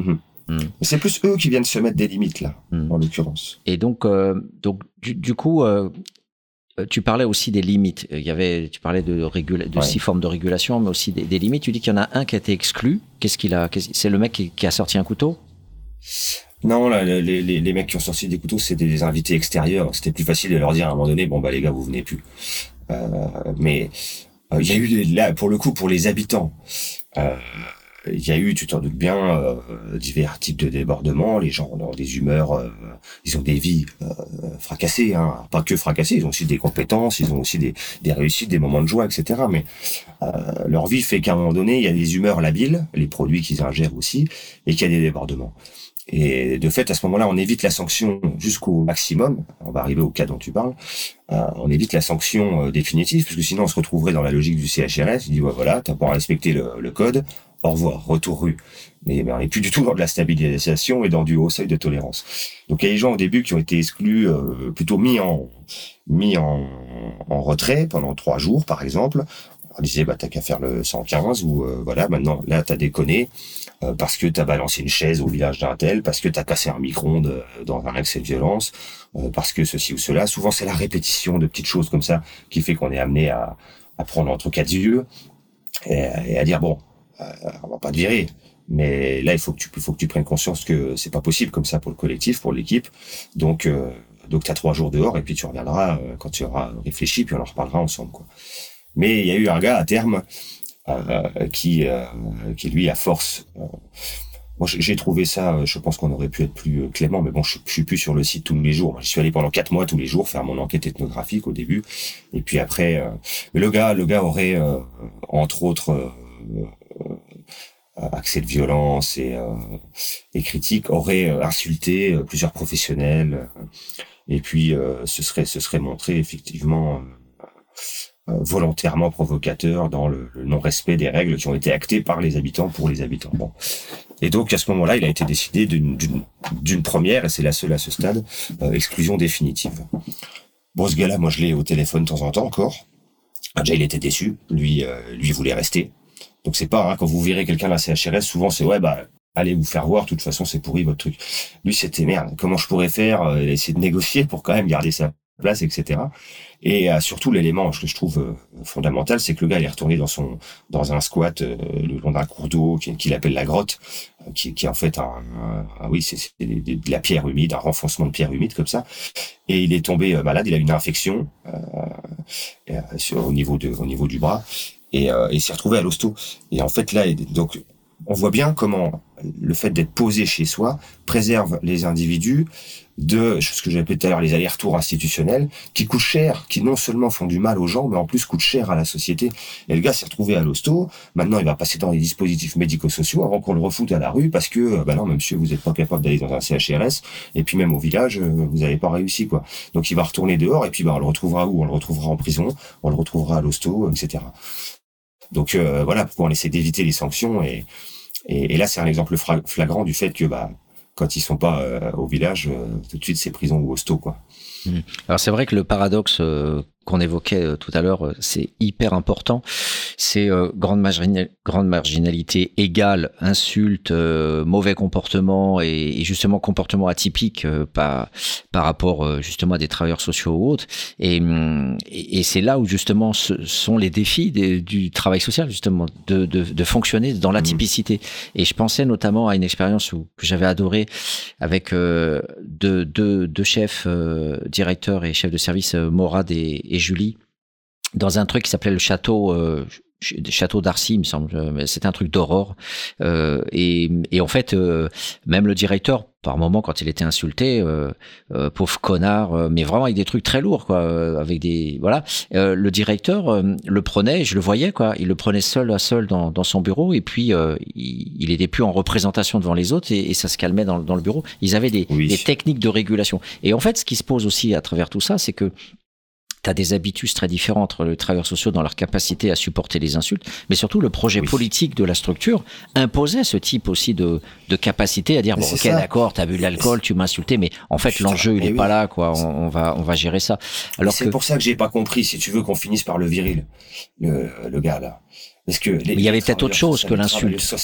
Mm. 0.48 0.58
Mais 0.58 0.66
c'est 0.82 0.98
plus 0.98 1.20
eux 1.24 1.36
qui 1.36 1.48
viennent 1.48 1.64
se 1.64 1.78
mettre 1.78 1.96
des 1.96 2.08
limites 2.08 2.40
là 2.40 2.54
Mm. 2.70 2.92
en 2.92 2.98
l'occurrence 2.98 3.60
Et 3.66 3.76
donc 3.76 4.04
euh, 4.04 4.40
donc 4.62 4.82
du, 5.02 5.14
du 5.14 5.34
coup 5.34 5.62
euh, 5.62 5.88
euh, 6.80 6.86
tu 6.90 7.02
parlais 7.02 7.24
aussi 7.24 7.50
des 7.52 7.62
limites. 7.62 8.06
Il 8.10 8.18
y 8.22 8.30
avait, 8.30 8.68
tu 8.68 8.80
parlais 8.80 9.02
de, 9.02 9.22
régula- 9.22 9.68
de 9.68 9.78
Ouais. 9.78 9.84
six 9.84 10.00
formes 10.00 10.18
de 10.20 10.26
régulation, 10.26 10.80
mais 10.80 10.88
aussi 10.90 11.12
des, 11.12 11.22
des 11.22 11.38
limites. 11.38 11.62
Tu 11.62 11.70
dis 11.70 11.80
qu'il 11.80 11.92
y 11.92 11.96
en 11.96 12.00
a 12.02 12.08
un 12.18 12.24
qui 12.24 12.34
a 12.34 12.38
été 12.38 12.50
exclu. 12.52 13.00
Qu'est-ce 13.20 13.38
qu'il 13.38 13.54
a 13.54 13.68
C'est 13.92 14.10
le 14.10 14.18
mec 14.18 14.32
qui, 14.32 14.50
qui 14.50 14.66
a 14.66 14.72
sorti 14.72 14.98
un 14.98 15.04
couteau? 15.04 15.38
Non, 16.64 16.88
là, 16.88 17.04
les, 17.04 17.22
les, 17.22 17.60
les 17.60 17.72
mecs 17.72 17.86
qui 17.86 17.96
ont 17.96 18.00
sorti 18.00 18.26
des 18.26 18.38
couteaux, 18.38 18.58
c'était 18.58 18.86
des 18.86 19.02
invités 19.04 19.34
extérieurs. 19.34 19.94
C'était 19.94 20.10
plus 20.12 20.24
facile 20.24 20.50
de 20.50 20.56
leur 20.56 20.72
dire 20.72 20.88
à 20.88 20.90
un 20.90 20.94
moment 20.94 21.06
donné, 21.06 21.26
bon 21.26 21.38
bah 21.40 21.52
les 21.52 21.60
gars, 21.60 21.70
vous 21.70 21.84
venez 21.84 22.02
plus. 22.02 22.24
Euh, 22.90 23.06
mais 23.58 23.90
il 24.58 24.66
y 24.66 24.72
a 24.72 24.74
eu 24.74 25.04
là, 25.14 25.32
pour 25.32 25.48
le 25.48 25.58
coup, 25.58 25.72
pour 25.74 25.88
les 25.88 26.06
habitants, 26.08 26.52
euh, 27.18 27.36
il 28.12 28.26
y 28.26 28.30
a 28.30 28.36
eu, 28.36 28.54
tu 28.54 28.66
t'en 28.66 28.80
doutes 28.80 28.94
bien, 28.94 29.16
euh, 29.16 29.56
divers 29.98 30.38
types 30.38 30.58
de 30.58 30.68
débordements. 30.68 31.38
Les 31.38 31.50
gens 31.50 31.70
ont 31.72 31.90
des 31.92 32.16
humeurs, 32.16 32.52
euh, 32.52 32.68
ils 33.24 33.38
ont 33.38 33.42
des 33.42 33.54
vies 33.54 33.86
euh, 34.02 34.06
fracassées, 34.58 35.14
hein. 35.14 35.46
pas 35.50 35.62
que 35.62 35.76
fracassées. 35.76 36.16
Ils 36.16 36.26
ont 36.26 36.30
aussi 36.30 36.44
des 36.44 36.58
compétences, 36.58 37.20
ils 37.20 37.32
ont 37.32 37.40
aussi 37.40 37.58
des, 37.58 37.74
des 38.02 38.12
réussites, 38.12 38.50
des 38.50 38.58
moments 38.58 38.82
de 38.82 38.88
joie, 38.88 39.06
etc. 39.06 39.42
Mais 39.50 39.64
euh, 40.22 40.30
leur 40.66 40.86
vie 40.86 41.02
fait 41.02 41.20
qu'à 41.20 41.32
un 41.32 41.36
moment 41.36 41.52
donné, 41.52 41.78
il 41.78 41.84
y 41.84 41.88
a 41.88 41.92
des 41.92 42.16
humeurs 42.16 42.40
labiles, 42.40 42.86
les 42.94 43.06
produits 43.06 43.42
qu'ils 43.42 43.62
ingèrent 43.62 43.96
aussi, 43.96 44.28
et 44.66 44.74
qu'il 44.74 44.82
y 44.82 44.94
a 44.94 44.96
des 44.96 45.02
débordements. 45.02 45.54
Et 46.08 46.58
de 46.58 46.68
fait, 46.68 46.90
à 46.90 46.94
ce 46.94 47.06
moment-là, 47.06 47.26
on 47.28 47.36
évite 47.36 47.62
la 47.62 47.70
sanction 47.70 48.20
jusqu'au 48.38 48.84
maximum. 48.84 49.42
On 49.60 49.70
va 49.70 49.80
arriver 49.80 50.02
au 50.02 50.10
cas 50.10 50.26
dont 50.26 50.36
tu 50.36 50.52
parles. 50.52 50.74
Euh, 51.32 51.46
on 51.56 51.70
évite 51.70 51.94
la 51.94 52.02
sanction 52.02 52.66
euh, 52.66 52.70
définitive, 52.70 53.24
parce 53.24 53.36
que 53.36 53.42
sinon 53.42 53.62
on 53.64 53.66
se 53.66 53.74
retrouverait 53.74 54.12
dans 54.12 54.22
la 54.22 54.30
logique 54.30 54.56
du 54.56 54.68
CHRS. 54.68 55.26
Il 55.26 55.32
dit, 55.32 55.40
ouais, 55.40 55.52
voilà, 55.54 55.80
t'as 55.80 55.94
pas 55.94 56.10
respecté 56.10 56.52
le, 56.52 56.72
le 56.78 56.90
code, 56.90 57.24
au 57.64 57.70
revoir, 57.70 58.06
retour 58.06 58.42
rue. 58.42 58.56
Mais, 59.06 59.22
mais 59.24 59.32
on 59.32 59.38
n'est 59.38 59.48
plus 59.48 59.60
du 59.60 59.70
tout 59.70 59.82
dans 59.82 59.94
de 59.94 59.98
la 60.00 60.06
stabilisation 60.06 61.04
et 61.04 61.08
dans 61.08 61.24
du 61.24 61.36
haut 61.36 61.50
seuil 61.50 61.66
de 61.66 61.76
tolérance. 61.76 62.24
Donc 62.68 62.82
il 62.82 62.86
y 62.86 62.88
a 62.90 62.92
des 62.92 62.98
gens 62.98 63.12
au 63.12 63.16
début 63.16 63.42
qui 63.42 63.54
ont 63.54 63.58
été 63.58 63.78
exclus, 63.78 64.28
euh, 64.28 64.70
plutôt 64.70 64.96
mis 64.98 65.18
en 65.18 65.50
mis 66.06 66.36
en, 66.36 66.68
en 67.28 67.42
retrait 67.42 67.86
pendant 67.86 68.14
trois 68.14 68.38
jours, 68.38 68.64
par 68.64 68.82
exemple. 68.82 69.24
On 69.76 69.82
disait, 69.82 70.04
bah 70.04 70.14
t'as 70.16 70.28
qu'à 70.28 70.40
faire 70.40 70.60
le 70.60 70.84
115 70.84 71.42
ou 71.42 71.64
euh, 71.64 71.82
voilà, 71.84 72.08
maintenant 72.08 72.42
là 72.46 72.62
t'as 72.62 72.76
déconné 72.76 73.28
euh, 73.84 73.92
parce 73.94 74.16
que 74.16 74.26
t'as 74.26 74.44
balancé 74.44 74.82
une 74.82 74.88
chaise 74.88 75.20
au 75.20 75.26
village 75.26 75.58
d'un 75.58 75.76
tel, 75.76 76.02
parce 76.02 76.20
que 76.20 76.28
t'as 76.28 76.44
cassé 76.44 76.70
un 76.70 76.78
micro-ondes 76.78 77.26
euh, 77.26 77.64
dans 77.64 77.84
un 77.86 77.94
accès 77.96 78.20
de 78.20 78.24
violence, 78.24 78.72
euh, 79.16 79.30
parce 79.30 79.52
que 79.52 79.64
ceci 79.64 79.94
ou 79.94 79.98
cela. 79.98 80.26
Souvent 80.26 80.50
c'est 80.50 80.64
la 80.64 80.74
répétition 80.74 81.38
de 81.38 81.46
petites 81.46 81.66
choses 81.66 81.90
comme 81.90 82.02
ça 82.02 82.22
qui 82.50 82.62
fait 82.62 82.74
qu'on 82.74 82.92
est 82.92 82.98
amené 82.98 83.30
à, 83.30 83.56
à 83.98 84.04
prendre 84.04 84.30
entre 84.30 84.48
quatre 84.50 84.72
yeux 84.72 85.06
et, 85.86 86.38
à 86.38 86.44
dire 86.44 86.60
bon, 86.60 86.78
on 87.62 87.68
va 87.68 87.78
pas 87.78 87.90
te 87.90 87.96
virer. 87.96 88.26
Mais 88.68 89.20
là, 89.22 89.32
il 89.34 89.38
faut 89.38 89.52
que 89.52 89.58
tu, 89.58 89.68
faut 89.80 89.92
que 89.92 89.98
tu 89.98 90.08
prennes 90.08 90.24
conscience 90.24 90.64
que 90.64 90.96
c'est 90.96 91.10
pas 91.12 91.20
possible 91.20 91.50
comme 91.50 91.66
ça 91.66 91.80
pour 91.80 91.90
le 91.90 91.96
collectif, 91.96 92.40
pour 92.40 92.52
l'équipe. 92.52 92.88
Donc, 93.36 93.66
euh, 93.66 93.90
donc 94.30 94.44
t'as 94.44 94.54
trois 94.54 94.72
jours 94.72 94.90
dehors 94.90 95.18
et 95.18 95.22
puis 95.22 95.34
tu 95.34 95.44
reviendras 95.44 95.98
euh, 95.98 96.16
quand 96.18 96.30
tu 96.30 96.44
auras 96.44 96.72
réfléchi, 96.84 97.24
puis 97.24 97.34
on 97.34 97.40
en 97.40 97.44
reparlera 97.44 97.78
ensemble, 97.80 98.10
quoi. 98.10 98.26
Mais 98.96 99.20
il 99.20 99.26
y 99.26 99.32
a 99.32 99.34
eu 99.36 99.48
un 99.48 99.58
gars 99.58 99.76
à 99.76 99.84
terme 99.84 100.22
euh, 100.88 101.48
qui, 101.52 101.86
euh, 101.86 102.06
qui 102.56 102.70
lui, 102.70 102.88
à 102.88 102.94
force, 102.94 103.46
euh, 103.56 103.66
moi 104.58 104.68
j'ai- 104.68 104.96
trouvé 104.96 105.24
ça. 105.24 105.54
euh, 105.56 105.66
Je 105.66 105.78
pense 105.78 105.96
qu'on 105.98 106.12
aurait 106.12 106.28
pu 106.28 106.44
être 106.44 106.54
plus 106.54 106.84
euh, 106.84 106.88
clément, 106.88 107.20
mais 107.22 107.32
bon, 107.32 107.42
je, 107.42 107.58
je 107.66 107.72
suis 107.72 107.84
plus 107.84 107.98
sur 107.98 108.14
le 108.14 108.22
site 108.22 108.44
tous 108.44 108.58
les 108.58 108.72
jours. 108.72 108.98
J'y 109.02 109.08
suis 109.08 109.20
allé 109.20 109.30
pendant 109.32 109.50
quatre 109.50 109.72
mois 109.72 109.84
tous 109.84 109.96
les 109.98 110.06
jours 110.06 110.28
faire 110.28 110.44
mon 110.44 110.56
enquête 110.58 110.86
ethnographique 110.86 111.46
au 111.46 111.52
début, 111.52 111.82
et 112.32 112.40
puis 112.40 112.58
après, 112.58 112.96
euh, 112.96 113.10
mais 113.52 113.60
le 113.60 113.70
gars, 113.70 113.92
le 113.94 114.06
gars 114.06 114.22
aurait 114.24 114.54
euh, 114.54 114.78
entre 115.28 115.64
autres. 115.64 116.12
Euh, 117.98 118.08
accès 118.12 118.40
de 118.40 118.46
violence 118.46 119.16
et, 119.18 119.34
euh, 119.34 119.54
et 120.34 120.42
critique 120.42 120.90
aurait 120.90 121.30
euh, 121.30 121.42
insulté 121.44 122.18
plusieurs 122.26 122.52
professionnels 122.52 123.48
et 124.28 124.40
puis 124.40 124.74
ce 125.04 125.22
serait 125.22 125.44
ce 125.44 125.60
serait 125.60 125.78
montré 125.78 126.16
effectivement 126.18 127.02
volontairement 128.26 129.10
provocateur 129.10 129.90
dans 129.90 130.08
le, 130.08 130.30
le 130.32 130.44
non-respect 130.44 130.96
des 130.96 131.10
règles 131.10 131.36
qui 131.36 131.46
ont 131.46 131.54
été 131.54 131.72
actées 131.72 132.00
par 132.00 132.22
les 132.22 132.38
habitants 132.38 132.70
pour 132.70 132.88
les 132.88 133.02
habitants. 133.02 133.32
Bon. 133.34 133.52
Et 134.22 134.30
donc 134.30 134.52
à 134.52 134.58
ce 134.58 134.70
moment-là, 134.70 134.96
il 134.96 135.04
a 135.04 135.08
été 135.08 135.24
décidé 135.24 135.66
d'une 135.66 136.82
première 136.82 137.24
et 137.26 137.28
c'est 137.28 137.42
la 137.42 137.52
seule 137.52 137.72
à 137.72 137.78
ce 137.78 137.90
stade 137.90 138.24
euh, 138.62 138.72
exclusion 138.72 139.16
définitive. 139.16 139.84
Bon, 140.74 140.88
ce 140.88 140.96
gars-là, 140.96 141.18
moi 141.18 141.30
je 141.30 141.40
l'ai 141.40 141.52
au 141.52 141.62
téléphone 141.62 142.04
de 142.04 142.08
temps 142.08 142.22
en 142.22 142.30
temps 142.30 142.46
encore. 142.46 142.86
Ah, 143.54 143.62
Déjà, 143.62 143.74
il 143.74 143.82
était 143.82 143.98
déçu. 143.98 144.36
Lui, 144.50 144.84
euh, 144.84 145.14
lui 145.14 145.32
voulait 145.32 145.54
rester. 145.54 145.92
Donc 146.44 146.56
c'est 146.56 146.68
pas 146.68 146.92
hein, 146.92 146.96
quand 146.96 147.06
vous 147.06 147.20
virez 147.20 147.44
quelqu'un 147.44 147.68
la 147.68 147.78
CHRS, 147.78 148.22
souvent 148.22 148.50
c'est 148.50 148.64
ouais 148.64 148.80
bah 148.80 149.04
allez 149.34 149.54
vous 149.54 149.64
faire 149.64 149.86
voir. 149.86 150.04
De 150.04 150.10
toute 150.10 150.22
façon, 150.22 150.44
c'est 150.44 150.60
pourri 150.60 150.84
votre 150.84 150.98
truc. 150.98 151.18
Lui, 151.64 151.74
c'était 151.74 152.04
merde. 152.04 152.34
Comment 152.38 152.56
je 152.56 152.68
pourrais 152.68 152.88
faire 152.88 153.22
euh, 153.22 153.38
Essayer 153.38 153.74
de 153.74 153.80
négocier 153.80 154.24
pour 154.26 154.42
quand 154.42 154.54
même 154.54 154.66
garder 154.66 154.92
sa 154.92 155.12
place, 155.40 155.62
etc. 155.62 156.00
Et 156.62 156.90
euh, 156.90 157.00
surtout 157.00 157.32
l'élément 157.32 157.70
que 157.70 157.86
je 157.86 157.94
trouve 157.94 158.18
euh, 158.18 158.62
fondamental, 158.64 159.20
c'est 159.20 159.34
que 159.34 159.44
le 159.44 159.48
gars 159.48 159.58
il 159.58 159.64
est 159.64 159.68
retourné 159.68 159.96
dans 159.96 160.06
son 160.06 160.38
dans 160.70 160.92
un 160.92 161.00
squat 161.00 161.42
euh, 161.42 161.56
le 161.74 161.98
long 161.98 162.12
d'un 162.12 162.24
cours 162.24 162.48
d'eau 162.48 162.76
qu'il 162.78 163.12
appelle 163.14 163.34
la 163.34 163.44
grotte, 163.44 163.78
qui, 164.34 164.54
qui 164.54 164.66
est 164.66 164.68
en 164.68 164.74
fait 164.74 164.98
un, 164.98 165.22
oui 165.90 166.02
c'est 166.02 166.16
de 166.40 166.90
la 166.90 167.00
pierre 167.00 167.28
humide, 167.28 167.52
un 167.52 167.58
renfoncement 167.58 168.06
de 168.06 168.12
pierre 168.12 168.32
humide 168.32 168.54
comme 168.54 168.66
ça. 168.66 168.84
Et 169.48 169.62
il 169.62 169.72
est 169.72 169.84
tombé 169.84 170.16
malade, 170.22 170.46
il 170.46 170.54
a 170.54 170.56
une 170.56 170.70
infection 170.70 171.28
au 173.12 173.32
niveau 173.32 173.58
de 173.58 173.68
au 173.70 173.86
niveau 173.86 174.06
du 174.06 174.18
bras 174.18 174.44
et 174.94 175.10
il 175.30 175.40
s'est 175.40 175.52
retrouvé 175.52 175.78
à 175.78 175.82
l'hosto. 175.82 176.14
Et 176.50 176.62
en 176.62 176.68
fait 176.68 176.92
là 176.92 177.04
donc 177.30 177.62
on 178.06 178.14
voit 178.14 178.30
bien 178.30 178.52
comment 178.52 179.02
le 179.40 179.54
fait 179.54 179.70
d'être 179.70 179.92
posé 179.92 180.26
chez 180.26 180.44
soi 180.44 180.78
préserve 181.06 181.58
les 181.62 181.84
individus 181.84 182.46
de 182.98 183.38
ce 183.40 183.62
que 183.62 183.70
j'appelais 183.70 183.96
tout 183.96 184.06
à 184.06 184.10
l'heure 184.10 184.20
les 184.20 184.34
allers-retours 184.34 184.76
institutionnels 184.76 185.48
qui 185.72 185.86
coûtent 185.86 186.00
cher, 186.00 186.46
qui 186.48 186.62
non 186.62 186.76
seulement 186.76 187.10
font 187.10 187.26
du 187.26 187.38
mal 187.38 187.58
aux 187.58 187.66
gens, 187.66 187.88
mais 187.88 187.96
en 187.96 188.04
plus 188.04 188.24
coûtent 188.24 188.40
cher 188.40 188.70
à 188.70 188.76
la 188.76 188.84
société. 188.84 189.30
Et 189.68 189.74
le 189.74 189.80
gars 189.80 189.92
s'est 189.92 190.04
retrouvé 190.04 190.36
à 190.36 190.42
l'hosto. 190.42 190.88
Maintenant, 191.14 191.38
il 191.38 191.44
va 191.44 191.56
passer 191.56 191.78
dans 191.78 191.90
les 191.90 191.98
dispositifs 191.98 192.54
médico-sociaux 192.54 193.24
avant 193.24 193.40
qu'on 193.40 193.54
le 193.54 193.60
refoute 193.60 193.90
à 193.90 193.98
la 193.98 194.10
rue 194.10 194.30
parce 194.30 194.48
que, 194.48 194.84
bah 194.84 194.94
non, 194.94 195.06
monsieur, 195.06 195.36
vous 195.36 195.46
n'êtes 195.46 195.62
pas 195.62 195.72
capable 195.72 196.04
d'aller 196.04 196.18
dans 196.18 196.32
un 196.32 196.40
CHRS. 196.40 197.02
Et 197.34 197.42
puis 197.42 197.56
même 197.56 197.74
au 197.74 197.78
village, 197.78 198.18
euh, 198.18 198.28
vous 198.28 198.58
n'avez 198.58 198.76
pas 198.76 198.90
réussi, 198.90 199.26
quoi. 199.26 199.42
Donc 199.72 199.90
il 199.90 199.94
va 199.94 200.04
retourner 200.04 200.36
dehors 200.36 200.64
et 200.64 200.70
puis, 200.70 200.84
bah, 200.84 200.92
on 200.94 201.00
le 201.00 201.06
retrouvera 201.06 201.46
où? 201.46 201.62
On 201.62 201.64
le 201.64 201.72
retrouvera 201.72 202.08
en 202.08 202.16
prison, 202.16 202.48
on 202.84 202.90
le 202.90 202.96
retrouvera 202.96 203.38
à 203.38 203.40
l'hosto, 203.40 203.90
etc. 203.90 204.22
Donc 205.32 205.54
euh, 205.54 205.84
voilà 205.84 206.04
pourquoi 206.04 206.26
on 206.26 206.30
essaie 206.30 206.48
d'éviter 206.48 206.84
les 206.84 206.92
sanctions 206.92 207.42
et, 207.42 207.64
et, 208.26 208.54
et 208.54 208.56
là 208.56 208.66
c'est 208.66 208.80
un 208.80 208.86
exemple 208.86 209.16
flagrant 209.46 209.84
du 209.84 209.94
fait 209.94 210.10
que 210.12 210.24
bah 210.24 210.50
quand 210.94 211.16
ils 211.16 211.20
sont 211.20 211.36
pas 211.36 211.60
euh, 211.60 211.90
au 211.92 212.06
village, 212.06 212.48
euh, 212.48 212.66
tout 212.88 212.98
de 212.98 213.04
suite 213.04 213.16
c'est 213.16 213.30
prison 213.30 213.58
ou 213.58 213.72
hosto 213.72 213.98
quoi. 213.98 214.18
Mmh. 214.66 214.78
Alors 215.08 215.20
c'est 215.20 215.30
vrai 215.30 215.46
que 215.46 215.54
le 215.54 215.64
paradoxe 215.64 216.18
euh, 216.20 216.62
qu'on 216.84 217.00
évoquait 217.00 217.42
euh, 217.42 217.56
tout 217.56 217.70
à 217.74 217.82
l'heure, 217.82 218.06
euh, 218.06 218.14
c'est 218.20 218.50
hyper 218.60 218.92
important. 218.92 219.42
C'est 219.96 220.30
euh, 220.30 220.50
grande, 220.54 220.84
grande 221.44 221.68
marginalité 221.68 222.52
égale, 222.56 223.10
insulte, 223.20 223.90
mauvais 223.90 224.74
comportement 224.74 225.60
et, 225.60 226.02
justement 226.04 226.38
comportement 226.38 226.88
atypique 226.88 227.46
par, 227.72 228.08
par 228.52 228.64
rapport 228.64 229.22
justement 229.22 229.54
à 229.54 229.58
des 229.58 229.68
travailleurs 229.68 230.00
sociaux 230.00 230.32
ou 230.32 230.50
autres. 230.50 230.66
Et, 230.98 231.20
et, 231.90 232.22
c'est 232.22 232.40
là 232.40 232.58
où 232.58 232.66
justement 232.66 233.12
ce 233.12 233.44
sont 233.44 233.78
les 233.78 233.90
défis 233.90 234.30
du 234.30 234.90
travail 234.90 235.20
social, 235.20 235.48
justement, 235.48 235.86
de, 236.06 236.26
de, 236.26 236.42
de 236.42 236.64
fonctionner 236.64 237.14
dans 237.14 237.30
l'atypicité. 237.30 238.00
Et 238.34 238.44
je 238.44 238.54
pensais 238.54 238.84
notamment 238.84 239.28
à 239.28 239.36
une 239.36 239.44
expérience 239.44 239.92
où, 239.92 240.08
que 240.16 240.26
j'avais 240.26 240.46
adorée 240.46 240.86
avec 241.40 241.72
deux, 241.72 242.84
deux, 242.84 243.26
deux 243.26 243.44
chefs, 243.44 243.86
directeurs 244.46 245.04
et 245.04 245.14
chefs 245.14 245.32
de 245.32 245.38
service, 245.38 245.74
Morad 245.74 246.30
et 246.30 246.73
et 246.74 246.78
Julie 246.78 247.16
dans 247.94 248.18
un 248.18 248.26
truc 248.26 248.42
qui 248.44 248.50
s'appelait 248.50 248.72
le 248.72 248.78
château 248.78 249.32
euh, 249.32 249.64
château 250.28 250.60
d'Arcy, 250.60 250.94
il 250.94 250.98
me 250.98 251.04
semble. 251.04 251.66
C'était 251.66 251.86
un 251.86 251.92
truc 251.92 252.10
d'aurore. 252.10 252.56
Euh, 253.00 253.42
et, 253.52 253.90
et, 254.10 254.20
en 254.20 254.28
fait, 254.28 254.54
euh, 254.54 254.88
même 255.26 255.46
le 255.46 255.54
directeur, 255.54 256.06
par 256.22 256.38
moment, 256.38 256.62
quand 256.62 256.80
il 256.80 256.88
était 256.88 257.04
insulté, 257.04 257.60
euh, 257.60 257.90
pauvre 258.50 258.80
connard, 258.80 259.50
mais 259.50 259.62
vraiment 259.62 259.84
avec 259.84 259.96
des 259.96 260.04
trucs 260.04 260.22
très 260.22 260.40
lourds, 260.40 260.64
quoi, 260.64 261.18
avec 261.20 261.38
des 261.40 261.78
voilà. 261.80 262.02
le 262.30 262.70
directeur 262.70 263.42
le 263.42 263.82
prenait, 263.82 264.24
je 264.24 264.34
le 264.34 264.40
voyais, 264.40 264.72
quoi. 264.72 264.94
Il 264.98 265.08
le 265.08 265.14
prenait 265.14 265.42
seul 265.42 265.70
à 265.70 265.78
seul 265.78 266.06
dans, 266.06 266.30
dans 266.30 266.44
son 266.44 266.62
bureau, 266.62 266.94
et 266.94 267.02
puis 267.02 267.32
il, 267.74 268.12
il 268.18 268.30
était 268.30 268.48
plus 268.48 268.62
en 268.62 268.72
représentation 268.72 269.38
devant 269.38 269.54
les 269.54 269.74
autres, 269.74 269.92
et, 269.92 269.98
et 269.98 270.14
ça 270.14 270.28
se 270.28 270.38
calmait 270.38 270.64
dans, 270.64 270.78
dans, 270.78 270.96
le 270.96 271.02
bureau. 271.02 271.22
Ils 271.42 271.56
avaient 271.56 271.70
des, 271.70 271.84
des 271.84 272.18
techniques 272.18 272.58
de 272.58 272.68
régulation. 272.68 273.20
Et 273.42 273.52
en 273.52 273.60
fait, 273.60 273.76
ce 273.76 273.84
qui 273.84 273.96
se 273.96 274.04
pose 274.04 274.24
aussi 274.24 274.54
à 274.54 274.62
travers 274.62 274.88
tout 274.88 275.02
ça, 275.02 275.18
c'est 275.18 275.34
que 275.34 275.52
tu 276.44 276.50
as 276.50 276.54
des 276.54 276.72
habitudes 276.72 277.12
très 277.12 277.26
différentes 277.26 277.72
entre 277.72 277.84
les 277.84 277.96
travailleurs 277.96 278.26
sociaux 278.26 278.50
dans 278.50 278.62
leur 278.62 278.76
capacité 278.76 279.30
à 279.30 279.34
supporter 279.36 279.78
les 279.78 279.96
insultes, 279.96 280.24
mais 280.48 280.56
surtout 280.56 280.80
le 280.80 280.90
projet 280.90 281.22
politique 281.22 281.74
de 281.74 281.84
la 281.84 281.94
structure 281.94 282.44
imposait 282.74 283.24
ce 283.24 283.36
type 283.36 283.68
aussi 283.68 283.94
de, 283.94 284.20
de 284.48 284.56
capacité 284.56 285.18
à 285.18 285.22
dire 285.22 285.36
bon 285.36 285.46
ok 285.46 285.66
d'accord 285.68 286.12
t'as 286.12 286.26
bu 286.26 286.36
de 286.36 286.42
l'alcool 286.42 286.80
tu 286.80 286.94
m'as 286.94 287.04
insulté 287.04 287.38
mais 287.38 287.50
en 287.70 287.78
fait 287.78 288.00
l'enjeu 288.00 288.36
il 288.36 288.44
est 288.44 288.54
pas 288.54 288.68
là 288.68 288.86
quoi. 288.86 289.12
On, 289.18 289.48
va 289.48 289.74
on 289.76 289.82
va 289.82 289.94
gérer 289.94 290.20
ça. 290.20 290.38
Alors 290.78 290.92
c'est 290.92 291.10
pour 291.10 291.24
ça 291.24 291.36
que 291.36 291.42
j'ai 291.42 291.56
pas 291.56 291.68
compris 291.68 292.04
si 292.04 292.18
tu 292.18 292.30
veux 292.30 292.42
qu'on 292.42 292.54
finisse 292.54 292.82
par 292.82 292.98
le 292.98 293.06
viril 293.06 293.46
le, 294.00 294.30
le 294.48 294.60
gars 294.60 294.80
là. 294.80 295.00
Parce 295.46 295.58
que 295.58 295.70
il 295.84 296.00
y 296.00 296.08
avait 296.08 296.20
peut-être 296.20 296.42
autre 296.42 296.54
chose 296.54 296.84
que 296.84 296.94
l'insulte. 296.94 297.54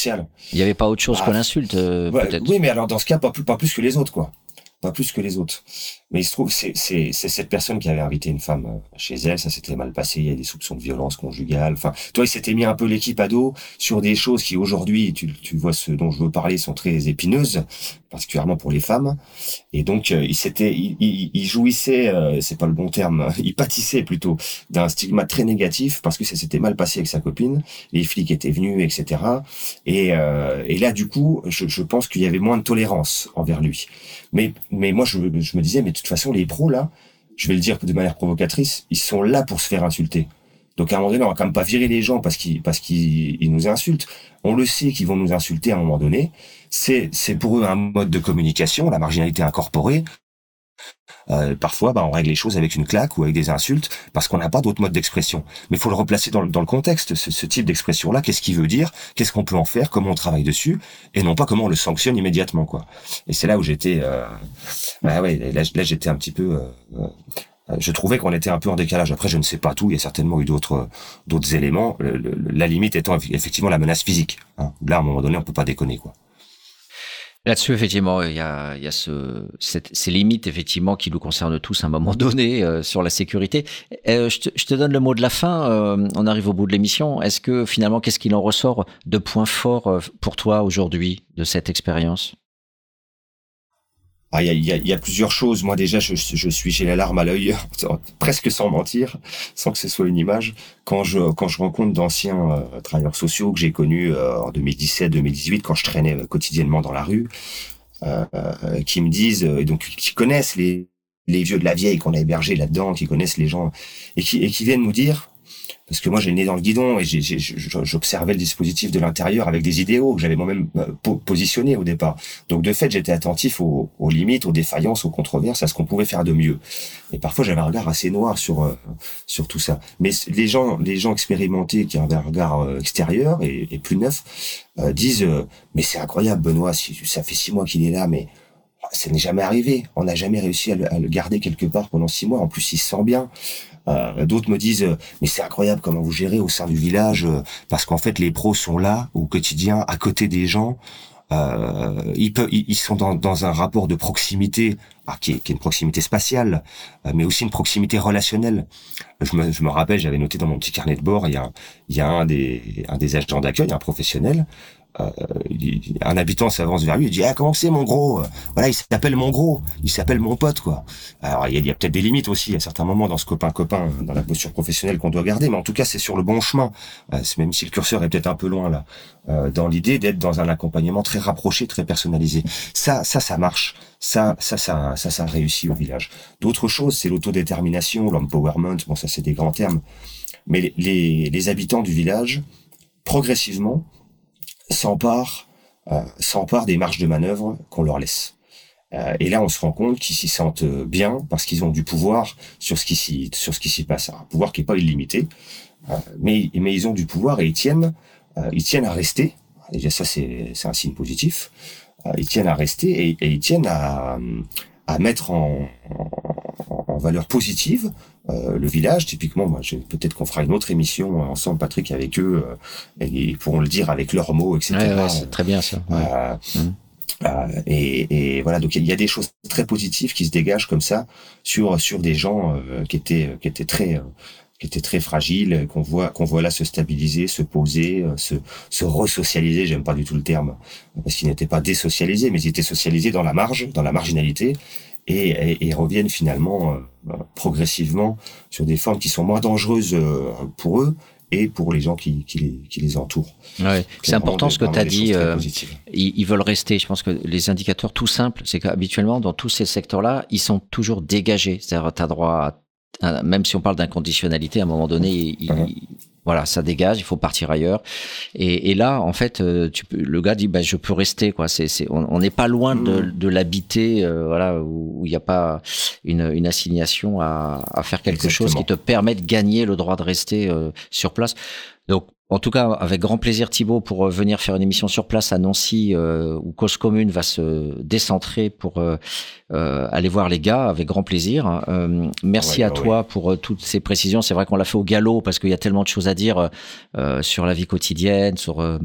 il 0.53 0.59
y 0.59 0.63
avait 0.63 0.75
pas 0.75 0.89
autre 0.89 1.03
chose 1.03 1.21
que 1.21 1.27
bah, 1.27 1.33
l'insulte 1.33 1.75
euh, 1.75 2.11
peut-être. 2.11 2.49
oui 2.49 2.59
mais 2.59 2.69
alors 2.69 2.87
dans 2.87 2.99
ce 2.99 3.07
cas 3.07 3.19
pas 3.19 3.31
plus 3.31 3.45
pas 3.45 3.57
plus 3.57 3.73
que 3.73 3.81
les 3.81 3.97
autres 3.97 4.13
quoi 4.13 4.33
pas 4.81 4.93
plus 4.93 5.13
que 5.13 5.21
les 5.21 5.39
autres. 5.39 5.63
Mais 6.11 6.21
il 6.21 6.25
se 6.25 6.33
trouve, 6.33 6.51
c'est, 6.51 6.75
cette 7.13 7.49
personne 7.49 7.79
qui 7.79 7.89
avait 7.89 8.01
invité 8.01 8.31
une 8.31 8.41
femme 8.41 8.67
euh, 8.67 8.79
chez 8.97 9.15
elle, 9.17 9.39
ça 9.39 9.51
s'était 9.51 9.77
mal 9.77 9.93
passé, 9.93 10.21
il 10.21 10.27
y 10.27 10.31
a 10.31 10.35
des 10.35 10.45
soupçons 10.45 10.75
de 10.75 10.83
violence 10.83 11.17
conjugale. 11.17 11.75
Enfin, 11.75 11.93
toi, 12.15 12.25
il 12.25 12.29
s'était 12.29 12.55
mis 12.55 12.65
un 12.65 12.75
peu 12.75 12.87
l'équipe 12.87 13.21
à 13.21 13.29
dos 13.29 13.55
sur 13.79 14.01
des 14.01 14.15
choses 14.15 14.43
qui 14.43 14.57
aujourd'hui, 14.57 15.13
tu, 15.13 15.33
tu 15.33 15.57
vois 15.57 15.73
ce 15.73 15.93
dont 15.93 16.11
je 16.11 16.23
veux 16.23 16.31
parler, 16.31 16.57
sont 16.59 16.75
très 16.75 17.09
épineuses, 17.09 17.65
particulièrement 18.11 18.57
pour 18.57 18.71
les 18.73 18.81
femmes. 18.81 19.17
Et 19.73 19.83
donc, 19.83 20.11
euh, 20.11 20.25
il 20.25 20.35
s'était, 20.35 20.73
il, 20.73 20.97
il, 21.01 21.45
jouissait, 21.47 22.09
euh, 22.09 22.41
c'est 22.41 22.59
pas 22.59 22.67
le 22.67 22.73
bon 22.73 22.89
terme, 22.89 23.33
il 23.43 23.55
pâtissait 23.55 24.03
plutôt 24.03 24.37
d'un 24.71 24.89
stigma 24.89 25.25
très 25.25 25.45
négatif 25.45 26.03
parce 26.03 26.19
que 26.19 26.25
ça 26.25 26.37
s'était 26.37 26.59
mal 26.59 26.77
passé 26.77 27.01
avec 27.01 27.09
sa 27.09 27.21
copine, 27.21 27.63
les 27.93 28.05
flics 28.05 28.31
étaient 28.31 28.51
venus, 28.51 28.83
etc. 28.83 29.23
Et, 29.87 30.09
et 30.09 30.79
là, 30.79 30.93
du 30.93 31.09
coup, 31.09 31.43
je, 31.47 31.67
je 31.69 31.83
pense 31.83 32.09
qu'il 32.09 32.23
y 32.23 32.27
avait 32.27 32.39
moins 32.39 32.59
de 32.59 32.63
tolérance 32.63 33.31
envers 33.35 33.61
lui. 33.61 33.87
Mais, 34.33 34.53
mais 34.71 34.93
moi, 34.93 35.05
je, 35.05 35.19
je 35.19 35.57
me 35.57 35.63
disais, 35.63 35.83
mais 35.83 35.93
de 35.93 35.97
toute 35.97 36.09
façon, 36.09 36.33
les 36.33 36.47
pros, 36.47 36.69
là, 36.69 36.91
je 37.37 37.49
vais 37.49 37.55
le 37.55 37.61
dire 37.61 37.79
de 37.79 37.93
manière 37.93 38.17
provocatrice, 38.17 38.87
ils 38.91 38.99
sont 38.99 39.23
là 39.23 39.43
pour 39.43 39.61
se 39.61 39.69
faire 39.69 39.85
insulter. 39.85 40.29
Donc 40.77 40.93
à 40.93 40.97
un 40.97 40.99
moment 41.01 41.13
donné, 41.13 41.25
on 41.25 41.29
va 41.29 41.35
quand 41.35 41.45
même 41.45 41.53
pas 41.53 41.63
virer 41.63 41.89
les 41.89 42.03
gens 42.03 42.21
parce 42.21 42.37
qu'ils 42.37 42.63
parce 42.63 42.81
qu'ils 42.81 43.51
nous 43.51 43.69
insultent. 43.69 44.07
On 44.45 44.55
le 44.55 44.65
sait 44.65 44.93
qu'ils 44.93 45.07
vont 45.07 45.17
nous 45.17 45.33
insulter 45.33 45.73
à 45.73 45.77
un 45.77 45.79
moment 45.79 45.99
donné. 45.99 46.31
C'est 46.71 47.11
pour 47.39 47.59
eux 47.59 47.65
un 47.65 47.75
mode 47.75 48.11
de 48.11 48.19
communication, 48.19 48.91
la 48.91 48.99
marginalité 48.99 49.43
incorporée. 49.43 50.05
Euh, 51.29 51.55
parfois, 51.55 51.93
bah, 51.93 52.05
on 52.05 52.11
règle 52.11 52.29
les 52.29 52.35
choses 52.35 52.57
avec 52.57 52.75
une 52.75 52.87
claque 52.87 53.19
ou 53.19 53.23
avec 53.23 53.35
des 53.35 53.51
insultes 53.51 53.91
parce 54.13 54.27
qu'on 54.29 54.39
n'a 54.39 54.49
pas 54.49 54.61
d'autre 54.61 54.81
mode 54.81 54.93
d'expression. 54.93 55.45
Mais 55.71 55.77
il 55.77 55.81
faut 55.81 55.91
le 55.91 55.95
replacer 55.95 56.31
dans, 56.31 56.45
dans 56.47 56.61
le 56.61 56.67
contexte. 56.67 57.15
Ce, 57.15 57.31
ce 57.31 57.47
type 57.47 57.67
d'expression-là, 57.67 58.23
qu'est-ce 58.23 58.43
qu'il 58.43 58.57
veut 58.57 58.67
dire? 58.67 58.91
Qu'est-ce 59.15 59.33
qu'on 59.33 59.45
peut 59.45 59.57
en 59.57 59.65
faire? 59.65 59.91
Comment 59.91 60.11
on 60.11 60.15
travaille 60.15 60.43
dessus? 60.43 60.81
Et 61.15 61.23
non 61.23 61.35
pas 61.35 61.47
comment 61.47 61.65
on 61.65 61.69
le 61.69 61.77
sanctionne 61.77 62.17
immédiatement, 62.17 62.65
quoi. 62.65 62.87
Et 63.27 63.33
c'est 63.33 63.47
là 63.47 63.59
où 63.59 63.63
j'étais. 63.63 64.01
Euh... 64.03 64.27
Bah 65.03 65.21
ouais, 65.21 65.53
là, 65.53 65.63
j'étais 65.63 66.09
un 66.09 66.17
petit 66.17 66.33
peu. 66.33 66.61
Euh... 66.99 67.07
Je 67.79 67.93
trouvais 67.93 68.19
qu'on 68.19 68.33
était 68.33 68.51
un 68.51 68.59
peu 68.59 68.71
en 68.71 68.77
décalage. 68.77 69.13
Après, 69.13 69.29
je 69.29 69.39
ne 69.39 69.43
sais 69.43 69.59
pas 69.59 69.75
tout. 69.75 69.91
Il 69.91 69.93
y 69.93 69.97
a 69.97 70.01
certainement 70.01 70.41
eu 70.41 70.45
d'autres 70.45 70.89
d'autres 71.29 71.55
éléments. 71.55 71.97
la 72.01 72.67
limite 72.67 72.97
étant 72.97 73.17
effectivement 73.17 73.71
la 73.71 73.79
menace 73.79 74.03
physique. 74.03 74.39
Hein. 74.59 74.73
Là, 74.85 74.97
à 74.97 74.99
un 75.01 75.03
moment 75.03 75.23
donné, 75.23 75.37
on 75.37 75.43
peut 75.43 75.53
pas 75.53 75.65
déconner, 75.65 75.99
quoi. 75.99 76.13
Là-dessus, 77.47 77.73
effectivement, 77.73 78.23
il 78.23 78.35
y 78.35 78.41
a, 78.41 78.77
il 78.77 78.83
y 78.83 78.87
a 78.87 78.91
ce, 78.91 79.47
ces 79.59 80.11
limites, 80.11 80.47
effectivement, 80.47 80.95
qui 80.95 81.11
nous 81.11 81.19
concernent 81.19 81.59
tous 81.59 81.83
à 81.85 81.87
un 81.87 81.91
moment 81.91 82.15
donné 82.15 82.63
euh, 82.63 82.83
sur 82.83 83.03
la 83.03 83.09
sécurité. 83.09 83.65
Euh, 84.09 84.29
je, 84.29 84.41
te, 84.41 84.49
je, 84.55 84.67
te, 84.67 84.75
donne 84.75 84.93
le 84.93 85.01
mot 85.01 85.15
de 85.15 85.23
la 85.23 85.31
fin. 85.31 85.71
Euh, 85.71 86.09
on 86.17 86.27
arrive 86.27 86.49
au 86.49 86.53
bout 86.53 86.67
de 86.67 86.73
l'émission. 86.73 87.23
Est-ce 87.23 87.41
que 87.41 87.65
finalement, 87.65 88.01
qu'est-ce 88.01 88.19
qu'il 88.19 88.35
en 88.35 88.43
ressort 88.43 88.85
de 89.07 89.17
points 89.17 89.47
forts 89.47 89.87
euh, 89.87 90.01
pour 90.21 90.37
toi 90.37 90.63
aujourd'hui 90.63 91.25
de 91.37 91.45
cette 91.45 91.71
expérience? 91.71 92.35
Il 94.39 94.47
y, 94.47 94.71
a, 94.71 94.77
y, 94.77 94.93
a, 94.93 94.99
plusieurs 94.99 95.33
choses. 95.33 95.65
Moi 95.65 95.75
déjà, 95.75 95.99
je, 95.99 96.15
suis 96.15 96.71
j'ai 96.71 96.85
la 96.85 96.95
larme 96.95 97.19
à 97.19 97.25
l'œil, 97.25 97.57
presque 98.21 98.51
sans 98.51 98.71
mentir, 98.71 99.17
sans 99.57 99.73
que 99.73 99.79
ce 99.79 99.89
soit 99.89 100.07
une 100.07 100.17
image. 100.17 100.55
Quand 100.85 101.03
je 101.03 101.33
quand 101.33 101.49
je 101.49 101.59
rencontre 101.59 101.93
d'anciens 101.93 102.51
euh, 102.53 102.81
travailleurs 102.81 103.17
sociaux 103.17 103.53
que 103.53 103.59
j'ai 103.59 103.73
connus 103.73 104.15
euh, 104.15 104.41
en 104.41 104.53
2017-2018, 104.53 105.63
quand 105.63 105.75
je 105.75 105.83
traînais 105.85 106.15
euh, 106.15 106.27
quotidiennement 106.27 106.81
dans 106.81 106.93
la 106.93 107.03
rue, 107.03 107.29
euh, 108.05 108.25
qui 108.87 109.03
me 109.03 109.09
disent 109.11 109.43
et 109.45 109.65
donc 109.65 109.81
qui 109.81 110.15
connaissent 110.15 110.57
les 110.57 110.89
les 111.27 111.43
vieux 111.43 111.59
de 111.59 111.65
la 111.65 111.75
vieille 111.75 111.99
qu'on 111.99 112.15
a 112.15 112.19
hébergés 112.19 112.57
là-dedans, 112.57 112.95
qui 112.95 113.07
connaissent 113.07 113.37
les 113.37 113.49
gens 113.49 113.73
et 114.17 114.23
qui 114.23 114.45
et 114.45 114.49
qui 114.49 114.65
viennent 114.65 114.83
nous 114.83 114.93
dire 114.93 115.31
parce 115.91 116.01
que 116.01 116.09
moi 116.09 116.21
j'ai 116.21 116.31
né 116.31 116.45
dans 116.45 116.55
le 116.55 116.61
guidon 116.61 117.01
et 117.01 117.05
j'observais 117.05 118.33
le 118.33 118.39
dispositif 118.39 118.93
de 118.93 119.01
l'intérieur 119.01 119.49
avec 119.49 119.63
des 119.63 119.81
idéaux 119.81 120.15
que 120.15 120.21
j'avais 120.21 120.37
moi-même 120.37 120.69
euh, 120.77 120.87
positionnés 121.27 121.77
au 121.77 121.83
départ. 121.83 122.17
Donc 122.49 122.63
de 122.63 122.73
fait 122.73 122.93
j'étais 122.93 123.11
attentif 123.11 123.61
aux, 123.61 123.91
limites, 124.09 124.47
aux 124.47 124.53
défaillances, 124.53 125.05
aux 125.05 125.11
controverses, 125.11 125.65
à 125.65 125.67
ce 125.67 125.75
qu'on 125.75 125.85
pouvait 125.85 126.05
faire 126.05 126.23
de 126.23 126.33
mieux. 126.33 126.61
Et 127.13 127.19
parfois 127.19 127.45
j'avais 127.45 127.61
un 127.61 127.65
regard 127.65 127.89
assez 127.89 128.09
noir 128.09 128.39
sur 128.39 128.63
euh, 128.63 128.79
sur 129.27 129.49
tout 129.49 129.59
ça. 129.59 129.81
Mais 129.99 130.11
les 130.29 130.47
gens 130.47 130.79
les 130.79 130.97
gens 130.97 131.13
expérimentés 131.13 131.87
qui 131.87 131.99
avaient 131.99 132.15
un 132.15 132.21
regard 132.21 132.61
euh, 132.61 132.79
extérieur 132.79 133.41
et, 133.43 133.81
plus 133.83 133.97
neuf 133.97 134.23
disent 134.93 135.27
mais 135.75 135.83
c'est 135.83 135.99
incroyable 135.99 136.43
Benoît, 136.43 136.73
ça 136.73 137.23
fait 137.23 137.35
six 137.35 137.51
mois 137.53 137.65
qu'il 137.65 137.85
est 137.85 137.91
là, 137.91 138.07
mais 138.07 138.29
ça 138.93 139.11
n'est 139.11 139.19
jamais 139.19 139.43
arrivé. 139.43 139.85
On 139.97 140.05
n'a 140.05 140.15
jamais 140.15 140.41
réussi 140.41 140.75
le, 140.75 140.93
à 140.93 140.99
le, 140.99 141.09
garder 141.09 141.41
quelque 141.41 141.67
part 141.67 141.89
pendant 141.89 142.09
six 142.09 142.27
mois. 142.27 142.41
En 142.41 142.49
plus, 142.49 142.73
il 142.73 142.79
se 142.79 142.89
sent 142.91 143.03
bien. 143.05 143.31
Euh, 143.89 144.27
D'autres 144.27 144.51
me 144.51 144.59
disent 144.59 144.83
euh, 144.83 144.97
mais 145.21 145.27
c'est 145.27 145.43
incroyable 145.43 145.81
comment 145.81 146.03
vous 146.03 146.13
gérez 146.13 146.39
au 146.39 146.49
sein 146.49 146.67
du 146.67 146.77
village 146.77 147.25
euh, 147.25 147.43
parce 147.69 147.87
qu'en 147.87 147.97
fait 147.97 148.19
les 148.19 148.31
pros 148.31 148.53
sont 148.53 148.77
là 148.77 149.09
au 149.15 149.25
quotidien 149.25 149.85
à 149.89 149.97
côté 149.97 150.29
des 150.29 150.47
gens 150.47 150.77
euh, 151.33 152.13
ils, 152.17 152.33
peuvent, 152.33 152.49
ils 152.51 152.75
sont 152.75 152.97
dans, 152.97 153.15
dans 153.15 153.47
un 153.47 153.53
rapport 153.53 153.87
de 153.87 153.95
proximité 153.95 154.77
ah, 155.07 155.17
qui, 155.21 155.33
est, 155.33 155.39
qui, 155.39 155.53
est, 155.53 155.55
une 155.55 155.61
proximité 155.61 156.01
spatiale, 156.01 156.65
mais 157.15 157.25
aussi 157.25 157.45
une 157.45 157.51
proximité 157.51 158.01
relationnelle. 158.01 158.67
Je 159.21 159.37
me, 159.37 159.53
je 159.53 159.63
me 159.63 159.71
rappelle, 159.71 160.01
j'avais 160.01 160.19
noté 160.19 160.39
dans 160.39 160.49
mon 160.49 160.59
petit 160.59 160.73
carnet 160.73 160.97
de 160.97 161.03
bord, 161.03 161.29
il 161.29 161.35
y 161.35 161.37
a, 161.37 161.51
il 161.89 161.95
y 161.95 162.01
a 162.01 162.09
un, 162.09 162.27
des, 162.27 162.85
un 162.89 162.99
des 162.99 163.15
agents 163.15 163.41
d'accueil, 163.41 163.73
un 163.73 163.79
professionnel, 163.79 164.45
euh, 164.99 165.09
un 166.01 166.17
habitant 166.17 166.51
s'avance 166.51 166.83
vers 166.83 166.97
lui 166.97 167.07
et 167.07 167.11
dit 167.11 167.23
ah 167.23 167.33
comment 167.33 167.53
c'est 167.53 167.71
mon 167.71 167.85
gros? 167.85 168.23
Voilà 168.55 168.69
il 168.69 168.75
s'appelle 168.75 169.15
mon 169.15 169.31
gros 169.31 169.63
il 169.85 169.91
s'appelle 169.91 170.19
mon 170.19 170.35
pote 170.35 170.61
quoi. 170.61 170.85
Alors 171.23 171.47
il 171.47 171.65
y 171.65 171.71
a, 171.71 171.75
peut-être 171.75 171.93
des 171.93 172.03
limites 172.03 172.29
aussi 172.29 172.57
à 172.57 172.61
certains 172.61 172.85
moments 172.85 173.07
dans 173.07 173.17
ce 173.17 173.25
copain 173.25 173.51
copain 173.51 173.89
dans 174.03 174.15
la 174.15 174.23
posture 174.23 174.53
professionnelle 174.53 174.99
qu'on 174.99 175.11
doit 175.11 175.23
garder 175.23 175.49
mais 175.49 175.57
en 175.57 175.63
tout 175.63 175.73
cas 175.73 175.85
c'est 175.85 176.01
sur 176.01 176.17
le 176.17 176.25
bon 176.25 176.41
chemin. 176.41 176.73
Euh, 177.15 177.19
même 177.39 177.53
si 177.53 177.65
le 177.67 177.71
curseur 177.71 178.03
est 178.03 178.09
peut-être 178.09 178.27
un 178.27 178.35
peu 178.35 178.49
loin 178.49 178.69
là. 178.69 178.85
Euh, 179.29 179.51
dans 179.51 179.69
l'idée 179.69 180.01
d'être 180.01 180.19
dans 180.19 180.41
un 180.41 180.49
accompagnement 180.49 181.05
très 181.05 181.21
rapproché 181.21 181.69
très 181.69 181.85
personnalisé. 181.85 182.43
Ça 182.75 183.05
ça 183.05 183.21
ça 183.21 183.39
marche. 183.39 183.77
Ça 184.01 184.35
ça 184.41 184.57
ça 184.57 184.97
ça 184.97 185.27
réussit 185.27 185.71
au 185.71 185.75
village. 185.75 186.11
D'autres 186.41 186.67
choses 186.67 186.99
c'est 186.99 187.09
l'autodétermination 187.09 188.11
l'empowerment. 188.11 188.79
Bon 188.89 188.97
ça 188.97 189.07
c'est 189.07 189.23
des 189.23 189.35
grands 189.35 189.53
termes. 189.53 189.83
Mais 190.49 190.75
les 190.77 191.49
habitants 191.49 191.83
du 191.83 191.93
village 191.93 192.43
progressivement 193.05 193.85
s'emparent 194.71 195.47
euh, 195.91 196.03
s'emparent 196.19 196.67
des 196.67 196.77
marges 196.77 196.99
de 196.99 197.07
manœuvre 197.07 197.59
qu'on 197.71 197.83
leur 197.83 197.99
laisse. 197.99 198.37
Euh, 198.93 199.15
et 199.21 199.29
là, 199.31 199.43
on 199.43 199.49
se 199.49 199.61
rend 199.61 199.73
compte 199.73 199.99
qu'ils 199.99 200.17
s'y 200.17 200.29
sentent 200.29 200.65
bien 200.65 201.19
parce 201.29 201.45
qu'ils 201.47 201.65
ont 201.65 201.71
du 201.71 201.85
pouvoir 201.85 202.37
sur 202.59 202.77
ce 202.79 202.85
qui 202.85 202.97
s'y 202.97 203.31
sur 203.33 203.55
ce 203.55 203.61
qui 203.61 203.69
s'y 203.69 203.85
passe. 203.85 204.09
Un 204.11 204.27
pouvoir 204.29 204.53
qui 204.53 204.61
est 204.63 204.65
pas 204.65 204.77
illimité, 204.77 205.29
euh, 205.91 205.97
mais 206.19 206.51
mais 206.55 206.75
ils 206.75 206.87
ont 206.89 206.93
du 206.93 207.07
pouvoir 207.07 207.41
et 207.41 207.47
ils 207.47 207.53
tiennent 207.53 207.95
euh, 208.37 208.49
ils 208.53 208.65
tiennent 208.65 208.85
à 208.87 208.93
rester. 208.93 209.35
Déjà 209.73 209.91
ça 209.91 210.05
c'est 210.05 210.51
c'est 210.55 210.69
un 210.69 210.73
signe 210.73 210.95
positif. 210.95 211.51
Euh, 212.07 212.13
ils 212.19 212.27
tiennent 212.27 212.49
à 212.49 212.55
rester 212.55 213.09
et, 213.09 213.17
et 213.21 213.29
ils 213.31 213.41
tiennent 213.41 213.67
à 213.67 214.19
à 214.87 214.99
mettre 214.99 215.31
en, 215.31 215.69
en 216.89 216.99
valeur 216.99 217.27
positive 217.27 217.93
euh, 218.31 218.59
le 218.59 218.67
village. 218.67 219.07
Typiquement, 219.07 219.47
moi, 219.47 219.61
peut-être 219.89 220.15
qu'on 220.15 220.27
fera 220.27 220.43
une 220.43 220.53
autre 220.53 220.71
émission 220.71 221.21
ensemble, 221.21 221.59
Patrick, 221.59 221.91
avec 221.91 222.19
eux, 222.19 222.45
euh, 222.47 223.05
et 223.05 223.07
ils 223.09 223.39
pourront 223.39 223.61
le 223.61 223.69
dire 223.69 223.91
avec 223.91 224.13
leurs 224.13 224.33
mots, 224.35 224.57
etc. 224.57 224.75
Ouais, 224.75 224.95
ouais, 224.95 225.09
c'est 225.09 225.31
très 225.31 225.45
bien 225.45 225.61
ça. 225.61 225.83
Ouais. 225.89 225.97
Euh, 226.13 226.37
euh, 227.25 227.63
et, 227.67 228.37
et 228.39 228.43
voilà, 228.43 228.61
donc 228.61 228.75
il 228.77 228.85
y 228.85 228.93
a 228.93 228.97
des 228.97 229.07
choses 229.07 229.31
très 229.49 229.67
positives 229.67 230.15
qui 230.15 230.25
se 230.25 230.31
dégagent 230.31 230.67
comme 230.67 230.81
ça 230.81 231.07
sur 231.43 231.79
sur 231.79 231.99
des 231.99 232.15
gens 232.15 232.55
euh, 232.57 232.85
qui 232.85 232.97
étaient 232.97 233.37
qui 233.43 233.49
étaient 233.49 233.67
très 233.67 233.97
euh, 233.97 234.03
qui 234.59 234.67
étaient 234.67 234.81
très 234.81 235.01
fragiles, 235.01 235.67
qu'on 235.69 235.83
voit 235.83 236.09
qu'on 236.09 236.25
voit 236.25 236.41
là 236.41 236.51
se 236.51 236.65
stabiliser, 236.65 237.27
se 237.27 237.43
poser, 237.43 238.03
euh, 238.03 238.17
se 238.17 238.37
se 238.71 238.85
resocialiser. 238.87 239.67
J'aime 239.67 239.85
pas 239.85 239.95
du 239.95 240.05
tout 240.05 240.15
le 240.15 240.23
terme 240.23 240.57
parce 241.03 241.17
qu'ils 241.17 241.29
n'étaient 241.29 241.47
pas 241.47 241.61
désocialisés, 241.61 242.31
mais 242.31 242.41
ils 242.41 242.49
étaient 242.49 242.63
socialisés 242.63 243.11
dans 243.11 243.23
la 243.23 243.35
marge, 243.35 243.69
dans 243.75 243.83
la 243.83 243.93
marginalité, 243.93 244.55
et, 245.11 245.29
et, 245.53 245.67
et 245.69 245.75
reviennent 245.75 246.09
finalement 246.09 246.75
euh, 246.75 247.13
progressivement 247.35 248.17
sur 248.51 248.65
des 248.65 248.77
formes 248.77 248.99
qui 248.99 249.09
sont 249.09 249.25
moins 249.25 249.41
dangereuses 249.41 249.95
euh, 249.95 250.31
pour 250.57 250.83
eux 250.83 250.97
et 251.33 251.47
pour 251.47 251.73
les 251.73 251.81
gens 251.81 251.95
qui, 251.97 252.25
qui, 252.25 252.39
les, 252.39 252.61
qui 252.69 252.81
les 252.81 252.97
entourent. 252.97 253.33
Ouais. 253.61 253.85
C'est 254.03 254.15
important 254.15 254.51
ce 254.51 254.59
que 254.59 254.65
tu 254.65 254.79
as 254.79 254.85
dit. 254.85 255.15
Euh, 255.15 255.37
ils, 255.93 256.13
ils 256.17 256.25
veulent 256.25 256.43
rester. 256.43 256.79
Je 256.79 256.87
pense 256.87 257.03
que 257.05 257.11
les 257.25 257.51
indicateurs 257.51 257.93
tout 257.93 258.09
simples, 258.09 258.43
c'est 258.45 258.59
qu'habituellement, 258.59 259.21
dans 259.21 259.33
tous 259.33 259.49
ces 259.49 259.65
secteurs-là, 259.65 260.27
ils 260.31 260.41
sont 260.41 260.59
toujours 260.71 261.03
dégagés. 261.03 261.59
C'est-à-dire, 261.61 261.93
tu 261.93 262.03
as 262.03 262.07
droit 262.09 262.57
à, 263.03 263.07
à- 263.19 263.23
même 263.23 263.45
si 263.45 263.55
on 263.55 263.61
parle 263.61 263.77
d'inconditionnalité, 263.77 264.59
à 264.61 264.65
un 264.65 264.67
moment 264.67 264.89
donné, 264.89 265.11
il- 265.39 265.53
Mhm. 265.53 265.67
il- 265.69 265.83
voilà, 266.25 266.45
ça 266.47 266.63
dégage, 266.63 266.99
il 266.99 267.03
faut 267.05 267.17
partir 267.17 267.51
ailleurs. 267.51 267.83
Et, 268.35 268.71
et 268.71 268.75
là, 268.75 269.01
en 269.01 269.13
fait, 269.13 269.41
euh, 269.41 269.71
tu 269.71 269.85
peux, 269.87 269.97
le 269.97 270.21
gars 270.21 270.35
dit, 270.35 270.49
bah, 270.49 270.63
je 270.63 270.77
peux 270.77 270.93
rester, 270.93 271.33
quoi. 271.33 271.49
C'est, 271.49 271.67
c'est, 271.69 271.87
on 271.91 272.19
n'est 272.19 272.31
pas 272.31 272.47
loin 272.49 272.77
de, 272.77 273.01
Mhm. 273.01 273.13
de 273.19 273.29
l'habiter, 273.29 274.05
euh, 274.05 274.27
voilà, 274.27 274.61
où 274.61 275.03
il 275.07 275.11
n'y 275.11 275.17
a 275.17 275.21
pas 275.21 275.63
une, 276.05 276.31
une 276.33 276.47
assignation 276.47 277.21
à, 277.21 277.65
à 277.73 277.83
faire 277.83 278.03
quelque 278.03 278.29
chose 278.29 278.55
qui 278.55 278.65
te 278.65 278.75
permet 278.75 279.15
de 279.15 279.25
gagner 279.25 279.65
le 279.65 279.77
droit 279.77 279.97
de 279.97 280.03
rester 280.03 280.49
euh, 280.51 280.71
sur 280.91 281.13
place. 281.13 281.35
Donc, 281.89 282.07
en 282.31 282.39
tout 282.39 282.51
cas, 282.51 282.71
avec 282.71 283.01
grand 283.01 283.19
plaisir, 283.19 283.51
Thibaut, 283.51 283.81
pour 283.81 284.07
euh, 284.07 284.11
venir 284.11 284.41
faire 284.41 284.55
une 284.55 284.63
émission 284.63 284.89
sur 284.89 285.07
place 285.07 285.33
à 285.33 285.39
Nancy, 285.39 285.95
euh, 285.95 286.39
où 286.43 286.53
Cause 286.53 286.77
Commune 286.77 287.11
va 287.11 287.23
se 287.23 287.75
décentrer 287.83 288.51
pour 288.51 288.79
euh, 288.79 288.97
euh, 289.53 289.89
aller 289.91 290.09
voir 290.09 290.29
les 290.29 290.39
gars, 290.39 290.69
avec 290.69 290.87
grand 290.87 291.03
plaisir. 291.03 291.63
Euh, 291.69 292.07
merci 292.23 292.61
Ouais, 292.61 292.65
à 292.65 292.69
bah 292.71 292.75
toi 292.75 293.05
pour 293.05 293.39
toutes 293.39 293.61
ces 293.63 293.81
précisions. 293.81 294.23
C'est 294.23 294.35
vrai 294.35 294.47
qu'on 294.47 294.57
l'a 294.57 294.65
fait 294.65 294.79
au 294.79 294.85
galop 294.85 295.21
parce 295.21 295.39
qu'il 295.39 295.51
y 295.51 295.55
a 295.55 295.59
tellement 295.59 295.83
de 295.83 295.89
choses 295.89 296.09
à 296.09 296.15
dire 296.15 296.51
euh, 296.97 297.23
sur 297.23 297.47
la 297.47 297.55
vie 297.55 297.67
quotidienne, 297.67 298.37
sur 298.37 298.61
euh, 298.61 298.79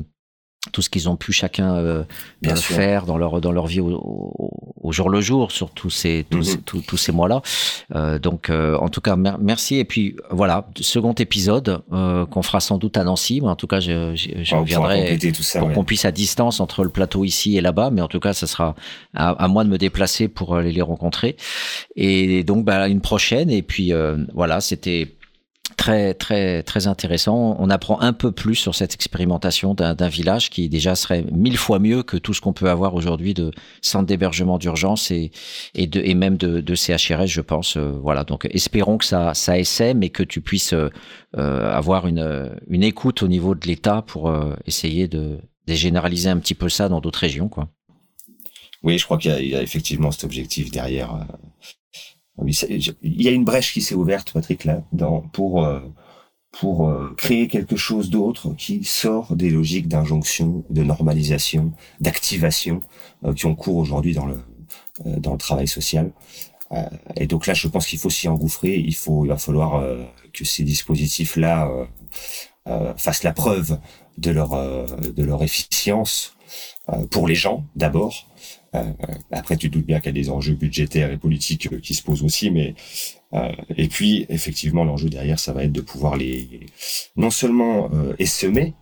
tout 0.71 0.81
ce 0.81 0.89
qu'ils 0.89 1.07
ont 1.09 1.15
pu 1.15 1.31
chacun 1.31 1.75
euh, 1.75 2.03
Bien 2.41 2.53
euh, 2.53 2.55
sûr. 2.55 2.75
faire 2.75 3.05
dans 3.05 3.17
leur 3.17 3.39
dans 3.41 3.51
leur 3.51 3.67
vie 3.67 3.79
au, 3.79 3.87
au- 3.93 4.73
au 4.81 4.91
jour 4.91 5.09
le 5.09 5.21
jour 5.21 5.51
sur 5.51 5.69
tous 5.71 5.89
ces 5.89 6.25
tous, 6.29 6.37
Mhm. 6.37 6.43
ces- 6.43 6.57
tous, 6.61 6.81
tous 6.81 6.97
ces 6.97 7.11
mois 7.11 7.27
là 7.27 7.41
euh, 7.95 8.19
donc 8.19 8.49
euh, 8.49 8.75
en 8.77 8.89
tout 8.89 9.01
cas 9.01 9.15
mer- 9.15 9.37
merci 9.39 9.77
et 9.77 9.85
puis 9.85 10.15
voilà 10.31 10.67
second 10.81 11.13
épisode 11.13 11.81
euh, 11.93 12.25
qu'on 12.25 12.41
fera 12.41 12.59
sans 12.59 12.77
doute 12.77 12.97
à 12.97 13.03
Nancy 13.03 13.41
mais 13.41 13.47
en 13.49 13.55
tout 13.55 13.67
cas 13.67 13.79
je, 13.79 14.15
je, 14.15 14.29
je 14.43 14.55
reviendrai 14.55 15.17
tout 15.17 15.43
ça. 15.43 15.59
pour 15.59 15.67
ouais. 15.69 15.73
qu'on 15.73 15.83
puisse 15.83 16.05
à 16.05 16.11
distance 16.11 16.59
entre 16.59 16.83
le 16.83 16.89
plateau 16.89 17.23
ici 17.25 17.57
et 17.57 17.61
là-bas 17.61 17.89
mais 17.91 18.01
en 18.01 18.07
tout 18.07 18.19
cas 18.19 18.33
ça 18.33 18.47
sera 18.47 18.75
à, 19.13 19.29
à 19.31 19.47
moi 19.47 19.63
de 19.63 19.69
me 19.69 19.77
déplacer 19.77 20.27
pour 20.27 20.55
aller 20.55 20.71
les 20.71 20.81
rencontrer 20.81 21.35
et 21.95 22.43
donc 22.43 22.65
bah, 22.65 22.87
une 22.87 23.01
prochaine 23.01 23.49
et 23.49 23.61
puis 23.61 23.93
euh, 23.93 24.17
voilà 24.33 24.61
c'était 24.61 25.15
très 25.75 26.13
très 26.13 26.63
très 26.63 26.87
intéressant. 26.87 27.55
On 27.59 27.69
apprend 27.69 27.99
un 28.01 28.13
peu 28.13 28.31
plus 28.31 28.55
sur 28.55 28.75
cette 28.75 28.93
expérimentation 28.93 29.73
d'un 29.73 30.07
village 30.07 30.49
qui 30.49 30.69
déjà 30.69 30.95
serait 30.95 31.25
mille 31.31 31.57
fois 31.57 31.79
mieux 31.79 32.03
que 32.03 32.17
tout 32.17 32.33
ce 32.33 32.41
qu'on 32.41 32.53
peut 32.53 32.69
avoir 32.69 32.95
aujourd'hui 32.95 33.33
de 33.33 33.51
centres 33.81 34.07
d'hébergement 34.07 34.57
d'urgence 34.57 35.11
et 35.11 35.31
et 35.73 35.87
de 35.87 36.01
et 36.01 36.15
même 36.15 36.37
de, 36.37 36.75
CHRS, 36.75 37.27
je 37.27 37.41
pense. 37.41 37.77
Euh, 37.77 37.91
voilà. 38.01 38.23
Donc 38.23 38.47
espérons 38.51 38.97
que 38.97 39.05
ça 39.05 39.33
ça 39.33 39.57
essaie, 39.57 39.93
mais 39.93 40.09
que 40.09 40.23
tu 40.23 40.41
puisses 40.41 40.73
euh, 40.73 40.89
euh, 41.37 41.71
avoir 41.71 42.07
une 42.07 42.51
une 42.67 42.83
écoute 42.83 43.23
au 43.23 43.27
niveau 43.27 43.55
de 43.55 43.67
l'État 43.67 44.01
pour 44.01 44.33
essayer 44.65 45.07
de, 45.07 45.39
de 45.67 45.73
généraliser 45.73 46.29
un 46.29 46.37
petit 46.37 46.55
peu 46.55 46.69
ça 46.69 46.89
dans 46.89 47.01
d'autres 47.01 47.19
régions. 47.19 47.49
Oui, 48.83 48.97
je 48.97 49.05
crois 49.05 49.17
qu'il 49.17 49.47
y 49.47 49.55
a 49.55 49.61
effectivement 49.61 50.11
cet 50.11 50.23
objectif 50.23 50.71
derrière. 50.71 51.25
Il 52.43 53.21
y 53.21 53.27
a 53.27 53.31
une 53.31 53.45
brèche 53.45 53.73
qui 53.73 53.81
s'est 53.81 53.95
ouverte, 53.95 54.33
Patrick, 54.33 54.65
là, 54.65 54.83
pour 55.31 55.65
euh, 55.65 55.79
pour 56.51 56.87
euh, 56.87 57.13
créer 57.17 57.47
quelque 57.47 57.75
chose 57.75 58.09
d'autre 58.09 58.53
qui 58.57 58.83
sort 58.83 59.35
des 59.35 59.49
logiques 59.49 59.87
d'injonction, 59.87 60.63
de 60.69 60.83
normalisation, 60.83 61.73
d'activation 61.99 62.81
euh, 63.25 63.33
qui 63.33 63.45
ont 63.45 63.55
cours 63.55 63.77
aujourd'hui 63.77 64.13
dans 64.13 64.25
le 64.25 64.39
dans 65.05 65.33
le 65.33 65.37
travail 65.37 65.67
social. 65.67 66.11
Et 67.17 67.27
donc 67.27 67.47
là, 67.47 67.53
je 67.53 67.67
pense 67.67 67.85
qu'il 67.85 67.99
faut 67.99 68.09
s'y 68.09 68.29
engouffrer. 68.29 68.77
Il 68.77 68.95
faut, 68.95 69.25
il 69.25 69.27
va 69.27 69.37
falloir 69.37 69.83
que 70.33 70.45
ces 70.45 70.63
dispositifs-là 70.63 71.69
fassent 72.97 73.23
la 73.23 73.33
preuve 73.33 73.77
de 74.17 74.31
leur 74.31 74.49
de 74.49 75.23
leur 75.23 75.43
efficience 75.43 76.37
pour 77.11 77.27
les 77.27 77.35
gens 77.35 77.65
d'abord. 77.75 78.29
Euh, 78.75 79.13
après, 79.31 79.57
tu 79.57 79.69
te 79.69 79.73
doutes 79.77 79.85
bien 79.85 79.99
qu'il 79.99 80.15
y 80.15 80.19
a 80.19 80.23
des 80.23 80.29
enjeux 80.29 80.53
budgétaires 80.53 81.11
et 81.11 81.17
politiques 81.17 81.71
euh, 81.71 81.79
qui 81.79 81.93
se 81.93 82.03
posent 82.03 82.23
aussi, 82.23 82.51
mais 82.51 82.75
euh, 83.33 83.51
et 83.77 83.87
puis 83.87 84.25
effectivement, 84.29 84.83
l'enjeu 84.83 85.09
derrière, 85.09 85.39
ça 85.39 85.53
va 85.53 85.63
être 85.63 85.71
de 85.71 85.81
pouvoir 85.81 86.15
les 86.17 86.61
non 87.15 87.29
seulement 87.29 87.89
essaimer, 88.19 88.73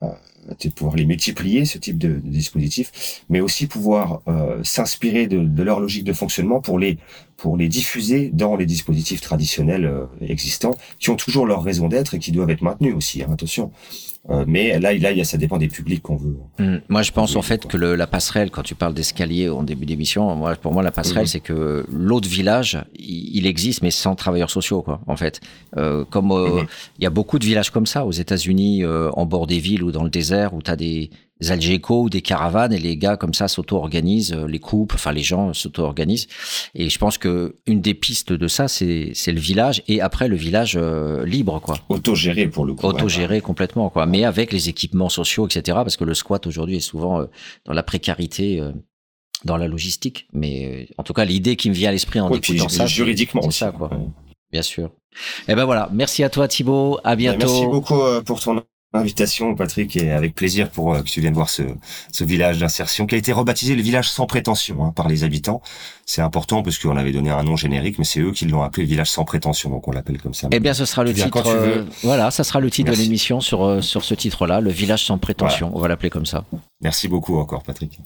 de 0.00 0.68
pouvoir 0.70 0.96
les 0.96 1.04
multiplier 1.04 1.64
ce 1.64 1.78
type 1.78 1.98
de, 1.98 2.20
dispositif, 2.24 3.22
mais 3.28 3.40
aussi 3.40 3.66
pouvoir 3.66 4.22
s'inspirer 4.62 5.26
de, 5.26 5.38
de 5.38 5.62
leur 5.62 5.78
logique 5.80 6.04
de 6.04 6.12
fonctionnement 6.12 6.60
pour 6.60 6.78
les 6.78 6.98
pour 7.40 7.56
les 7.56 7.68
diffuser 7.68 8.30
dans 8.32 8.54
les 8.56 8.66
dispositifs 8.66 9.20
traditionnels 9.22 9.86
euh, 9.86 10.04
existants, 10.20 10.76
qui 10.98 11.08
ont 11.10 11.16
toujours 11.16 11.46
leur 11.46 11.62
raison 11.62 11.88
d'être 11.88 12.12
et 12.14 12.18
qui 12.18 12.32
doivent 12.32 12.50
être 12.50 12.60
maintenus 12.62 12.94
aussi. 12.94 13.22
hein, 13.22 13.28
attention. 13.32 13.70
Euh, 14.28 14.44
mais 14.46 14.78
là, 14.78 14.92
là, 14.92 15.10
il 15.12 15.16
y 15.16 15.20
a, 15.22 15.24
ça 15.24 15.38
dépend 15.38 15.56
des 15.56 15.68
publics 15.68 16.02
qu'on 16.02 16.16
veut. 16.16 16.36
Mm. 16.58 16.76
Moi, 16.90 17.00
je 17.02 17.10
pense 17.12 17.30
Oui, 17.32 17.38
en 17.38 17.42
fait 17.42 17.62
quoi. 17.62 17.70
que 17.70 17.76
le, 17.78 17.94
la 17.94 18.06
passerelle, 18.06 18.50
quand 18.50 18.62
tu 18.62 18.74
parles 18.74 18.92
d'escalier 18.92 19.48
en 19.48 19.62
début 19.62 19.86
d'émission, 19.86 20.36
moi, 20.36 20.54
pour 20.56 20.74
moi, 20.74 20.82
la 20.82 20.90
passerelle, 20.92 21.22
Mhm. 21.22 21.26
c'est 21.28 21.40
que 21.40 21.86
l'autre 21.90 22.28
village, 22.28 22.78
il, 22.98 23.38
il 23.38 23.46
existe, 23.46 23.80
mais 23.82 23.90
sans 23.90 24.14
travailleurs 24.14 24.50
sociaux, 24.50 24.82
quoi. 24.82 25.00
En 25.06 25.16
fait, 25.16 25.40
euh, 25.78 26.04
comme 26.04 26.32
euh, 26.32 26.60
Mhm. 26.60 26.66
il 26.98 27.04
y 27.04 27.06
a 27.06 27.10
beaucoup 27.10 27.38
de 27.38 27.46
villages 27.46 27.70
comme 27.70 27.86
ça 27.86 28.04
aux 28.04 28.12
États-Unis, 28.12 28.84
euh, 28.84 29.10
en 29.14 29.24
bord 29.24 29.46
des 29.46 29.58
villes 29.58 29.82
ou 29.82 29.90
dans 29.92 30.04
le 30.04 30.10
désert, 30.10 30.52
où 30.52 30.60
tu 30.60 30.70
as 30.70 30.76
des 30.76 31.08
Algeco 31.48 32.02
ou 32.02 32.10
des 32.10 32.20
caravanes 32.22 32.72
et 32.72 32.78
les 32.78 32.96
gars 32.96 33.16
comme 33.16 33.32
ça 33.34 33.48
s'auto-organisent, 33.48 34.32
euh, 34.34 34.46
les 34.46 34.58
couples, 34.58 34.94
enfin 34.96 35.12
les 35.12 35.22
gens 35.22 35.54
s'auto-organisent. 35.54 36.26
Et 36.74 36.90
je 36.90 36.98
pense 36.98 37.16
que 37.18 37.56
une 37.66 37.80
des 37.80 37.94
pistes 37.94 38.32
de 38.32 38.48
ça, 38.48 38.68
c'est 38.68 39.12
c'est 39.14 39.32
le 39.32 39.40
village 39.40 39.82
et 39.88 40.00
après 40.00 40.28
le 40.28 40.36
village 40.36 40.76
euh, 40.76 41.24
libre, 41.24 41.60
quoi 41.60 41.78
Autogéré 41.88 42.46
pour 42.46 42.64
le 42.64 42.74
coup. 42.74 42.86
ouais. 42.86 42.94
autogéré 42.94 43.40
complètement 43.40 43.88
quoi 43.90 44.06
mais 44.06 44.24
avec 44.24 44.52
les 44.52 44.68
équipements 44.68 45.08
sociaux 45.08 45.46
etc 45.46 45.62
parce 45.82 45.96
que 45.96 46.04
le 46.04 46.14
squat 46.14 46.46
aujourd'hui 46.46 46.76
est 46.76 46.80
souvent 46.80 47.20
euh, 47.20 47.26
dans 47.64 47.72
la 47.72 47.82
précarité 47.82 48.60
euh, 48.60 48.72
dans 49.44 49.56
la 49.56 49.68
logistique 49.68 50.26
mais 50.32 50.88
en 50.98 51.02
tout 51.02 51.12
cas 51.14 51.24
l'idée 51.24 51.56
qui 51.56 51.70
me 51.70 51.74
vient 51.74 51.88
à 51.88 51.92
l'esprit 51.92 52.20
en 52.20 52.30
Ouais, 52.30 52.40
puis 52.40 52.58
ça 52.68 52.86
juridiquement 52.86 53.42
c'est 53.42 53.50
ça 53.52 53.72
quoi 53.72 53.88
Ouais. 53.92 54.06
bien 54.52 54.62
sûr 54.62 54.90
et 55.48 55.54
ben 55.54 55.64
voilà 55.64 55.88
merci 55.92 56.22
à 56.22 56.28
toi 56.30 56.46
Thibaut 56.48 56.98
à 57.04 57.16
bientôt 57.16 57.46
Merci 57.46 57.66
beaucoup 57.66 58.00
pour 58.24 58.40
ton 58.40 58.62
Invitation, 58.92 59.54
Patrick, 59.54 59.96
et 59.96 60.10
avec 60.10 60.34
plaisir 60.34 60.68
pour 60.68 60.92
euh, 60.94 61.02
que 61.02 61.08
tu 61.08 61.20
viennes 61.20 61.34
voir 61.34 61.48
ce, 61.48 61.62
ce 62.10 62.24
village 62.24 62.58
d'insertion 62.58 63.06
qui 63.06 63.14
a 63.14 63.18
été 63.18 63.32
rebaptisé 63.32 63.76
le 63.76 63.82
village 63.82 64.10
sans 64.10 64.26
prétention 64.26 64.84
hein, 64.84 64.92
par 64.94 65.08
les 65.08 65.22
habitants. 65.22 65.62
C'est 66.06 66.22
important 66.22 66.62
parce 66.64 66.76
qu'on 66.78 66.96
avait 66.96 67.12
donné 67.12 67.30
un 67.30 67.44
nom 67.44 67.54
générique, 67.54 68.00
mais 68.00 68.04
c'est 68.04 68.18
eux 68.18 68.32
qui 68.32 68.46
l'ont 68.46 68.62
appelé 68.62 68.82
le 68.82 68.88
village 68.90 69.08
sans 69.08 69.24
prétention, 69.24 69.70
donc 69.70 69.86
on 69.86 69.92
l'appelle 69.92 70.20
comme 70.20 70.34
ça. 70.34 70.48
Eh 70.50 70.58
bien, 70.58 70.74
ce 70.74 70.84
sera 70.86 71.04
le 71.04 71.14
titre. 71.14 71.46
euh, 71.46 71.84
voilà, 72.02 72.32
ça 72.32 72.42
sera 72.42 72.58
le 72.58 72.68
titre 72.68 72.88
Merci. 72.90 73.02
de 73.02 73.06
l'émission 73.06 73.40
sur 73.40 73.64
euh, 73.64 73.80
sur 73.80 74.02
ce 74.04 74.14
titre-là, 74.14 74.60
le 74.60 74.70
village 74.70 75.04
sans 75.04 75.18
prétention. 75.18 75.70
On 75.72 75.78
va 75.78 75.86
l'appeler 75.86 76.10
comme 76.10 76.26
ça. 76.26 76.44
Merci 76.80 77.06
beaucoup 77.06 77.38
encore, 77.38 77.62
Patrick. 77.62 78.00